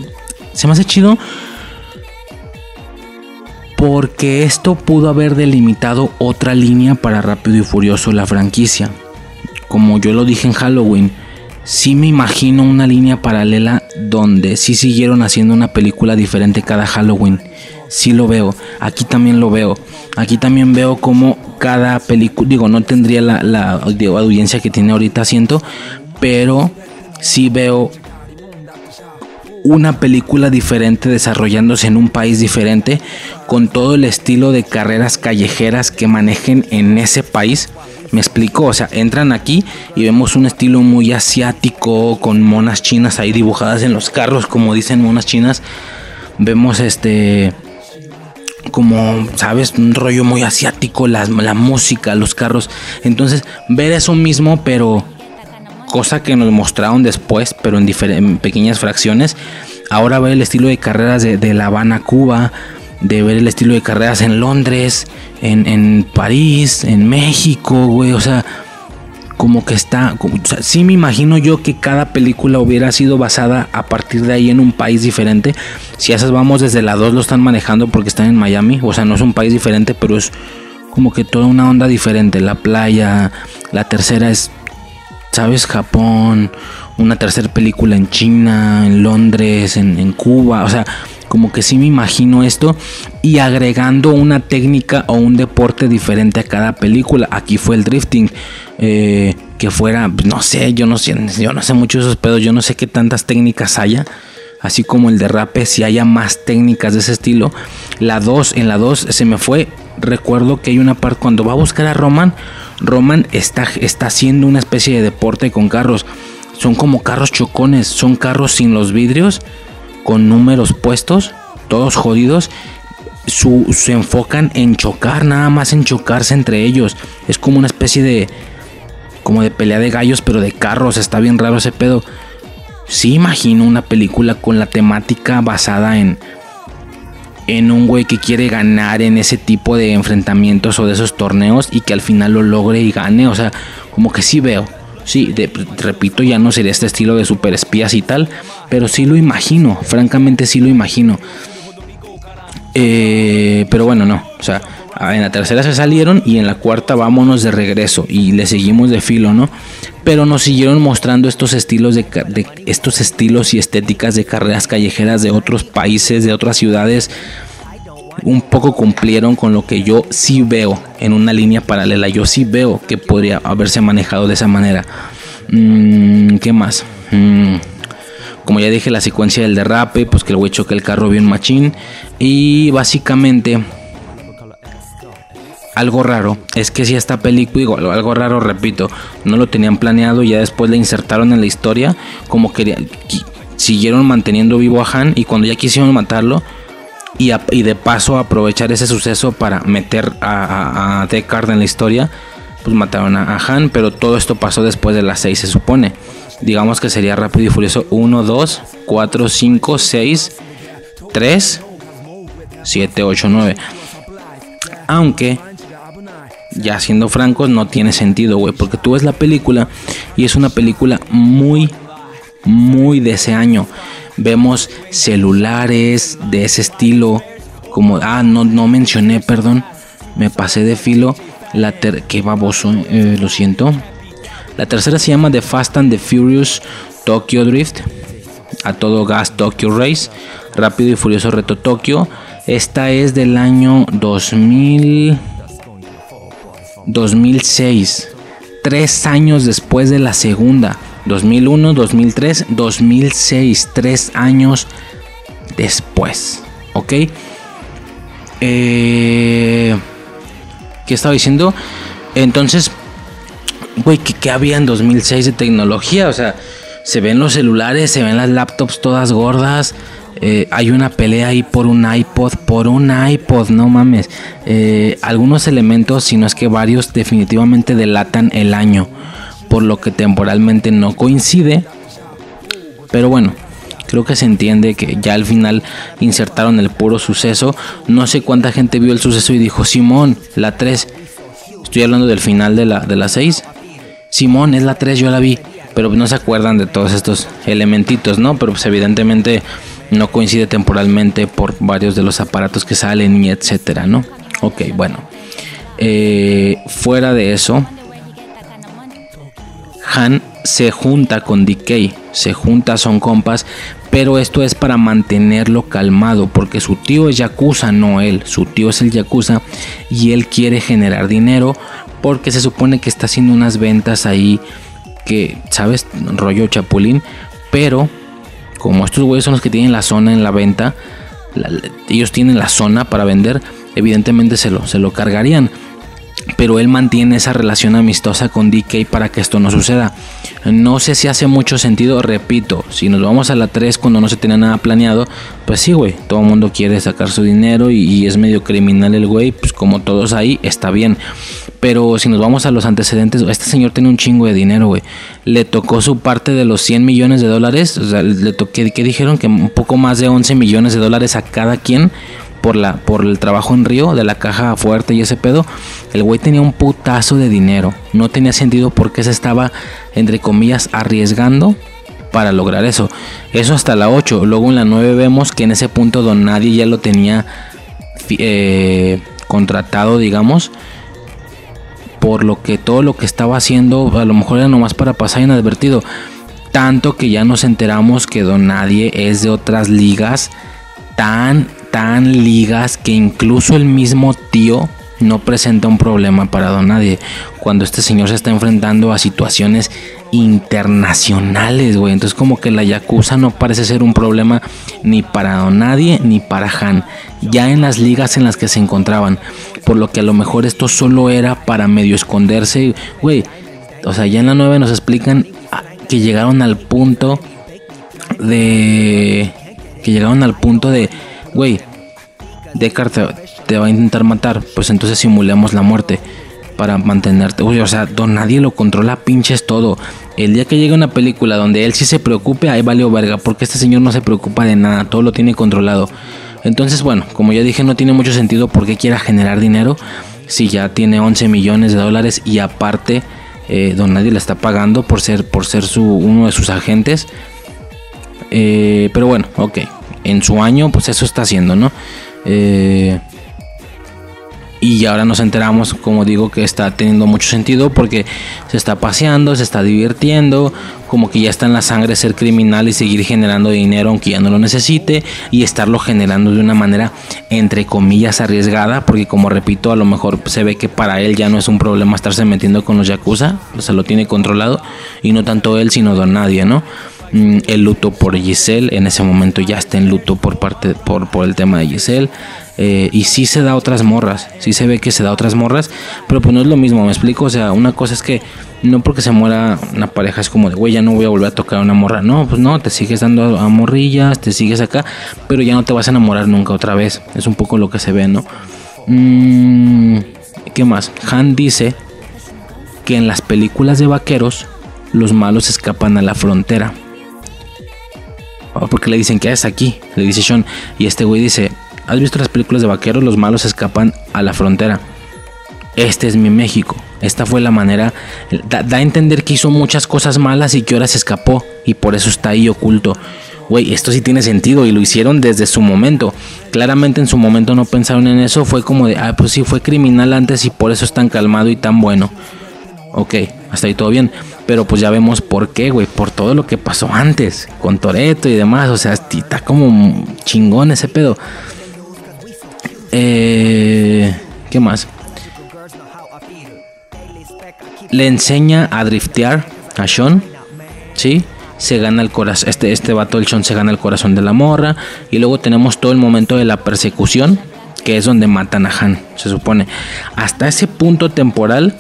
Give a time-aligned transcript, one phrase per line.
[0.53, 1.17] se me hace chido
[3.77, 8.89] porque esto pudo haber delimitado otra línea para Rápido y Furioso la franquicia
[9.73, 11.11] como yo lo dije en Halloween,
[11.63, 17.41] sí me imagino una línea paralela donde sí siguieron haciendo una película diferente cada Halloween.
[17.89, 19.75] Sí lo veo, aquí también lo veo.
[20.15, 25.25] Aquí también veo como cada película, digo, no tendría la, la audiencia que tiene ahorita,
[25.25, 25.59] siento,
[26.19, 26.69] pero
[27.19, 27.89] sí veo
[29.63, 33.01] una película diferente desarrollándose en un país diferente
[33.47, 37.69] con todo el estilo de carreras callejeras que manejen en ese país.
[38.11, 39.65] Me explico, o sea, entran aquí
[39.95, 44.73] y vemos un estilo muy asiático con monas chinas ahí dibujadas en los carros, como
[44.73, 45.63] dicen monas chinas.
[46.37, 47.53] Vemos este
[48.71, 52.69] como, sabes, un rollo muy asiático, la, la música, los carros.
[53.03, 55.05] Entonces, ver eso mismo, pero
[55.93, 59.37] cosa que nos mostraron después, pero en, pequeñas fracciones.
[59.91, 62.51] Ahora ver el estilo de carreras de, La Habana, Cuba,
[62.99, 65.05] de ver el estilo de carreras en Londres,
[65.43, 68.43] en, en París, en México, güey, o sea,
[69.37, 70.17] como que está,
[70.61, 74.59] sí me imagino yo que cada película hubiera sido basada a partir de ahí en
[74.59, 75.53] un país diferente.
[75.97, 78.93] Si a esas vamos desde la 2 lo están manejando porque están en Miami, o
[78.93, 80.31] sea, no es un país diferente, pero es
[80.89, 82.41] como que toda una onda diferente.
[82.41, 83.31] La playa,
[83.71, 84.49] la tercera es
[85.33, 85.65] ¿sabes?
[85.65, 86.51] Japón,
[86.97, 90.85] una tercera película en China, en Londres, en, en Cuba, o sea,
[91.27, 92.77] como que sí me imagino esto
[93.23, 97.27] y agregando una técnica o un deporte diferente a cada película.
[97.31, 98.29] Aquí fue el drifting,
[98.77, 102.41] eh, que fuera, no sé, yo no sé, yo no sé mucho de esos pedos,
[102.41, 104.05] yo no sé qué tantas técnicas haya.
[104.63, 107.51] Así como el derrape, si haya más técnicas de ese estilo.
[107.99, 109.67] La 2, en la 2 se me fue.
[109.99, 112.33] Recuerdo que hay una parte cuando va a buscar a Roman.
[112.79, 116.05] Roman está, está haciendo una especie de deporte con carros.
[116.57, 119.41] Son como carros chocones, son carros sin los vidrios,
[120.05, 121.33] con números puestos,
[121.67, 122.49] todos jodidos.
[123.27, 126.95] Su, se enfocan en chocar, nada más en chocarse entre ellos.
[127.27, 128.29] Es como una especie de.
[129.23, 130.95] como de pelea de gallos, pero de carros.
[130.95, 132.01] Está bien raro ese pedo.
[132.87, 136.17] Sí imagino una película con la temática basada en.
[137.45, 141.67] En un güey que quiere ganar en ese tipo de enfrentamientos o de esos torneos
[141.71, 143.27] y que al final lo logre y gane.
[143.27, 143.51] O sea,
[143.91, 144.65] como que sí veo.
[145.03, 145.35] Sí,
[145.77, 148.29] repito, ya no sería este estilo de super espías y tal.
[148.69, 149.77] Pero sí lo imagino.
[149.83, 151.19] Francamente sí lo imagino.
[152.73, 154.23] Eh, pero bueno, no.
[154.39, 154.61] O sea,
[154.99, 158.89] en la tercera se salieron y en la cuarta vámonos de regreso y le seguimos
[158.89, 159.49] de filo, ¿no?
[160.03, 162.05] Pero nos siguieron mostrando estos estilos de-
[162.65, 167.09] estos estilos y estéticas de carreras callejeras de otros países, de otras ciudades
[168.21, 172.07] un poco cumplieron con lo que yo sí veo en una línea paralela.
[172.07, 174.85] Yo sí veo que podría haberse manejado de esa manera.
[175.49, 176.85] Mm, ¿Qué más?
[177.11, 177.55] Mm,
[178.45, 181.25] como ya dije, la secuencia del derrape, pues que el güey choque el carro bien
[181.25, 181.73] machín.
[182.19, 183.63] Y básicamente,
[185.75, 188.89] algo raro es que si esta película, digo, algo raro, repito,
[189.25, 191.95] no lo tenían planeado y ya después le insertaron en la historia,
[192.27, 192.87] como que
[193.55, 196.43] siguieron manteniendo vivo a Han y cuando ya quisieron matarlo,
[197.19, 197.31] y,
[197.61, 202.09] de paso aprovechar ese suceso para meter a, a, Deckard en la historia,
[202.63, 205.93] pues mataron a, a, Han, pero todo esto pasó después de las 6 se supone
[206.43, 210.31] digamos que sería Rápido y Furioso 1, 2, 4, 5, 6,
[211.11, 211.61] 3,
[212.63, 213.55] 7, 8, 9.
[214.87, 215.39] Aunque,
[216.55, 218.53] ya siendo francos, no tiene sentido, güey.
[218.53, 219.67] Porque tú ves la película
[220.15, 221.69] y es una película muy,
[222.43, 223.67] muy de ese año.
[224.17, 227.23] Vemos celulares de ese estilo.
[227.71, 229.63] Como, ah, no, no mencioné, perdón.
[230.15, 231.15] Me pasé de filo.
[231.53, 233.73] La ter que baboso, eh, lo siento.
[234.57, 236.61] La tercera se llama The Fast and the Furious
[237.05, 237.81] Tokyo Drift.
[238.63, 240.09] A todo gas Tokyo Race.
[240.55, 242.07] Rápido y Furioso Reto Tokyo.
[242.45, 245.17] Esta es del año 2000,
[246.85, 248.09] 2006.
[248.63, 250.77] Tres años después de la segunda.
[251.05, 253.69] 2001, 2003, 2006.
[253.73, 254.67] Tres años
[255.57, 256.43] después.
[256.73, 256.93] ¿Ok?
[258.41, 259.77] Eh,
[260.85, 261.53] ¿Qué estaba diciendo?
[262.15, 262.71] Entonces,
[263.77, 266.09] güey, ¿qué, había en 2006 de tecnología?
[266.09, 266.35] O sea,
[266.83, 269.75] se ven los celulares, se ven las laptops todas gordas.
[270.21, 274.09] Eh, hay una pelea ahí por un iPod, por un iPod, no mames.
[274.45, 278.87] Eh, algunos elementos, si no es que varios, definitivamente delatan el año,
[279.49, 281.65] por lo que temporalmente no coincide.
[282.91, 283.33] Pero bueno,
[283.87, 285.63] creo que se entiende que ya al final
[285.99, 287.55] insertaron el puro suceso.
[287.87, 290.87] No sé cuánta gente vio el suceso y dijo, Simón, la 3.
[291.63, 293.43] Estoy hablando del final de la, de la 6.
[294.09, 295.39] Simón, es la 3, yo la vi.
[295.73, 298.37] Pero no se acuerdan de todos estos elementitos, ¿no?
[298.37, 299.41] Pero pues evidentemente
[299.91, 304.03] no coincide temporalmente por varios de los aparatos que salen y etcétera, ¿no?
[304.41, 304.97] Ok, bueno.
[305.77, 307.65] Eh, fuera de eso,
[309.95, 313.45] Han se junta con DK, se junta, son compas,
[313.89, 318.69] pero esto es para mantenerlo calmado, porque su tío es Yakuza, no él, su tío
[318.69, 319.41] es el Yakuza
[319.89, 321.55] y él quiere generar dinero
[322.01, 324.39] porque se supone que está haciendo unas ventas ahí
[325.05, 325.85] que, ¿sabes?
[326.15, 327.01] Rollo chapulín,
[327.51, 327.89] pero
[328.63, 330.73] como estos güeyes son los que tienen la zona en la venta,
[331.89, 333.41] ellos tienen la zona para vender,
[333.75, 335.49] evidentemente se lo, se lo cargarían
[336.37, 339.93] pero él mantiene esa relación amistosa con DK para que esto no suceda.
[340.45, 344.09] No sé si hace mucho sentido, repito, si nos vamos a la 3 cuando no
[344.09, 345.07] se tenía nada planeado,
[345.45, 349.07] pues sí, güey, todo el mundo quiere sacar su dinero y, es medio criminal el
[349.07, 350.97] güey, pues como todos ahí, está bien.
[351.59, 354.81] Pero si nos vamos a los antecedentes, este señor tiene un chingo de dinero, güey.
[355.23, 358.83] Le tocó su parte de los 100 millones de dólares, o sea, le toqué, ¿qué
[358.83, 359.17] dijeron?
[359.17, 361.91] Que un poco más de 11 millones de dólares a cada quien
[362.43, 365.45] por, la, por el trabajo en Río, de la caja fuerte y ese pedo,
[365.93, 367.73] el güey tenía un putazo de dinero.
[367.93, 369.53] No tenía sentido porque se estaba,
[369.95, 371.55] entre comillas, arriesgando
[372.11, 372.89] para lograr eso.
[373.31, 374.25] Eso hasta la 8.
[374.25, 377.25] Luego en la 9 vemos que en ese punto Don Nadie ya lo tenía
[378.09, 380.51] eh, contratado, digamos.
[382.01, 385.21] Por lo que todo lo que estaba haciendo a lo mejor era nomás para pasar
[385.21, 385.81] inadvertido.
[386.51, 390.29] Tanto que ya nos enteramos que Don Nadie es de otras ligas
[390.97, 394.69] tan tan ligas que incluso el mismo tío
[394.99, 396.99] no presenta un problema para don nadie.
[397.39, 399.71] Cuando este señor se está enfrentando a situaciones
[400.11, 401.93] internacionales, güey.
[401.93, 404.43] Entonces como que la Yakuza no parece ser un problema
[404.83, 406.85] ni para don nadie ni para Han.
[407.21, 409.17] Ya en las ligas en las que se encontraban.
[409.65, 412.75] Por lo que a lo mejor esto solo era para medio esconderse.
[413.01, 413.23] Güey,
[413.83, 415.25] o sea, ya en la 9 nos explican
[415.89, 417.19] que llegaron al punto
[418.19, 419.33] de...
[419.83, 420.91] Que llegaron al punto de
[421.33, 421.59] güey,
[422.53, 423.07] Descartes
[423.47, 425.99] te, va a intentar matar, pues entonces simulemos la muerte
[426.57, 427.43] para mantenerte.
[427.43, 429.77] Uy, o sea, don nadie lo controla, pinches todo.
[430.17, 433.45] El día que llegue una película donde él sí se preocupe, ahí valió verga, porque
[433.45, 435.89] este señor no se preocupa de nada, todo lo tiene controlado.
[436.43, 439.77] Entonces, bueno, como ya dije, no tiene mucho sentido porque quiera generar dinero
[440.27, 443.03] si ya tiene 11 millones de dólares y aparte
[443.49, 447.07] eh, don nadie le está pagando por ser, por ser su, uno de sus agentes.
[448.31, 449.59] Eh, pero bueno, ok,
[450.03, 451.71] en su año, pues eso está haciendo, ¿no?
[452.25, 452.99] Eh,
[454.65, 458.05] Y ahora nos enteramos, como digo, que está teniendo mucho sentido porque
[458.47, 460.53] se está paseando, se está divirtiendo,
[460.87, 464.21] como que ya está en la sangre ser criminal y seguir generando dinero aunque ya
[464.21, 466.93] no lo necesite y estarlo generando de una manera
[467.29, 471.27] entre comillas arriesgada porque como repito a lo mejor se ve que para él ya
[471.27, 474.61] no es un problema estarse metiendo con los yakuza, o lo tiene controlado
[475.01, 476.63] y no tanto él sino don nadie, ¿no?
[477.13, 481.11] Mm, el luto por Giselle en ese momento ya está en luto por parte por,
[481.11, 482.09] por el tema de Giselle
[482.57, 485.69] eh, y sí se da otras morras, sí se ve que se da otras morras,
[486.07, 488.23] pero pues no es lo mismo, me explico, o sea, una cosa es que
[488.63, 491.27] no porque se muera una pareja es como de, güey, ya no voy a volver
[491.27, 494.59] a tocar a una morra, no, pues no, te sigues dando a morrillas, te sigues
[494.59, 494.83] acá,
[495.27, 497.77] pero ya no te vas a enamorar nunca otra vez, es un poco lo que
[497.77, 498.25] se ve, ¿no?
[498.87, 499.99] Mm,
[500.53, 500.91] ¿Qué más?
[501.11, 501.75] Han dice
[502.85, 504.47] que en las películas de vaqueros
[504.93, 506.73] los malos escapan a la frontera.
[508.69, 510.45] Porque le dicen que es aquí, le dice Sean.
[510.77, 511.51] Y este güey dice,
[511.87, 513.03] ¿Has visto las películas de vaqueros?
[513.03, 514.79] Los malos escapan a la frontera.
[515.75, 516.75] Este es mi México.
[517.01, 517.93] Esta fue la manera.
[518.49, 521.43] Da, a entender que hizo muchas cosas malas y que ahora se escapó.
[521.65, 522.95] Y por eso está ahí oculto.
[523.49, 526.13] Güey, esto sí tiene sentido y lo hicieron desde su momento.
[526.51, 528.45] Claramente en su momento no pensaron en eso.
[528.45, 531.49] Fue como de, ah, pues sí, fue criminal antes y por eso es tan calmado
[531.49, 532.09] y tan bueno.
[532.93, 533.15] Ok,
[533.51, 534.11] hasta ahí todo bien.
[534.45, 535.87] Pero pues ya vemos por qué, güey.
[535.87, 537.47] Por todo lo que pasó antes.
[537.61, 538.69] Con Toreto y demás.
[538.69, 541.17] O sea, está como chingón ese pedo.
[542.91, 544.15] Eh,
[544.49, 544.87] ¿Qué más?
[547.91, 549.45] Le enseña a driftear
[549.77, 550.23] a Sean.
[550.93, 551.23] ¿Sí?
[551.57, 552.49] Se gana el corazón.
[552.49, 554.75] Este, este vato, el Sean, se gana el corazón de la morra.
[555.09, 557.39] Y luego tenemos todo el momento de la persecución.
[557.85, 558.99] Que es donde matan a Han.
[559.15, 559.67] Se supone.
[560.15, 561.77] Hasta ese punto temporal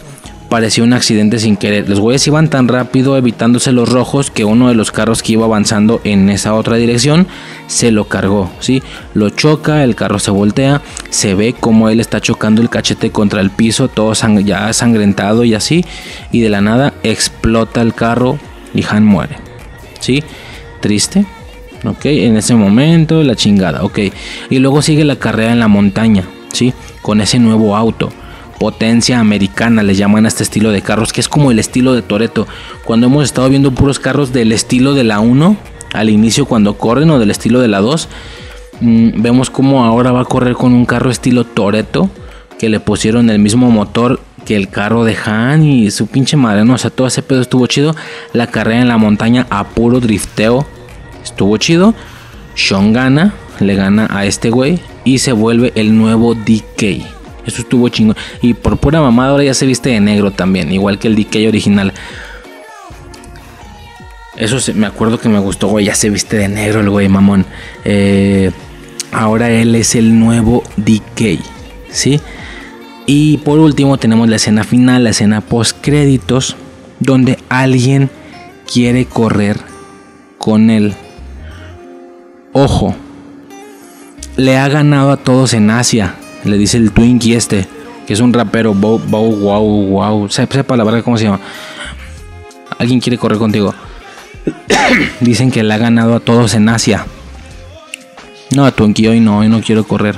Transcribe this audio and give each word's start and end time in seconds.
parecía 0.53 0.83
un 0.83 0.93
accidente 0.93 1.39
sin 1.39 1.57
querer. 1.57 1.89
Los 1.89 1.99
güeyes 1.99 2.27
iban 2.27 2.47
tan 2.47 2.67
rápido 2.67 3.17
evitándose 3.17 3.71
los 3.71 3.89
rojos 3.89 4.29
que 4.29 4.45
uno 4.45 4.67
de 4.67 4.75
los 4.75 4.91
carros 4.91 5.23
que 5.23 5.31
iba 5.31 5.45
avanzando 5.45 5.99
en 6.03 6.29
esa 6.29 6.53
otra 6.53 6.75
dirección 6.75 7.25
se 7.65 7.89
lo 7.89 8.05
cargó, 8.05 8.51
¿sí? 8.59 8.83
Lo 9.15 9.31
choca, 9.31 9.83
el 9.83 9.95
carro 9.95 10.19
se 10.19 10.29
voltea, 10.29 10.83
se 11.09 11.33
ve 11.33 11.55
como 11.59 11.89
él 11.89 11.99
está 11.99 12.21
chocando 12.21 12.61
el 12.61 12.69
cachete 12.69 13.09
contra 13.09 13.41
el 13.41 13.49
piso, 13.49 13.87
todo 13.87 14.13
ya 14.41 14.71
sangrentado 14.73 15.43
y 15.43 15.55
así, 15.55 15.85
y 16.31 16.41
de 16.41 16.49
la 16.51 16.61
nada 16.61 16.93
explota 17.01 17.81
el 17.81 17.95
carro 17.95 18.37
y 18.75 18.85
Han 18.85 19.05
muere, 19.05 19.37
¿sí? 20.01 20.23
Triste, 20.81 21.25
¿ok? 21.83 22.05
En 22.05 22.37
ese 22.37 22.53
momento, 22.53 23.23
la 23.23 23.35
chingada, 23.35 23.83
¿ok? 23.83 23.97
Y 24.51 24.59
luego 24.59 24.83
sigue 24.83 25.03
la 25.03 25.15
carrera 25.15 25.51
en 25.51 25.59
la 25.59 25.67
montaña, 25.67 26.25
¿sí? 26.51 26.75
Con 27.01 27.21
ese 27.21 27.39
nuevo 27.39 27.75
auto 27.75 28.13
potencia 28.59 29.19
americana, 29.19 29.83
le 29.83 29.95
llaman 29.95 30.25
a 30.25 30.27
este 30.27 30.43
estilo 30.43 30.71
de 30.71 30.81
carros, 30.81 31.13
que 31.13 31.21
es 31.21 31.29
como 31.29 31.51
el 31.51 31.59
estilo 31.59 31.93
de 31.93 32.01
Toreto. 32.01 32.47
Cuando 32.85 33.07
hemos 33.07 33.25
estado 33.25 33.49
viendo 33.49 33.71
puros 33.71 33.99
carros 33.99 34.33
del 34.33 34.51
estilo 34.51 34.93
de 34.93 35.03
la 35.03 35.19
1, 35.19 35.57
al 35.93 36.09
inicio 36.09 36.45
cuando 36.45 36.77
corren, 36.77 37.09
o 37.09 37.19
del 37.19 37.31
estilo 37.31 37.59
de 37.59 37.67
la 37.67 37.81
2, 37.81 38.09
mm, 38.81 39.21
vemos 39.21 39.49
como 39.49 39.83
ahora 39.83 40.11
va 40.11 40.21
a 40.21 40.25
correr 40.25 40.53
con 40.53 40.73
un 40.73 40.85
carro 40.85 41.11
estilo 41.11 41.43
Toreto, 41.43 42.09
que 42.59 42.69
le 42.69 42.79
pusieron 42.79 43.29
el 43.29 43.39
mismo 43.39 43.69
motor 43.71 44.19
que 44.45 44.55
el 44.55 44.69
carro 44.69 45.03
de 45.03 45.17
Han 45.25 45.63
y 45.63 45.91
su 45.91 46.07
pinche 46.07 46.37
madre, 46.37 46.65
no, 46.65 46.73
o 46.73 46.77
sea, 46.77 46.89
todo 46.89 47.07
ese 47.07 47.21
pedo 47.21 47.41
estuvo 47.41 47.67
chido. 47.67 47.95
La 48.33 48.47
carrera 48.47 48.81
en 48.81 48.87
la 48.87 48.97
montaña 48.97 49.47
a 49.49 49.63
puro 49.65 49.99
drifteo 49.99 50.65
estuvo 51.23 51.57
chido. 51.57 51.93
Sean 52.55 52.93
gana, 52.93 53.33
le 53.59 53.75
gana 53.75 54.07
a 54.11 54.25
este 54.25 54.49
güey 54.49 54.79
y 55.03 55.19
se 55.19 55.31
vuelve 55.31 55.71
el 55.75 55.97
nuevo 55.97 56.35
DK. 56.35 57.12
Eso 57.45 57.61
estuvo 57.61 57.89
chingón. 57.89 58.15
Y 58.41 58.53
por 58.53 58.77
pura 58.77 59.01
mamada 59.01 59.31
ahora 59.31 59.43
ya 59.43 59.53
se 59.53 59.65
viste 59.65 59.89
de 59.89 59.99
negro 59.99 60.31
también, 60.31 60.71
igual 60.71 60.99
que 60.99 61.07
el 61.07 61.15
DK 61.15 61.47
original. 61.47 61.93
Eso 64.37 64.57
me 64.73 64.87
acuerdo 64.87 65.19
que 65.19 65.29
me 65.29 65.39
gustó, 65.39 65.67
güey. 65.67 65.85
Ya 65.85 65.95
se 65.95 66.09
viste 66.09 66.37
de 66.37 66.47
negro 66.47 66.79
el 66.79 66.89
güey, 66.89 67.07
mamón. 67.07 67.45
Eh, 67.85 68.51
ahora 69.11 69.51
él 69.51 69.75
es 69.75 69.95
el 69.95 70.19
nuevo 70.19 70.63
DK, 70.77 71.39
¿sí? 71.89 72.19
Y 73.05 73.37
por 73.39 73.59
último 73.59 73.97
tenemos 73.97 74.29
la 74.29 74.37
escena 74.37 74.63
final, 74.63 75.03
la 75.03 75.09
escena 75.11 75.41
post 75.41 75.77
créditos, 75.81 76.55
donde 76.99 77.37
alguien 77.49 78.09
quiere 78.71 79.05
correr 79.05 79.57
con 80.37 80.69
él. 80.69 80.95
Ojo, 82.53 82.95
le 84.37 84.57
ha 84.57 84.67
ganado 84.69 85.11
a 85.11 85.17
todos 85.17 85.53
en 85.53 85.69
Asia 85.69 86.15
le 86.43 86.57
dice 86.57 86.77
el 86.77 86.91
Twinkie 86.91 87.35
este, 87.35 87.67
que 88.05 88.13
es 88.13 88.19
un 88.19 88.33
rapero, 88.33 88.73
Bow, 88.73 88.99
Bow, 88.99 89.35
Wow, 89.35 89.87
Wow, 89.87 90.29
sepa 90.29 90.75
la 90.75 90.83
verdad 90.83 91.03
cómo 91.03 91.17
se 91.17 91.25
llama. 91.25 91.39
Alguien 92.77 92.99
quiere 92.99 93.17
correr 93.17 93.37
contigo. 93.37 93.73
Dicen 95.21 95.51
que 95.51 95.63
le 95.63 95.73
ha 95.73 95.77
ganado 95.77 96.15
a 96.15 96.19
todos 96.19 96.53
en 96.53 96.67
Asia. 96.69 97.05
No, 98.51 98.65
a 98.65 98.71
Twinkie 98.71 99.07
hoy 99.07 99.19
no, 99.19 99.39
hoy 99.39 99.49
no 99.49 99.61
quiero 99.61 99.85
correr. 99.85 100.15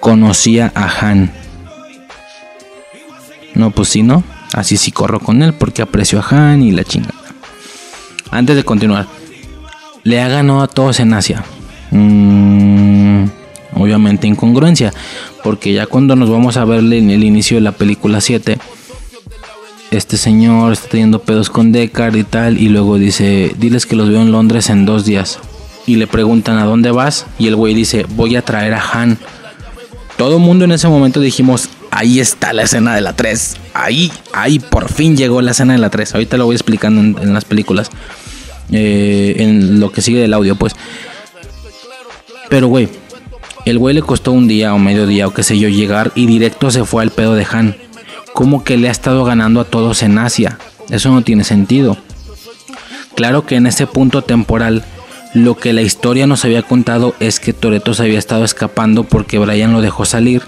Conocía 0.00 0.72
a 0.74 0.88
Han. 1.00 1.32
No, 3.54 3.70
pues 3.70 3.88
sí, 3.88 4.02
no. 4.02 4.22
Así 4.54 4.76
sí 4.76 4.92
corro 4.92 5.18
con 5.20 5.42
él 5.42 5.54
porque 5.54 5.82
aprecio 5.82 6.20
a 6.20 6.26
Han 6.28 6.62
y 6.62 6.72
la 6.72 6.84
chingada. 6.84 7.14
Antes 8.30 8.56
de 8.56 8.64
continuar, 8.64 9.06
le 10.04 10.20
ha 10.20 10.28
ganado 10.28 10.62
a 10.62 10.68
todos 10.68 11.00
en 11.00 11.12
Asia. 11.12 11.44
Mmm 11.90 13.11
obviamente 13.74 14.26
incongruencia, 14.26 14.92
porque 15.42 15.72
ya 15.72 15.86
cuando 15.86 16.16
nos 16.16 16.30
vamos 16.30 16.56
a 16.56 16.64
ver 16.64 16.80
en 16.80 17.10
el 17.10 17.24
inicio 17.24 17.56
de 17.56 17.62
la 17.62 17.72
película 17.72 18.20
7, 18.20 18.58
este 19.90 20.16
señor 20.16 20.72
está 20.72 20.88
teniendo 20.88 21.18
pedos 21.18 21.50
con 21.50 21.70
Deckard 21.70 22.16
y 22.16 22.24
tal, 22.24 22.58
y 22.58 22.68
luego 22.68 22.98
dice, 22.98 23.52
diles 23.58 23.84
que 23.84 23.94
los 23.94 24.08
veo 24.08 24.22
en 24.22 24.32
Londres 24.32 24.70
en 24.70 24.86
dos 24.86 25.04
días. 25.04 25.38
Y 25.86 25.96
le 25.96 26.06
preguntan 26.06 26.58
a 26.58 26.64
dónde 26.64 26.90
vas, 26.90 27.26
y 27.38 27.48
el 27.48 27.56
güey 27.56 27.74
dice, 27.74 28.06
voy 28.10 28.36
a 28.36 28.42
traer 28.42 28.72
a 28.72 28.82
Han. 28.92 29.18
Todo 30.16 30.36
el 30.36 30.42
mundo 30.42 30.64
en 30.64 30.72
ese 30.72 30.88
momento 30.88 31.20
dijimos, 31.20 31.68
ahí 31.90 32.20
está 32.20 32.52
la 32.52 32.62
escena 32.62 32.94
de 32.94 33.02
la 33.02 33.14
3. 33.14 33.56
Ahí, 33.74 34.10
ahí 34.32 34.58
por 34.58 34.90
fin 34.90 35.16
llegó 35.16 35.42
la 35.42 35.50
escena 35.50 35.74
de 35.74 35.78
la 35.78 35.90
3. 35.90 36.14
Ahorita 36.14 36.38
lo 36.38 36.46
voy 36.46 36.56
explicando 36.56 37.20
en, 37.20 37.34
las 37.34 37.44
películas. 37.44 37.90
Eh, 38.70 39.34
en 39.38 39.78
lo 39.78 39.92
que 39.92 40.00
sigue 40.00 40.20
del 40.20 40.32
audio, 40.32 40.56
pues. 40.56 40.74
Pero, 42.48 42.68
güey, 42.68 42.88
el 43.64 43.78
güey 43.78 43.94
le 43.94 44.02
costó 44.02 44.32
un 44.32 44.48
día 44.48 44.74
o 44.74 44.78
medio 44.78 45.06
día 45.06 45.26
o 45.26 45.34
qué 45.34 45.42
sé 45.42 45.58
yo 45.58 45.68
llegar 45.68 46.12
y 46.14 46.26
directo 46.26 46.70
se 46.70 46.84
fue 46.84 47.02
al 47.02 47.10
pedo 47.10 47.34
de 47.34 47.46
Han. 47.50 47.76
Como 48.32 48.64
que 48.64 48.76
le 48.76 48.88
ha 48.88 48.92
estado 48.92 49.24
ganando 49.24 49.60
a 49.60 49.64
todos 49.64 50.02
en 50.02 50.18
Asia. 50.18 50.58
Eso 50.90 51.10
no 51.10 51.22
tiene 51.22 51.44
sentido. 51.44 51.96
Claro 53.14 53.46
que 53.46 53.56
en 53.56 53.66
ese 53.66 53.86
punto 53.86 54.22
temporal 54.22 54.84
lo 55.34 55.56
que 55.56 55.72
la 55.72 55.82
historia 55.82 56.26
nos 56.26 56.44
había 56.44 56.62
contado 56.62 57.14
es 57.20 57.40
que 57.40 57.52
Toreto 57.52 57.94
se 57.94 58.02
había 58.02 58.18
estado 58.18 58.44
escapando 58.44 59.04
porque 59.04 59.38
Brian 59.38 59.72
lo 59.72 59.80
dejó 59.80 60.04
salir 60.04 60.42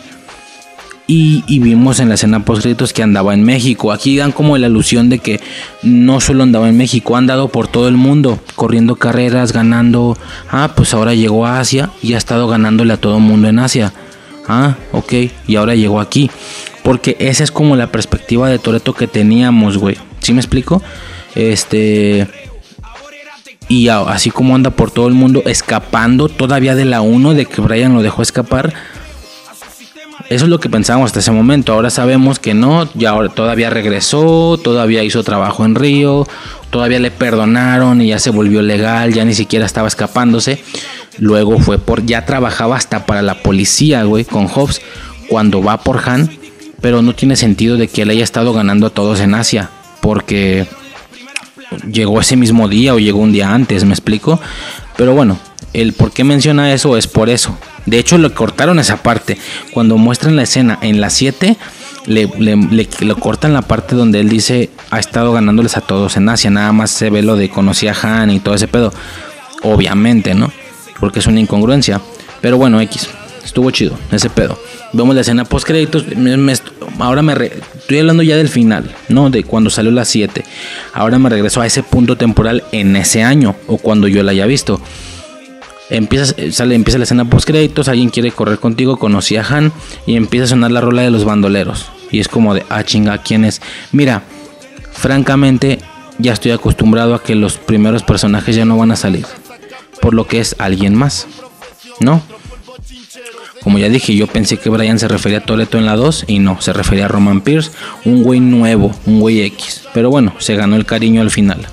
y, 1.07 1.59
vimos 1.59 2.01
en 2.01 2.09
la 2.09 2.15
escena 2.15 2.45
post 2.45 2.67
que 2.95 3.03
andaba 3.03 3.35
en 3.35 3.45
México. 3.45 3.93
Aquí 3.93 4.17
dan 4.17 4.33
como 4.33 4.57
la 4.57 4.69
alusión 4.69 5.11
de 5.11 5.19
que 5.19 5.41
no 5.83 6.21
solo 6.21 6.43
andaba 6.43 6.69
en 6.69 6.79
México, 6.79 7.15
ha 7.15 7.19
andado 7.19 7.49
por 7.49 7.69
todo 7.69 7.89
el 7.89 7.97
mundo, 7.97 8.39
corriendo 8.55 8.97
carreras, 8.97 9.53
ganando. 9.53 10.17
Ah, 10.51 10.73
pues 10.75 10.95
ahora 10.95 11.13
llegó 11.13 11.47
a 11.47 11.61
Asia 11.61 11.91
y 12.03 12.15
ha 12.15 12.19
estado 12.19 12.49
ganándole 12.49 12.95
a 12.95 12.97
todo 12.97 13.19
el 13.19 13.23
mundo 13.23 13.49
en 13.49 13.59
Asia. 13.59 13.93
Ah, 14.49 14.77
ok, 14.93 15.13
y 15.47 15.57
ahora 15.57 15.75
llegó 15.75 16.01
aquí. 16.01 16.31
Porque 16.83 17.17
esa 17.19 17.45
es 17.45 17.51
como 17.51 17.77
la 17.77 17.93
perspectiva 17.93 18.49
de 18.49 18.59
Toreto 18.59 18.95
que 18.95 19.07
teníamos, 19.07 19.77
güey. 19.77 19.97
¿Sí 20.21 20.33
me 20.33 20.41
explico? 20.41 20.83
Este. 21.35 22.29
Y 23.69 23.89
así 23.89 24.31
como 24.31 24.55
anda 24.55 24.71
por 24.71 24.91
todo 24.91 25.09
el 25.09 25.15
mundo, 25.15 25.43
escapando 25.47 26.29
todavía 26.29 26.75
de 26.75 26.85
la 26.85 27.01
1 27.01 27.35
de 27.35 27.47
que 27.47 27.63
Brian 27.63 27.95
lo 27.95 28.03
dejó 28.03 28.21
escapar 28.23 28.75
Eso 30.31 30.45
es 30.47 30.51
lo 30.51 30.59
que 30.59 30.71
pensábamos 30.71 31.09
hasta 31.09 31.21
ese 31.21 31.31
momento. 31.31 31.73
Ahora 31.73 31.91
sabemos 31.91 32.39
que 32.39 32.55
no, 32.55 32.89
ya 32.95 33.11
ahora 33.11 33.29
todavía 33.29 33.71
regresó, 33.71 34.59
todavía 34.63 35.05
hizo 35.05 35.23
trabajo 35.23 35.65
en 35.65 35.75
Río, 35.75 36.27
todavía 36.71 36.99
le 36.99 37.11
perdonaron 37.11 38.01
y 38.01 38.09
ya 38.09 38.19
se 38.19 38.31
volvió 38.31 38.63
legal, 38.63 39.13
ya 39.13 39.25
ni 39.25 39.35
siquiera 39.35 39.67
estaba 39.67 39.87
escapándose. 39.87 40.63
Luego 41.19 41.59
fue 41.59 41.79
por, 41.79 42.05
ya 42.07 42.25
trabajaba 42.25 42.77
hasta 42.77 43.07
para 43.07 43.23
la 43.23 43.43
policía, 43.43 44.05
güey, 44.05 44.25
con 44.25 44.49
Hobbs, 44.49 44.81
cuando 45.29 45.63
va 45.63 45.79
por 45.79 46.09
Han, 46.09 46.31
pero 46.81 47.03
no 47.03 47.15
tiene 47.15 47.37
sentido 47.37 47.77
de 47.77 47.89
que 47.89 48.03
él 48.03 48.11
haya 48.11 48.25
estado 48.25 48.53
ganando 48.53 48.87
a 48.87 48.91
todos 48.91 49.21
en 49.21 49.35
Asia, 49.35 49.71
porque 50.01 50.67
llegó 51.91 52.21
ese 52.21 52.37
mismo 52.37 52.69
día 52.69 52.95
o 52.95 52.99
llegó 52.99 53.21
un 53.21 53.33
día 53.33 53.53
antes, 53.53 53.85
¿me 53.85 53.93
explico? 53.93 54.41
Pero 54.97 55.15
bueno, 55.15 55.39
el 55.75 55.93
por 55.93 56.13
qué 56.13 56.25
menciona 56.25 56.73
eso 56.73 56.97
es 56.97 57.07
por 57.07 57.29
eso. 57.29 57.59
De 57.85 57.99
hecho, 57.99 58.17
le 58.17 58.31
cortaron 58.31 58.79
esa 58.79 59.03
parte. 59.03 59.37
Cuando 59.73 59.99
muestran 59.99 60.37
la 60.37 60.45
escena 60.45 60.79
en 60.81 61.01
las 61.01 61.13
7, 61.15 61.57
le, 62.07 62.89
cortan 63.21 63.53
la 63.53 63.63
parte 63.63 63.95
donde 63.95 64.21
él 64.21 64.29
dice 64.29 64.71
ha 64.91 64.99
estado 64.99 65.33
ganándoles 65.33 65.77
a 65.77 65.81
todos 65.81 66.17
en 66.17 66.29
Asia. 66.29 66.51
Nada 66.51 66.73
más 66.73 66.91
se 66.91 67.11
ve 67.11 67.23
lo 67.23 67.37
de 67.37 67.51
conocí 67.51 67.89
a 67.89 67.97
Han 68.03 68.31
y 68.31 68.41
todo 68.41 68.55
ese 68.55 68.69
pedo. 68.69 68.93
Obviamente, 69.63 70.35
¿no? 70.35 70.51
Porque 71.01 71.19
es 71.19 71.27
una 71.27 71.41
incongruencia. 71.41 72.01
Pero 72.41 72.57
bueno, 72.57 72.81
X. 72.81 73.09
Estuvo 73.45 73.71
chido 73.71 73.99
ese 74.11 74.31
pedo. 74.31 74.59
Vemos 74.95 75.15
la 75.15 75.21
escena 75.21 75.45
post 75.45 75.67
créditos. 75.67 76.07
ahora 76.99 77.21
me 77.21 77.33
estoy 77.33 77.99
hablando 77.99 78.23
ya 78.23 78.37
del 78.37 78.49
final, 78.49 78.95
no 79.11 79.29
de 79.29 79.45
cuando 79.45 79.69
salió 79.69 79.91
la 79.91 80.07
7. 80.07 80.43
Ahora 80.95 81.19
me 81.19 81.29
regreso 81.29 81.61
a 81.61 81.67
ese 81.67 81.83
punto 81.83 82.17
temporal 82.17 82.65
en 82.73 82.97
ese 82.97 83.23
año 83.23 83.55
o 83.67 83.77
cuando 83.77 84.09
yo 84.09 84.23
la 84.23 84.31
haya 84.31 84.47
visto. 84.47 84.81
Empieza, 85.91 86.35
sale, 86.51 86.75
empieza 86.75 86.99
la 86.99 87.05
escena 87.05 87.25
post 87.27 87.47
créditos, 87.47 87.89
alguien 87.89 88.09
quiere 88.09 88.33
correr 88.33 88.59
contigo, 88.59 88.97
conocí 88.97 89.37
a 89.37 89.43
Han 89.43 89.73
y 90.07 90.17
empieza 90.17 90.45
a 90.45 90.49
sonar 90.49 90.71
la 90.71 90.81
rola 90.81 91.03
de 91.03 91.11
los 91.11 91.25
bandoleros. 91.25 91.87
Y 92.11 92.21
es 92.21 92.29
como 92.29 92.55
de, 92.55 92.65
ah 92.71 92.85
chinga, 92.85 93.19
¿quién 93.19 93.45
es? 93.45 93.61
Mira, 93.93 94.23
francamente 94.93 95.79
ya 96.19 96.33
estoy 96.33 96.53
acostumbrado 96.53 97.15
a 97.15 97.23
que 97.23 97.35
los 97.35 97.59
primeros 97.59 98.03
personajes 98.03 98.57
ya 98.57 98.65
no 98.65 98.79
van 98.79 98.93
a 98.93 98.97
salir. 98.97 99.27
Por 100.01 100.15
lo 100.15 100.27
que 100.27 100.41
es 100.41 100.57
alguien 100.59 100.95
más. 100.95 101.27
¿No? 102.01 102.23
Como 103.63 103.79
ya 103.79 103.89
dije, 103.89 104.15
yo 104.15 104.27
pensé 104.27 104.59
que 104.59 104.69
Brian 104.69 104.99
se 104.99 105.09
refería 105.09 105.39
a 105.39 105.45
Toleto 105.45 105.79
en 105.79 105.87
la 105.87 105.97
2 105.97 106.25
y 106.27 106.39
no, 106.39 106.61
se 106.61 106.75
refería 106.75 107.07
a 107.07 107.09
Roman 107.09 107.41
Pierce, 107.41 107.71
un 108.05 108.23
güey 108.23 108.39
nuevo, 108.39 108.95
un 109.07 109.21
güey 109.21 109.41
X. 109.41 109.85
Pero 109.95 110.11
bueno, 110.11 110.35
se 110.39 110.55
ganó 110.55 110.77
el 110.77 110.85
cariño 110.85 111.23
al 111.23 111.31
final. 111.31 111.67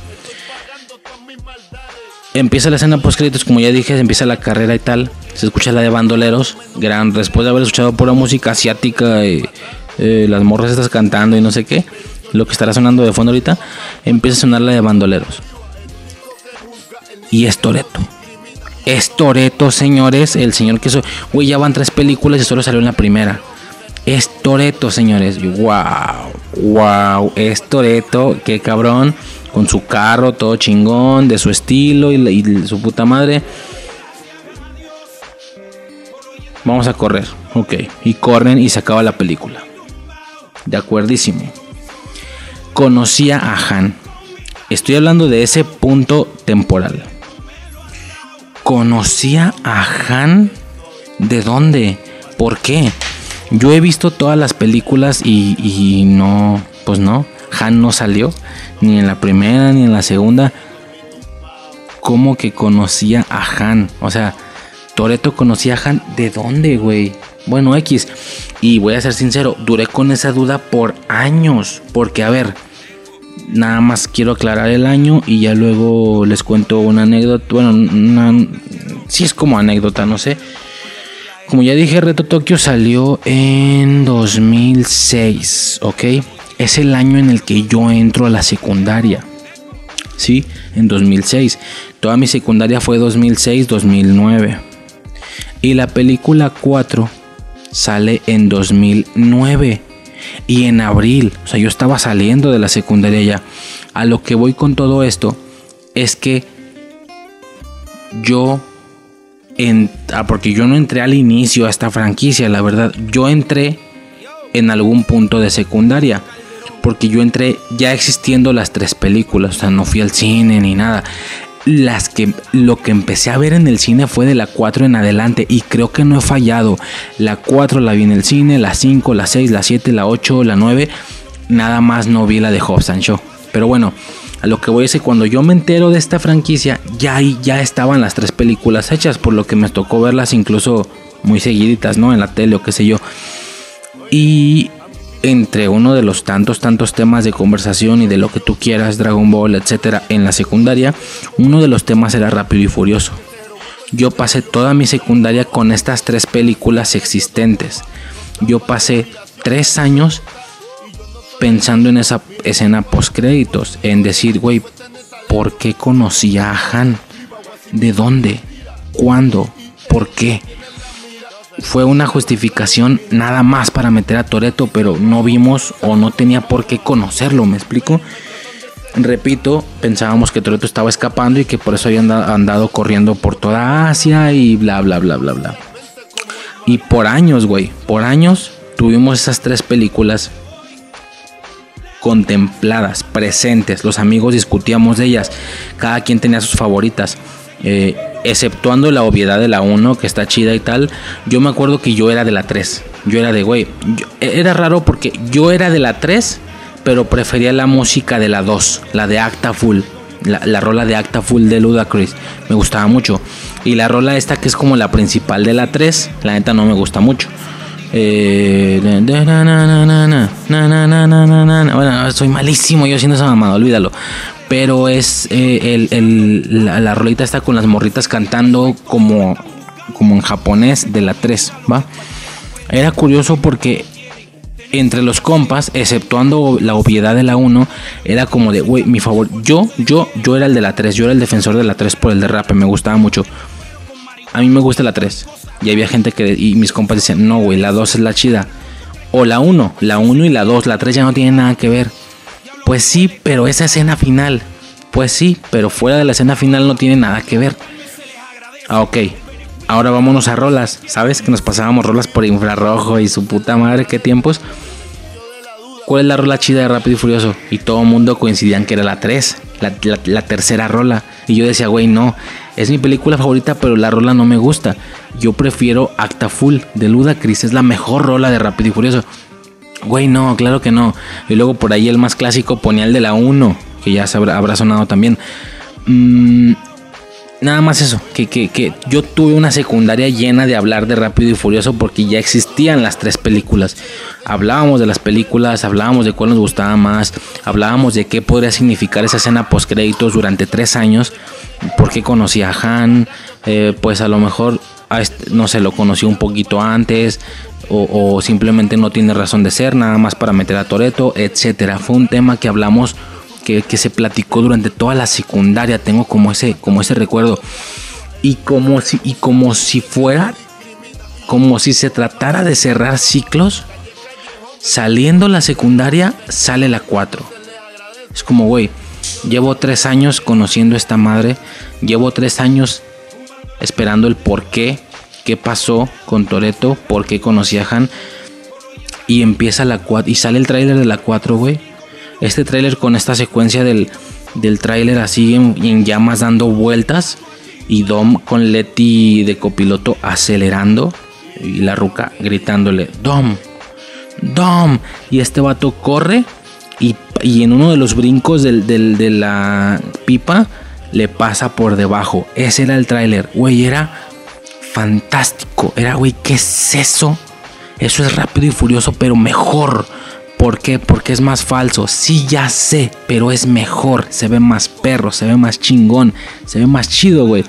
Empieza 2.34 2.70
la 2.70 2.78
escena 2.78 2.98
post 2.98 3.18
créditos, 3.18 3.44
como 3.44 3.60
ya 3.60 3.72
dije, 3.72 3.98
empieza 3.98 4.26
la 4.26 4.38
carrera 4.38 4.74
y 4.74 4.80
tal. 4.80 5.12
Se 5.34 5.46
escucha 5.46 5.74
la 5.74 5.82
de 5.82 5.90
bandoleros, 5.90 6.58
gran, 6.76 7.12
después 7.12 7.44
de 7.44 7.50
haber 7.50 7.64
escuchado 7.64 7.92
pura 7.94 8.14
música 8.14 8.52
asiática, 8.52 9.26
y, 9.26 9.44
eh, 9.98 10.28
las 10.30 10.42
morras 10.44 10.72
estás 10.72 10.88
cantando 10.88 11.36
y 11.36 11.42
no 11.42 11.52
sé 11.52 11.66
qué, 11.66 11.84
lo 12.32 12.46
que 12.46 12.54
estará 12.54 12.74
sonando 12.74 13.04
de 13.04 13.12
fondo 13.12 13.32
ahorita, 13.32 13.58
empieza 14.06 14.38
a 14.38 14.42
sonar 14.42 14.62
la 14.62 14.72
de 14.72 14.80
bandoleros. 14.80 15.42
Y 17.32 17.48
es 17.48 17.58
Toreto. 17.58 18.00
Es 18.86 19.16
Toreto, 19.16 19.70
señores, 19.70 20.38
el 20.38 20.54
señor 20.54 20.80
que 20.80 20.88
eso, 20.88 21.02
güey, 21.34 21.48
ya 21.48 21.58
van 21.58 21.74
tres 21.74 21.92
películas 21.92 22.40
y 22.42 22.46
solo 22.46 22.64
salió 22.64 22.80
en 22.80 22.86
la 22.86 22.94
primera. 22.94 23.42
Es 24.06 24.30
Toreto, 24.42 24.90
señores. 24.90 25.42
Wow, 25.42 26.32
wow, 26.56 27.34
es 27.36 27.62
Toreto, 27.62 28.38
qué 28.46 28.62
cabrón 28.62 29.14
con 29.54 29.68
su 29.68 29.86
carro 29.86 30.34
todo 30.34 30.56
chingón, 30.56 31.28
de 31.28 31.38
su 31.38 31.50
estilo 31.50 32.12
y, 32.12 32.68
su 32.68 32.82
puta 32.82 33.06
madre. 33.06 33.42
Vamos 36.64 36.88
a 36.88 36.94
correr, 36.94 37.28
ok. 37.54 37.74
Y 38.06 38.14
corren 38.16 38.60
y 38.60 38.70
se 38.70 38.80
acaba 38.80 39.04
la 39.04 39.18
película. 39.18 39.64
De 40.66 40.78
acuerdísimo. 40.78 41.52
Conocía 42.74 43.40
a 43.40 43.56
Han. 43.56 43.96
Estoy 44.70 44.96
hablando 44.96 45.28
de 45.28 45.44
ese 45.44 45.64
punto 45.64 46.28
temporal. 46.46 47.04
Conocía 48.64 49.54
a 49.64 49.86
Han. 50.08 50.52
¿De 51.18 51.42
dónde? 51.42 51.98
¿Por 52.38 52.58
qué? 52.60 52.92
Yo 53.50 53.74
he 53.74 53.82
visto 53.82 54.12
todas 54.12 54.38
las 54.38 54.54
películas 54.54 55.22
y, 55.26 55.58
y 55.60 56.06
no, 56.06 56.62
pues 56.86 57.00
no. 57.00 57.26
Han 57.60 57.82
no 57.82 57.92
salió 57.92 58.34
ni 58.80 59.00
en 59.00 59.08
la 59.08 59.20
primera 59.20 59.72
ni 59.72 59.84
en 59.84 59.94
la 59.94 60.02
segunda. 60.02 60.52
Como 62.00 62.36
que 62.36 62.52
conocía 62.52 63.26
a 63.30 63.44
Han. 63.44 63.90
O 64.00 64.10
sea, 64.10 64.36
Toreto 64.96 65.36
conocía 65.36 65.76
a 65.76 65.90
Han. 65.90 66.04
¿De 66.16 66.30
dónde, 66.30 66.78
güey? 66.78 67.14
Bueno, 67.46 67.76
X. 67.76 68.08
Y 68.62 68.80
voy 68.80 68.96
a 68.96 69.02
ser 69.02 69.14
sincero, 69.14 69.56
duré 69.66 69.88
con 69.88 70.12
esa 70.12 70.32
duda 70.32 70.58
por 70.58 70.96
años. 71.08 71.82
Porque, 71.94 72.24
a 72.24 72.30
ver, 72.30 72.54
nada 73.50 73.82
más 73.82 74.08
quiero 74.08 74.32
aclarar 74.32 74.70
el 74.70 74.86
año 74.86 75.22
y 75.26 75.42
ya 75.42 75.54
luego 75.54 76.26
les 76.26 76.44
cuento 76.44 76.80
una 76.80 77.04
anécdota. 77.04 77.46
Bueno, 77.50 78.48
si 79.08 79.24
es 79.24 79.34
como 79.34 79.58
anécdota, 79.58 80.06
no 80.06 80.18
sé. 80.18 80.38
Como 81.48 81.64
ya 81.64 81.74
dije, 81.74 82.00
Reto 82.00 82.24
Tokio 82.24 82.58
salió 82.58 83.20
en 83.26 84.06
2006, 84.06 85.80
¿ok? 85.82 86.04
Es 86.64 86.78
el 86.78 86.94
año 86.94 87.18
en 87.18 87.30
el 87.30 87.42
que 87.42 87.64
yo 87.64 87.90
entro 87.90 88.28
a 88.28 88.30
la 88.30 88.44
secundaria. 88.44 89.26
Sí, 90.16 90.46
en 90.76 90.88
2006. 90.88 91.58
Toda 92.00 92.18
mi 92.18 92.28
secundaria 92.28 92.80
fue 92.80 93.00
2006-2009. 93.00 94.60
Y 95.64 95.74
la 95.74 95.88
película 95.88 96.52
4 96.52 97.10
sale 97.72 98.22
en 98.28 98.48
2009. 98.48 99.82
Y 100.46 100.66
en 100.66 100.82
abril, 100.82 101.34
o 101.44 101.48
sea, 101.48 101.60
yo 101.60 101.68
estaba 101.68 101.98
saliendo 101.98 102.52
de 102.52 102.60
la 102.60 102.70
secundaria 102.70 103.22
ya. 103.24 103.42
A 103.96 104.06
lo 104.06 104.22
que 104.22 104.36
voy 104.36 104.54
con 104.54 104.76
todo 104.76 105.04
esto 105.04 105.36
es 105.96 106.16
que 106.16 106.44
yo 108.22 108.62
ah, 110.14 110.28
porque 110.28 110.54
yo 110.54 110.68
no 110.68 110.76
entré 110.76 111.02
al 111.02 111.16
inicio 111.16 111.66
a 111.66 111.72
esta 111.72 111.90
franquicia, 111.90 112.50
la 112.50 112.62
verdad. 112.62 112.94
Yo 113.12 113.30
entré 113.30 113.80
en 114.54 114.70
algún 114.70 115.04
punto 115.06 115.40
de 115.40 115.50
secundaria 115.50 116.22
porque 116.82 117.10
yo 117.10 117.22
entré 117.22 117.58
ya 117.78 117.94
existiendo 117.94 118.54
las 118.54 118.72
tres 118.72 118.96
películas, 118.96 119.58
o 119.58 119.60
sea, 119.60 119.70
no 119.70 119.86
fui 119.86 120.02
al 120.02 120.12
cine 120.12 120.60
ni 120.60 120.76
nada. 120.76 121.04
Las 121.66 122.10
que 122.10 122.34
lo 122.54 122.78
que 122.78 122.90
empecé 122.90 123.30
a 123.30 123.38
ver 123.38 123.54
en 123.54 123.68
el 123.68 123.78
cine 123.78 124.08
fue 124.08 124.26
de 124.26 124.34
la 124.34 124.48
4 124.48 124.86
en 124.86 124.96
adelante 124.96 125.46
y 125.48 125.62
creo 125.62 125.92
que 125.92 126.04
no 126.04 126.18
he 126.18 126.22
fallado. 126.22 126.78
La 127.20 127.36
4 127.36 127.82
la 127.82 127.94
vi 127.94 128.04
en 128.04 128.12
el 128.12 128.24
cine, 128.24 128.58
la 128.58 128.74
5, 128.74 129.14
la 129.14 129.28
6, 129.28 129.52
la 129.52 129.62
7, 129.62 129.92
la 129.92 130.08
8, 130.08 130.44
la 130.44 130.56
9, 130.56 130.90
nada 131.50 131.82
más 131.82 132.08
no 132.08 132.26
vi 132.26 132.40
la 132.40 132.50
de 132.50 132.60
Hobbs 132.60 132.90
and 132.90 133.02
Show. 133.02 133.20
Pero 133.52 133.68
bueno, 133.68 133.94
a 134.42 134.48
lo 134.48 134.60
que 134.60 134.72
voy 134.72 134.82
a 134.82 134.86
decir, 134.86 135.02
cuando 135.02 135.28
yo 135.28 135.44
me 135.44 135.54
entero 135.54 135.92
de 135.92 136.00
esta 136.00 136.18
franquicia, 136.18 136.80
ya 136.98 137.16
ahí 137.16 137.38
ya 137.44 137.62
estaban 137.62 138.02
las 138.02 138.16
tres 138.16 138.32
películas 138.32 138.92
hechas, 138.92 139.20
por 139.20 139.34
lo 139.34 139.46
que 139.46 139.56
me 139.56 139.70
tocó 139.70 140.02
verlas 140.02 140.34
incluso 140.34 140.88
muy 141.22 141.40
seguiditas, 141.40 142.00
¿no? 142.00 142.12
En 142.12 142.20
la 142.20 142.34
tele 142.34 142.56
o 142.56 142.64
qué 142.64 142.72
sé 142.72 142.88
yo. 142.88 142.98
Y 144.10 144.72
entre 145.24 145.70
uno 145.70 145.94
de 145.94 146.02
los 146.02 146.24
tantos, 146.24 146.60
tantos 146.60 146.94
temas 146.94 147.24
de 147.24 147.32
conversación 147.32 148.02
y 148.02 148.08
de 148.08 148.18
lo 148.18 148.30
que 148.30 148.40
tú 148.40 148.56
quieras, 148.56 148.98
Dragon 148.98 149.30
Ball, 149.30 149.56
etcétera, 149.56 150.04
en 150.10 150.24
la 150.24 150.32
secundaria, 150.32 150.94
uno 151.38 151.62
de 151.62 151.68
los 151.68 151.84
temas 151.84 152.14
era 152.16 152.30
Rápido 152.30 152.64
y 152.64 152.68
Furioso. 152.68 153.14
Yo 153.92 154.10
pasé 154.12 154.42
toda 154.42 154.74
mi 154.74 154.88
secundaria 154.88 155.46
con 155.46 155.72
estas 155.72 156.04
tres 156.04 156.26
películas 156.26 156.96
existentes. 156.96 157.82
Yo 158.40 158.60
pasé 158.60 159.06
tres 159.44 159.78
años 159.78 160.22
pensando 161.40 161.90
en 161.90 161.98
esa 161.98 162.22
escena 162.44 162.84
post 162.84 163.14
créditos, 163.14 163.80
en 163.84 164.04
decir, 164.04 164.40
güey, 164.40 164.62
¿por 165.28 165.58
qué 165.58 165.74
conocía 165.74 166.52
a 166.52 166.72
Han? 166.72 166.98
¿De 167.72 167.92
dónde? 167.94 168.40
¿Cuándo? 168.94 169.50
¿Por 169.90 170.10
qué? 170.10 170.42
Fue 171.62 171.84
una 171.84 172.08
justificación 172.08 173.02
nada 173.12 173.44
más 173.44 173.72
para 173.72 173.92
meter 173.92 174.18
a 174.18 174.26
Toreto, 174.26 174.68
pero 174.68 174.98
no 174.98 175.24
vimos 175.24 175.74
o 175.82 175.96
no 175.96 176.12
tenía 176.12 176.42
por 176.42 176.66
qué 176.66 176.80
conocerlo, 176.80 177.46
¿me 177.46 177.58
explico? 177.58 178.02
Repito, 178.96 179.64
pensábamos 179.80 180.32
que 180.32 180.42
Toreto 180.42 180.66
estaba 180.66 180.90
escapando 180.90 181.40
y 181.40 181.46
que 181.46 181.58
por 181.58 181.74
eso 181.76 181.88
había 181.88 182.02
andado 182.02 182.68
corriendo 182.68 183.16
por 183.16 183.36
toda 183.36 183.90
Asia 183.90 184.34
y 184.34 184.58
bla, 184.58 184.82
bla, 184.82 185.00
bla, 185.00 185.18
bla, 185.18 185.34
bla. 185.34 185.56
Y 186.66 186.78
por 186.78 187.08
años, 187.08 187.46
güey, 187.46 187.72
por 187.88 188.04
años 188.04 188.52
tuvimos 188.76 189.22
esas 189.22 189.40
tres 189.40 189.64
películas 189.64 190.32
contempladas, 192.02 193.04
presentes. 193.04 193.86
Los 193.86 194.00
amigos 194.00 194.34
discutíamos 194.34 194.98
de 194.98 195.06
ellas. 195.06 195.32
Cada 195.78 196.02
quien 196.02 196.20
tenía 196.20 196.42
sus 196.42 196.60
favoritas. 196.60 197.18
Exceptuando 198.24 198.92
la 198.92 199.04
obviedad 199.04 199.40
de 199.40 199.48
la 199.48 199.62
1, 199.62 199.96
que 199.96 200.08
está 200.08 200.28
chida 200.28 200.54
y 200.54 200.60
tal, 200.60 200.90
yo 201.26 201.42
me 201.42 201.50
acuerdo 201.50 201.82
que 201.82 201.94
yo 201.94 202.12
era 202.12 202.24
de 202.24 202.32
la 202.32 202.44
3. 202.44 202.84
Yo 203.06 203.20
era 203.20 203.32
de, 203.32 203.44
güey, 203.44 203.68
era 204.20 204.54
raro 204.54 204.86
porque 204.86 205.12
yo 205.32 205.52
era 205.52 205.70
de 205.70 205.80
la 205.80 206.00
3, 206.00 206.40
pero 206.84 207.06
prefería 207.06 207.52
la 207.54 207.66
música 207.66 208.20
de 208.20 208.30
la 208.30 208.44
2, 208.44 208.82
la 208.94 209.08
de 209.08 209.20
Acta 209.20 209.54
Full. 209.54 209.80
La, 210.24 210.42
la, 210.46 210.60
rola 210.60 210.86
de 210.86 210.96
Acta 210.96 211.24
Full 211.24 211.48
de 211.48 211.60
Ludacris 211.60 212.16
me 212.48 212.56
gustaba 212.56 212.86
mucho. 212.86 213.20
Y 213.66 213.74
la 213.74 213.88
rola 213.88 214.16
esta 214.18 214.36
que 214.36 214.50
es 214.50 214.56
como 214.56 214.76
la 214.76 214.92
principal 214.92 215.44
de 215.44 215.54
la 215.54 215.72
3, 215.72 216.12
la 216.22 216.34
neta 216.34 216.54
no 216.54 216.66
me 216.66 216.74
gusta 216.74 217.00
mucho. 217.00 217.28
Bueno, 221.76 222.12
soy 222.12 222.30
malísimo 222.30 222.88
yo 222.88 222.96
haciendo 222.96 223.16
esa 223.16 223.26
mamada, 223.26 223.56
olvídalo. 223.56 223.92
Pero 224.52 224.90
es 224.90 225.30
eh, 225.32 225.74
el, 225.76 225.88
el- 225.92 226.66
la, 226.66 226.82
la 226.82 226.94
rolita 226.94 227.24
está 227.24 227.40
con 227.40 227.56
las 227.56 227.68
morritas 227.68 228.10
cantando 228.10 228.76
como, 228.84 229.38
como 229.94 230.16
en 230.16 230.20
japonés 230.22 230.92
de 230.92 231.00
la 231.00 231.14
3, 231.14 231.54
¿va? 231.72 231.86
Era 232.70 232.92
curioso 232.92 233.38
porque 233.38 233.86
entre 234.74 235.04
los 235.04 235.22
compas, 235.22 235.72
exceptuando 235.74 236.58
la 236.60 236.76
obviedad 236.76 237.16
de 237.16 237.24
la 237.24 237.38
1, 237.38 237.66
era 238.04 238.26
como 238.26 238.52
de, 238.52 238.60
güey, 238.60 238.84
mi 238.84 239.00
favor, 239.00 239.30
yo, 239.42 239.70
yo, 239.78 240.10
yo 240.22 240.36
era 240.36 240.48
el 240.48 240.54
de 240.54 240.60
la 240.60 240.76
3, 240.76 240.96
yo 240.96 241.06
era 241.06 241.14
el 241.14 241.20
defensor 241.22 241.56
de 241.56 241.64
la 241.64 241.76
3 241.76 241.96
por 241.96 242.12
el 242.12 242.20
derrape, 242.20 242.54
me 242.54 242.66
gustaba 242.66 242.98
mucho. 242.98 243.24
A 244.34 244.42
mí 244.42 244.50
me 244.50 244.60
gusta 244.60 244.84
la 244.84 244.92
3. 244.94 245.28
Y 245.62 245.72
había 245.72 245.88
gente 245.88 246.12
que, 246.12 246.34
y 246.38 246.56
mis 246.56 246.74
compas 246.74 246.98
decían, 246.98 247.26
no, 247.26 247.40
güey, 247.40 247.58
la 247.58 247.72
2 247.72 247.96
es 247.96 248.02
la 248.02 248.14
chida. 248.14 248.48
O 249.14 249.24
la 249.24 249.40
1, 249.40 249.76
la 249.80 249.98
1 249.98 250.26
y 250.26 250.30
la 250.30 250.44
2, 250.44 250.66
la 250.68 250.78
3 250.78 250.96
ya 250.96 251.04
no 251.04 251.14
tienen 251.14 251.38
nada 251.38 251.56
que 251.56 251.70
ver. 251.70 251.90
Pues 252.66 252.84
sí, 252.84 253.12
pero 253.24 253.48
esa 253.48 253.66
escena 253.66 253.96
final, 253.98 254.42
pues 254.92 255.12
sí, 255.12 255.38
pero 255.50 255.70
fuera 255.70 255.98
de 255.98 256.04
la 256.06 256.12
escena 256.14 256.36
final 256.36 256.68
no 256.68 256.76
tiene 256.76 256.96
nada 256.96 257.22
que 257.22 257.38
ver. 257.38 257.56
Ah, 258.70 258.82
ok. 258.82 258.98
Ahora 259.68 259.90
vámonos 259.92 260.28
a 260.28 260.36
rolas. 260.36 260.80
¿Sabes 260.88 261.22
que 261.22 261.32
nos 261.32 261.42
pasábamos 261.42 261.86
rolas 261.86 262.08
por 262.08 262.26
infrarrojo 262.26 263.00
y 263.00 263.08
su 263.08 263.26
puta 263.26 263.58
madre? 263.58 263.86
¿Qué 263.86 264.00
tiempos? 264.00 264.42
¿Cuál 265.86 266.02
es 266.02 266.08
la 266.08 266.18
rola 266.18 266.38
chida 266.38 266.62
de 266.62 266.68
Rápido 266.68 266.96
y 266.96 267.00
Furioso? 267.00 267.36
Y 267.50 267.58
todo 267.58 267.82
el 267.82 267.88
mundo 267.88 268.18
coincidían 268.18 268.66
que 268.66 268.76
era 268.76 268.84
la 268.84 269.00
3, 269.00 269.38
la, 269.60 269.74
la- 270.06 270.22
tercera 270.22 270.68
rola. 270.68 271.04
Y 271.28 271.36
yo 271.36 271.46
decía, 271.46 271.68
güey, 271.68 271.88
no, 271.88 272.16
es 272.56 272.70
mi 272.70 272.78
película 272.78 273.18
favorita, 273.18 273.56
pero 273.56 273.76
la 273.76 273.90
rola 273.90 274.14
no 274.14 274.26
me 274.26 274.38
gusta. 274.38 274.76
Yo 275.20 275.34
prefiero 275.34 275.92
Acta 275.98 276.30
Full 276.30 276.60
de 276.76 276.88
Ludacris, 276.88 277.44
es 277.44 277.52
la 277.54 277.62
mejor 277.64 278.06
rola 278.06 278.30
de 278.32 278.40
Rápido 278.40 278.70
y 278.70 278.74
Furioso. 278.74 279.04
Güey, 279.84 280.08
no, 280.08 280.36
claro 280.36 280.62
que 280.62 280.72
no. 280.72 280.94
Y 281.28 281.36
luego 281.36 281.54
por 281.56 281.74
ahí 281.74 281.90
el 281.90 281.98
más 281.98 282.16
clásico 282.16 282.58
ponía 282.60 282.86
el 282.86 282.94
de 282.94 283.02
la 283.02 283.14
1, 283.14 283.58
que 283.84 283.92
ya 283.92 284.06
se 284.08 284.18
habrá, 284.18 284.56
sonado 284.56 284.86
también. 284.86 285.18
Mm, 285.88 286.54
nada 287.42 287.62
más 287.62 287.82
eso, 287.82 288.00
que, 288.14 288.28
que, 288.28 288.50
que 288.50 288.74
yo 288.88 289.02
tuve 289.02 289.34
una 289.34 289.50
secundaria 289.50 290.08
llena 290.10 290.46
de 290.46 290.56
hablar 290.56 290.86
de 290.86 290.96
Rápido 290.96 291.32
y 291.32 291.36
Furioso 291.36 291.74
porque 291.74 292.06
ya 292.06 292.20
existían 292.20 292.84
las 292.84 293.00
tres 293.00 293.18
películas. 293.18 293.76
Hablábamos 294.24 294.80
de 294.80 294.86
las 294.86 295.00
películas, 295.00 295.66
hablábamos 295.66 296.06
de 296.06 296.14
cuál 296.14 296.30
nos 296.30 296.40
gustaba 296.40 296.78
más, 296.78 297.14
hablábamos 297.44 297.96
de 297.96 298.06
qué 298.06 298.22
podría 298.22 298.52
significar 298.52 299.04
esa 299.04 299.18
escena 299.18 299.50
post 299.50 299.68
créditos 299.68 300.14
durante 300.14 300.46
tres 300.46 300.76
años, 300.76 301.12
por 301.78 301.90
qué 301.90 302.04
conocí 302.04 302.44
a 302.44 302.52
Han, 302.52 303.08
eh, 303.48 303.74
pues 303.82 304.02
a 304.02 304.08
lo 304.08 304.20
mejor, 304.20 304.60
este- 305.00 305.32
no 305.32 305.48
sé, 305.48 305.60
lo 305.60 305.72
conocí 305.72 306.06
un 306.06 306.18
poquito 306.18 306.62
antes. 306.62 307.20
O, 307.70 308.22
simplemente 308.22 308.76
no 308.76 308.90
tiene 308.90 309.14
razón 309.14 309.44
de 309.44 309.52
ser, 309.52 309.76
nada 309.76 309.98
más 309.98 310.16
para 310.16 310.34
meter 310.34 310.58
a 310.58 310.66
Toreto, 310.66 311.14
etcétera. 311.16 311.80
Fue 311.80 311.96
un 311.96 312.08
tema 312.08 312.38
que 312.38 312.48
hablamos 312.48 312.96
que, 313.46 313.62
que 313.62 313.78
se 313.78 313.90
platicó 313.90 314.42
durante 314.42 314.70
toda 314.70 314.94
la 314.96 315.08
secundaria. 315.08 315.80
Tengo 315.80 316.06
como 316.06 316.32
ese, 316.32 316.56
como 316.60 316.82
ese 316.82 316.94
recuerdo. 316.94 317.40
Y 318.22 318.36
como 318.36 318.82
si, 318.82 319.00
y 319.04 319.14
como 319.14 319.56
si 319.56 319.82
fuera, 319.82 320.34
como 321.28 321.60
si 321.60 321.74
se 321.74 321.90
tratara 321.90 322.44
de 322.44 322.56
cerrar 322.56 322.98
ciclos. 322.98 323.64
Saliendo 324.60 325.28
la 325.28 325.42
secundaria, 325.42 326.14
sale 326.30 326.70
la 326.70 326.82
4. 326.82 327.26
Es 328.14 328.24
como, 328.24 328.48
güey, 328.48 328.70
llevo 329.28 329.56
tres 329.56 329.86
años 329.86 330.22
conociendo 330.22 330.76
a 330.76 330.78
esta 330.78 330.98
madre. 330.98 331.38
Llevo 331.82 332.12
tres 332.12 332.40
años 332.40 332.84
esperando 333.60 334.08
el 334.08 334.16
por 334.16 334.46
qué, 334.46 334.80
qué 335.24 335.38
pasó 335.38 335.90
con 336.06 336.26
Toreto, 336.26 336.78
por 336.88 337.06
qué 337.06 337.20
conocí 337.20 337.58
a 337.58 337.68
Han. 337.70 337.90
Y 339.08 339.22
empieza 339.22 339.66
la 339.66 339.80
4 339.80 340.10
y 340.10 340.16
sale 340.16 340.38
el 340.38 340.48
tráiler 340.48 340.78
de 340.78 340.86
la 340.86 340.98
4, 340.98 341.36
güey. 341.36 341.60
Este 342.22 342.46
tráiler 342.46 342.78
con 342.78 342.96
esta 342.96 343.16
secuencia 343.16 343.64
del, 343.64 343.90
del 344.36 344.60
tráiler 344.60 345.00
así 345.00 345.36
en, 345.36 345.86
llamas 345.86 346.20
dando 346.20 346.48
vueltas. 346.48 347.18
Y 347.68 347.84
Dom 347.84 348.20
con 348.20 348.52
Letty 348.52 349.24
de 349.24 349.38
copiloto 349.38 349.98
acelerando. 350.02 350.94
Y 351.42 351.62
la 351.62 351.76
ruca 351.76 352.12
gritándole, 352.20 352.90
Dom, 353.02 353.36
Dom. 354.22 354.80
Y 355.10 355.20
este 355.20 355.42
vato 355.42 355.72
corre. 355.72 356.24
Y, 356.80 356.96
y 357.22 357.44
en 357.44 357.54
uno 357.54 357.72
de 357.72 357.78
los 357.78 357.96
brincos 357.96 358.44
de 358.44 359.10
la 359.10 359.80
pipa 360.06 360.48
le 360.92 361.08
pasa 361.08 361.56
por 361.56 361.76
debajo. 361.76 362.28
Ese 362.36 362.64
era 362.64 362.76
el 362.76 362.88
tráiler. 362.88 363.30
Güey, 363.34 363.66
era 363.66 364.11
fantástico. 364.74 365.74
Era, 365.76 365.96
güey, 365.96 366.16
¿qué 366.24 366.36
es 366.36 366.76
eso? 366.76 367.18
Eso 367.80 368.06
es 368.06 368.16
rápido 368.16 368.48
y 368.48 368.52
furioso, 368.52 368.94
pero 368.94 369.16
mejor. 369.16 369.86
¿Por 370.38 370.60
qué? 370.60 370.80
Porque 370.80 371.14
es 371.14 371.22
más 371.22 371.44
falso. 371.44 371.88
Sí, 371.88 372.26
ya 372.28 372.50
sé, 372.50 372.92
pero 373.08 373.32
es 373.32 373.46
mejor. 373.46 374.08
Se 374.10 374.28
ve 374.28 374.40
más 374.40 374.70
perro, 374.70 375.12
se 375.12 375.26
ve 375.26 375.38
más 375.38 375.60
chingón, 375.60 376.14
se 376.46 376.60
ve 376.60 376.68
más 376.68 376.90
chido, 376.90 377.28
güey. 377.28 377.44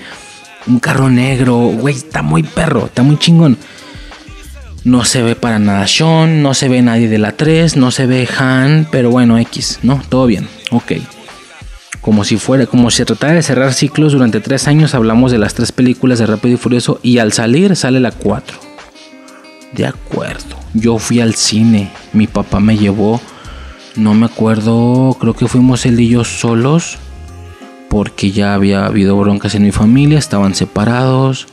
Un 0.66 0.78
carro 0.78 1.08
negro, 1.08 1.56
güey, 1.56 1.96
está 1.96 2.22
muy 2.22 2.42
perro, 2.42 2.86
está 2.86 3.02
muy 3.02 3.18
chingón. 3.18 3.56
No 4.84 5.04
se 5.04 5.22
ve 5.22 5.36
para 5.36 5.58
nada 5.58 5.86
Sean, 5.86 6.42
no 6.42 6.54
se 6.54 6.68
ve 6.68 6.82
nadie 6.82 7.08
de 7.08 7.18
la 7.18 7.32
3, 7.32 7.76
no 7.76 7.90
se 7.90 8.06
ve 8.06 8.28
Han, 8.36 8.88
pero 8.90 9.10
bueno, 9.10 9.38
X, 9.38 9.78
¿no? 9.82 10.02
Todo 10.08 10.26
bien, 10.26 10.48
ok. 10.70 10.92
Como 12.02 12.24
si 12.24 12.36
fuera, 12.36 12.66
como 12.66 12.90
si 12.90 12.98
se 12.98 13.04
tratara 13.04 13.34
de 13.34 13.42
cerrar 13.42 13.72
ciclos, 13.72 14.12
durante 14.12 14.40
tres 14.40 14.66
años 14.66 14.94
hablamos 14.94 15.30
de 15.30 15.38
las 15.38 15.54
tres 15.54 15.70
películas 15.70 16.18
de 16.18 16.26
Rápido 16.26 16.54
y 16.54 16.58
Furioso 16.58 16.98
y 17.02 17.18
al 17.18 17.32
salir 17.32 17.76
sale 17.76 18.00
la 18.00 18.10
4. 18.10 18.72
De 19.72 19.86
acuerdo. 19.86 20.56
Yo 20.74 20.98
fui 20.98 21.20
al 21.20 21.34
cine. 21.34 21.90
Mi 22.12 22.26
papá 22.26 22.60
me 22.60 22.76
llevó. 22.76 23.20
No 23.96 24.14
me 24.14 24.26
acuerdo. 24.26 25.16
Creo 25.20 25.34
que 25.34 25.46
fuimos 25.46 25.86
él 25.86 26.00
y 26.00 26.08
yo 26.08 26.24
solos. 26.24 26.98
Porque 27.88 28.30
ya 28.30 28.54
había 28.54 28.84
habido 28.84 29.16
broncas 29.18 29.54
en 29.54 29.62
mi 29.62 29.72
familia. 29.72 30.18
Estaban 30.18 30.54
separados. 30.54 31.46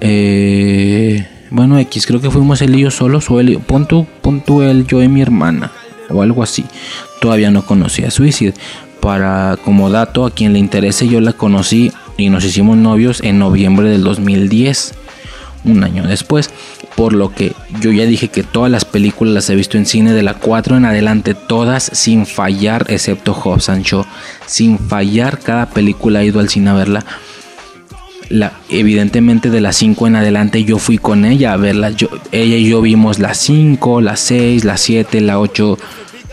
Eh, 0.00 1.26
bueno, 1.50 1.78
X. 1.78 2.06
Creo 2.06 2.20
que 2.20 2.30
fuimos 2.30 2.60
él 2.62 2.74
y 2.76 2.80
yo 2.80 2.90
solos. 2.90 3.30
O 3.30 3.40
él, 3.40 3.58
pon 3.66 3.88
él, 4.62 4.86
yo 4.86 5.02
y 5.02 5.08
mi 5.08 5.22
hermana. 5.22 5.72
O 6.10 6.22
algo 6.22 6.42
así. 6.42 6.64
Todavía 7.20 7.50
no 7.50 7.64
conocía 7.66 8.10
Suicide. 8.10 8.54
Para 9.06 9.56
como 9.64 9.88
dato, 9.88 10.26
a 10.26 10.32
quien 10.32 10.52
le 10.52 10.58
interese, 10.58 11.06
yo 11.06 11.20
la 11.20 11.32
conocí 11.32 11.92
y 12.16 12.28
nos 12.28 12.44
hicimos 12.44 12.76
novios 12.76 13.20
en 13.22 13.38
noviembre 13.38 13.88
del 13.88 14.02
2010 14.02 14.94
un 15.62 15.84
año 15.84 16.08
después. 16.08 16.50
Por 16.96 17.12
lo 17.12 17.32
que 17.32 17.52
yo 17.80 17.92
ya 17.92 18.04
dije 18.04 18.26
que 18.26 18.42
todas 18.42 18.68
las 18.68 18.84
películas 18.84 19.32
las 19.32 19.48
he 19.48 19.54
visto 19.54 19.78
en 19.78 19.86
cine 19.86 20.12
de 20.12 20.24
la 20.24 20.34
4 20.34 20.78
en 20.78 20.86
adelante, 20.86 21.34
todas 21.34 21.84
sin 21.84 22.26
fallar, 22.26 22.86
excepto 22.88 23.32
Hobbs 23.32 23.68
and 23.68 23.84
Shaw. 23.84 24.04
Sin 24.44 24.76
fallar, 24.76 25.38
cada 25.38 25.66
película 25.66 26.22
he 26.22 26.26
ido 26.26 26.40
al 26.40 26.48
cine 26.48 26.70
a 26.70 26.74
verla. 26.74 27.04
La, 28.28 28.54
evidentemente 28.70 29.50
de 29.50 29.60
las 29.60 29.76
5 29.76 30.08
en 30.08 30.16
adelante 30.16 30.64
yo 30.64 30.78
fui 30.78 30.98
con 30.98 31.24
ella 31.24 31.52
a 31.52 31.56
verla. 31.56 31.92
Ella 32.32 32.56
y 32.56 32.68
yo 32.68 32.82
vimos 32.82 33.20
la 33.20 33.34
5, 33.34 34.00
la 34.00 34.16
6, 34.16 34.64
la 34.64 34.76
7, 34.76 35.20
la 35.20 35.38
8. 35.38 35.78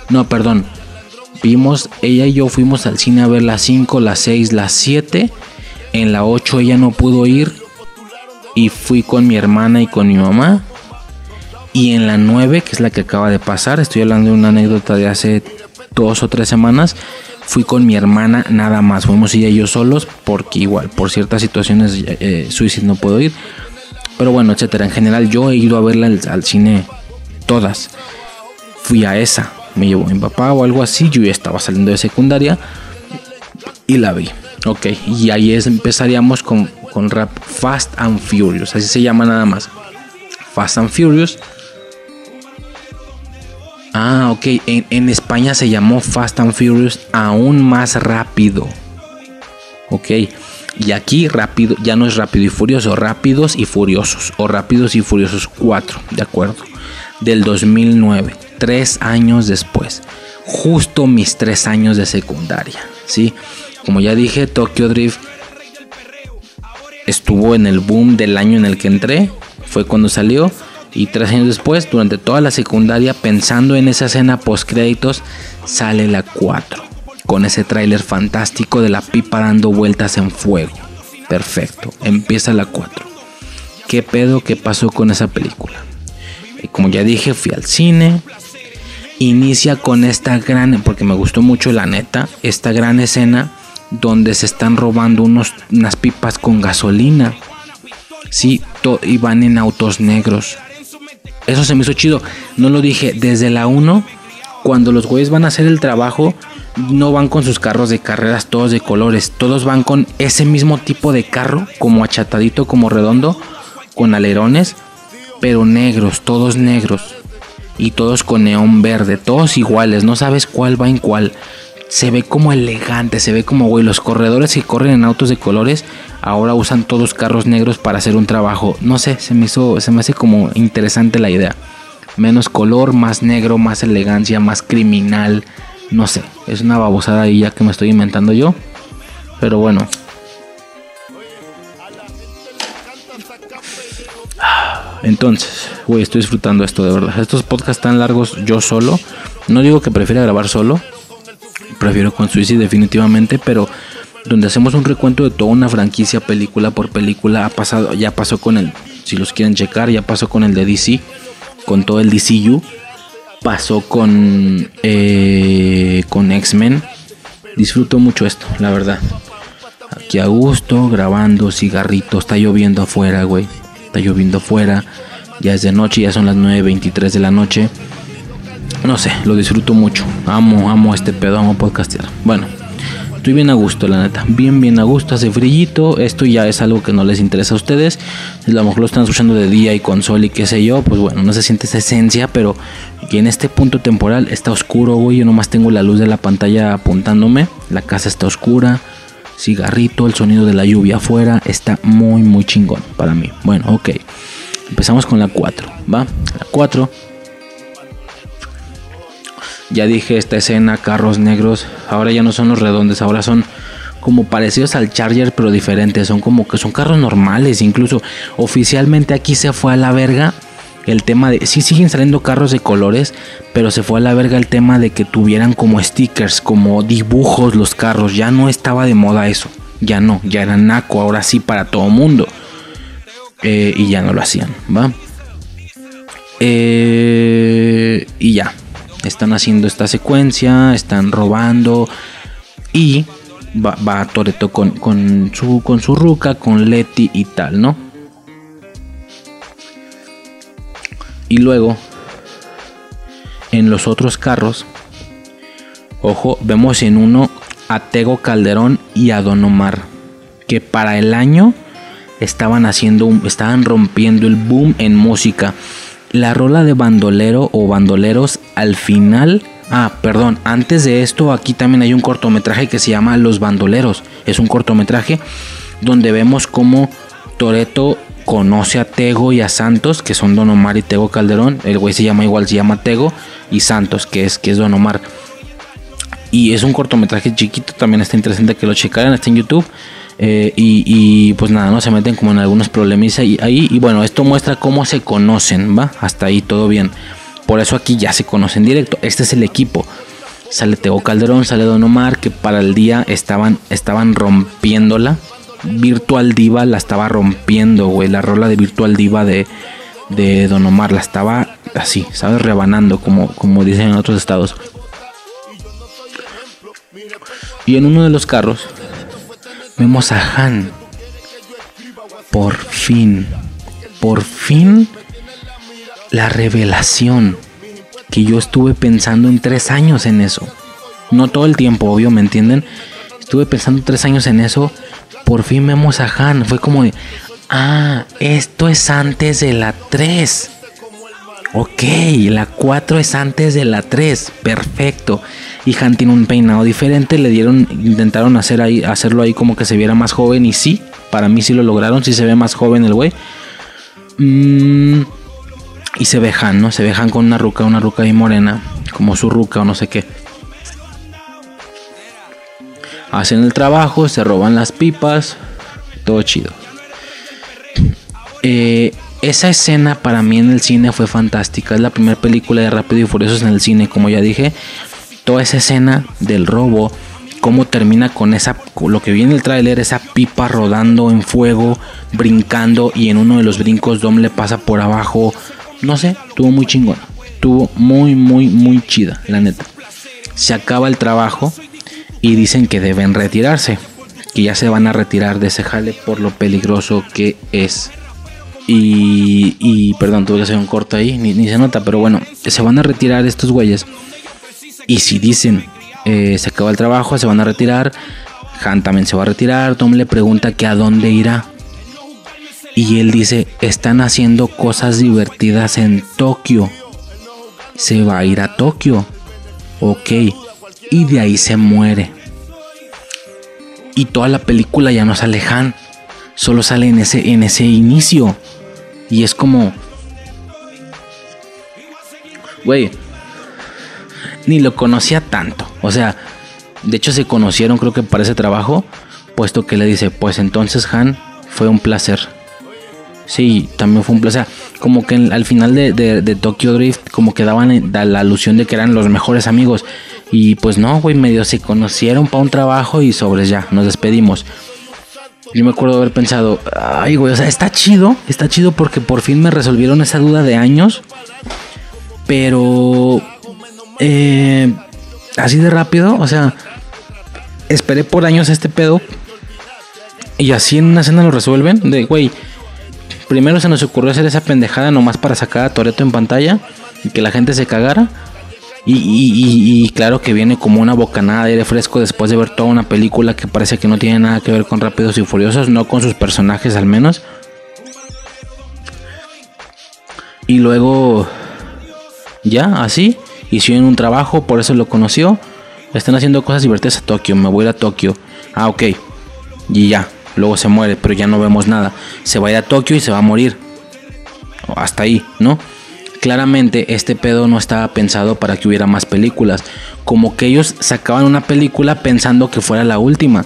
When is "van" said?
99.20-99.44, 105.30-105.46, 107.14-107.30, 109.64-109.84, 394.70-394.88, 402.62-402.80, 407.28-407.42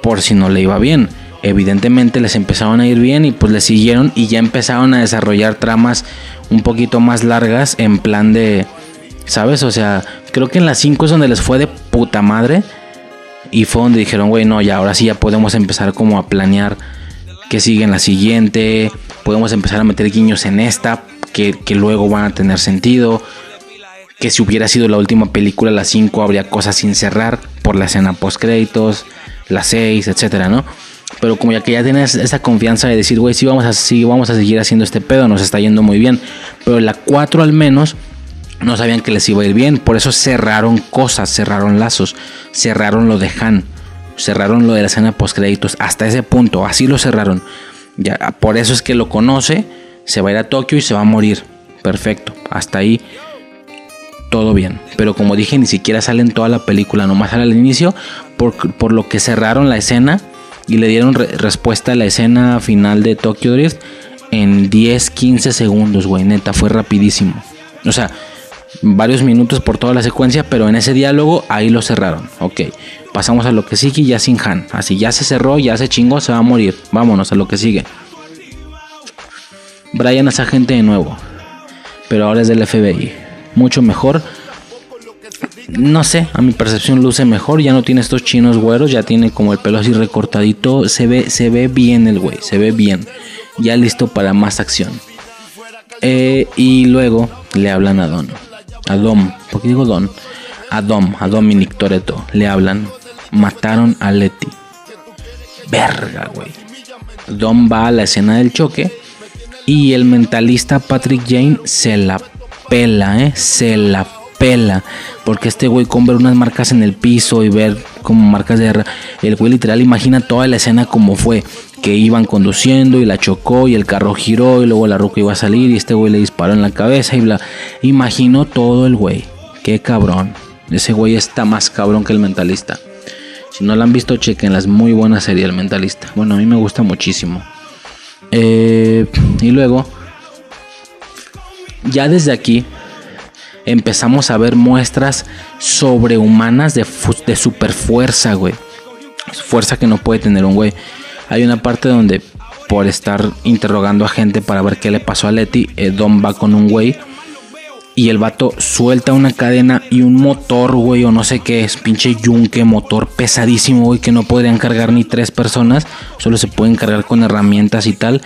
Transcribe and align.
Por 0.00 0.22
si 0.22 0.34
no 0.34 0.48
le 0.48 0.60
iba 0.60 0.78
bien. 0.78 1.08
Evidentemente 1.42 2.20
les 2.20 2.36
empezaron 2.36 2.78
a 2.78 2.86
ir 2.86 3.00
bien 3.00 3.24
y 3.24 3.32
pues 3.32 3.52
le 3.52 3.60
siguieron 3.60 4.12
y 4.14 4.28
ya 4.28 4.38
empezaron 4.38 4.94
a 4.94 5.00
desarrollar 5.00 5.56
tramas 5.56 6.04
un 6.48 6.62
poquito 6.62 7.00
más 7.00 7.24
largas 7.24 7.74
en 7.78 7.98
plan 7.98 8.32
de... 8.32 8.66
¿Sabes? 9.24 9.64
O 9.64 9.72
sea, 9.72 10.04
creo 10.30 10.46
que 10.46 10.58
en 10.58 10.66
las 10.66 10.78
5 10.78 11.06
es 11.06 11.10
donde 11.10 11.26
les 11.26 11.40
fue 11.40 11.58
de 11.58 11.66
puta 11.66 12.22
madre. 12.22 12.62
Y 13.50 13.64
fue 13.64 13.82
donde 13.82 13.98
dijeron, 13.98 14.28
güey, 14.28 14.44
no, 14.44 14.62
ya 14.62 14.76
ahora 14.76 14.94
sí 14.94 15.06
ya 15.06 15.14
podemos 15.14 15.56
empezar 15.56 15.92
como 15.92 16.18
a 16.18 16.28
planear 16.28 16.76
que 17.50 17.58
sigue 17.58 17.82
en 17.82 17.90
la 17.90 17.98
siguiente. 17.98 18.92
Podemos 19.24 19.50
empezar 19.50 19.80
a 19.80 19.84
meter 19.84 20.08
guiños 20.12 20.46
en 20.46 20.60
esta 20.60 21.02
que, 21.34 21.74
luego 21.74 22.08
van 22.08 22.24
a 22.24 22.34
tener 22.34 22.58
sentido. 22.58 23.22
Que 24.18 24.30
si 24.30 24.40
hubiera 24.40 24.68
sido 24.68 24.88
la 24.88 24.96
última 24.96 25.32
película, 25.32 25.70
la 25.70 25.84
5, 25.84 26.22
habría 26.22 26.48
cosas 26.48 26.76
sin 26.76 26.94
cerrar 26.94 27.40
por 27.62 27.76
la 27.76 27.86
escena 27.86 28.14
post 28.14 28.40
créditos, 28.40 29.04
la 29.48 29.62
6, 29.62 30.08
etcétera, 30.08 30.48
¿no? 30.48 30.64
Pero 31.20 31.36
como 31.36 31.52
ya 31.52 31.60
que 31.60 31.72
ya 31.72 31.82
tienes 31.82 32.14
esa 32.14 32.38
confianza 32.38 32.88
de 32.88 32.96
decir, 32.96 33.20
güey, 33.20 33.34
sí 33.34 33.44
vamos, 33.44 33.64
a, 33.64 34.06
vamos 34.06 34.30
a 34.30 34.34
seguir 34.34 34.58
haciendo 34.58 34.84
este 34.84 35.00
pedo, 35.00 35.28
nos 35.28 35.42
está 35.42 35.60
yendo 35.60 35.82
muy 35.82 35.98
bien. 35.98 36.20
Pero 36.64 36.80
la 36.80 36.94
4 36.94 37.42
al 37.42 37.52
menos 37.52 37.96
no 38.60 38.76
sabían 38.76 39.00
que 39.00 39.10
les 39.10 39.28
iba 39.28 39.42
a 39.42 39.46
ir 39.46 39.52
bien. 39.52 39.78
Por 39.78 39.96
eso 39.96 40.12
cerraron 40.12 40.78
cosas, 40.78 41.28
cerraron 41.28 41.78
lazos, 41.78 42.16
cerraron 42.52 43.08
lo 43.08 43.18
de 43.18 43.30
Han, 43.40 43.64
cerraron 44.16 44.66
lo 44.66 44.74
de 44.74 44.82
la 44.82 44.86
escena 44.86 45.12
post 45.12 45.36
créditos. 45.36 45.76
Hasta 45.80 46.06
ese 46.06 46.22
punto, 46.22 46.64
así 46.64 46.86
lo 46.86 46.98
cerraron. 46.98 47.42
Ya, 47.96 48.16
por 48.40 48.56
eso 48.56 48.72
es 48.72 48.80
que 48.80 48.94
lo 48.94 49.08
conoce 49.08 49.66
se 50.04 50.20
va 50.20 50.30
a 50.30 50.32
ir 50.32 50.38
a 50.38 50.44
Tokio 50.44 50.78
y 50.78 50.82
se 50.82 50.94
va 50.94 51.00
a 51.00 51.04
morir. 51.04 51.42
Perfecto, 51.82 52.34
hasta 52.50 52.78
ahí 52.78 53.00
todo 54.30 54.54
bien. 54.54 54.80
Pero 54.96 55.14
como 55.14 55.36
dije, 55.36 55.58
ni 55.58 55.66
siquiera 55.66 56.00
sale 56.00 56.22
en 56.22 56.32
toda 56.32 56.48
la 56.48 56.64
película, 56.66 57.06
nomás 57.06 57.30
sale 57.30 57.44
al 57.44 57.52
inicio, 57.52 57.94
por, 58.36 58.54
por 58.74 58.92
lo 58.92 59.08
que 59.08 59.20
cerraron 59.20 59.68
la 59.68 59.76
escena 59.76 60.20
y 60.66 60.78
le 60.78 60.88
dieron 60.88 61.14
re 61.14 61.26
respuesta 61.26 61.92
a 61.92 61.94
la 61.94 62.06
escena 62.06 62.58
final 62.60 63.02
de 63.02 63.16
Tokyo 63.16 63.52
Drift 63.52 63.78
en 64.30 64.70
10, 64.70 65.10
15 65.10 65.52
segundos, 65.52 66.06
güey, 66.06 66.24
neta, 66.24 66.52
fue 66.52 66.68
rapidísimo. 66.68 67.34
O 67.84 67.92
sea, 67.92 68.10
varios 68.82 69.22
minutos 69.22 69.60
por 69.60 69.78
toda 69.78 69.94
la 69.94 70.02
secuencia, 70.02 70.44
pero 70.44 70.68
en 70.68 70.76
ese 70.76 70.92
diálogo 70.92 71.44
ahí 71.48 71.70
lo 71.70 71.82
cerraron. 71.82 72.28
Ok, 72.40 72.62
pasamos 73.12 73.46
a 73.46 73.52
lo 73.52 73.64
que 73.64 73.76
sigue 73.76 74.04
ya 74.04 74.18
sin 74.18 74.38
Han. 74.40 74.66
Así 74.72 74.96
ya 74.96 75.12
se 75.12 75.24
cerró, 75.24 75.58
ya 75.58 75.76
se 75.76 75.88
chingó, 75.88 76.20
se 76.20 76.32
va 76.32 76.38
a 76.38 76.42
morir. 76.42 76.74
Vámonos 76.90 77.30
a 77.32 77.36
lo 77.36 77.46
que 77.46 77.56
sigue. 77.56 77.84
Brian 79.94 80.26
es 80.26 80.40
agente 80.40 80.74
de 80.74 80.82
nuevo, 80.82 81.16
pero 82.08 82.26
ahora 82.26 82.42
es 82.42 82.48
del 82.48 82.66
FBI. 82.66 83.12
Mucho 83.54 83.80
mejor. 83.80 84.22
No 85.68 86.02
sé, 86.02 86.28
a 86.32 86.42
mi 86.42 86.52
percepción 86.52 87.00
luce 87.00 87.24
mejor. 87.24 87.60
Ya 87.60 87.72
no 87.72 87.84
tiene 87.84 88.00
estos 88.00 88.24
chinos 88.24 88.58
güeros, 88.58 88.90
ya 88.90 89.04
tiene 89.04 89.30
como 89.30 89.52
el 89.52 89.60
pelo 89.60 89.78
así 89.78 89.92
recortadito. 89.92 90.88
Se 90.88 91.06
ve, 91.06 91.30
se 91.30 91.48
ve 91.48 91.68
bien 91.68 92.08
el 92.08 92.18
güey, 92.18 92.38
se 92.40 92.58
ve 92.58 92.72
bien. 92.72 93.06
Ya 93.58 93.76
listo 93.76 94.08
para 94.08 94.34
más 94.34 94.58
acción. 94.58 94.90
Eh, 96.00 96.48
y 96.56 96.86
luego 96.86 97.30
le 97.54 97.70
hablan 97.70 98.00
a 98.00 98.08
Don. 98.08 98.28
A 98.88 98.96
Dom, 98.96 99.30
¿por 99.52 99.62
qué 99.62 99.68
digo 99.68 99.84
Don? 99.84 100.10
A 100.70 100.82
Dom, 100.82 101.14
a 101.20 101.28
Dominic 101.28 101.76
Toretto. 101.76 102.24
Le 102.32 102.48
hablan. 102.48 102.88
Mataron 103.30 103.96
a 104.00 104.10
Letty. 104.10 104.48
Verga, 105.68 106.30
güey. 106.34 106.48
Dom 107.28 107.68
va 107.70 107.86
a 107.86 107.90
la 107.92 108.02
escena 108.02 108.38
del 108.38 108.52
choque 108.52 109.03
y 109.66 109.92
el 109.92 110.04
mentalista 110.04 110.78
Patrick 110.78 111.22
Jane 111.26 111.58
se 111.64 111.96
la 111.96 112.20
pela, 112.68 113.22
¿eh? 113.22 113.32
Se 113.34 113.76
la 113.76 114.06
pela. 114.38 114.82
Porque 115.24 115.48
este 115.48 115.68
güey 115.68 115.86
con 115.86 116.06
ver 116.06 116.16
unas 116.16 116.34
marcas 116.34 116.72
en 116.72 116.82
el 116.82 116.92
piso 116.92 117.42
y 117.42 117.48
ver 117.48 117.76
como 118.02 118.28
marcas 118.28 118.58
de... 118.58 118.84
El 119.22 119.36
güey 119.36 119.52
literal 119.52 119.80
imagina 119.80 120.20
toda 120.20 120.46
la 120.46 120.56
escena 120.56 120.86
como 120.86 121.16
fue. 121.16 121.42
Que 121.82 121.94
iban 121.94 122.24
conduciendo 122.24 122.98
y 123.00 123.04
la 123.04 123.18
chocó 123.18 123.68
y 123.68 123.74
el 123.74 123.86
carro 123.86 124.14
giró 124.14 124.62
y 124.62 124.66
luego 124.66 124.86
la 124.86 124.98
ruca 124.98 125.20
iba 125.20 125.32
a 125.32 125.36
salir 125.36 125.70
y 125.70 125.76
este 125.76 125.94
güey 125.94 126.12
le 126.12 126.18
disparó 126.18 126.52
en 126.52 126.62
la 126.62 126.70
cabeza 126.70 127.16
y 127.16 127.20
bla. 127.20 127.40
Imaginó 127.82 128.44
todo 128.46 128.86
el 128.86 128.96
güey. 128.96 129.24
Qué 129.62 129.80
cabrón. 129.80 130.32
Ese 130.70 130.92
güey 130.92 131.14
está 131.14 131.44
más 131.44 131.70
cabrón 131.70 132.04
que 132.04 132.12
el 132.12 132.18
mentalista. 132.18 132.78
Si 133.50 133.62
no 133.62 133.76
la 133.76 133.84
han 133.84 133.92
visto, 133.92 134.16
chequen, 134.16 134.56
es 134.56 134.66
muy 134.66 134.92
buena 134.92 135.20
serie 135.20 135.44
El 135.44 135.52
Mentalista. 135.52 136.10
Bueno, 136.16 136.34
a 136.34 136.38
mí 136.38 136.44
me 136.44 136.56
gusta 136.56 136.82
muchísimo. 136.82 137.40
Eh, 138.30 139.06
y 139.40 139.50
luego, 139.50 139.86
ya 141.90 142.08
desde 142.08 142.32
aquí, 142.32 142.64
empezamos 143.66 144.30
a 144.30 144.38
ver 144.38 144.56
muestras 144.56 145.26
sobrehumanas 145.58 146.74
de, 146.74 146.86
de 147.26 147.36
super 147.36 147.72
fuerza, 147.72 148.34
güey. 148.34 148.54
Fuerza 149.32 149.76
que 149.76 149.86
no 149.86 149.98
puede 149.98 150.20
tener 150.20 150.44
un 150.44 150.54
güey. 150.54 150.72
Hay 151.28 151.42
una 151.42 151.62
parte 151.62 151.88
donde 151.88 152.20
por 152.68 152.86
estar 152.86 153.30
interrogando 153.44 154.04
a 154.04 154.08
gente 154.08 154.42
para 154.42 154.62
ver 154.62 154.78
qué 154.78 154.90
le 154.90 155.00
pasó 155.00 155.28
a 155.28 155.32
Leti. 155.32 155.70
Eh, 155.76 155.90
Dom 155.90 156.24
va 156.24 156.34
con 156.34 156.54
un 156.54 156.68
güey 156.68 156.96
y 157.94 158.08
el 158.08 158.18
vato 158.18 158.52
suelta 158.58 159.12
una 159.12 159.32
cadena 159.32 159.82
y 159.90 160.02
un 160.02 160.14
motor, 160.14 160.74
güey, 160.74 161.04
o 161.04 161.12
no 161.12 161.24
sé 161.24 161.40
qué 161.40 161.64
es, 161.64 161.76
pinche 161.76 162.16
yunque, 162.16 162.64
motor 162.64 163.08
pesadísimo, 163.08 163.84
güey, 163.84 164.00
que 164.00 164.12
no 164.12 164.24
podrían 164.24 164.58
cargar 164.58 164.92
ni 164.92 165.04
tres 165.04 165.30
personas, 165.30 165.86
solo 166.18 166.36
se 166.36 166.48
pueden 166.48 166.74
cargar 166.74 167.04
con 167.04 167.22
herramientas 167.22 167.86
y 167.86 167.92
tal. 167.92 168.22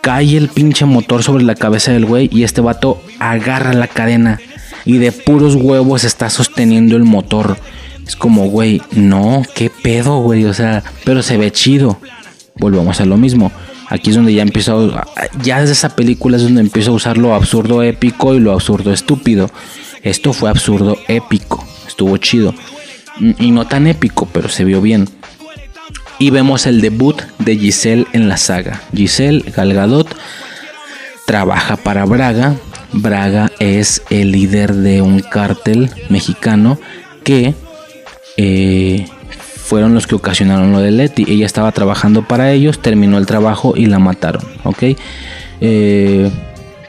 Cae 0.00 0.36
el 0.36 0.48
pinche 0.48 0.84
motor 0.84 1.22
sobre 1.22 1.44
la 1.44 1.54
cabeza 1.54 1.92
del 1.92 2.06
güey 2.06 2.28
y 2.32 2.42
este 2.42 2.60
vato 2.60 3.00
agarra 3.20 3.72
la 3.72 3.86
cadena 3.86 4.40
y 4.84 4.98
de 4.98 5.12
puros 5.12 5.54
huevos 5.54 6.02
está 6.02 6.28
sosteniendo 6.28 6.96
el 6.96 7.04
motor. 7.04 7.56
Es 8.04 8.16
como, 8.16 8.48
güey, 8.48 8.82
no, 8.90 9.42
qué 9.54 9.70
pedo, 9.70 10.18
güey, 10.18 10.44
o 10.44 10.54
sea, 10.54 10.82
pero 11.04 11.22
se 11.22 11.36
ve 11.36 11.52
chido. 11.52 11.98
Volvemos 12.56 13.00
a 13.00 13.04
lo 13.04 13.16
mismo. 13.16 13.52
Aquí 13.92 14.08
es 14.08 14.16
donde 14.16 14.32
ya 14.32 14.40
empiezo, 14.40 14.90
ya 15.42 15.60
desde 15.60 15.74
esa 15.74 15.94
película 15.94 16.38
es 16.38 16.42
donde 16.44 16.62
empiezo 16.62 16.92
a 16.92 16.94
usar 16.94 17.18
lo 17.18 17.34
absurdo 17.34 17.82
épico 17.82 18.34
y 18.34 18.40
lo 18.40 18.52
absurdo 18.52 18.90
estúpido. 18.90 19.50
Esto 20.02 20.32
fue 20.32 20.48
absurdo 20.48 20.96
épico, 21.08 21.62
estuvo 21.86 22.16
chido. 22.16 22.54
Y 23.20 23.50
no 23.50 23.66
tan 23.66 23.86
épico, 23.86 24.26
pero 24.32 24.48
se 24.48 24.64
vio 24.64 24.80
bien. 24.80 25.10
Y 26.18 26.30
vemos 26.30 26.64
el 26.64 26.80
debut 26.80 27.20
de 27.38 27.58
Giselle 27.58 28.06
en 28.14 28.30
la 28.30 28.38
saga. 28.38 28.80
Giselle 28.96 29.44
Galgadot 29.54 30.08
trabaja 31.26 31.76
para 31.76 32.06
Braga. 32.06 32.56
Braga 32.94 33.52
es 33.58 34.00
el 34.08 34.32
líder 34.32 34.72
de 34.72 35.02
un 35.02 35.20
cártel 35.20 35.90
mexicano 36.08 36.78
que 37.24 37.54
eh, 38.38 39.06
fueron 39.72 39.94
los 39.94 40.06
que 40.06 40.14
ocasionaron 40.14 40.70
lo 40.70 40.80
de 40.80 40.90
Leti. 40.90 41.24
Ella 41.26 41.46
estaba 41.46 41.72
trabajando 41.72 42.28
para 42.28 42.52
ellos, 42.52 42.82
terminó 42.82 43.16
el 43.16 43.24
trabajo 43.24 43.72
y 43.74 43.86
la 43.86 43.98
mataron, 43.98 44.42
¿ok? 44.64 44.82
Eh, 45.62 46.30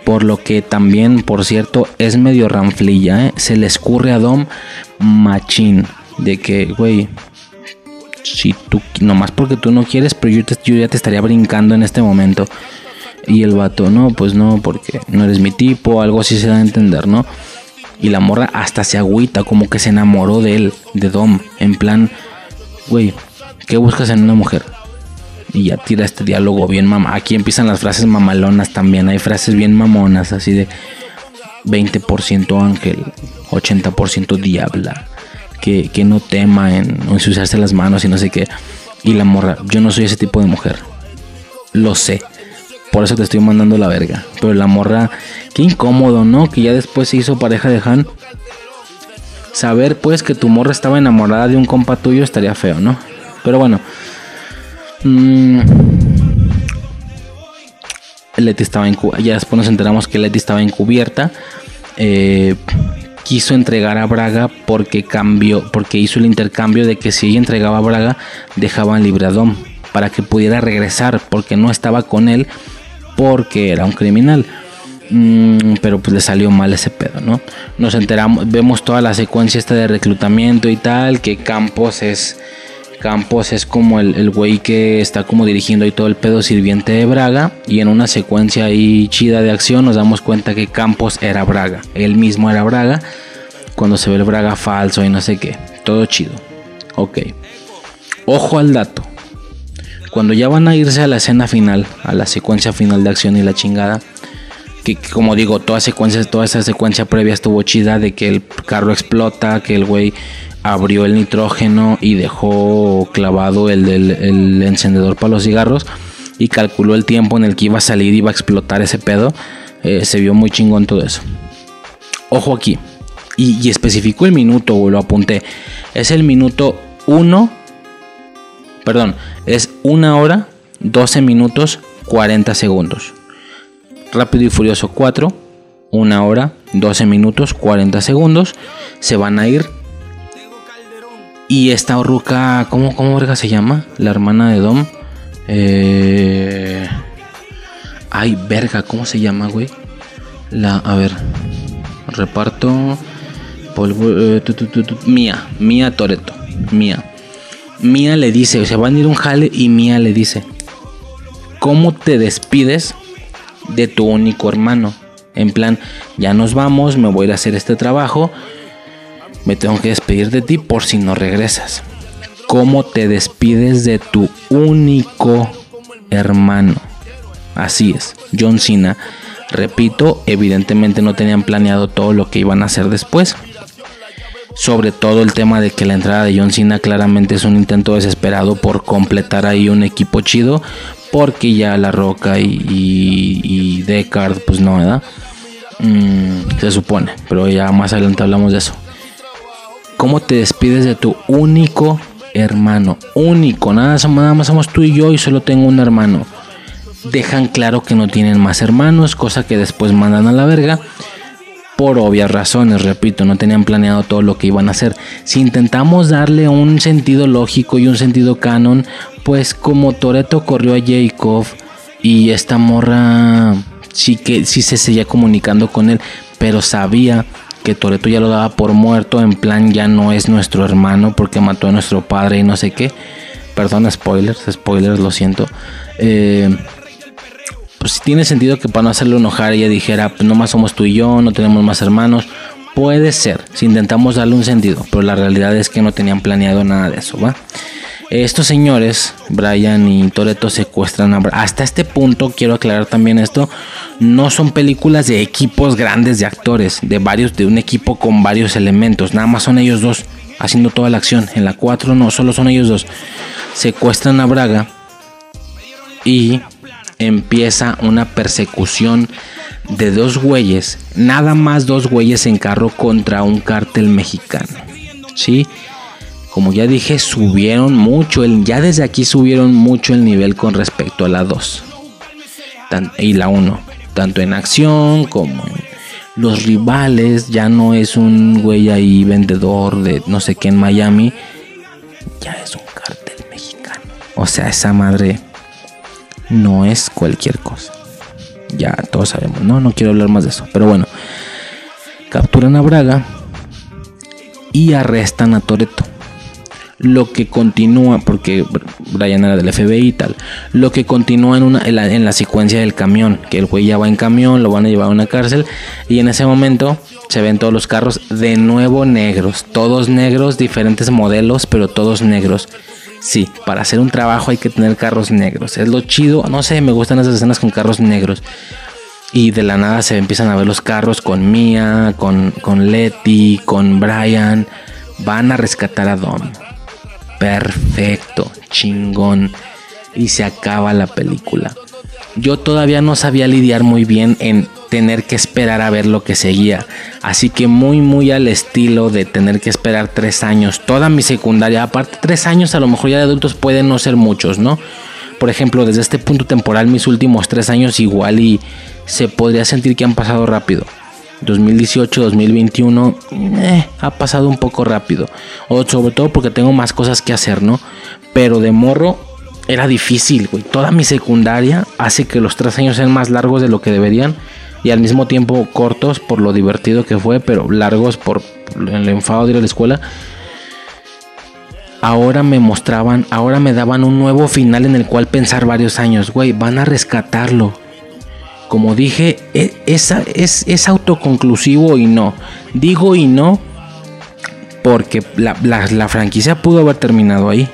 por 0.03 0.25
lo 0.25 0.35
que 0.35 0.61
también, 0.61 1.21
por 1.21 1.45
cierto, 1.45 1.87
es 1.97 2.17
medio 2.17 2.49
ranflilla, 2.49 3.27
¿eh? 3.27 3.33
Se 3.37 3.55
le 3.55 3.67
escurre 3.67 4.11
a 4.11 4.19
Dom 4.19 4.47
machín. 4.99 5.85
De 6.17 6.39
que, 6.39 6.65
güey, 6.77 7.07
si 8.21 8.53
tú, 8.67 8.81
nomás 8.99 9.31
porque 9.31 9.55
tú 9.55 9.71
no 9.71 9.85
quieres, 9.85 10.13
pero 10.13 10.35
yo, 10.35 10.43
yo 10.65 10.75
ya 10.75 10.89
te 10.89 10.97
estaría 10.97 11.21
brincando 11.21 11.75
en 11.75 11.83
este 11.83 12.01
momento. 12.01 12.47
Y 13.25 13.43
el 13.43 13.51
vato, 13.55 13.89
no, 13.89 14.09
pues 14.09 14.33
no, 14.33 14.59
porque 14.61 14.99
no 15.07 15.23
eres 15.23 15.39
mi 15.39 15.51
tipo, 15.51 16.01
algo 16.01 16.19
así 16.19 16.37
se 16.37 16.47
da 16.47 16.57
a 16.57 16.61
entender, 16.61 17.07
¿no? 17.07 17.25
Y 18.01 18.09
la 18.09 18.19
morra 18.19 18.49
hasta 18.51 18.83
se 18.83 18.97
agüita, 18.97 19.45
como 19.45 19.69
que 19.69 19.79
se 19.79 19.87
enamoró 19.87 20.41
de 20.41 20.57
él, 20.57 20.73
de 20.93 21.09
Dom. 21.09 21.39
En 21.59 21.75
plan, 21.75 22.11
güey, 22.87 23.13
¿qué 23.67 23.77
buscas 23.77 24.09
en 24.09 24.23
una 24.23 24.33
mujer? 24.33 24.63
Y 25.53 25.65
ya 25.65 25.77
tira 25.77 26.05
este 26.05 26.23
diálogo 26.23 26.67
bien 26.67 26.85
mamá. 26.85 27.15
Aquí 27.15 27.35
empiezan 27.35 27.67
las 27.67 27.79
frases 27.79 28.05
mamalonas 28.05 28.73
también. 28.73 29.09
Hay 29.09 29.19
frases 29.19 29.55
bien 29.55 29.73
mamonas, 29.73 30.33
así 30.33 30.51
de 30.51 30.67
20% 31.65 32.61
ángel, 32.61 33.03
80% 33.51 34.37
diabla. 34.37 35.07
Que, 35.61 35.87
que, 35.87 36.03
no 36.03 36.19
tema 36.19 36.75
en 36.75 36.99
ensuciarse 37.09 37.57
las 37.57 37.71
manos 37.71 38.03
y 38.03 38.09
no 38.09 38.17
sé 38.17 38.29
qué. 38.29 38.47
Y 39.03 39.13
la 39.13 39.23
morra, 39.23 39.57
yo 39.65 39.79
no 39.79 39.91
soy 39.91 40.05
ese 40.05 40.17
tipo 40.17 40.41
de 40.41 40.47
mujer. 40.47 40.77
Lo 41.71 41.95
sé. 41.95 42.21
Por 42.91 43.03
eso 43.03 43.15
te 43.15 43.23
estoy 43.23 43.39
mandando 43.39 43.77
la 43.77 43.87
verga. 43.87 44.25
Pero 44.41 44.53
la 44.53 44.67
morra, 44.67 45.09
qué 45.53 45.63
incómodo, 45.63 46.25
¿no? 46.25 46.49
Que 46.49 46.63
ya 46.63 46.73
después 46.73 47.09
se 47.09 47.17
hizo 47.17 47.39
pareja 47.39 47.69
de 47.69 47.81
Han 47.83 48.07
saber 49.53 49.97
pues 49.97 50.23
que 50.23 50.35
tu 50.35 50.49
morra 50.49 50.71
estaba 50.71 50.97
enamorada 50.97 51.47
de 51.47 51.55
un 51.55 51.65
compa 51.65 51.95
tuyo 51.95 52.23
estaría 52.23 52.53
feo, 52.55 52.81
¿no? 52.81 52.97
Pero 53.45 53.59
bueno. 53.59 53.79
Mmm, 55.03 55.61
Leti 58.37 58.63
estaba 58.63 58.89
ya 59.19 59.35
después 59.35 59.57
nos 59.57 59.67
enteramos 59.67 60.07
que 60.07 60.19
Leti 60.19 60.37
estaba 60.37 60.61
encubierta. 60.61 61.31
Eh, 61.97 62.55
quiso 63.23 63.53
entregar 63.53 63.97
a 63.97 64.05
Braga 64.05 64.49
porque 64.65 65.03
cambió, 65.03 65.71
porque 65.71 65.97
hizo 65.97 66.19
el 66.19 66.25
intercambio 66.25 66.85
de 66.85 66.97
que 66.97 67.11
si 67.11 67.27
ella 67.27 67.37
entregaba 67.37 67.77
a 67.77 67.81
Braga, 67.81 68.17
dejaban 68.55 69.03
libre 69.03 69.27
a 69.27 69.31
Dom 69.31 69.55
para 69.91 70.09
que 70.09 70.23
pudiera 70.23 70.59
regresar 70.59 71.21
porque 71.29 71.55
no 71.55 71.69
estaba 71.69 72.03
con 72.03 72.27
él 72.27 72.47
porque 73.15 73.71
era 73.71 73.85
un 73.85 73.91
criminal. 73.91 74.45
Mm, 75.13 75.75
pero 75.79 75.99
pues 75.99 76.11
le 76.11 76.21
salió 76.21 76.49
mal 76.49 76.73
ese 76.73 76.89
pedo, 76.89 77.21
¿no? 77.21 77.39
Nos 77.77 77.93
enteramos, 77.93 78.49
vemos 78.49 78.83
toda 78.83 78.99
la 78.99 79.13
secuencia 79.13 79.59
esta 79.59 79.75
de 79.75 79.87
reclutamiento 79.87 80.69
y 80.69 80.75
tal, 80.75 81.21
que 81.21 81.37
Campos 81.37 82.01
es... 82.01 82.39
Campos 82.99 83.51
es 83.51 83.65
como 83.65 83.99
el, 83.99 84.29
güey 84.29 84.59
que 84.59 85.01
está 85.01 85.25
como 85.25 85.45
dirigiendo 85.45 85.83
ahí 85.83 85.91
todo 85.91 86.07
el 86.07 86.15
pedo 86.15 86.41
sirviente 86.41 86.93
de 86.93 87.05
Braga. 87.05 87.51
Y 87.67 87.81
en 87.81 87.89
una 87.89 88.07
secuencia 88.07 88.63
ahí 88.63 89.09
chida 89.09 89.41
de 89.41 89.51
acción 89.51 89.83
nos 89.83 89.97
damos 89.97 90.21
cuenta 90.21 90.55
que 90.55 90.67
Campos 90.67 91.21
era 91.21 91.43
Braga. 91.43 91.81
Él 91.95 92.15
mismo 92.15 92.49
era 92.49 92.63
Braga. 92.63 93.01
Cuando 93.75 93.97
se 93.97 94.09
ve 94.09 94.15
el 94.15 94.23
Braga 94.23 94.55
falso 94.55 95.03
y 95.03 95.09
no 95.09 95.19
sé 95.19 95.35
qué. 95.35 95.57
Todo 95.83 96.05
chido. 96.05 96.31
Ok. 96.95 97.19
Ojo 98.25 98.57
al 98.57 98.71
dato. 98.71 99.03
Cuando 100.13 100.33
ya 100.33 100.47
van 100.47 100.69
a 100.69 100.75
irse 100.77 101.01
a 101.01 101.07
la 101.07 101.17
escena 101.17 101.49
final, 101.49 101.85
a 102.03 102.13
la 102.13 102.25
secuencia 102.25 102.71
final 102.71 103.03
de 103.03 103.09
acción 103.09 103.35
y 103.35 103.41
la 103.41 103.53
chingada 103.53 103.99
que, 104.83 104.95
como 104.95 105.35
digo, 105.35 105.59
toda 105.59 105.79
secuencia, 105.79 106.23
toda 106.25 106.45
esa 106.45 106.61
secuencia 106.61 107.05
previa 107.05 107.33
estuvo 107.33 107.61
chida 107.63 107.99
de 107.99 108.13
que 108.13 108.27
el 108.27 108.43
carro 108.65 108.91
explota, 108.91 109.61
que 109.61 109.75
el 109.75 109.85
güey 109.85 110.13
abrió 110.61 111.05
el 111.05 111.15
nitrógeno 111.15 111.97
y 112.01 112.15
dejó 112.15 113.09
clavado 113.11 113.69
el, 113.69 113.85
del 113.85 114.61
encendedor 114.63 115.15
para 115.15 115.31
los 115.31 115.43
cigarros 115.43 115.85
y 116.37 116.47
calculó 116.47 116.95
el 116.95 117.05
tiempo 117.05 117.37
en 117.37 117.43
el 117.43 117.55
que 117.55 117.65
iba 117.65 117.77
a 117.77 117.81
salir, 117.81 118.13
iba 118.13 118.29
a 118.29 118.31
explotar 118.31 118.81
ese 118.81 118.99
pedo. 118.99 119.33
Eh, 119.83 120.05
se 120.05 120.19
vio 120.19 120.33
muy 120.33 120.49
chingón 120.49 120.85
todo 120.85 121.03
eso. 121.03 121.21
Ojo 122.29 122.55
aquí. 122.55 122.77
Y, 123.37 123.59
y 123.61 123.69
especificó 123.69 124.25
el 124.25 124.31
minuto, 124.31 124.75
o 124.75 124.89
lo 124.89 124.99
apunté. 124.99 125.43
Es 125.93 126.11
el 126.11 126.23
minuto 126.23 126.79
1. 127.05 127.49
Perdón, 128.83 129.15
es 129.45 129.69
una 129.83 130.17
hora, 130.17 130.47
12 130.79 131.21
minutos, 131.21 131.79
40 132.05 132.53
segundos. 132.55 133.13
Rápido 134.13 134.43
y 134.43 134.49
Furioso 134.51 134.89
4, 134.89 135.33
1 135.89 136.27
hora, 136.27 136.53
12 136.73 137.05
minutos, 137.07 137.55
40 137.55 137.99
segundos. 138.01 138.53
Se 138.99 139.15
van 139.15 139.39
a 139.39 139.47
ir. 139.47 139.65
Y 141.47 141.71
esta 141.71 142.01
ruca, 142.01 142.67
¿cómo, 142.69 142.95
cómo 142.95 143.15
verga 143.15 143.35
se 143.35 143.49
llama? 143.49 143.85
La 143.97 144.11
hermana 144.11 144.51
de 144.51 144.59
Dom. 144.59 144.85
Eh... 145.47 146.87
Ay, 148.11 148.37
verga, 148.47 148.83
¿cómo 148.83 149.07
se 149.07 149.19
llama, 149.19 149.47
güey? 149.47 149.67
La, 150.51 150.77
a 150.77 150.95
ver, 150.95 151.11
reparto. 152.07 152.97
Eh, 153.75 154.41
Mía, 155.07 155.47
Mía 155.57 155.95
Toreto, 155.95 156.33
Mía. 156.71 157.11
Mía 157.79 158.15
le 158.15 158.31
dice, 158.31 158.67
se 158.67 158.75
van 158.75 158.95
a 158.95 158.99
ir 158.99 159.07
un 159.07 159.15
jale 159.15 159.49
y 159.51 159.69
Mía 159.69 159.97
le 159.97 160.13
dice, 160.13 160.43
¿cómo 161.59 161.91
te 161.91 162.19
despides 162.19 162.93
de 163.69 163.87
tu 163.87 164.05
único 164.05 164.49
hermano. 164.49 164.93
En 165.35 165.51
plan, 165.51 165.79
ya 166.17 166.33
nos 166.33 166.53
vamos, 166.53 166.97
me 166.97 167.09
voy 167.09 167.29
a 167.31 167.35
hacer 167.35 167.55
este 167.55 167.75
trabajo, 167.75 168.31
me 169.45 169.55
tengo 169.55 169.79
que 169.81 169.89
despedir 169.89 170.29
de 170.29 170.41
ti 170.41 170.57
por 170.57 170.83
si 170.83 170.97
no 170.97 171.15
regresas. 171.15 171.83
¿Cómo 172.47 172.83
te 172.83 173.07
despides 173.07 173.83
de 173.83 173.99
tu 173.99 174.29
único 174.49 175.49
hermano? 176.11 176.75
Así 177.55 177.93
es, 177.95 178.15
John 178.37 178.59
Cena. 178.59 178.97
Repito, 179.49 180.23
evidentemente 180.25 181.01
no 181.01 181.15
tenían 181.15 181.43
planeado 181.43 181.87
todo 181.87 182.13
lo 182.13 182.29
que 182.29 182.39
iban 182.39 182.63
a 182.63 182.65
hacer 182.65 182.89
después. 182.89 183.35
Sobre 184.55 184.91
todo 184.91 185.23
el 185.23 185.33
tema 185.33 185.61
de 185.61 185.71
que 185.71 185.85
la 185.85 185.95
entrada 185.95 186.25
de 186.25 186.37
John 186.37 186.51
Cena 186.51 186.79
claramente 186.79 187.35
es 187.35 187.43
un 187.43 187.55
intento 187.55 187.95
desesperado 187.95 188.55
por 188.55 188.83
completar 188.83 189.45
ahí 189.45 189.69
un 189.69 189.83
equipo 189.83 190.21
chido 190.21 190.61
porque 191.11 191.53
ya 191.53 191.77
La 191.77 191.91
Roca 191.91 192.39
y, 192.39 192.59
y, 192.67 193.85
pues 194.45 194.59
no, 194.59 194.77
¿verdad? 194.77 195.03
Mm, 195.79 196.59
se 196.59 196.71
supone, 196.71 197.11
pero 197.29 197.47
ya 197.47 197.71
más 197.71 197.93
adelante 197.93 198.23
hablamos 198.23 198.51
de 198.51 198.57
eso. 198.57 198.73
¿Cómo 199.97 200.19
te 200.19 200.35
despides 200.35 200.85
de 200.85 200.95
tu 200.95 201.15
único 201.27 201.99
hermano? 202.33 202.97
Único, 203.13 203.73
nada, 203.73 203.97
nada 204.07 204.33
más 204.33 204.47
somos 204.47 204.69
tú 204.69 204.81
y 204.81 204.93
yo 204.93 205.11
y 205.11 205.19
solo 205.19 205.41
tengo 205.41 205.67
un 205.67 205.79
hermano. 205.79 206.25
Dejan 207.11 207.47
claro 207.47 207.83
que 207.83 207.95
no 207.95 208.07
tienen 208.07 208.39
más 208.39 208.61
hermanos, 208.61 209.15
cosa 209.15 209.45
que 209.45 209.57
después 209.57 209.93
mandan 209.93 210.27
a 210.27 210.31
la 210.31 210.45
verga 210.45 210.79
por 211.83 211.99
obvias 211.99 212.31
razones, 212.31 212.81
repito, 212.81 213.25
no 213.25 213.35
tenían 213.35 213.65
planeado 213.65 214.03
todo 214.03 214.21
lo 214.21 214.37
que 214.37 214.47
iban 214.47 214.69
a 214.69 214.71
hacer. 214.71 214.95
Si 215.25 215.41
intentamos 215.41 216.07
darle 216.07 216.47
un 216.47 216.79
sentido 216.79 217.27
lógico 217.27 217.77
y 217.77 217.89
un 217.89 217.97
sentido 217.97 218.39
canon, 218.39 218.85
pues 219.23 219.53
como 219.53 219.91
Toreto 219.91 220.45
corrió 220.45 220.75
a 220.75 220.79
Jacob 220.79 221.45
y 222.01 222.29
esta 222.29 222.57
morra 222.57 223.55
sí 223.91 224.15
que 224.15 224.45
sí 224.45 224.61
se 224.61 224.77
seguía 224.77 225.03
comunicando 225.03 225.67
con 225.73 225.89
él, 225.89 225.99
pero 226.37 226.61
sabía 226.61 227.25
que 227.65 227.75
Toreto 227.75 228.07
ya 228.07 228.21
lo 228.21 228.29
daba 228.29 228.55
por 228.55 228.71
muerto, 228.71 229.19
en 229.19 229.33
plan 229.33 229.73
ya 229.73 229.89
no 229.89 230.13
es 230.13 230.29
nuestro 230.29 230.63
hermano 230.63 231.13
porque 231.17 231.41
mató 231.41 231.67
a 231.67 231.73
nuestro 231.73 231.99
padre 231.99 232.37
y 232.37 232.43
no 232.43 232.55
sé 232.55 232.71
qué. 232.71 232.93
Perdón, 233.55 233.91
spoilers, 233.91 234.39
spoilers, 234.49 235.01
lo 235.01 235.11
siento. 235.11 235.47
Eh, 235.97 236.49
pues 237.83 237.99
tiene 237.99 238.23
sentido 238.23 238.57
que 238.59 238.69
para 238.69 238.83
no 238.83 238.91
hacerlo 238.91 239.17
enojar 239.17 239.51
ella 239.51 239.67
dijera, 239.67 240.07
pues 240.07 240.23
nomás 240.23 240.51
somos 240.51 240.73
tú 240.73 240.85
y 240.85 240.93
yo, 240.93 241.21
no 241.21 241.33
tenemos 241.33 241.61
más 241.65 241.81
hermanos. 241.81 242.25
Puede 242.75 243.11
ser, 243.11 243.41
si 243.53 243.65
intentamos 243.65 244.15
darle 244.15 244.35
un 244.35 244.45
sentido, 244.45 244.85
pero 244.89 245.01
la 245.01 245.15
realidad 245.15 245.53
es 245.57 245.67
que 245.69 245.81
no 245.81 245.91
tenían 245.91 246.21
planeado 246.21 246.63
nada 246.63 246.89
de 246.89 246.99
eso, 246.99 247.19
¿va? 247.19 247.35
Estos 248.09 248.47
señores, 248.47 249.13
Brian 249.27 249.89
y 249.89 250.09
Toreto, 250.11 250.49
secuestran 250.49 251.13
a... 251.13 251.17
Hasta 251.33 251.65
este 251.65 251.83
punto, 251.83 252.31
quiero 252.33 252.53
aclarar 252.53 252.85
también 252.85 253.19
esto, 253.19 253.49
no 253.99 254.29
son 254.29 254.51
películas 254.51 255.07
de 255.07 255.21
equipos 255.21 255.75
grandes 255.75 256.19
de 256.19 256.25
actores, 256.25 256.79
de 256.83 256.99
varios, 256.99 257.35
de 257.35 257.45
un 257.45 257.57
equipo 257.57 257.99
con 257.99 258.23
varios 258.23 258.55
elementos, 258.55 259.13
nada 259.13 259.27
más 259.27 259.43
son 259.43 259.57
ellos 259.57 259.81
dos 259.81 260.05
haciendo 260.39 260.69
toda 260.69 260.89
la 260.89 260.99
acción. 260.99 261.29
En 261.35 261.43
la 261.43 261.53
4 261.53 261.95
no, 261.95 262.11
solo 262.11 262.31
son 262.31 262.47
ellos 262.47 262.69
dos. 262.69 262.85
Secuestran 263.53 264.21
a 264.21 264.25
Braga 264.25 264.67
y 266.05 266.39
empieza 267.07 267.77
una 267.81 268.05
persecución 268.05 269.07
de 269.69 269.91
dos 269.91 270.17
güeyes, 270.17 270.77
nada 270.95 271.35
más 271.35 271.65
dos 271.65 271.87
güeyes 271.87 272.25
en 272.25 272.37
carro 272.37 272.69
contra 272.69 273.23
un 273.23 273.39
cártel 273.39 273.87
mexicano. 273.87 274.59
¿Sí? 275.15 275.47
Como 276.31 276.51
ya 276.51 276.65
dije, 276.65 276.97
subieron 276.97 277.75
mucho, 277.75 278.23
el, 278.23 278.43
ya 278.43 278.59
desde 278.59 278.83
aquí 278.83 279.05
subieron 279.05 279.53
mucho 279.53 279.93
el 279.93 280.03
nivel 280.03 280.35
con 280.35 280.55
respecto 280.55 281.05
a 281.05 281.09
la 281.09 281.23
2 281.23 281.63
y 282.97 283.13
la 283.13 283.27
1, 283.27 283.59
tanto 283.93 284.21
en 284.21 284.33
acción 284.33 285.05
como 285.05 285.45
en 285.45 285.63
los 286.15 286.43
rivales, 286.43 287.29
ya 287.29 287.49
no 287.49 287.73
es 287.73 287.97
un 287.97 288.41
güey 288.41 288.69
ahí 288.69 289.03
vendedor 289.03 289.81
de 289.83 290.01
no 290.07 290.19
sé 290.19 290.35
qué 290.35 290.47
en 290.47 290.57
Miami, 290.57 291.13
ya 292.21 292.33
es 292.33 292.55
un 292.55 292.61
cártel 292.73 293.25
mexicano. 293.29 293.81
O 294.15 294.25
sea, 294.25 294.49
esa 294.49 294.73
madre 294.73 295.19
no 296.33 296.65
es 296.65 296.89
cualquier 296.89 297.39
cosa. 297.39 297.73
Ya 298.57 298.73
todos 298.91 299.09
sabemos, 299.09 299.41
no, 299.41 299.59
no 299.59 299.71
quiero 299.71 299.91
hablar 299.91 300.09
más 300.09 300.23
de 300.23 300.29
eso, 300.29 300.45
pero 300.53 300.67
bueno, 300.67 300.85
capturan 302.09 302.55
a 302.55 302.61
Braga 302.61 303.05
y 304.51 304.73
arrestan 304.73 305.33
a 305.33 305.39
Toreto 305.39 305.85
lo 306.83 307.11
que 307.11 307.27
continúa, 307.27 307.99
porque 307.99 308.45
Brian 308.91 309.23
era 309.23 309.37
del 309.37 309.51
FBI 309.51 309.87
y 309.87 309.91
tal, 309.93 310.15
lo 310.51 310.71
que 310.71 310.85
continúa 310.85 311.37
en, 311.37 311.43
una, 311.43 311.61
en, 311.65 312.05
la, 312.05 312.11
secuencia 312.11 312.59
del 312.59 312.73
camión, 312.73 313.19
que 313.29 313.39
el 313.39 313.45
güey 313.45 313.65
ya 313.65 313.77
va 313.77 313.87
en 313.87 313.95
camión, 313.95 314.43
lo 314.43 314.51
van 314.51 314.65
a 314.65 314.69
llevar 314.69 314.87
a 314.87 314.91
una 314.91 315.07
cárcel, 315.07 315.45
y 315.87 315.99
en 315.99 316.09
ese 316.09 316.25
momento 316.25 316.77
se 317.07 317.21
ven 317.21 317.39
todos 317.39 317.53
los 317.53 317.67
carros 317.67 318.01
de 318.09 318.35
nuevo 318.35 318.85
negros, 318.85 319.45
todos 319.49 319.87
negros, 319.87 320.37
diferentes 320.37 320.89
modelos, 320.89 321.45
pero 321.45 321.69
todos 321.69 322.01
negros. 322.01 322.49
Sí, 323.03 323.29
para 323.45 323.61
hacer 323.61 323.79
un 323.79 323.89
trabajo 323.89 324.31
hay 324.31 324.37
que 324.37 324.49
tener 324.49 324.77
carros 324.77 325.11
negros. 325.11 325.57
Es 325.57 325.67
lo 325.67 325.81
chido, 325.81 326.23
no 326.29 326.41
sé, 326.41 326.61
me 326.61 326.71
gustan 326.71 326.99
esas 326.99 327.15
escenas 327.15 327.39
con 327.39 327.49
carros 327.49 327.79
negros. 327.79 328.23
Y 329.11 329.31
de 329.31 329.43
la 329.43 329.57
nada 329.57 329.81
se 329.81 329.97
empiezan 329.97 330.29
a 330.29 330.35
ver 330.35 330.47
los 330.47 330.61
carros 330.61 331.01
con 331.01 331.31
Mia, 331.31 331.93
con, 331.97 332.31
con 332.41 332.71
Letty, 332.71 333.41
con 333.45 333.79
Brian. 333.79 334.47
Van 334.99 335.31
a 335.31 335.37
rescatar 335.37 335.87
a 335.89 335.97
Dom 335.97 336.31
perfecto, 337.23 338.29
chingón. 338.49 339.31
Y 339.95 340.09
se 340.09 340.25
acaba 340.25 340.73
la 340.73 340.87
película. 340.87 341.53
Yo 342.15 342.37
todavía 342.37 342.81
no 342.81 342.95
sabía 342.95 343.27
lidiar 343.27 343.63
muy 343.63 343.85
bien 343.85 344.17
en 344.19 344.47
tener 344.69 345.03
que 345.03 345.15
esperar 345.15 345.61
a 345.61 345.69
ver 345.69 345.85
lo 345.85 346.03
que 346.03 346.15
seguía. 346.15 346.65
Así 347.01 347.29
que 347.29 347.47
muy, 347.47 347.79
muy 347.79 348.11
al 348.11 348.27
estilo 348.27 348.89
de 348.89 349.05
tener 349.05 349.39
que 349.39 349.49
esperar 349.49 349.87
tres 349.87 350.23
años. 350.23 350.61
Toda 350.65 350.89
mi 350.89 351.01
secundaria, 351.01 351.63
aparte 351.63 351.97
tres 352.01 352.27
años 352.27 352.55
a 352.55 352.59
lo 352.59 352.67
mejor 352.67 352.89
ya 352.89 352.97
de 352.97 353.03
adultos 353.03 353.33
pueden 353.33 353.69
no 353.69 353.79
ser 353.79 353.95
muchos, 353.95 354.39
¿no? 354.39 354.57
Por 355.19 355.29
ejemplo, 355.29 355.65
desde 355.65 355.81
este 355.81 355.99
punto 355.99 356.25
temporal, 356.25 356.67
mis 356.67 356.87
últimos 356.87 357.27
tres 357.27 357.49
años 357.49 357.79
igual 357.79 358.19
y 358.19 358.39
se 358.85 359.07
podría 359.07 359.45
sentir 359.45 359.75
que 359.75 359.83
han 359.83 359.95
pasado 359.95 360.25
rápido. 360.25 360.65
2018, 361.21 362.01
2021, 362.01 362.97
eh, 363.11 363.67
ha 363.79 363.91
pasado 363.91 364.27
un 364.27 364.37
poco 364.37 364.63
rápido. 364.63 365.07
O 365.49 365.63
sobre 365.63 365.93
todo 365.93 366.09
porque 366.09 366.31
tengo 366.31 366.51
más 366.51 366.73
cosas 366.73 367.01
que 367.01 367.13
hacer, 367.13 367.41
¿no? 367.41 367.59
Pero 368.13 368.39
de 368.39 368.51
morro 368.51 368.99
era 369.47 369.67
difícil, 369.67 370.27
güey. 370.31 370.43
Toda 370.43 370.71
mi 370.71 370.83
secundaria 370.83 371.65
hace 371.77 372.05
que 372.05 372.21
los 372.21 372.35
tres 372.35 372.57
años 372.59 372.77
sean 372.77 372.91
más 372.91 373.09
largos 373.09 373.41
de 373.41 373.49
lo 373.49 373.61
que 373.61 373.71
deberían. 373.71 374.15
Y 374.63 374.71
al 374.71 374.79
mismo 374.79 375.07
tiempo 375.07 375.47
cortos 375.51 375.99
por 375.99 376.21
lo 376.21 376.31
divertido 376.31 376.85
que 376.85 376.97
fue, 376.97 377.19
pero 377.19 377.51
largos 377.51 377.97
por 377.97 378.21
el 378.55 378.87
enfado 378.87 379.25
de 379.25 379.31
ir 379.31 379.37
a 379.37 379.39
la 379.41 379.45
escuela. 379.45 379.81
Ahora 381.81 382.23
me 382.23 382.39
mostraban, 382.39 383.05
ahora 383.09 383.41
me 383.41 383.51
daban 383.51 383.83
un 383.83 383.99
nuevo 383.99 384.29
final 384.29 384.65
en 384.65 384.75
el 384.75 384.85
cual 384.85 385.07
pensar 385.07 385.45
varios 385.45 385.79
años, 385.79 386.11
güey, 386.11 386.31
van 386.31 386.57
a 386.59 386.65
rescatarlo 386.65 387.53
como 388.53 388.75
dije, 388.75 389.17
e, 389.33 389.51
es, 389.65 389.91
es, 390.45 390.69
autoconclusivo 390.69 391.75
y 391.75 391.87
no. 391.87 392.13
Digo 392.53 392.95
y 392.95 393.07
no 393.07 393.39
porque 394.61 395.01
la, 395.17 395.35
la, 395.41 395.87
franquicia 395.87 396.39
pudo 396.39 396.59
haber 396.59 396.75
terminado 396.75 397.31
ahí. 397.31 397.49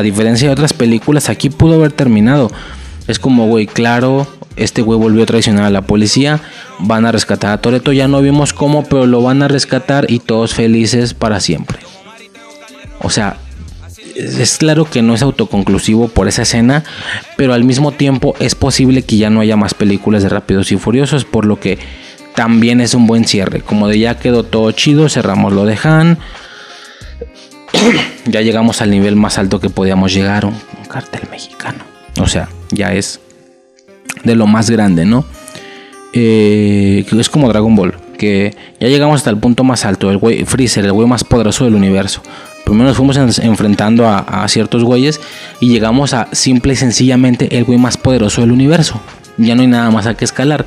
A 0.00 0.02
diferencia 0.02 0.48
de 0.48 0.52
otras 0.54 0.72
películas, 0.72 1.28
aquí 1.28 1.50
pudo 1.50 1.74
haber 1.74 1.92
terminado. 1.92 2.50
Es 3.06 3.18
como, 3.18 3.48
güey, 3.48 3.66
claro, 3.66 4.26
este 4.56 4.80
güey 4.80 4.98
volvió 4.98 5.24
a 5.24 5.26
traicionar 5.26 5.64
a 5.64 5.70
la 5.70 5.82
policía. 5.82 6.40
Van 6.78 7.04
a 7.04 7.12
rescatar 7.12 7.52
a 7.52 7.60
Toreto. 7.60 7.92
Ya 7.92 8.08
no 8.08 8.22
vimos 8.22 8.54
cómo, 8.54 8.82
pero 8.82 9.04
lo 9.04 9.20
van 9.20 9.42
a 9.42 9.48
rescatar 9.48 10.10
y 10.10 10.20
todos 10.20 10.54
felices 10.54 11.12
para 11.12 11.38
siempre. 11.38 11.80
O 13.02 13.10
sea, 13.10 13.36
es 14.16 14.56
claro 14.56 14.86
que 14.86 15.02
no 15.02 15.12
es 15.12 15.20
autoconclusivo 15.20 16.08
por 16.08 16.28
esa 16.28 16.42
escena, 16.42 16.82
pero 17.36 17.52
al 17.52 17.64
mismo 17.64 17.92
tiempo 17.92 18.34
es 18.40 18.54
posible 18.54 19.02
que 19.02 19.18
ya 19.18 19.28
no 19.28 19.40
haya 19.40 19.58
más 19.58 19.74
películas 19.74 20.22
de 20.22 20.30
Rápidos 20.30 20.72
y 20.72 20.78
Furiosos, 20.78 21.26
por 21.26 21.44
lo 21.44 21.60
que 21.60 21.78
también 22.34 22.80
es 22.80 22.94
un 22.94 23.06
buen 23.06 23.26
cierre. 23.26 23.60
Como 23.60 23.86
de 23.86 23.98
ya 23.98 24.18
quedó 24.18 24.44
todo 24.44 24.72
chido, 24.72 25.10
cerramos 25.10 25.52
lo 25.52 25.66
de 25.66 25.78
Han. 25.82 26.16
ya 28.26 28.40
llegamos 28.40 28.82
al 28.82 28.90
nivel 28.90 29.16
más 29.16 29.38
alto 29.38 29.60
que 29.60 29.70
podíamos 29.70 30.12
llegar, 30.12 30.44
un, 30.44 30.54
cartel 30.88 31.22
mexicano. 31.30 31.84
O 32.20 32.26
sea, 32.26 32.48
ya 32.70 32.92
es 32.92 33.20
de 34.24 34.34
lo 34.34 34.46
más 34.46 34.70
grande, 34.70 35.04
¿no? 35.04 35.24
Eh, 36.12 37.06
es 37.08 37.30
como 37.30 37.48
Dragon 37.48 37.76
Ball, 37.76 37.94
que 38.18 38.56
ya 38.80 38.88
llegamos 38.88 39.16
hasta 39.16 39.30
el 39.30 39.38
punto 39.38 39.62
más 39.62 39.84
alto, 39.84 40.10
el 40.10 40.18
güey 40.18 40.44
Freezer, 40.44 40.84
el 40.84 40.92
güey 40.92 41.06
más 41.06 41.22
poderoso 41.22 41.64
del 41.64 41.74
universo. 41.74 42.22
Primero 42.64 42.88
nos 42.88 42.96
fuimos 42.96 43.16
enfrentando 43.38 44.06
a, 44.06 44.46
ciertos 44.48 44.84
güeyes 44.84 45.20
y 45.60 45.68
llegamos 45.68 46.14
a 46.14 46.28
simple 46.32 46.74
y 46.74 46.76
sencillamente 46.76 47.56
el 47.56 47.64
güey 47.64 47.78
más 47.78 47.96
poderoso 47.96 48.42
del 48.42 48.52
universo. 48.52 49.00
Ya 49.38 49.54
no 49.54 49.62
hay 49.62 49.68
nada 49.68 49.90
más 49.90 50.06
a 50.06 50.14
que 50.14 50.24
escalar. 50.24 50.66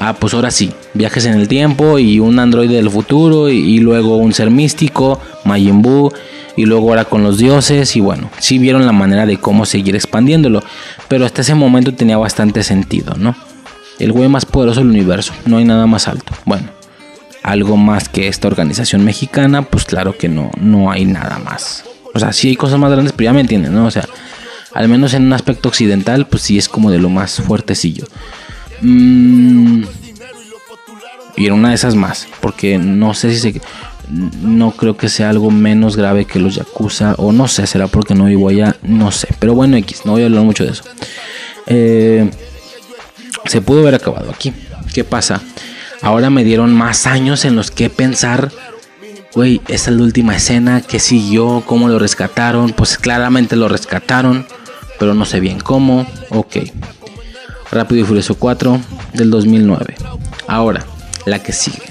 Ah, 0.00 0.14
pues 0.14 0.32
ahora 0.32 0.52
sí, 0.52 0.72
viajes 0.94 1.26
en 1.26 1.34
el 1.34 1.48
tiempo 1.48 1.98
y 1.98 2.20
un 2.20 2.38
androide 2.38 2.76
del 2.76 2.88
futuro 2.88 3.48
y, 3.48 3.78
luego 3.80 4.16
un 4.16 4.32
ser 4.32 4.48
místico, 4.48 5.20
Majin 5.44 5.82
y 6.56 6.66
luego 6.66 6.90
ahora 6.90 7.04
con 7.04 7.24
los 7.24 7.38
dioses 7.38 7.96
y 7.96 8.00
bueno, 8.00 8.30
sí 8.38 8.58
vieron 8.58 8.86
la 8.86 8.92
manera 8.92 9.26
de 9.26 9.38
cómo 9.38 9.66
seguir 9.66 9.96
expandiéndolo, 9.96 10.62
pero 11.08 11.26
hasta 11.26 11.42
ese 11.42 11.56
momento 11.56 11.94
tenía 11.94 12.16
bastante 12.16 12.62
sentido, 12.62 13.14
¿no? 13.16 13.34
El 13.98 14.12
güey 14.12 14.28
más 14.28 14.46
poderoso 14.46 14.80
del 14.80 14.90
universo, 14.90 15.32
no 15.46 15.56
hay 15.56 15.64
nada 15.64 15.86
más 15.88 16.06
alto. 16.06 16.32
Bueno, 16.44 16.68
algo 17.42 17.76
más 17.76 18.08
que 18.08 18.28
esta 18.28 18.46
organización 18.46 19.04
mexicana, 19.04 19.62
pues 19.62 19.84
claro 19.84 20.16
que 20.16 20.28
no, 20.28 20.52
no 20.60 20.92
hay 20.92 21.06
nada 21.06 21.40
más. 21.40 21.84
O 22.14 22.20
sea, 22.20 22.32
sí 22.32 22.48
hay 22.48 22.56
cosas 22.56 22.78
más 22.78 22.92
grandes, 22.92 23.12
pero 23.12 23.30
ya 23.30 23.32
me 23.32 23.40
entienden, 23.40 23.74
¿no? 23.74 23.86
O 23.86 23.90
sea, 23.90 24.04
al 24.74 24.88
menos 24.88 25.14
en 25.14 25.24
un 25.24 25.32
aspecto 25.32 25.68
occidental, 25.68 26.28
pues 26.28 26.42
sí 26.42 26.56
es 26.56 26.68
como 26.68 26.92
de 26.92 26.98
lo 26.98 27.08
más 27.08 27.40
fuertecillo. 27.40 28.04
Mm, 28.80 29.82
y 31.36 31.46
en 31.46 31.52
una 31.52 31.70
de 31.70 31.74
esas 31.76 31.94
más, 31.94 32.26
porque 32.40 32.78
no 32.78 33.14
sé 33.14 33.32
si 33.32 33.52
se... 33.52 33.60
No 34.10 34.70
creo 34.70 34.96
que 34.96 35.10
sea 35.10 35.28
algo 35.28 35.50
menos 35.50 35.94
grave 35.96 36.24
que 36.24 36.38
los 36.38 36.54
Yakuza, 36.54 37.14
o 37.18 37.30
no 37.30 37.46
sé, 37.46 37.66
será 37.66 37.88
porque 37.88 38.14
no 38.14 38.24
vivo 38.24 38.48
allá, 38.48 38.74
no 38.82 39.12
sé. 39.12 39.28
Pero 39.38 39.54
bueno, 39.54 39.76
X, 39.76 40.02
no 40.06 40.12
voy 40.12 40.22
a 40.22 40.26
hablar 40.26 40.44
mucho 40.44 40.64
de 40.64 40.70
eso. 40.70 40.82
Eh, 41.66 42.30
se 43.44 43.60
pudo 43.60 43.80
haber 43.80 43.94
acabado 43.94 44.30
aquí. 44.30 44.54
¿Qué 44.94 45.04
pasa? 45.04 45.42
Ahora 46.00 46.30
me 46.30 46.42
dieron 46.42 46.74
más 46.74 47.06
años 47.06 47.44
en 47.44 47.54
los 47.54 47.70
que 47.70 47.90
pensar, 47.90 48.50
güey, 49.34 49.60
esta 49.68 49.90
es 49.90 49.96
la 49.96 50.02
última 50.02 50.36
escena, 50.36 50.80
que 50.80 51.00
siguió, 51.00 51.62
cómo 51.66 51.88
lo 51.88 51.98
rescataron, 51.98 52.72
pues 52.72 52.96
claramente 52.96 53.56
lo 53.56 53.68
rescataron, 53.68 54.46
pero 54.98 55.14
no 55.14 55.26
sé 55.26 55.40
bien 55.40 55.60
cómo, 55.60 56.06
ok. 56.30 56.56
Rápido 57.70 58.02
y 58.02 58.04
Furioso 58.04 58.34
4 58.36 58.80
del 59.14 59.30
2009. 59.30 59.94
Ahora, 60.46 60.84
la 61.26 61.42
que 61.42 61.52
sigue. 61.52 61.82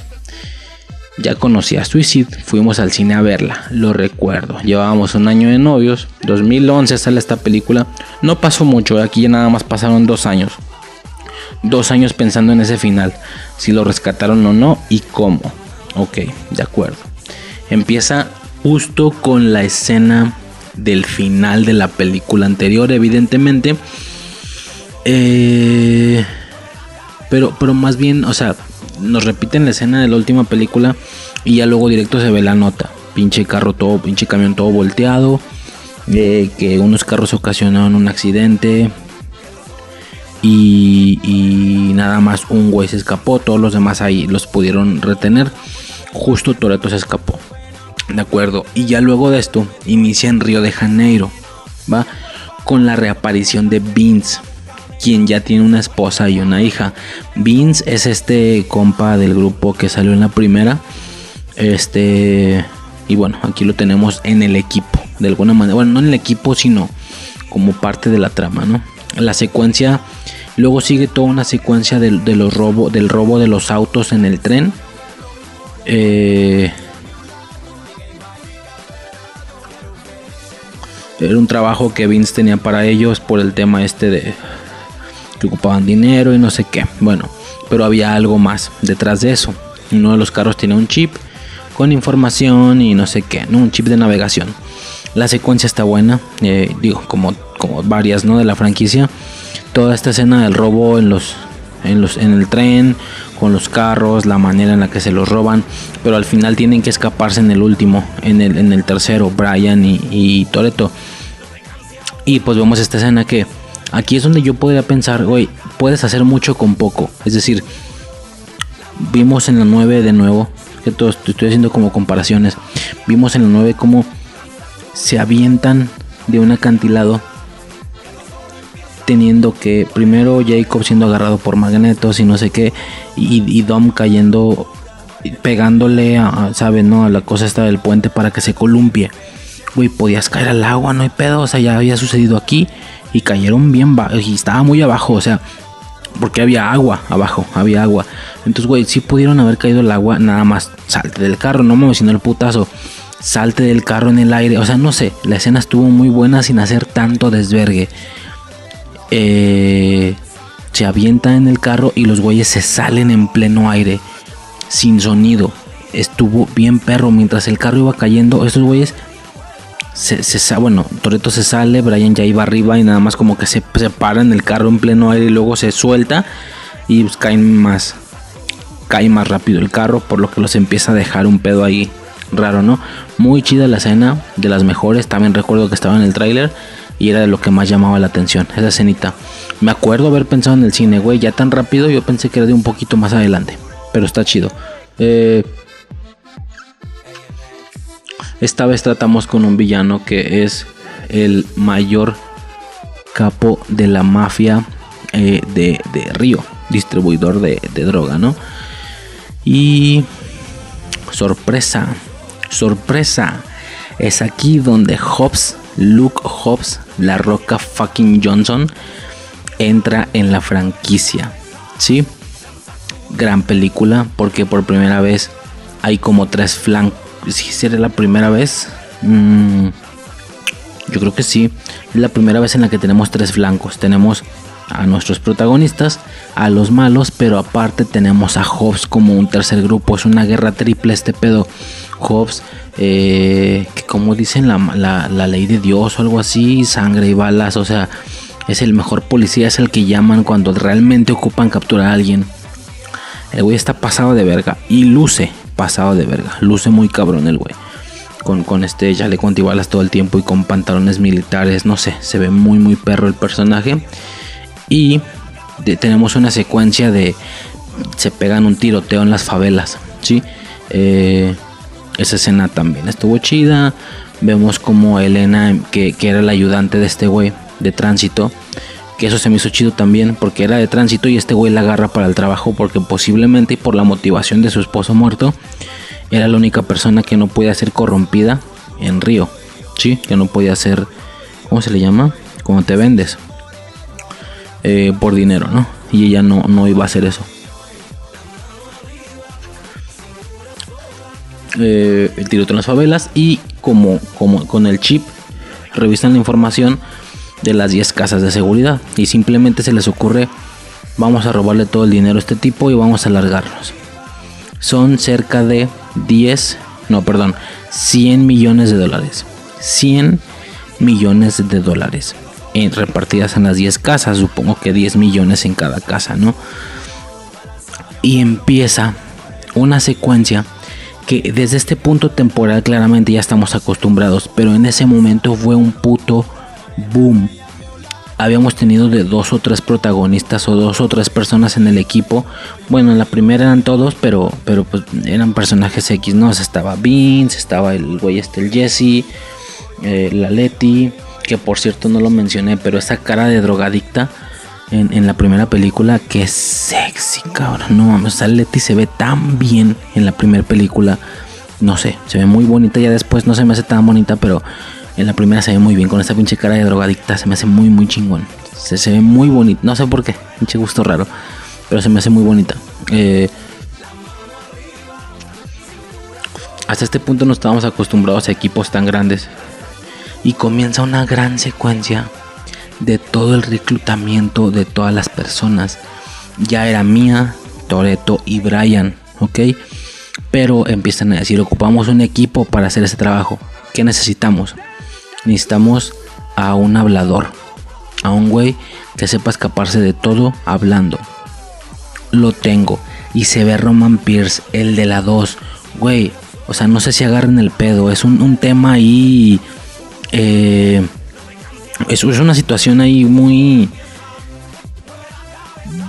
Ya 1.19 1.35
conocí 1.35 1.77
a 1.77 1.85
Suicide, 1.85 2.43
fuimos 2.43 2.79
al 2.79 2.91
cine 2.91 3.15
a 3.15 3.21
verla, 3.21 3.65
lo 3.71 3.91
recuerdo. 3.93 4.59
Llevábamos 4.61 5.15
un 5.15 5.27
año 5.27 5.49
de 5.49 5.57
novios, 5.57 6.07
2011 6.23 6.97
sale 6.97 7.19
esta 7.19 7.37
película. 7.37 7.87
No 8.21 8.39
pasó 8.39 8.65
mucho, 8.65 9.01
aquí 9.01 9.21
ya 9.21 9.29
nada 9.29 9.49
más 9.49 9.63
pasaron 9.63 10.05
dos 10.05 10.27
años 10.27 10.53
dos 11.63 11.91
años 11.91 12.13
pensando 12.13 12.53
en 12.53 12.61
ese 12.61 12.77
final, 12.77 13.13
si 13.57 13.71
lo 13.71 13.83
rescataron 13.83 14.45
o 14.45 14.53
no 14.53 14.77
y 14.89 14.99
cómo. 14.99 15.41
Ok, 15.95 16.19
de 16.51 16.63
acuerdo. 16.63 16.97
Empieza 17.69 18.27
justo 18.63 19.11
con 19.11 19.53
la 19.53 19.63
escena 19.63 20.33
del 20.75 21.05
final 21.05 21.65
de 21.65 21.73
la 21.73 21.87
película 21.87 22.45
anterior, 22.45 22.91
evidentemente. 22.91 23.75
Eh, 25.09 26.25
pero, 27.29 27.55
pero 27.57 27.73
más 27.73 27.95
bien, 27.95 28.25
o 28.25 28.33
sea, 28.33 28.57
nos 28.99 29.23
repiten 29.23 29.63
la 29.63 29.71
escena 29.71 30.01
de 30.01 30.09
la 30.09 30.17
última 30.17 30.43
película 30.43 30.97
y 31.45 31.55
ya 31.57 31.65
luego 31.65 31.87
directo 31.87 32.19
se 32.19 32.29
ve 32.29 32.41
la 32.41 32.55
nota. 32.55 32.89
Pinche 33.15 33.45
carro 33.45 33.71
todo, 33.71 34.01
pinche 34.01 34.27
camión 34.27 34.53
todo 34.53 34.69
volteado. 34.69 35.39
Eh, 36.11 36.49
que 36.57 36.79
unos 36.79 37.05
carros 37.05 37.33
ocasionaron 37.33 37.95
un 37.95 38.09
accidente. 38.09 38.91
Y, 40.41 41.19
y, 41.23 41.93
nada 41.93 42.19
más 42.19 42.43
un 42.49 42.69
güey 42.69 42.89
se 42.89 42.97
escapó. 42.97 43.39
Todos 43.39 43.61
los 43.61 43.71
demás 43.71 44.01
ahí 44.01 44.27
los 44.27 44.45
pudieron 44.45 45.01
retener. 45.01 45.49
Justo 46.11 46.53
Toreto 46.53 46.89
se 46.89 46.97
escapó. 46.97 47.39
De 48.13 48.21
acuerdo. 48.21 48.65
Y 48.75 48.85
ya 48.85 48.99
luego 48.99 49.29
de 49.29 49.39
esto 49.39 49.65
inicia 49.85 50.29
en 50.29 50.41
Río 50.41 50.61
de 50.61 50.73
Janeiro. 50.73 51.31
Va. 51.91 52.05
Con 52.65 52.85
la 52.85 52.97
reaparición 52.97 53.69
de 53.69 53.79
Vince 53.79 54.39
quien 55.01 55.27
ya 55.27 55.41
tiene 55.41 55.63
una 55.63 55.79
esposa 55.79 56.29
y 56.29 56.39
una 56.39 56.61
hija. 56.61 56.93
Vince 57.35 57.83
es 57.87 58.05
este 58.05 58.65
compa 58.67 59.17
del 59.17 59.33
grupo 59.33 59.73
que 59.73 59.89
salió 59.89 60.13
en 60.13 60.19
la 60.19 60.29
primera. 60.29 60.79
Este. 61.55 62.65
Y 63.07 63.15
bueno, 63.15 63.39
aquí 63.43 63.63
lo 63.65 63.73
tenemos 63.73 64.21
en 64.23 64.43
el 64.43 64.55
equipo. 64.55 64.99
De 65.19 65.27
alguna 65.27 65.53
manera. 65.53 65.75
Bueno, 65.75 65.93
no 65.93 65.99
en 65.99 66.07
el 66.07 66.13
equipo, 66.13 66.55
sino 66.55 66.89
como 67.49 67.73
parte 67.73 68.09
de 68.09 68.19
la 68.19 68.29
trama, 68.29 68.65
¿no? 68.65 68.81
La 69.15 69.33
secuencia. 69.33 70.01
Luego 70.57 70.81
sigue 70.81 71.07
toda 71.07 71.27
una 71.27 71.43
secuencia 71.43 71.99
de, 71.99 72.11
los 72.11 72.53
robo, 72.53 72.89
del 72.89 73.09
robo 73.09 73.37
de 73.37 73.47
los 73.47 73.69
autos 73.69 74.11
en 74.11 74.25
el 74.25 74.39
tren. 74.39 74.73
Eh, 75.85 76.71
era 81.19 81.37
un 81.37 81.47
trabajo 81.47 81.93
que 81.93 82.07
Vince 82.07 82.33
tenía 82.33 82.57
para 82.57 82.85
ellos 82.85 83.19
por 83.19 83.39
el 83.39 83.53
tema 83.53 83.83
este 83.83 84.09
de 84.09 84.33
que 85.39 85.47
ocupaban 85.47 85.85
dinero 85.85 86.33
y 86.33 86.37
no 86.37 86.49
sé 86.49 86.63
qué. 86.63 86.85
Bueno, 86.99 87.29
pero 87.69 87.85
había 87.85 88.13
algo 88.15 88.37
más 88.37 88.71
detrás 88.81 89.21
de 89.21 89.31
eso. 89.31 89.53
Uno 89.91 90.11
de 90.11 90.17
los 90.17 90.31
carros 90.31 90.57
tiene 90.57 90.75
un 90.75 90.87
chip 90.87 91.11
con 91.77 91.91
información 91.91 92.81
y 92.81 92.95
no 92.95 93.05
sé 93.05 93.21
qué, 93.21 93.45
un 93.51 93.71
chip 93.71 93.85
de 93.85 93.97
navegación. 93.97 94.47
La 95.13 95.27
secuencia 95.27 95.67
está 95.67 95.83
buena, 95.83 96.19
eh, 96.41 96.75
digo, 96.81 97.03
como, 97.07 97.33
como 97.57 97.83
varias 97.83 98.25
¿no? 98.25 98.37
de 98.37 98.45
la 98.45 98.55
franquicia. 98.55 99.09
Toda 99.73 99.93
esta 99.93 100.09
escena 100.09 100.43
del 100.43 100.53
robo 100.53 100.97
en 100.97 101.09
los, 101.09 101.35
en 101.83 102.01
los 102.01 102.17
en 102.17 102.33
el 102.33 102.47
tren, 102.47 102.95
con 103.39 103.53
los 103.53 103.69
carros, 103.69 104.25
la 104.25 104.37
manera 104.37 104.73
en 104.73 104.79
la 104.79 104.89
que 104.89 104.99
se 104.99 105.11
los 105.11 105.29
roban, 105.29 105.63
pero 106.03 106.15
al 106.15 106.25
final 106.25 106.55
tienen 106.55 106.81
que 106.81 106.89
escaparse 106.89 107.39
en 107.39 107.51
el 107.51 107.61
último, 107.61 108.03
en 108.23 108.41
el, 108.41 108.57
en 108.57 108.73
el 108.73 108.83
tercero, 108.83 109.29
Brian 109.29 109.85
y, 109.85 109.99
y 110.09 110.45
Toreto. 110.45 110.91
Y 112.25 112.39
pues 112.39 112.57
vemos 112.57 112.79
esta 112.79 112.97
escena 112.97 113.23
que 113.23 113.45
Aquí 113.91 114.17
es 114.17 114.23
donde 114.23 114.41
yo 114.41 114.53
podría 114.53 114.83
pensar, 114.83 115.25
güey, 115.25 115.49
puedes 115.77 116.03
hacer 116.03 116.23
mucho 116.23 116.55
con 116.55 116.75
poco. 116.75 117.09
Es 117.25 117.33
decir, 117.33 117.63
vimos 119.11 119.49
en 119.49 119.59
la 119.59 119.65
9 119.65 120.01
de 120.01 120.13
nuevo, 120.13 120.49
que 120.83 120.91
todo 120.91 121.09
estoy 121.09 121.47
haciendo 121.47 121.69
como 121.69 121.91
comparaciones. 121.91 122.57
Vimos 123.07 123.35
en 123.35 123.43
la 123.43 123.49
9 123.49 123.75
cómo 123.75 124.05
se 124.93 125.19
avientan 125.19 125.89
de 126.27 126.39
un 126.39 126.51
acantilado 126.51 127.21
teniendo 129.05 129.53
que 129.57 129.87
primero 129.91 130.43
Jacob 130.45 130.83
siendo 130.83 131.05
agarrado 131.05 131.37
por 131.37 131.55
magnetos 131.55 132.19
y 132.19 132.25
no 132.25 132.37
sé 132.37 132.49
qué 132.49 132.73
y, 133.15 133.61
Dom 133.61 133.91
cayendo 133.91 134.69
pegándole 135.41 136.17
a, 136.17 136.51
¿sabes? 136.53 136.83
No, 136.83 137.05
a 137.05 137.09
la 137.09 137.21
cosa 137.21 137.45
esta 137.45 137.63
del 137.63 137.79
puente 137.79 138.09
para 138.09 138.31
que 138.31 138.41
se 138.41 138.53
columpie. 138.53 139.09
Güey, 139.75 139.89
podías 139.89 140.29
caer 140.29 140.49
al 140.49 140.63
agua, 140.63 140.93
no 140.93 141.03
hay 141.03 141.09
pedo, 141.09 141.41
o 141.41 141.47
sea, 141.47 141.59
ya 141.59 141.75
había 141.75 141.97
sucedido 141.97 142.37
aquí 142.37 142.67
y 143.13 143.21
cayeron 143.21 143.71
bien 143.71 143.95
y 144.13 144.33
estaba 144.33 144.63
muy 144.63 144.81
abajo, 144.81 145.13
o 145.13 145.21
sea, 145.21 145.39
porque 146.19 146.41
había 146.41 146.71
agua 146.71 147.01
abajo, 147.09 147.45
había 147.53 147.83
agua. 147.83 148.05
Entonces, 148.45 148.65
güey, 148.65 148.85
si 148.85 148.99
pudieron 148.99 149.39
haber 149.39 149.57
caído 149.57 149.81
el 149.81 149.91
agua, 149.91 150.19
nada 150.19 150.43
más 150.43 150.71
salte 150.87 151.21
del 151.21 151.37
carro, 151.37 151.63
no 151.63 151.75
me 151.75 151.93
sino 151.93 152.11
el 152.11 152.19
putazo. 152.19 152.67
Salte 153.19 153.63
del 153.63 153.83
carro 153.83 154.09
en 154.09 154.19
el 154.19 154.33
aire, 154.33 154.57
o 154.57 154.65
sea, 154.65 154.77
no 154.77 154.91
sé, 154.91 155.11
la 155.23 155.37
escena 155.37 155.59
estuvo 155.59 155.89
muy 155.89 156.09
buena 156.09 156.43
sin 156.43 156.59
hacer 156.59 156.85
tanto 156.85 157.31
desvergue. 157.31 157.89
Eh, 159.09 160.15
se 160.71 160.85
avienta 160.85 161.35
en 161.35 161.47
el 161.47 161.59
carro 161.59 161.91
y 161.95 162.05
los 162.05 162.19
güeyes 162.21 162.47
se 162.47 162.61
salen 162.61 163.09
en 163.09 163.27
pleno 163.27 163.71
aire, 163.71 163.99
sin 164.69 165.01
sonido. 165.01 165.51
Estuvo 165.93 166.47
bien 166.55 166.77
perro 166.77 167.09
mientras 167.09 167.47
el 167.47 167.57
carro 167.57 167.79
iba 167.79 167.93
cayendo. 167.93 168.45
Esos 168.45 168.61
güeyes 168.61 168.93
se, 169.97 170.21
se, 170.21 170.55
bueno, 170.57 170.85
Toreto 171.01 171.31
se 171.31 171.43
sale, 171.43 171.81
Brian 171.81 172.13
ya 172.13 172.23
iba 172.23 172.43
arriba 172.43 172.77
y 172.77 172.83
nada 172.83 172.99
más 172.99 173.15
como 173.15 173.35
que 173.35 173.47
se, 173.47 173.63
se 173.75 173.89
para 173.89 174.21
en 174.21 174.31
el 174.31 174.43
carro 174.43 174.69
en 174.69 174.77
pleno 174.77 175.09
aire 175.09 175.25
y 175.25 175.29
luego 175.29 175.55
se 175.55 175.71
suelta 175.71 176.23
y 176.87 177.01
pues 177.01 177.17
caen 177.17 177.57
más, 177.57 177.95
cae 178.87 179.09
más 179.09 179.27
rápido 179.27 179.59
el 179.59 179.71
carro, 179.71 179.99
por 179.99 180.19
lo 180.19 180.29
que 180.29 180.39
los 180.39 180.55
empieza 180.55 180.91
a 180.91 180.95
dejar 180.95 181.25
un 181.25 181.39
pedo 181.39 181.63
ahí 181.63 181.89
raro, 182.31 182.61
¿no? 182.61 182.79
Muy 183.17 183.41
chida 183.41 183.67
la 183.67 183.77
escena, 183.77 184.21
de 184.35 184.49
las 184.49 184.63
mejores, 184.63 185.07
también 185.07 185.33
recuerdo 185.33 185.67
que 185.67 185.73
estaba 185.73 185.95
en 185.95 186.03
el 186.03 186.13
tráiler 186.13 186.51
y 186.99 187.09
era 187.09 187.21
de 187.21 187.27
lo 187.27 187.41
que 187.41 187.49
más 187.49 187.67
llamaba 187.67 187.97
la 187.97 188.07
atención, 188.07 188.47
esa 188.55 188.67
escenita. 188.67 189.15
Me 189.61 189.71
acuerdo 189.71 190.09
haber 190.09 190.27
pensado 190.27 190.55
en 190.55 190.63
el 190.63 190.73
cine, 190.73 190.99
güey, 190.99 191.17
ya 191.17 191.31
tan 191.31 191.49
rápido, 191.49 191.89
yo 191.89 192.03
pensé 192.03 192.29
que 192.29 192.39
era 192.39 192.45
de 192.45 192.53
un 192.53 192.61
poquito 192.61 192.97
más 192.97 193.13
adelante, 193.13 193.57
pero 193.93 194.05
está 194.05 194.23
chido. 194.23 194.51
Eh, 194.99 195.43
esta 198.39 198.65
vez 198.65 198.83
tratamos 198.83 199.25
con 199.25 199.45
un 199.45 199.57
villano 199.57 200.05
que 200.05 200.43
es 200.43 200.67
el 201.09 201.45
mayor 201.55 202.15
capo 203.15 203.59
de 203.67 203.87
la 203.87 204.03
mafia 204.03 204.65
eh, 205.13 205.41
de, 205.53 205.79
Río, 206.13 206.43
distribuidor 206.69 207.41
de, 207.41 207.59
droga, 207.73 208.17
¿no? 208.17 208.35
Y 209.43 210.03
sorpresa, 211.11 211.87
sorpresa, 212.49 213.41
es 213.97 214.21
aquí 214.21 214.59
donde 214.59 214.97
Hobbs, 214.97 215.55
Luke 215.77 216.21
Hobbs, 216.23 216.79
la 216.99 217.17
roca 217.17 217.57
fucking 217.57 218.21
Johnson, 218.23 218.71
entra 219.57 220.09
en 220.13 220.31
la 220.31 220.41
franquicia, 220.41 221.31
¿sí? 221.79 222.05
Gran 223.11 223.41
película 223.41 224.05
porque 224.15 224.45
por 224.45 224.63
primera 224.65 225.01
vez 225.01 225.31
hay 225.81 225.97
como 225.97 226.27
tres 226.27 226.55
flancos 226.55 227.06
si 227.31 227.51
sería 227.51 227.79
la 227.79 227.89
primera 227.89 228.29
vez. 228.29 228.67
Mm, 229.01 229.67
yo 230.91 230.99
creo 230.99 231.13
que 231.13 231.23
sí. 231.23 231.51
Es 231.89 231.95
la 231.95 232.09
primera 232.09 232.39
vez 232.39 232.55
en 232.55 232.61
la 232.61 232.69
que 232.69 232.77
tenemos 232.77 233.11
tres 233.11 233.31
flancos. 233.31 233.77
Tenemos 233.77 234.23
a 234.69 234.85
nuestros 234.85 235.19
protagonistas, 235.19 235.99
a 236.35 236.49
los 236.49 236.71
malos, 236.71 237.11
pero 237.11 237.37
aparte 237.37 237.85
tenemos 237.85 238.37
a 238.37 238.43
Hobbs 238.43 238.87
como 238.87 239.13
un 239.13 239.27
tercer 239.27 239.61
grupo. 239.61 239.95
Es 239.95 240.05
una 240.05 240.25
guerra 240.25 240.51
triple 240.51 240.93
este 240.93 241.13
pedo. 241.13 241.47
Hobbs, 241.99 242.43
eh, 242.77 243.67
que 243.73 243.83
como 243.83 244.15
dicen 244.15 244.47
la, 244.47 244.57
la, 245.09 245.27
ley 245.27 245.47
de 245.47 245.59
Dios 245.59 245.97
o 245.97 246.01
algo 246.01 246.19
así, 246.19 246.63
sangre 246.65 247.07
y 247.07 247.13
balas. 247.13 247.57
O 247.57 247.65
sea, 247.65 247.89
es 248.47 248.61
el 248.61 248.73
mejor 248.73 249.01
policía, 249.03 249.47
es 249.47 249.59
el 249.59 249.71
que 249.71 249.85
llaman 249.85 250.23
cuando 250.23 250.53
realmente 250.53 251.11
ocupan 251.11 251.49
capturar 251.49 251.87
a 251.87 251.93
alguien. 251.93 252.25
El 253.33 253.43
güey 253.43 253.55
está 253.55 253.73
pasado 253.73 254.13
de 254.13 254.23
verga 254.23 254.57
y 254.69 254.85
luce 254.85 255.31
pasado 255.57 255.95
de 255.95 256.05
verga. 256.05 256.37
Luce 256.39 256.69
muy 256.69 256.87
cabrón 256.87 257.27
el 257.27 257.37
güey. 257.37 257.53
Con, 258.23 258.45
con 258.45 258.63
este 258.63 258.93
chaleco 258.95 259.27
antibalas 259.27 259.67
todo 259.67 259.81
el 259.81 259.89
tiempo 259.89 260.17
y 260.19 260.21
con 260.21 260.45
pantalones 260.45 260.99
militares. 260.99 261.65
No 261.65 261.75
sé, 261.75 261.95
se 261.99 262.17
ve 262.17 262.29
muy, 262.29 262.59
muy 262.59 262.77
perro 262.77 263.07
el 263.07 263.13
personaje. 263.13 263.85
Y 264.69 265.01
tenemos 265.79 266.15
una 266.15 266.31
secuencia 266.31 266.91
de. 266.91 267.15
Se 267.97 268.11
pegan 268.11 268.45
un 268.45 268.55
tiroteo 268.55 269.01
en 269.01 269.09
las 269.09 269.23
favelas. 269.23 269.77
¿sí? 270.01 270.23
Eh, 270.69 271.35
esa 271.97 272.15
escena 272.15 272.47
también 272.47 272.87
estuvo 272.87 273.17
chida. 273.17 273.73
Vemos 274.21 274.59
como 274.59 274.99
Elena, 274.99 275.55
que, 275.71 275.93
que 275.93 276.09
era 276.09 276.19
el 276.19 276.29
ayudante 276.29 276.79
de 276.79 276.85
este 276.85 277.07
güey 277.07 277.33
de 277.59 277.71
tránsito, 277.71 278.31
que 278.97 279.07
eso 279.07 279.17
se 279.19 279.29
me 279.29 279.35
hizo 279.35 279.49
chido 279.49 279.71
también 279.71 280.15
porque 280.15 280.43
era 280.43 280.57
de 280.57 280.67
tránsito 280.67 281.07
y 281.07 281.17
este 281.17 281.33
güey 281.33 281.53
la 281.53 281.61
agarra 281.61 281.87
para 281.87 282.07
el 282.07 282.15
trabajo 282.15 282.53
porque 282.55 282.79
posiblemente 282.81 283.53
y 283.53 283.57
por 283.57 283.75
la 283.75 283.83
motivación 283.83 284.41
de 284.41 284.49
su 284.49 284.59
esposo 284.59 284.93
muerto 284.93 285.33
era 286.09 286.27
la 286.27 286.37
única 286.37 286.63
persona 286.63 287.03
que 287.03 287.17
no 287.17 287.27
podía 287.27 287.53
ser 287.53 287.71
corrompida 287.71 288.39
en 288.79 289.01
Río, 289.01 289.29
sí, 289.77 289.97
que 289.97 290.15
no 290.15 290.27
podía 290.27 290.55
ser, 290.55 290.87
¿cómo 291.49 291.61
se 291.61 291.69
le 291.69 291.79
llama? 291.79 292.13
Como 292.43 292.63
te 292.63 292.75
vendes 292.75 293.17
eh, 294.63 294.93
por 294.99 295.13
dinero, 295.13 295.47
¿no? 295.51 295.67
Y 295.91 296.05
ella 296.05 296.23
no, 296.23 296.43
no 296.47 296.67
iba 296.67 296.83
a 296.83 296.85
hacer 296.85 297.05
eso. 297.05 297.21
Eh, 301.59 302.11
el 302.17 302.29
tiroteo 302.29 302.53
en 302.53 302.57
las 302.57 302.65
favelas 302.67 303.09
y 303.15 303.39
como, 303.61 303.99
como 304.17 304.47
con 304.47 304.67
el 304.67 304.79
chip 304.79 305.01
revisan 305.73 306.13
la 306.13 306.19
información 306.19 306.79
de 307.41 307.53
las 307.53 307.71
10 307.71 307.93
casas 307.93 308.21
de 308.21 308.31
seguridad 308.31 308.81
y 308.95 309.05
simplemente 309.05 309.63
se 309.63 309.73
les 309.73 309.87
ocurre 309.87 310.27
vamos 310.97 311.25
a 311.25 311.31
robarle 311.31 311.65
todo 311.65 311.83
el 311.85 311.91
dinero 311.91 312.17
a 312.17 312.19
este 312.19 312.35
tipo 312.35 312.69
y 312.71 312.73
vamos 312.73 313.05
a 313.05 313.09
largarnos. 313.09 313.73
Son 314.59 314.97
cerca 314.97 315.43
de 315.43 315.69
10, 316.07 316.57
no, 316.89 317.03
perdón, 317.03 317.35
100 317.69 318.25
millones 318.25 318.71
de 318.71 318.77
dólares. 318.77 319.25
100 319.59 320.19
millones 320.79 321.47
de 321.47 321.59
dólares. 321.59 322.15
eh, 322.53 322.71
repartidas 322.73 323.37
en 323.37 323.43
las 323.43 323.57
10 323.57 323.77
casas, 323.77 324.17
supongo 324.17 324.55
que 324.55 324.73
10 324.73 324.95
millones 324.95 325.45
en 325.45 325.53
cada 325.53 325.79
casa, 325.79 326.15
¿no? 326.15 326.33
Y 328.01 328.19
empieza 328.19 328.95
una 329.53 329.79
secuencia 329.79 330.43
que 331.05 331.31
desde 331.33 331.57
este 331.57 331.75
punto 331.75 332.09
temporal 332.09 332.63
claramente 332.63 333.11
ya 333.11 333.19
estamos 333.19 333.53
acostumbrados, 333.53 334.29
pero 334.35 334.55
en 334.55 334.65
ese 334.65 334.85
momento 334.85 335.35
fue 335.35 335.55
un 335.55 335.71
puto 335.71 336.25
boom. 336.93 337.29
Habíamos 338.19 338.55
tenido 338.55 338.89
de 338.89 339.03
dos 339.03 339.31
o 339.31 339.39
tres 339.39 339.61
protagonistas 339.61 340.47
o 340.47 340.55
dos 340.55 340.81
o 340.81 340.87
tres 340.87 341.09
personas 341.09 341.55
en 341.55 341.67
el 341.67 341.77
equipo. 341.77 342.25
Bueno, 342.67 342.91
en 342.91 342.97
la 342.97 343.05
primera 343.05 343.45
eran 343.45 343.61
todos, 343.61 343.93
pero, 343.93 344.31
pero 344.43 344.63
pues 344.63 344.83
eran 345.05 345.33
personajes 345.33 345.91
X, 345.91 346.15
¿no? 346.15 346.29
O 346.29 346.33
sea, 346.33 346.41
estaba 346.41 346.75
Vince, 346.75 347.37
estaba 347.37 347.75
el 347.75 347.99
güey 347.99 348.17
este, 348.17 348.41
el 348.41 348.51
Jesse, 348.51 349.05
eh, 349.83 350.09
la 350.11 350.31
Leti, 350.31 350.91
que 351.23 351.37
por 351.37 351.59
cierto 351.59 351.89
no 351.89 351.99
lo 351.99 352.09
mencioné, 352.09 352.57
pero 352.57 352.79
esa 352.79 352.97
cara 352.97 353.27
de 353.27 353.39
drogadicta 353.39 354.09
en, 354.71 355.07
la 355.07 355.13
primera 355.13 355.45
película, 355.45 355.99
que 355.99 356.27
sexy, 356.27 357.21
cabrón. 357.33 357.77
No 357.77 357.85
mames, 357.85 358.15
o 358.15 358.17
sea, 358.17 358.27
Leti 358.27 358.59
se 358.59 358.75
ve 358.75 358.87
tan 358.87 359.39
bien 359.39 359.77
en 359.95 360.05
la 360.05 360.11
primera 360.11 360.43
película. 360.43 360.97
No 361.59 361.77
sé, 361.77 361.97
se 362.07 362.17
ve 362.17 362.25
muy 362.25 362.45
bonita. 362.45 362.79
Ya 362.79 362.89
después 362.89 363.25
no 363.25 363.33
se 363.33 363.45
me 363.45 363.53
hace 363.53 363.63
tan 363.63 363.85
bonita, 363.85 364.17
pero 364.17 364.43
en 364.97 365.05
la 365.05 365.13
primera 365.13 365.41
se 365.41 365.51
ve 365.51 365.59
muy 365.59 365.75
bien. 365.75 365.87
Con 365.87 366.01
esta 366.01 366.15
pinche 366.15 366.35
cara 366.37 366.55
de 366.55 366.63
drogadicta 366.63 367.17
se 367.17 367.27
me 367.27 367.35
hace 367.35 367.45
muy, 367.45 367.69
muy 367.69 367.87
chingón. 367.87 368.27
Se, 368.55 368.77
se 368.77 368.91
ve 368.91 369.01
muy 369.01 369.29
bonita. 369.29 369.61
No 369.63 369.75
sé 369.75 369.85
por 369.85 370.03
qué, 370.03 370.15
pinche 370.39 370.57
gusto 370.57 370.83
raro. 370.83 371.07
Pero 371.69 371.81
se 371.81 371.89
me 371.89 371.99
hace 371.99 372.09
muy 372.09 372.23
bonita. 372.23 372.55
Eh, 372.91 373.29
hasta 376.67 376.83
este 376.83 376.99
punto 376.99 377.25
no 377.25 377.33
estábamos 377.33 377.63
acostumbrados 377.63 378.27
a 378.27 378.31
equipos 378.31 378.71
tan 378.71 378.85
grandes. 378.85 379.27
Y 380.23 380.33
comienza 380.33 380.81
una 380.81 381.05
gran 381.05 381.37
secuencia 381.37 382.09
de 382.79 382.97
todo 382.97 383.35
el 383.35 383.43
reclutamiento 383.43 384.51
de 384.51 384.65
todas 384.65 384.93
las 384.93 385.09
personas. 385.09 385.77
Ya 386.37 386.67
era 386.67 386.83
Mía, 386.83 387.35
Toreto 387.67 388.21
y 388.25 388.39
Brian, 388.39 388.95
¿ok? 389.19 389.39
Pero 390.31 390.67
empiezan 390.67 391.13
a 391.13 391.19
decir, 391.19 391.39
ocupamos 391.39 391.87
un 391.87 392.01
equipo 392.01 392.45
para 392.45 392.67
hacer 392.67 392.83
ese 392.83 392.97
trabajo. 392.97 393.39
¿Qué 393.73 393.83
necesitamos? 393.83 394.55
Necesitamos 395.27 395.93
a 396.35 396.55
un 396.55 396.77
hablador. 396.77 397.27
A 398.03 398.11
un 398.11 398.29
güey 398.29 398.55
que 398.95 399.07
sepa 399.07 399.29
escaparse 399.29 399.79
de 399.79 399.93
todo 399.93 400.33
hablando. 400.45 400.97
Lo 402.11 402.31
tengo. 402.31 402.79
Y 403.13 403.25
se 403.25 403.43
ve 403.43 403.57
Roman 403.57 403.97
Pierce, 403.97 404.41
el 404.53 404.75
de 404.75 404.85
la 404.85 405.01
2. 405.01 405.37
Güey, 405.79 406.11
o 406.47 406.53
sea, 406.53 406.67
no 406.67 406.79
sé 406.79 406.93
si 406.93 407.03
agarren 407.03 407.39
el 407.39 407.51
pedo. 407.51 407.91
Es 407.91 408.03
un, 408.03 408.21
un 408.21 408.37
tema 408.37 408.73
ahí... 408.73 409.39
Eh, 410.11 410.85
es, 411.89 412.03
es 412.03 412.19
una 412.19 412.33
situación 412.33 412.81
ahí 412.81 413.05
muy 413.05 413.69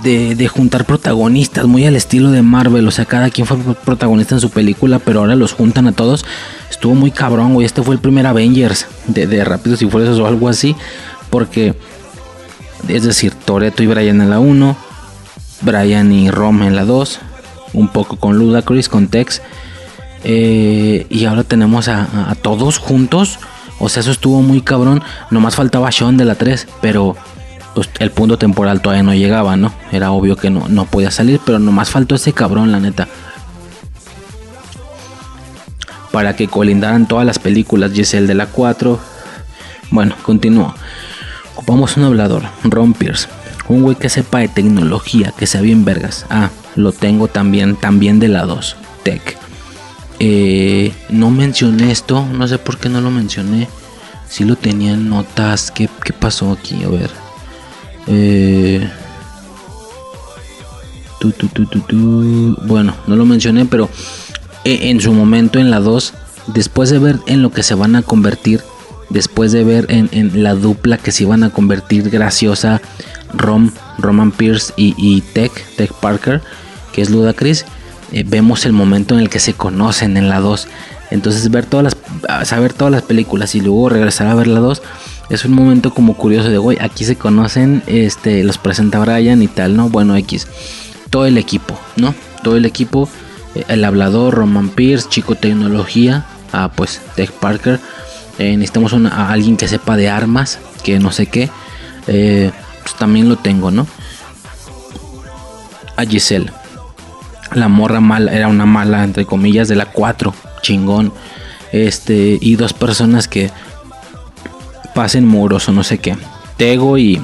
de, 0.02 0.48
juntar 0.48 0.84
protagonistas, 0.84 1.66
muy 1.66 1.86
al 1.86 1.96
estilo 1.96 2.30
de 2.30 2.42
Marvel. 2.42 2.86
O 2.86 2.90
sea, 2.90 3.04
cada 3.04 3.30
quien 3.30 3.46
fue 3.46 3.56
protagonista 3.84 4.34
en 4.34 4.40
su 4.40 4.50
película, 4.50 4.98
pero 4.98 5.20
ahora 5.20 5.36
los 5.36 5.52
juntan 5.52 5.86
a 5.86 5.92
todos. 5.92 6.24
Estuvo 6.70 6.94
muy 6.94 7.10
cabrón, 7.10 7.54
güey. 7.54 7.66
Este 7.66 7.82
fue 7.82 7.94
el 7.94 8.00
primer 8.00 8.26
Avengers 8.26 8.86
de, 9.06 9.44
Rápidos 9.44 9.82
y 9.82 9.88
Furiosos 9.88 10.18
o 10.18 10.26
algo 10.26 10.48
así. 10.48 10.76
Porque, 11.30 11.74
es 12.88 13.02
decir, 13.02 13.34
Toreto 13.34 13.82
y 13.82 13.86
Brian 13.86 14.20
en 14.20 14.30
la 14.30 14.38
1, 14.38 14.76
Brian 15.62 16.12
y 16.12 16.30
Rom 16.30 16.62
en 16.62 16.76
la 16.76 16.84
2, 16.84 17.18
un 17.74 17.88
poco 17.88 18.16
con 18.16 18.38
Ludacris, 18.38 18.88
con 18.88 19.08
Tex. 19.08 19.42
Eh, 20.24 21.06
y 21.08 21.24
ahora 21.26 21.44
tenemos 21.44 21.88
a, 21.88 22.30
a 22.30 22.34
todos 22.34 22.78
juntos. 22.78 23.38
O 23.80 23.88
sea, 23.88 24.00
eso 24.00 24.10
estuvo 24.10 24.42
muy 24.42 24.62
cabrón. 24.62 25.02
Nomás 25.30 25.54
faltaba 25.54 25.92
Sean 25.92 26.16
de 26.16 26.24
la 26.24 26.34
3, 26.34 26.66
pero 26.80 27.16
el 27.98 28.10
punto 28.10 28.38
temporal 28.38 28.80
todavía 28.80 29.02
no 29.02 29.14
llegaba, 29.14 29.56
¿no? 29.56 29.72
Era 29.92 30.10
obvio 30.10 30.36
que 30.36 30.50
no, 30.50 30.68
no 30.68 30.84
podía 30.84 31.10
salir, 31.10 31.40
pero 31.44 31.58
nomás 31.58 31.90
faltó 31.90 32.14
ese 32.14 32.32
cabrón, 32.32 32.72
la 32.72 32.80
neta. 32.80 33.08
Para 36.12 36.36
que 36.36 36.48
colindaran 36.48 37.06
todas 37.06 37.26
las 37.26 37.38
películas. 37.38 37.92
Giselle 37.92 38.26
de 38.26 38.34
la 38.34 38.46
4. 38.46 38.98
Bueno, 39.90 40.14
continúo. 40.22 40.74
Ocupamos 41.54 41.96
un 41.96 42.04
hablador, 42.04 42.44
Ron 42.64 42.94
Pierce. 42.94 43.28
Un 43.68 43.82
güey 43.82 43.96
que 43.96 44.08
sepa 44.08 44.38
de 44.38 44.48
tecnología, 44.48 45.32
que 45.36 45.46
sea 45.46 45.60
bien 45.60 45.84
vergas. 45.84 46.24
Ah, 46.30 46.50
lo 46.74 46.92
tengo 46.92 47.28
también, 47.28 47.76
también 47.76 48.18
de 48.18 48.28
la 48.28 48.44
2. 48.46 48.76
Tech. 49.02 49.36
Eh, 50.20 50.92
no 51.10 51.30
mencioné 51.30 51.90
esto, 51.92 52.26
no 52.32 52.48
sé 52.48 52.58
por 52.58 52.78
qué 52.78 52.88
no 52.88 53.00
lo 53.00 53.10
mencioné. 53.10 53.68
Si 54.28 54.44
lo 54.44 54.56
tenía 54.56 54.92
en 54.92 55.08
notas. 55.08 55.70
¿Qué, 55.70 55.88
qué 56.04 56.12
pasó 56.12 56.52
aquí? 56.52 56.82
A 56.84 56.88
ver. 56.88 57.27
Eh, 58.08 58.88
tu, 61.20 61.32
tu, 61.32 61.48
tu, 61.48 62.56
bueno, 62.66 62.94
no 63.06 63.16
lo 63.16 63.24
mencioné, 63.24 63.64
pero 63.64 63.88
en 64.64 65.00
su 65.00 65.12
momento 65.12 65.58
en 65.58 65.70
la 65.70 65.80
2, 65.80 66.14
después 66.48 66.90
de 66.90 66.98
ver 66.98 67.18
en 67.26 67.42
lo 67.42 67.50
que 67.50 67.62
se 67.62 67.74
van 67.74 67.96
a 67.96 68.02
convertir, 68.02 68.62
después 69.10 69.52
de 69.52 69.64
ver 69.64 69.86
en, 69.88 70.42
la 70.42 70.54
dupla 70.54 70.98
que 70.98 71.12
se 71.12 71.24
iban 71.24 71.42
a 71.42 71.50
convertir 71.50 72.10
graciosa, 72.10 72.80
Rom, 73.34 73.72
Roman 73.98 74.32
Pierce 74.32 74.72
y, 74.76 74.94
y 74.96 75.20
Tech, 75.20 75.52
Tech 75.76 75.92
Parker, 75.92 76.40
que 76.92 77.02
es 77.02 77.10
Ludacris, 77.10 77.64
eh, 78.12 78.24
vemos 78.26 78.64
el 78.64 78.72
momento 78.72 79.14
en 79.14 79.20
el 79.20 79.28
que 79.28 79.40
se 79.40 79.54
conocen 79.54 80.16
en 80.16 80.28
la 80.28 80.40
2. 80.40 80.68
Entonces 81.10 81.50
ver 81.50 81.66
todas 81.66 81.84
las, 81.84 82.48
saber 82.48 82.72
todas 82.72 82.92
las 82.92 83.02
películas 83.02 83.54
y 83.54 83.60
luego 83.60 83.88
regresar 83.88 84.26
a 84.26 84.34
ver 84.34 84.46
la 84.46 84.60
2 84.60 84.82
es 85.30 85.44
un 85.44 85.52
momento 85.52 85.92
como 85.92 86.14
curioso 86.14 86.48
de, 86.48 86.58
güey, 86.58 86.78
aquí 86.80 87.04
se 87.04 87.16
conocen, 87.16 87.82
este, 87.86 88.44
los 88.44 88.56
presenta 88.56 88.98
Brian 88.98 89.42
y 89.42 89.48
tal, 89.48 89.76
¿no? 89.76 89.88
Bueno, 89.90 90.16
X. 90.16 90.46
Todo 91.10 91.26
el 91.26 91.36
equipo, 91.36 91.78
¿no? 91.96 92.14
Todo 92.42 92.56
el 92.56 92.64
equipo, 92.64 93.08
eh, 93.54 93.64
el 93.68 93.84
hablador, 93.84 94.34
Roman 94.34 94.70
Pierce, 94.70 95.08
Chico 95.08 95.34
Tecnología, 95.34 96.26
ah, 96.52 96.70
pues 96.74 97.02
Tech 97.14 97.30
Parker. 97.32 97.78
Eh, 98.38 98.56
necesitamos 98.56 98.94
a 98.94 99.30
alguien 99.30 99.56
que 99.56 99.68
sepa 99.68 99.96
de 99.96 100.08
armas, 100.08 100.58
que 100.82 100.98
no 100.98 101.12
sé 101.12 101.26
qué. 101.26 101.50
Eh, 102.06 102.50
pues 102.82 102.94
también 102.94 103.28
lo 103.28 103.36
tengo, 103.36 103.70
¿no? 103.70 103.86
A 105.96 106.04
Giselle. 106.04 106.50
La 107.54 107.68
morra 107.68 108.00
mala, 108.00 108.32
era 108.32 108.48
una 108.48 108.64
mala, 108.64 109.04
entre 109.04 109.26
comillas, 109.26 109.68
de 109.68 109.76
la 109.76 109.86
4. 109.86 110.34
Chingón. 110.62 111.12
Este, 111.72 112.38
y 112.40 112.56
dos 112.56 112.72
personas 112.72 113.28
que 113.28 113.50
pasen 114.98 115.24
muros 115.24 115.68
o 115.68 115.72
no 115.72 115.84
sé 115.84 115.98
qué. 115.98 116.16
Tego 116.56 116.98
y, 116.98 117.22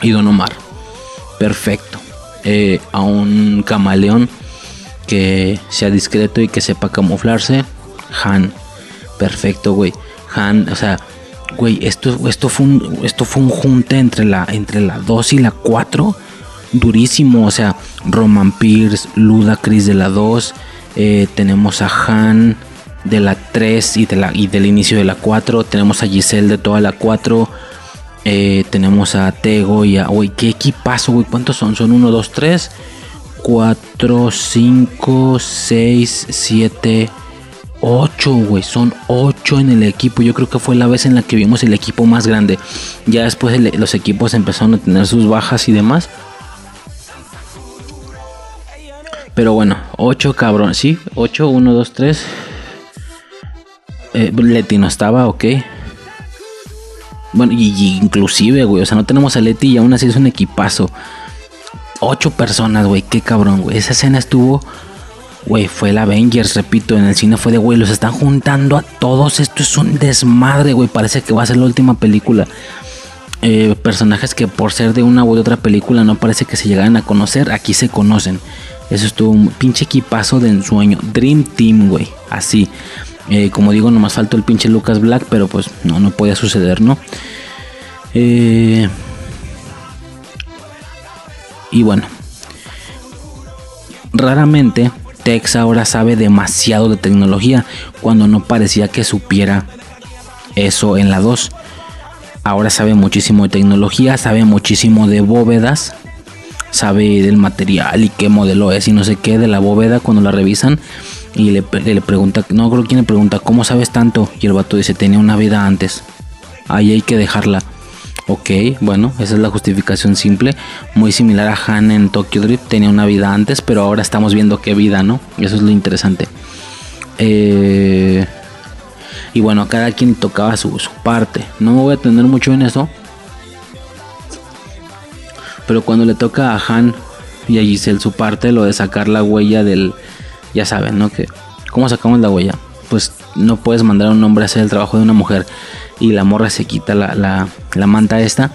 y 0.00 0.10
Don 0.10 0.28
Omar. 0.28 0.52
Perfecto. 1.40 1.98
Eh, 2.44 2.80
a 2.92 3.00
un 3.00 3.64
camaleón 3.66 4.28
que 5.08 5.58
sea 5.70 5.90
discreto 5.90 6.40
y 6.40 6.46
que 6.46 6.60
sepa 6.60 6.92
camuflarse. 6.92 7.64
Han. 8.22 8.52
Perfecto, 9.18 9.72
güey. 9.72 9.92
Han, 10.36 10.68
o 10.68 10.76
sea, 10.76 11.00
güey, 11.56 11.84
esto, 11.84 12.28
esto, 12.28 12.48
fue 12.48 12.66
un, 12.66 13.00
esto 13.02 13.24
fue 13.24 13.42
un 13.42 13.48
junte 13.48 13.98
entre 13.98 14.24
la, 14.24 14.46
entre 14.48 14.80
la 14.80 15.00
2 15.00 15.32
y 15.32 15.38
la 15.38 15.50
4. 15.50 16.16
Durísimo, 16.74 17.44
o 17.44 17.50
sea, 17.50 17.74
Roman 18.04 18.52
Pierce, 18.52 19.08
Ludacris 19.16 19.86
de 19.86 19.94
la 19.94 20.10
2. 20.10 20.54
Eh, 20.94 21.26
tenemos 21.34 21.82
a 21.82 21.90
Han 22.06 22.56
de 23.04 23.20
la 23.20 23.34
3 23.34 23.96
y, 23.98 24.06
de 24.06 24.16
la, 24.16 24.30
y 24.34 24.46
del 24.46 24.66
inicio 24.66 24.98
de 24.98 25.04
la 25.04 25.14
4. 25.14 25.64
Tenemos 25.64 26.02
a 26.02 26.06
Giselle 26.06 26.48
de 26.48 26.58
toda 26.58 26.80
la 26.80 26.92
4. 26.92 27.48
Eh, 28.24 28.64
tenemos 28.70 29.14
a 29.14 29.30
Tego 29.32 29.84
y 29.84 29.98
a. 29.98 30.08
Uy, 30.08 30.30
qué 30.30 30.48
equipazo, 30.48 31.12
güey. 31.12 31.26
¿Cuántos 31.26 31.56
son? 31.56 31.76
Son 31.76 31.92
1, 31.92 32.10
2, 32.10 32.32
3, 32.32 32.70
4, 33.42 34.30
5, 34.30 35.38
6, 35.38 36.26
7, 36.30 37.10
8, 37.80 38.34
güey. 38.34 38.62
Son 38.62 38.94
8 39.08 39.60
en 39.60 39.70
el 39.70 39.82
equipo. 39.82 40.22
Yo 40.22 40.32
creo 40.32 40.48
que 40.48 40.58
fue 40.58 40.74
la 40.74 40.86
vez 40.86 41.04
en 41.04 41.14
la 41.14 41.22
que 41.22 41.36
vimos 41.36 41.62
el 41.62 41.74
equipo 41.74 42.06
más 42.06 42.26
grande. 42.26 42.58
Ya 43.06 43.24
después 43.24 43.54
el, 43.54 43.72
los 43.78 43.94
equipos 43.94 44.32
empezaron 44.32 44.74
a 44.74 44.78
tener 44.78 45.06
sus 45.06 45.28
bajas 45.28 45.68
y 45.68 45.72
demás. 45.72 46.08
Pero 49.34 49.52
bueno, 49.52 49.76
8 49.98 50.34
cabrón. 50.34 50.74
Sí, 50.74 50.98
8, 51.14 51.48
1, 51.48 51.72
2, 51.74 51.92
3. 51.92 52.24
Eh, 54.14 54.32
Leti 54.34 54.78
no 54.78 54.86
estaba, 54.86 55.26
ok. 55.26 55.44
Bueno, 57.32 57.52
y, 57.52 57.98
inclusive, 58.00 58.64
güey, 58.64 58.82
o 58.82 58.86
sea, 58.86 58.96
no 58.96 59.04
tenemos 59.04 59.36
a 59.36 59.40
Leti 59.40 59.72
y 59.72 59.76
aún 59.76 59.92
así 59.92 60.06
es 60.06 60.16
un 60.16 60.26
equipazo. 60.26 60.90
Ocho 62.00 62.30
personas, 62.30 62.86
güey, 62.86 63.02
qué 63.02 63.20
cabrón, 63.20 63.62
güey. 63.62 63.76
Esa 63.76 63.92
escena 63.92 64.18
estuvo, 64.18 64.62
güey, 65.46 65.66
fue 65.66 65.90
el 65.90 65.98
Avengers, 65.98 66.54
repito, 66.54 66.96
en 66.96 67.04
el 67.04 67.16
cine 67.16 67.36
fue 67.36 67.50
de, 67.50 67.58
güey, 67.58 67.76
los 67.76 67.90
están 67.90 68.12
juntando 68.12 68.76
a 68.76 68.82
todos. 68.82 69.40
Esto 69.40 69.62
es 69.62 69.76
un 69.76 69.98
desmadre, 69.98 70.74
güey. 70.74 70.88
Parece 70.88 71.22
que 71.22 71.34
va 71.34 71.42
a 71.42 71.46
ser 71.46 71.56
la 71.56 71.66
última 71.66 71.94
película. 71.94 72.46
Eh, 73.42 73.74
personajes 73.82 74.34
que 74.34 74.48
por 74.48 74.72
ser 74.72 74.94
de 74.94 75.02
una 75.02 75.24
u 75.24 75.36
otra 75.36 75.56
película 75.56 76.02
no 76.04 76.14
parece 76.14 76.44
que 76.44 76.56
se 76.56 76.68
llegaran 76.68 76.96
a 76.96 77.02
conocer, 77.02 77.52
aquí 77.52 77.74
se 77.74 77.88
conocen. 77.88 78.40
Eso 78.90 79.06
estuvo 79.06 79.30
un 79.30 79.48
pinche 79.48 79.84
equipazo 79.84 80.40
de 80.40 80.50
ensueño. 80.50 80.98
Dream 81.02 81.44
Team, 81.44 81.88
güey. 81.88 82.08
Así. 82.30 82.68
Eh, 83.28 83.50
como 83.50 83.72
digo, 83.72 83.90
nomás 83.90 84.14
faltó 84.14 84.36
el 84.36 84.42
pinche 84.42 84.68
Lucas 84.68 85.00
Black, 85.00 85.24
pero 85.30 85.48
pues 85.48 85.70
no, 85.82 85.98
no 85.98 86.10
podía 86.10 86.36
suceder, 86.36 86.80
¿no? 86.80 86.98
Eh, 88.12 88.88
y 91.72 91.82
bueno, 91.82 92.04
raramente 94.12 94.90
Tex 95.24 95.56
ahora 95.56 95.84
sabe 95.86 96.16
demasiado 96.16 96.88
de 96.88 96.96
tecnología 96.96 97.64
cuando 98.00 98.28
no 98.28 98.44
parecía 98.44 98.88
que 98.88 99.04
supiera 99.04 99.66
eso 100.54 100.96
en 100.96 101.10
la 101.10 101.20
2. 101.20 101.50
Ahora 102.44 102.68
sabe 102.68 102.94
muchísimo 102.94 103.44
de 103.44 103.48
tecnología, 103.48 104.18
sabe 104.18 104.44
muchísimo 104.44 105.08
de 105.08 105.22
bóvedas, 105.22 105.94
sabe 106.70 107.22
del 107.22 107.38
material 107.38 108.04
y 108.04 108.10
qué 108.10 108.28
modelo 108.28 108.70
es 108.70 108.86
y 108.86 108.92
no 108.92 109.02
sé 109.02 109.16
qué 109.16 109.38
de 109.38 109.48
la 109.48 109.60
bóveda 109.60 109.98
cuando 109.98 110.22
la 110.22 110.30
revisan 110.30 110.78
y 111.34 111.50
le, 111.50 111.64
le 111.84 112.00
pregunta, 112.00 112.44
no 112.50 112.70
creo 112.70 112.84
quién 112.84 113.00
le 113.00 113.06
pregunta, 113.06 113.38
¿cómo 113.38 113.64
sabes 113.64 113.90
tanto? 113.90 114.30
Y 114.40 114.46
el 114.46 114.52
vato 114.52 114.76
dice, 114.76 114.94
tenía 114.94 115.18
una 115.18 115.36
vida 115.36 115.66
antes, 115.66 116.04
ahí 116.68 116.92
hay 116.92 117.02
que 117.02 117.16
dejarla. 117.16 117.60
Ok, 118.26 118.50
bueno, 118.80 119.12
esa 119.18 119.34
es 119.34 119.40
la 119.40 119.50
justificación 119.50 120.16
simple. 120.16 120.56
Muy 120.94 121.12
similar 121.12 121.46
a 121.48 121.58
Han 121.66 121.90
en 121.90 122.08
Tokyo 122.08 122.40
Drift. 122.40 122.68
Tenía 122.68 122.88
una 122.88 123.04
vida 123.04 123.34
antes, 123.34 123.60
pero 123.60 123.82
ahora 123.82 124.00
estamos 124.00 124.32
viendo 124.32 124.62
qué 124.62 124.74
vida, 124.74 125.02
¿no? 125.02 125.20
Eso 125.36 125.56
es 125.56 125.62
lo 125.62 125.70
interesante. 125.70 126.26
Eh, 127.18 128.24
y 129.34 129.40
bueno, 129.40 129.68
cada 129.68 129.92
quien 129.92 130.14
tocaba 130.14 130.56
su, 130.56 130.78
su 130.78 130.90
parte. 131.02 131.44
No 131.60 131.72
me 131.72 131.82
voy 131.82 131.94
a 131.94 131.98
tener 131.98 132.24
mucho 132.24 132.54
en 132.54 132.62
eso. 132.62 132.88
Pero 135.66 135.82
cuando 135.82 136.06
le 136.06 136.14
toca 136.14 136.54
a 136.54 136.62
Han 136.66 136.94
y 137.46 137.58
a 137.58 137.62
Giselle 137.62 138.00
su 138.00 138.12
parte, 138.12 138.52
lo 138.52 138.64
de 138.64 138.72
sacar 138.72 139.06
la 139.06 139.22
huella 139.22 139.64
del... 139.64 139.92
Ya 140.54 140.64
saben, 140.64 140.98
¿no? 140.98 141.10
Que, 141.10 141.26
¿Cómo 141.70 141.88
sacamos 141.88 142.20
la 142.20 142.30
huella? 142.30 142.54
Pues 142.88 143.12
no 143.34 143.56
puedes 143.56 143.82
mandar 143.82 144.08
a 144.08 144.12
un 144.12 144.22
hombre 144.22 144.44
a 144.44 144.46
hacer 144.46 144.62
el 144.62 144.70
trabajo 144.70 144.96
de 144.96 145.02
una 145.02 145.12
mujer 145.12 145.46
y 146.00 146.12
la 146.12 146.24
morra 146.24 146.50
se 146.50 146.64
quita 146.64 146.94
la, 146.94 147.14
la, 147.74 147.86
manta 147.86 148.20
esta 148.20 148.52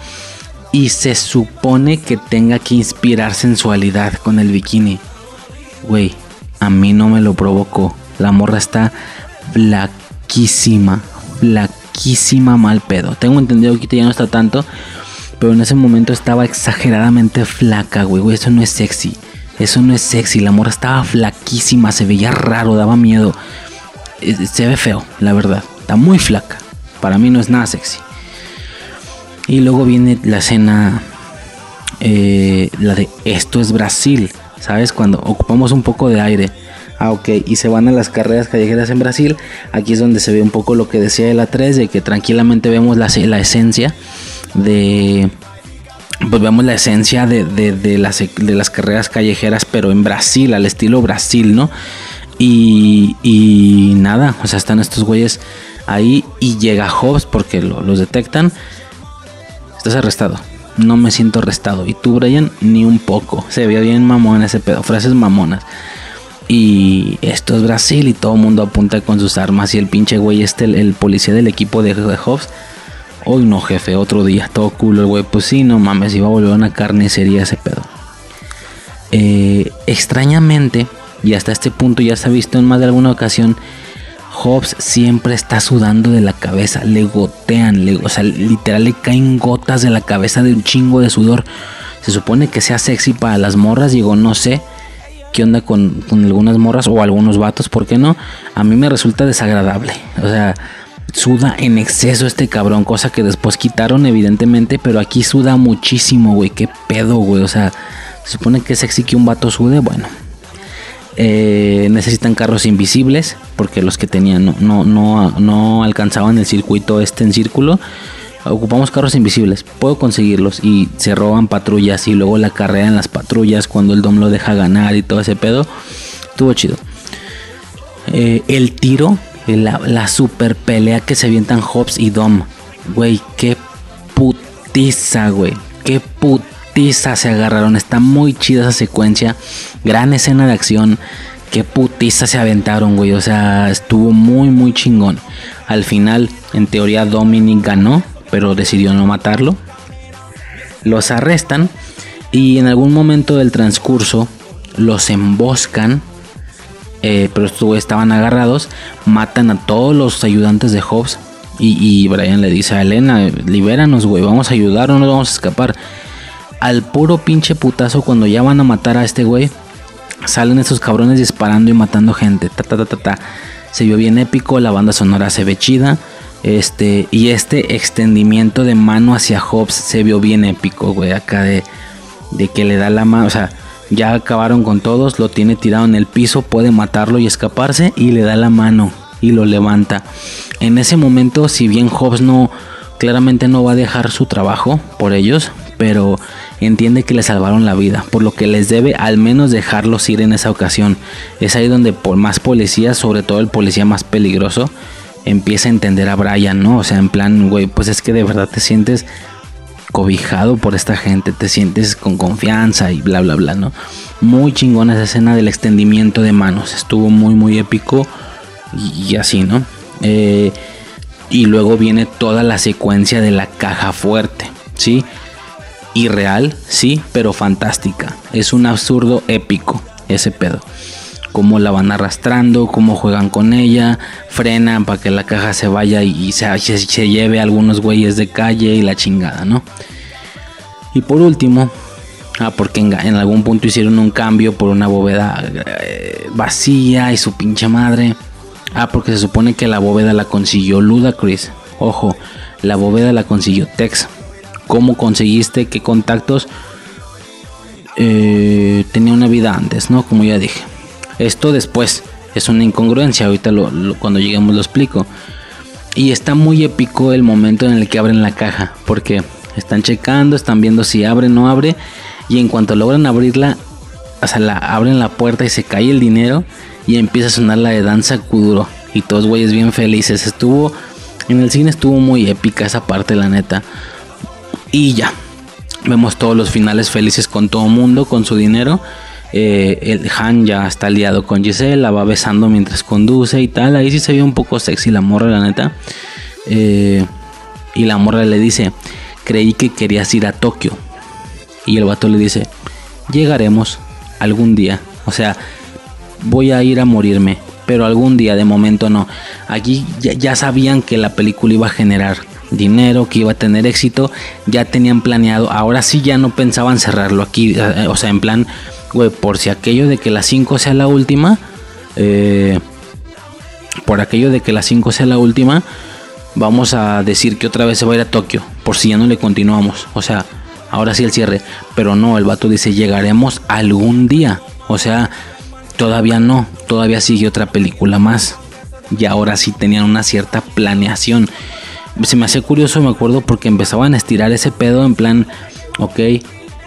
y 0.72 0.90
se 0.90 1.16
supone 1.16 1.98
que 2.00 2.18
tenga 2.18 2.60
que 2.60 2.76
inspirar 2.76 3.34
sensualidad 3.34 4.14
con 4.14 4.40
el 4.40 4.52
bikini. 4.52 5.00
Güey, 5.84 6.14
a 6.60 6.70
mí 6.70 6.94
no 6.94 7.10
me 7.10 7.22
lo 7.22 7.34
provocó. 7.34 7.96
La 8.20 8.32
morra 8.32 8.58
está 8.58 8.92
flaquísima, 9.54 11.02
flaquísima 11.40 12.58
mal 12.58 12.82
pedo. 12.82 13.16
Tengo 13.16 13.40
entendido 13.40 13.80
que 13.80 13.98
ya 13.98 14.04
no 14.04 14.12
está 14.12 14.28
tanto, 14.28 14.64
pero 15.40 15.54
en 15.54 15.62
ese 15.62 15.76
momento 15.76 16.14
estaba 16.14 16.46
exageradamente 16.46 17.46
flaca. 17.46 18.04
Güey, 18.04 18.34
eso 18.34 18.52
no 18.52 18.62
es 18.62 18.70
sexy. 18.70 19.16
Eso 19.60 19.82
no 19.82 19.94
es 19.94 20.02
sexy. 20.02 20.40
La 20.40 20.52
morra 20.52 20.70
estaba 20.70 21.04
flaquísima, 21.04 21.92
se 21.92 22.06
veía 22.06 22.32
raro, 22.32 22.76
daba 22.76 22.96
miedo. 22.96 23.36
Eh, 24.22 24.48
se 24.52 24.68
ve 24.68 24.78
feo, 24.78 25.04
la 25.20 25.34
verdad. 25.34 25.64
Está 25.82 25.96
muy 25.96 26.18
flaca. 26.18 26.58
Para 27.02 27.18
mí 27.18 27.30
no 27.30 27.40
es 27.40 27.50
nada 27.50 27.68
sexy. 27.68 28.00
Y 29.48 29.62
luego 29.62 29.84
viene 29.86 30.18
la 30.24 30.38
escena, 30.38 31.02
eh, 32.00 32.70
la 32.80 32.96
de 32.96 33.10
esto 33.26 33.60
es 33.60 33.72
Brasil, 33.72 34.32
¿sabes? 34.60 34.94
Cuando 34.94 35.20
ocupamos 35.20 35.72
un 35.72 35.82
poco 35.82 36.08
de 36.08 36.22
aire. 36.22 36.52
Ah, 37.00 37.12
ok, 37.12 37.30
y 37.46 37.56
se 37.56 37.70
van 37.70 37.88
a 37.88 37.92
las 37.92 38.10
carreras 38.10 38.50
callejeras 38.50 38.90
en 38.90 39.00
Brasil. 39.00 39.38
Aquí 39.72 39.94
es 39.94 40.00
donde 40.00 40.20
se 40.20 40.34
ve 40.34 40.42
un 40.42 40.52
poco 40.52 40.76
lo 40.76 40.90
que 40.90 41.00
decía 41.00 41.32
el 41.32 41.40
A3, 41.40 41.74
de 41.74 41.88
que 41.88 42.02
tranquilamente 42.02 42.70
vemos 42.70 42.98
la, 42.98 43.08
la 43.26 43.40
esencia 43.40 43.96
de... 44.54 45.30
Pues 46.28 46.42
vemos 46.42 46.66
la 46.66 46.74
esencia 46.74 47.26
de, 47.26 47.46
de, 47.46 47.98
las, 47.98 48.20
de 48.20 48.56
las 48.56 48.70
carreras 48.70 49.10
callejeras, 49.10 49.66
pero 49.66 49.92
en 49.92 50.04
Brasil, 50.04 50.54
al 50.54 50.66
estilo 50.66 51.02
Brasil, 51.02 51.56
¿no? 51.56 51.70
Y, 52.38 53.16
y 53.24 53.94
nada, 53.96 54.36
o 54.44 54.48
sea, 54.48 54.58
están 54.58 54.80
estos 54.80 55.04
güeyes 55.04 55.40
ahí 55.90 56.24
y 56.40 56.58
llega 56.58 56.90
Hobbs 56.90 57.26
porque 57.26 57.62
los 57.62 58.00
detectan. 58.00 58.52
Estás 59.78 59.96
arrestado. 59.96 60.40
No 60.78 60.98
me 60.98 61.12
siento 61.12 61.40
arrestado. 61.40 61.86
Y 61.86 61.94
tú, 61.94 62.16
Brian, 62.16 62.52
ni 62.62 62.86
un 62.86 63.00
poco. 63.00 63.46
Se 63.50 63.68
vio 63.68 63.82
bien 63.82 64.06
mamón 64.06 64.44
ese 64.44 64.60
pedo. 64.60 64.84
Frases 64.84 65.14
mamonas. 65.14 65.64
Y 66.48 67.18
esto 67.22 67.56
es 67.56 67.64
Brasil 67.64 68.08
y 68.08 68.14
todo 68.14 68.36
el 68.36 68.42
mundo 68.42 68.64
apunta 68.64 69.02
con 69.02 69.20
sus 69.20 69.38
armas. 69.38 69.74
Y 69.76 69.78
el 69.78 69.88
pinche 69.88 70.18
güey 70.18 70.44
este, 70.44 70.66
el, 70.66 70.94
policía 70.94 71.34
del 71.34 71.48
equipo 71.48 71.82
de, 71.82 71.94
Hobbs. 71.94 72.50
Hoy 73.32 73.46
no, 73.46 73.62
jefe, 73.62 73.96
otro 73.96 74.24
día. 74.24 74.50
Todo 74.52 74.72
culo 74.72 75.02
el 75.02 75.06
güey. 75.06 75.22
Pues 75.22 75.46
sí, 75.46 75.64
no 75.64 75.78
mames, 75.78 76.16
iba 76.16 76.26
a 76.26 76.32
volver 76.32 76.52
a 76.52 76.56
una 76.56 76.74
carnicería 76.74 77.44
ese 77.44 77.58
pedo. 77.58 77.84
Eh, 79.12 79.72
extrañamente, 79.86 80.88
y 81.22 81.36
hasta 81.36 81.52
este 81.52 81.70
punto 81.70 82.02
ya 82.02 82.16
se 82.16 82.28
ha 82.28 82.32
visto 82.32 82.58
en 82.58 82.66
más 82.66 82.80
de 82.80 82.86
alguna 82.86 83.12
ocasión, 83.12 83.56
Hobbs 84.34 84.76
siempre 84.80 85.36
está 85.36 85.60
sudando 85.60 86.10
de 86.10 86.22
la 86.22 86.34
cabeza, 86.34 86.84
le 86.86 87.04
gotean, 87.04 87.86
le, 87.86 87.98
o 87.98 88.10
sea, 88.10 88.24
literal 88.24 88.84
le 88.84 88.94
caen 88.94 89.38
gotas 89.38 89.84
de 89.84 89.92
la 89.92 90.02
cabeza 90.02 90.42
de 90.42 90.56
un 90.56 90.64
chingo 90.64 91.00
de 91.00 91.12
sudor. 91.12 91.44
Se 92.02 92.10
supone 92.10 92.48
que 92.48 92.62
sea 92.62 92.80
sexy 92.80 93.14
para 93.14 93.38
las 93.38 93.56
morras, 93.56 93.92
digo, 93.92 94.16
no 94.16 94.34
sé 94.34 94.60
qué 95.34 95.44
onda 95.44 95.62
con, 95.62 96.04
algunas 96.12 96.58
morras 96.58 96.88
o 96.88 97.00
algunos 97.00 97.38
vatos, 97.38 97.70
¿por 97.70 97.86
qué 97.86 98.00
no? 98.00 98.18
A 98.56 98.64
mí 98.64 98.76
me 98.76 98.90
resulta 98.90 99.28
desagradable, 99.28 99.94
o 100.18 100.28
sea, 100.28 100.56
suda 101.14 101.56
en 101.58 101.78
exceso 101.78 102.26
este 102.28 102.48
cabrón, 102.48 102.84
cosa 102.84 103.12
que 103.12 103.24
después 103.24 103.58
quitaron 103.58 104.06
evidentemente, 104.06 104.80
pero 104.80 105.00
aquí 105.00 105.24
suda 105.24 105.58
muchísimo, 105.58 106.34
güey, 106.36 106.50
qué 106.50 106.70
pedo, 106.88 107.18
güey, 107.18 107.44
o 107.44 107.48
sea, 107.48 107.72
se 108.26 108.34
supone 108.34 108.62
que 108.62 108.74
es 108.74 108.80
sexy 108.80 109.04
que 109.04 109.16
un 109.16 109.26
vato 109.26 109.52
sude, 109.52 109.80
bueno, 109.80 110.08
eh, 111.22 111.90
necesitan 111.92 112.34
carros 112.34 112.66
invisibles 112.66 113.36
porque 113.58 113.82
los 113.82 113.98
que 113.98 114.08
tenían 114.08 114.56
no, 114.62 114.86
no, 114.86 115.32
no, 115.38 115.84
alcanzaban 115.84 116.38
el 116.38 116.46
circuito 116.46 117.02
este 117.02 117.26
en 117.26 117.34
círculo. 117.34 117.78
Ocupamos 118.46 118.90
carros 118.90 119.16
invisibles, 119.16 119.66
puedo 119.80 120.00
conseguirlos 120.00 120.64
y 120.64 120.88
se 120.96 121.14
roban 121.16 121.50
patrullas 121.50 122.08
y 122.08 122.14
luego 122.14 122.38
la 122.38 122.52
carrera 122.52 122.88
en 122.88 122.96
las 122.96 123.10
patrullas 123.10 123.68
cuando 123.68 123.94
el 123.94 124.02
Dom 124.02 124.20
lo 124.20 124.30
deja 124.30 124.54
ganar 124.54 124.96
y 124.96 125.04
todo 125.04 125.20
ese 125.20 125.36
pedo. 125.36 125.68
Estuvo 126.30 126.54
chido. 126.54 126.78
Eh, 128.14 128.42
el 128.48 128.72
tiro, 128.72 129.18
la, 129.58 130.08
super 130.08 130.56
pelea 130.56 131.00
que 131.00 131.16
se 131.16 131.28
avientan 131.28 131.62
Hobbs 131.62 131.98
y 131.98 132.10
Dom. 132.10 132.44
Güey, 132.96 133.22
qué 133.38 133.58
putiza, 134.14 135.30
güey. 135.30 135.54
Qué 135.84 136.00
putiza 136.00 137.16
se 137.16 137.30
agarraron. 137.30 137.76
Está 137.76 138.00
muy 138.00 138.34
chida 138.34 138.62
esa 138.62 138.72
secuencia. 138.72 139.36
Gran 139.84 140.14
escena 140.14 140.48
de 140.48 140.54
acción. 140.54 140.98
Qué 141.52 141.64
putiza 141.64 142.28
se 142.28 142.38
aventaron, 142.38 142.96
güey. 142.96 143.12
O 143.14 143.22
sea, 143.22 143.70
estuvo 143.70 144.12
muy, 144.12 144.50
muy 144.50 144.74
chingón. 144.74 145.20
Al 145.68 145.84
final, 145.84 146.30
en 146.54 146.68
teoría, 146.68 147.06
Dominic 147.06 147.64
ganó, 147.64 148.04
pero 148.32 148.56
decidió 148.56 148.94
no 148.94 149.06
matarlo. 149.06 149.56
Los 150.84 151.12
arrestan 151.12 151.70
y 152.32 152.58
en 152.58 152.68
algún 152.68 152.94
momento 152.94 153.38
del 153.38 153.52
transcurso 153.52 154.28
los 154.78 155.10
emboscan. 155.10 156.02
Eh, 157.02 157.30
pero 157.34 157.46
estos 157.46 157.78
estaban 157.78 158.12
agarrados. 158.12 158.70
Matan 159.06 159.52
a 159.52 159.66
todos 159.66 159.96
los 159.96 160.24
ayudantes 160.24 160.72
de 160.72 160.82
Hobbs. 160.82 161.20
Y, 161.62 162.08
Brian 162.08 162.40
le 162.40 162.50
dice 162.50 162.76
a 162.76 162.82
Elena: 162.82 163.28
Libéranos, 163.46 164.06
güey. 164.06 164.24
Vamos 164.24 164.50
a 164.50 164.54
ayudar, 164.54 164.90
no 164.90 165.00
nos 165.00 165.10
vamos 165.10 165.30
a 165.30 165.34
escapar 165.34 165.76
al 166.62 166.84
puro 166.84 167.18
pinche 167.18 167.56
putazo 167.56 168.02
cuando 168.02 168.28
ya 168.28 168.42
van 168.42 168.60
a 168.60 168.64
matar 168.64 168.98
a 168.98 169.04
este 169.04 169.24
güey. 169.24 169.50
Salen 170.26 170.60
esos 170.60 170.80
cabrones 170.80 171.20
disparando 171.20 171.70
y 171.70 171.74
matando 171.74 172.14
gente. 172.14 172.50
Ta, 172.50 172.64
ta, 172.64 172.86
ta, 172.86 172.96
ta, 172.96 173.20
Se 173.72 173.84
vio 173.84 173.98
bien 173.98 174.18
épico, 174.18 174.60
la 174.60 174.72
banda 174.72 174.94
sonora 174.94 175.30
se 175.30 175.44
ve 175.44 175.58
chida. 175.58 175.98
Este, 176.44 177.10
y 177.12 177.30
este 177.30 177.76
extendimiento 177.76 178.64
de 178.64 178.76
mano 178.76 179.14
hacia 179.14 179.42
Hobbs 179.42 179.74
se 179.74 180.04
vio 180.04 180.22
bien 180.22 180.46
épico, 180.46 180.94
güey. 180.94 181.12
Acá 181.12 181.44
de, 181.44 181.64
de 182.32 182.48
que 182.48 182.64
le 182.64 182.78
da 182.78 182.90
la 182.90 183.04
mano. 183.04 183.28
O 183.28 183.30
sea, 183.30 183.50
ya 183.90 184.14
acabaron 184.14 184.64
con 184.64 184.80
todos. 184.80 185.20
Lo 185.20 185.30
tiene 185.30 185.56
tirado 185.56 185.86
en 185.86 185.96
el 185.96 186.06
piso. 186.06 186.42
Puede 186.42 186.72
matarlo 186.72 187.20
y 187.20 187.28
escaparse. 187.28 187.94
Y 187.96 188.12
le 188.12 188.22
da 188.22 188.36
la 188.36 188.50
mano. 188.50 188.92
Y 189.22 189.32
lo 189.32 189.46
levanta. 189.46 190.04
En 190.60 190.78
ese 190.78 190.98
momento, 190.98 191.48
si 191.50 191.68
bien 191.68 191.90
Hobbs 191.90 192.22
no. 192.22 192.50
Claramente 192.98 193.48
no 193.48 193.64
va 193.64 193.72
a 193.74 193.76
dejar 193.76 194.12
su 194.12 194.26
trabajo 194.26 194.80
por 194.98 195.14
ellos. 195.14 195.52
Pero 195.78 196.20
entiende 196.60 197.04
que 197.04 197.14
le 197.14 197.24
salvaron 197.24 197.66
la 197.66 197.74
vida, 197.74 198.04
por 198.12 198.22
lo 198.22 198.32
que 198.32 198.48
les 198.48 198.68
debe 198.68 198.96
al 198.96 199.18
menos 199.18 199.50
dejarlos 199.50 200.10
ir 200.10 200.20
en 200.20 200.34
esa 200.34 200.52
ocasión. 200.52 200.98
Es 201.40 201.56
ahí 201.56 201.70
donde 201.70 201.94
por 201.94 202.18
más 202.18 202.42
policías, 202.42 202.98
sobre 202.98 203.24
todo 203.24 203.40
el 203.40 203.48
policía 203.48 203.86
más 203.86 204.04
peligroso, 204.04 204.70
empieza 205.26 205.70
a 205.70 205.72
entender 205.72 206.10
a 206.10 206.16
Brian, 206.16 206.62
¿no? 206.62 206.80
O 206.80 206.84
sea, 206.84 206.98
en 206.98 207.08
plan, 207.08 207.50
güey, 207.50 207.68
pues 207.68 207.88
es 207.88 208.02
que 208.02 208.12
de 208.12 208.24
verdad 208.24 208.50
te 208.52 208.60
sientes 208.60 209.06
cobijado 209.92 210.58
por 210.58 210.76
esta 210.76 210.96
gente, 210.96 211.32
te 211.32 211.50
sientes 211.50 211.96
con 211.96 212.18
confianza 212.18 212.92
y 212.92 213.02
bla, 213.02 213.22
bla, 213.22 213.36
bla, 213.36 213.56
¿no? 213.56 213.72
Muy 214.22 214.54
chingona 214.54 214.94
esa 214.94 215.04
escena 215.04 215.36
del 215.36 215.48
extendimiento 215.48 216.22
de 216.22 216.32
manos, 216.32 216.74
estuvo 216.74 217.10
muy, 217.10 217.36
muy 217.36 217.58
épico 217.58 218.08
y, 218.74 219.16
así, 219.16 219.44
¿no? 219.44 219.64
Eh, 220.02 220.52
y 221.30 221.46
luego 221.46 221.78
viene 221.78 222.06
toda 222.06 222.44
la 222.44 222.58
secuencia 222.58 223.22
de 223.22 223.32
la 223.32 223.48
caja 223.48 223.94
fuerte, 223.94 224.50
¿sí? 224.76 225.04
Irreal, 225.94 226.56
sí, 226.68 227.02
pero 227.12 227.34
fantástica. 227.34 228.16
Es 228.32 228.54
un 228.54 228.66
absurdo 228.66 229.24
épico 229.28 229.82
ese 230.08 230.32
pedo. 230.32 230.60
Cómo 231.32 231.60
la 231.60 231.72
van 231.72 231.92
arrastrando, 231.92 232.68
cómo 232.68 232.96
juegan 232.96 233.30
con 233.30 233.54
ella, 233.54 234.00
frenan 234.30 234.86
para 234.86 235.02
que 235.02 235.12
la 235.12 235.26
caja 235.26 235.54
se 235.54 235.68
vaya 235.68 236.04
y 236.04 236.32
se, 236.32 236.58
se, 236.60 237.10
lleve 237.10 237.40
a 237.40 237.44
algunos 237.44 237.82
güeyes 237.82 238.16
de 238.16 238.28
calle 238.28 238.76
y 238.76 238.82
la 238.82 238.96
chingada, 238.96 239.46
¿no? 239.46 239.64
Y 240.94 241.02
por 241.02 241.22
último, 241.22 241.70
ah, 242.40 242.52
porque 242.52 242.80
en, 242.82 243.16
algún 243.16 243.44
punto 243.44 243.68
hicieron 243.68 244.00
un 244.00 244.12
cambio 244.12 244.54
por 244.54 244.70
una 244.70 244.88
bóveda 244.88 245.44
eh, 245.82 246.28
vacía 246.34 247.14
y 247.14 247.18
su 247.18 247.34
pinche 247.34 247.68
madre. 247.68 248.16
Ah, 248.74 248.90
porque 248.90 249.12
se 249.12 249.18
supone 249.18 249.54
que 249.54 249.68
la 249.68 249.80
bóveda 249.80 250.14
la 250.14 250.26
consiguió 250.26 250.82
Ludacris. 250.82 251.52
Ojo, 251.80 252.16
la 252.62 252.76
bóveda 252.76 253.14
la 253.14 253.24
consiguió 253.24 253.68
Tex. 253.68 254.08
¿Cómo 254.68 254.96
conseguiste? 254.96 255.66
¿Qué 255.68 255.82
contactos? 255.82 256.48
Eh, 257.96 258.86
tenía 258.92 259.14
una 259.14 259.28
vida 259.28 259.54
antes, 259.54 259.90
¿no? 259.90 260.04
Como 260.04 260.24
ya 260.24 260.38
dije. 260.38 260.62
Esto 261.20 261.52
después 261.52 262.04
es 262.34 262.50
una 262.50 262.64
incongruencia, 262.64 263.26
ahorita 263.26 263.52
cuando 264.00 264.20
lleguemos 264.20 264.56
lo 264.56 264.62
explico. 264.62 265.06
Y 265.96 266.12
está 266.12 266.34
muy 266.34 266.64
épico 266.64 267.14
el 267.14 267.24
momento 267.24 267.66
en 267.66 267.74
el 267.74 267.90
que 267.90 268.00
abren 268.00 268.22
la 268.22 268.32
caja, 268.32 268.74
porque 268.86 269.22
están 269.56 269.84
checando, 269.84 270.36
están 270.36 270.62
viendo 270.62 270.84
si 270.84 271.04
abre 271.04 271.28
o 271.28 271.30
no 271.30 271.50
abre, 271.50 271.76
y 272.30 272.40
en 272.40 272.48
cuanto 272.48 272.76
logran 272.76 273.06
abrirla, 273.06 273.58
o 274.22 274.28
sea, 274.28 274.40
la, 274.40 274.58
abren 274.58 275.00
la 275.00 275.10
puerta 275.10 275.46
y 275.46 275.50
se 275.50 275.64
cae 275.64 275.90
el 275.90 276.00
dinero 276.00 276.44
y 276.88 276.98
empieza 276.98 277.28
a 277.28 277.32
sonar 277.32 277.58
la 277.58 277.70
de 277.70 277.82
danza 277.82 278.18
Kuduro. 278.20 278.68
Y 278.94 279.02
todos 279.02 279.28
güeyes 279.28 279.52
bien 279.52 279.72
felices. 279.72 280.26
Estuvo, 280.26 280.74
en 281.28 281.42
el 281.42 281.52
cine 281.52 281.70
estuvo 281.70 282.00
muy 282.00 282.30
épica 282.30 282.66
esa 282.66 282.86
parte, 282.86 283.16
la 283.16 283.30
neta. 283.30 283.64
Y 284.72 284.94
ya, 284.94 285.14
vemos 285.86 286.18
todos 286.18 286.36
los 286.36 286.50
finales 286.50 286.90
felices 286.90 287.28
con 287.28 287.50
todo 287.50 287.68
mundo, 287.68 288.06
con 288.06 288.26
su 288.26 288.36
dinero. 288.36 288.80
Eh, 289.32 289.78
el 289.82 290.10
Han 290.18 290.46
ya 290.46 290.68
está 290.68 290.88
aliado 290.88 291.24
con 291.24 291.44
Giselle, 291.44 291.78
la 291.78 291.92
va 291.92 292.04
besando 292.04 292.50
mientras 292.50 292.84
conduce 292.84 293.42
y 293.42 293.48
tal. 293.48 293.76
Ahí 293.76 293.92
sí 293.92 294.00
se 294.00 294.14
ve 294.14 294.24
un 294.24 294.34
poco 294.34 294.60
sexy 294.60 294.92
la 294.92 295.02
morra, 295.02 295.28
la 295.28 295.42
neta. 295.42 295.74
Eh, 296.48 297.06
y 297.76 297.86
la 297.86 297.98
morra 297.98 298.26
le 298.26 298.40
dice, 298.40 298.72
creí 299.24 299.54
que 299.54 299.70
querías 299.70 300.14
ir 300.14 300.26
a 300.26 300.32
Tokio. 300.32 300.76
Y 301.66 301.78
el 301.78 301.86
vato 301.86 302.08
le 302.08 302.18
dice, 302.18 302.48
llegaremos 303.12 303.80
algún 304.20 304.56
día. 304.56 304.80
O 305.06 305.12
sea, 305.12 305.38
voy 306.24 306.52
a 306.52 306.64
ir 306.64 306.80
a 306.80 306.86
morirme, 306.86 307.38
pero 307.66 307.86
algún 307.86 308.18
día, 308.18 308.36
de 308.36 308.46
momento 308.46 308.90
no. 308.90 309.08
Aquí 309.48 309.86
ya, 310.00 310.14
ya 310.14 310.36
sabían 310.36 310.82
que 310.82 310.98
la 310.98 311.14
película 311.14 311.54
iba 311.54 311.68
a 311.68 311.72
generar 311.72 312.18
dinero, 312.52 313.08
que 313.08 313.20
iba 313.20 313.32
a 313.32 313.36
tener 313.36 313.68
éxito, 313.68 314.12
ya 314.48 314.66
tenían 314.66 315.02
planeado. 315.02 315.52
Ahora 315.52 315.84
sí 315.84 316.02
ya 316.02 316.18
no 316.18 316.36
pensaban 316.36 316.80
cerrarlo 316.80 317.22
aquí, 317.22 317.54
eh, 317.56 317.88
o 317.88 317.96
sea, 317.96 318.10
en 318.10 318.20
plan 318.20 318.48
güey, 318.94 319.10
por 319.10 319.38
si 319.38 319.50
aquello 319.50 319.88
de 319.88 319.98
que 319.98 320.12
la 320.12 320.24
5 320.24 320.60
sea 320.60 320.74
la 320.74 320.88
última, 320.88 321.38
eh, 321.96 322.60
por 323.86 324.02
aquello 324.02 324.32
de 324.32 324.42
que 324.42 324.54
la 324.54 324.62
5 324.62 324.92
sea 324.92 325.06
la 325.06 325.18
última, 325.18 325.64
vamos 326.36 326.74
a 326.74 327.04
decir 327.04 327.38
que 327.38 327.48
otra 327.48 327.66
vez 327.66 327.78
se 327.78 327.86
va 327.86 327.94
a 327.94 327.96
ir 327.96 328.02
a 328.02 328.12
Tokio, 328.12 328.44
por 328.64 328.78
si 328.78 328.90
ya 328.90 328.98
no 328.98 329.08
le 329.08 329.18
continuamos. 329.18 329.88
O 329.94 330.02
sea, 330.02 330.26
ahora 330.72 330.94
sí 330.94 331.04
el 331.04 331.12
cierre. 331.12 331.42
Pero 331.76 331.96
no, 331.96 332.18
el 332.18 332.26
vato 332.26 332.50
dice, 332.50 332.74
llegaremos 332.74 333.42
algún 333.48 334.08
día. 334.08 334.42
O 334.68 334.78
sea, 334.78 335.10
todavía 335.78 336.20
no, 336.20 336.48
todavía 336.68 337.02
sigue 337.02 337.28
otra 337.28 337.48
película 337.48 338.00
más. 338.00 338.38
Y 338.98 339.06
ahora 339.06 339.38
sí 339.38 339.52
tenían 339.52 339.84
una 339.86 340.04
cierta 340.04 340.42
planeación. 340.42 341.30
Se 342.04 342.16
me 342.16 342.26
hace 342.26 342.42
curioso, 342.42 342.82
me 342.82 342.90
acuerdo, 342.90 343.22
porque 343.22 343.48
empezaban 343.48 343.94
a 343.94 343.98
estirar 343.98 344.32
ese 344.32 344.52
pedo 344.52 344.86
en 344.86 344.96
plan, 344.96 345.28
ok, 345.80 346.00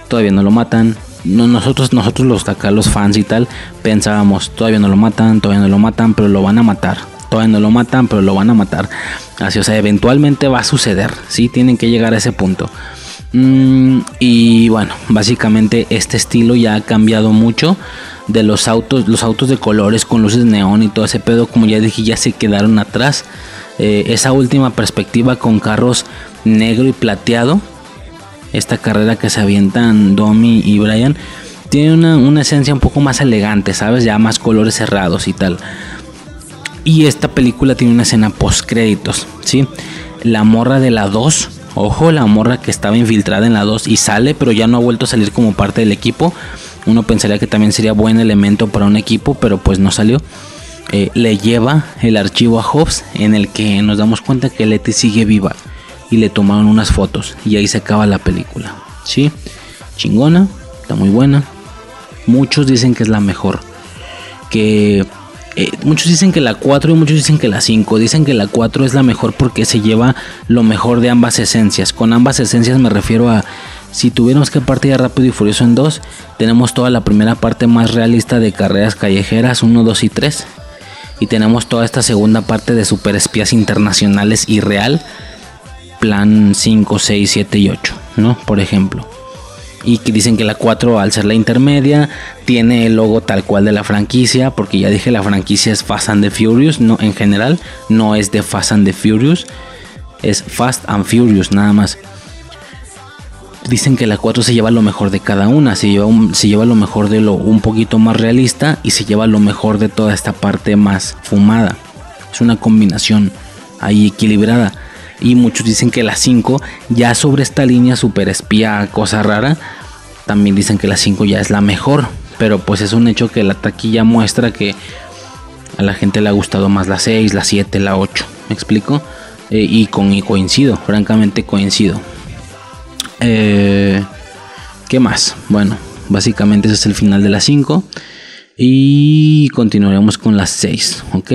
todavía 0.08 0.30
no 0.30 0.42
lo 0.42 0.50
matan, 0.50 0.96
nosotros, 1.24 1.92
nosotros 1.92 2.26
los 2.26 2.48
acá, 2.48 2.70
los 2.70 2.88
fans 2.88 3.16
y 3.16 3.24
tal, 3.24 3.48
pensábamos, 3.82 4.50
todavía 4.50 4.78
no 4.78 4.88
lo 4.88 4.96
matan, 4.96 5.40
todavía 5.40 5.62
no 5.62 5.68
lo 5.68 5.78
matan, 5.78 6.14
pero 6.14 6.28
lo 6.28 6.42
van 6.42 6.58
a 6.58 6.62
matar. 6.62 6.98
Todavía 7.30 7.52
no 7.52 7.60
lo 7.60 7.70
matan, 7.70 8.08
pero 8.08 8.20
lo 8.20 8.34
van 8.34 8.50
a 8.50 8.54
matar. 8.54 8.90
Así, 9.38 9.58
o 9.58 9.64
sea, 9.64 9.76
eventualmente 9.78 10.48
va 10.48 10.58
a 10.58 10.64
suceder. 10.64 11.14
Sí, 11.28 11.48
tienen 11.48 11.78
que 11.78 11.88
llegar 11.88 12.12
a 12.12 12.18
ese 12.18 12.32
punto. 12.32 12.68
Mm, 13.32 14.00
y 14.20 14.68
bueno, 14.68 14.94
básicamente 15.08 15.86
este 15.88 16.18
estilo 16.18 16.54
ya 16.54 16.74
ha 16.74 16.80
cambiado 16.82 17.32
mucho. 17.32 17.76
De 18.28 18.42
los 18.42 18.68
autos, 18.68 19.08
los 19.08 19.22
autos 19.22 19.48
de 19.48 19.56
colores 19.56 20.04
con 20.04 20.22
luces 20.22 20.44
neón 20.44 20.82
y 20.82 20.88
todo 20.88 21.06
ese 21.06 21.20
pedo, 21.20 21.46
como 21.46 21.66
ya 21.66 21.80
dije, 21.80 22.02
ya 22.02 22.16
se 22.16 22.32
quedaron 22.32 22.78
atrás. 22.78 23.24
Eh, 23.78 24.04
esa 24.08 24.32
última 24.32 24.70
perspectiva 24.70 25.36
con 25.36 25.58
carros 25.58 26.04
negro 26.44 26.84
y 26.86 26.92
plateado 26.92 27.60
esta 28.52 28.78
carrera 28.78 29.16
que 29.16 29.30
se 29.30 29.40
avientan 29.40 30.16
Domi 30.16 30.62
y 30.64 30.78
Brian, 30.78 31.16
tiene 31.68 31.94
una, 31.94 32.40
esencia 32.42 32.74
un 32.74 32.80
poco 32.80 33.00
más 33.00 33.20
elegante, 33.20 33.72
¿sabes? 33.72 34.04
Ya 34.04 34.18
más 34.18 34.38
colores 34.38 34.74
cerrados 34.74 35.26
y 35.26 35.32
tal. 35.32 35.56
Y 36.84 37.06
esta 37.06 37.28
película 37.28 37.74
tiene 37.74 37.94
una 37.94 38.02
escena 38.02 38.30
post 38.30 38.66
créditos, 38.66 39.26
¿sí? 39.42 39.66
La 40.22 40.44
morra 40.44 40.80
de 40.80 40.90
la 40.90 41.08
2, 41.08 41.48
ojo, 41.74 42.12
la 42.12 42.26
morra 42.26 42.60
que 42.60 42.70
estaba 42.70 42.96
infiltrada 42.96 43.46
en 43.46 43.54
la 43.54 43.64
2 43.64 43.88
y 43.88 43.96
sale, 43.96 44.34
pero 44.34 44.52
ya 44.52 44.66
no 44.66 44.76
ha 44.76 44.80
vuelto 44.80 45.06
a 45.06 45.08
salir 45.08 45.32
como 45.32 45.54
parte 45.54 45.80
del 45.80 45.92
equipo. 45.92 46.34
Uno 46.84 47.04
pensaría 47.04 47.38
que 47.38 47.46
también 47.46 47.72
sería 47.72 47.92
buen 47.92 48.20
elemento 48.20 48.66
para 48.66 48.84
un 48.84 48.96
equipo, 48.96 49.34
pero 49.34 49.58
pues 49.58 49.78
no 49.78 49.90
salió. 49.90 50.20
Eh, 50.90 51.10
le 51.14 51.38
lleva 51.38 51.86
el 52.02 52.18
archivo 52.18 52.60
a 52.60 52.64
Hobbs 52.64 53.02
en 53.14 53.34
el 53.34 53.48
que 53.48 53.80
nos 53.80 53.96
damos 53.96 54.20
cuenta 54.20 54.50
que 54.50 54.66
Letty 54.66 54.92
sigue 54.92 55.24
viva 55.24 55.56
y 56.12 56.18
le 56.18 56.28
tomaron 56.28 56.66
unas 56.66 56.90
fotos 56.90 57.36
y 57.42 57.56
ahí 57.56 57.66
se 57.66 57.78
acaba 57.78 58.06
la 58.06 58.18
película. 58.18 58.76
Sí, 59.02 59.32
chingona, 59.96 60.46
está 60.82 60.94
muy 60.94 61.08
buena. 61.08 61.42
Muchos 62.26 62.66
dicen 62.66 62.94
que 62.94 63.02
es 63.02 63.08
la 63.08 63.20
mejor. 63.20 63.60
Que 64.50 65.06
eh, 65.56 65.70
muchos 65.84 66.08
dicen 66.08 66.30
que 66.30 66.42
la 66.42 66.54
4 66.54 66.92
y 66.92 66.94
muchos 66.96 67.16
dicen 67.16 67.38
que 67.38 67.48
la 67.48 67.62
5. 67.62 67.98
Dicen 67.98 68.26
que 68.26 68.34
la 68.34 68.46
4 68.46 68.84
es 68.84 68.92
la 68.92 69.02
mejor 69.02 69.32
porque 69.32 69.64
se 69.64 69.80
lleva 69.80 70.14
lo 70.48 70.62
mejor 70.62 71.00
de 71.00 71.08
ambas 71.08 71.38
esencias. 71.38 71.94
Con 71.94 72.12
ambas 72.12 72.38
esencias 72.40 72.78
me 72.78 72.90
refiero 72.90 73.30
a 73.30 73.42
si 73.90 74.10
tuviéramos 74.10 74.50
que 74.50 74.60
partir 74.60 74.94
Rápido 74.98 75.28
y 75.28 75.32
Furioso 75.32 75.64
en 75.64 75.74
2, 75.74 76.02
tenemos 76.38 76.74
toda 76.74 76.90
la 76.90 77.04
primera 77.04 77.36
parte 77.36 77.66
más 77.66 77.94
realista 77.94 78.38
de 78.38 78.52
carreras 78.52 78.96
callejeras 78.96 79.62
1, 79.62 79.82
2 79.82 80.04
y 80.04 80.08
3. 80.10 80.46
Y 81.20 81.26
tenemos 81.26 81.68
toda 81.68 81.86
esta 81.86 82.02
segunda 82.02 82.42
parte 82.42 82.74
de 82.74 82.84
super 82.84 83.16
espías 83.16 83.54
internacionales 83.54 84.44
y 84.46 84.60
real 84.60 85.02
plan 86.02 86.52
5, 86.56 86.98
6, 86.98 87.30
7 87.30 87.58
y 87.60 87.68
8, 87.70 87.94
¿no? 88.16 88.36
Por 88.44 88.58
ejemplo. 88.58 89.08
Y 89.84 89.98
que 89.98 90.10
dicen 90.10 90.36
que 90.36 90.42
la 90.42 90.56
4, 90.56 90.98
al 90.98 91.12
ser 91.12 91.24
la 91.24 91.34
intermedia, 91.34 92.08
tiene 92.44 92.86
el 92.86 92.96
logo 92.96 93.20
tal 93.20 93.44
cual 93.44 93.64
de 93.64 93.70
la 93.70 93.84
franquicia, 93.84 94.50
porque 94.50 94.80
ya 94.80 94.90
dije, 94.90 95.12
la 95.12 95.22
franquicia 95.22 95.72
es 95.72 95.84
Fast 95.84 96.08
and 96.08 96.24
the 96.24 96.30
Furious, 96.32 96.80
no, 96.80 96.98
en 97.00 97.14
general, 97.14 97.60
no 97.88 98.16
es 98.16 98.32
de 98.32 98.42
Fast 98.42 98.72
and 98.72 98.84
the 98.84 98.92
Furious, 98.92 99.46
es 100.22 100.42
Fast 100.42 100.82
and 100.88 101.04
Furious 101.04 101.52
nada 101.52 101.72
más. 101.72 101.98
Dicen 103.68 103.96
que 103.96 104.08
la 104.08 104.18
4 104.18 104.42
se 104.42 104.54
lleva 104.54 104.72
lo 104.72 104.82
mejor 104.82 105.10
de 105.10 105.20
cada 105.20 105.46
una, 105.46 105.76
se 105.76 105.88
lleva, 105.88 106.08
se 106.32 106.48
lleva 106.48 106.64
lo 106.64 106.74
mejor 106.74 107.10
de 107.10 107.20
lo 107.20 107.34
un 107.34 107.60
poquito 107.60 108.00
más 108.00 108.16
realista 108.16 108.80
y 108.82 108.90
se 108.90 109.04
lleva 109.04 109.28
lo 109.28 109.38
mejor 109.38 109.78
de 109.78 109.88
toda 109.88 110.12
esta 110.12 110.32
parte 110.32 110.74
más 110.74 111.16
fumada. 111.22 111.76
Es 112.32 112.40
una 112.40 112.56
combinación 112.56 113.30
ahí 113.78 114.08
equilibrada 114.08 114.72
y 115.22 115.34
muchos 115.34 115.64
dicen 115.64 115.90
que 115.90 116.02
la 116.02 116.16
5 116.16 116.60
ya 116.88 117.14
sobre 117.14 117.42
esta 117.42 117.64
línea 117.64 117.96
super 117.96 118.28
espía, 118.28 118.88
cosa 118.90 119.22
rara, 119.22 119.56
también 120.26 120.56
dicen 120.56 120.78
que 120.78 120.88
la 120.88 120.96
5 120.96 121.24
ya 121.24 121.40
es 121.40 121.50
la 121.50 121.60
mejor, 121.60 122.06
pero 122.38 122.58
pues 122.58 122.80
es 122.80 122.92
un 122.92 123.08
hecho 123.08 123.30
que 123.30 123.42
la 123.44 123.54
taquilla 123.54 124.04
muestra 124.04 124.52
que 124.52 124.74
a 125.78 125.82
la 125.82 125.94
gente 125.94 126.20
le 126.20 126.28
ha 126.28 126.32
gustado 126.32 126.68
más 126.68 126.88
la 126.88 126.98
6, 126.98 127.34
la 127.34 127.44
7, 127.44 127.80
la 127.80 127.96
8, 127.96 128.24
¿me 128.48 128.54
explico? 128.54 129.02
Eh, 129.50 129.66
y 129.68 129.86
con 129.86 130.12
y 130.12 130.22
coincido, 130.22 130.76
francamente 130.76 131.44
coincido. 131.44 132.00
Eh, 133.20 134.02
¿Qué 134.88 135.00
más? 135.00 135.36
Bueno, 135.48 135.76
básicamente 136.08 136.68
ese 136.68 136.74
es 136.74 136.86
el 136.86 136.94
final 136.94 137.22
de 137.22 137.30
la 137.30 137.40
5 137.40 137.84
y 138.56 139.48
continuaremos 139.50 140.18
con 140.18 140.36
la 140.36 140.46
6, 140.46 141.04
¿ok? 141.12 141.32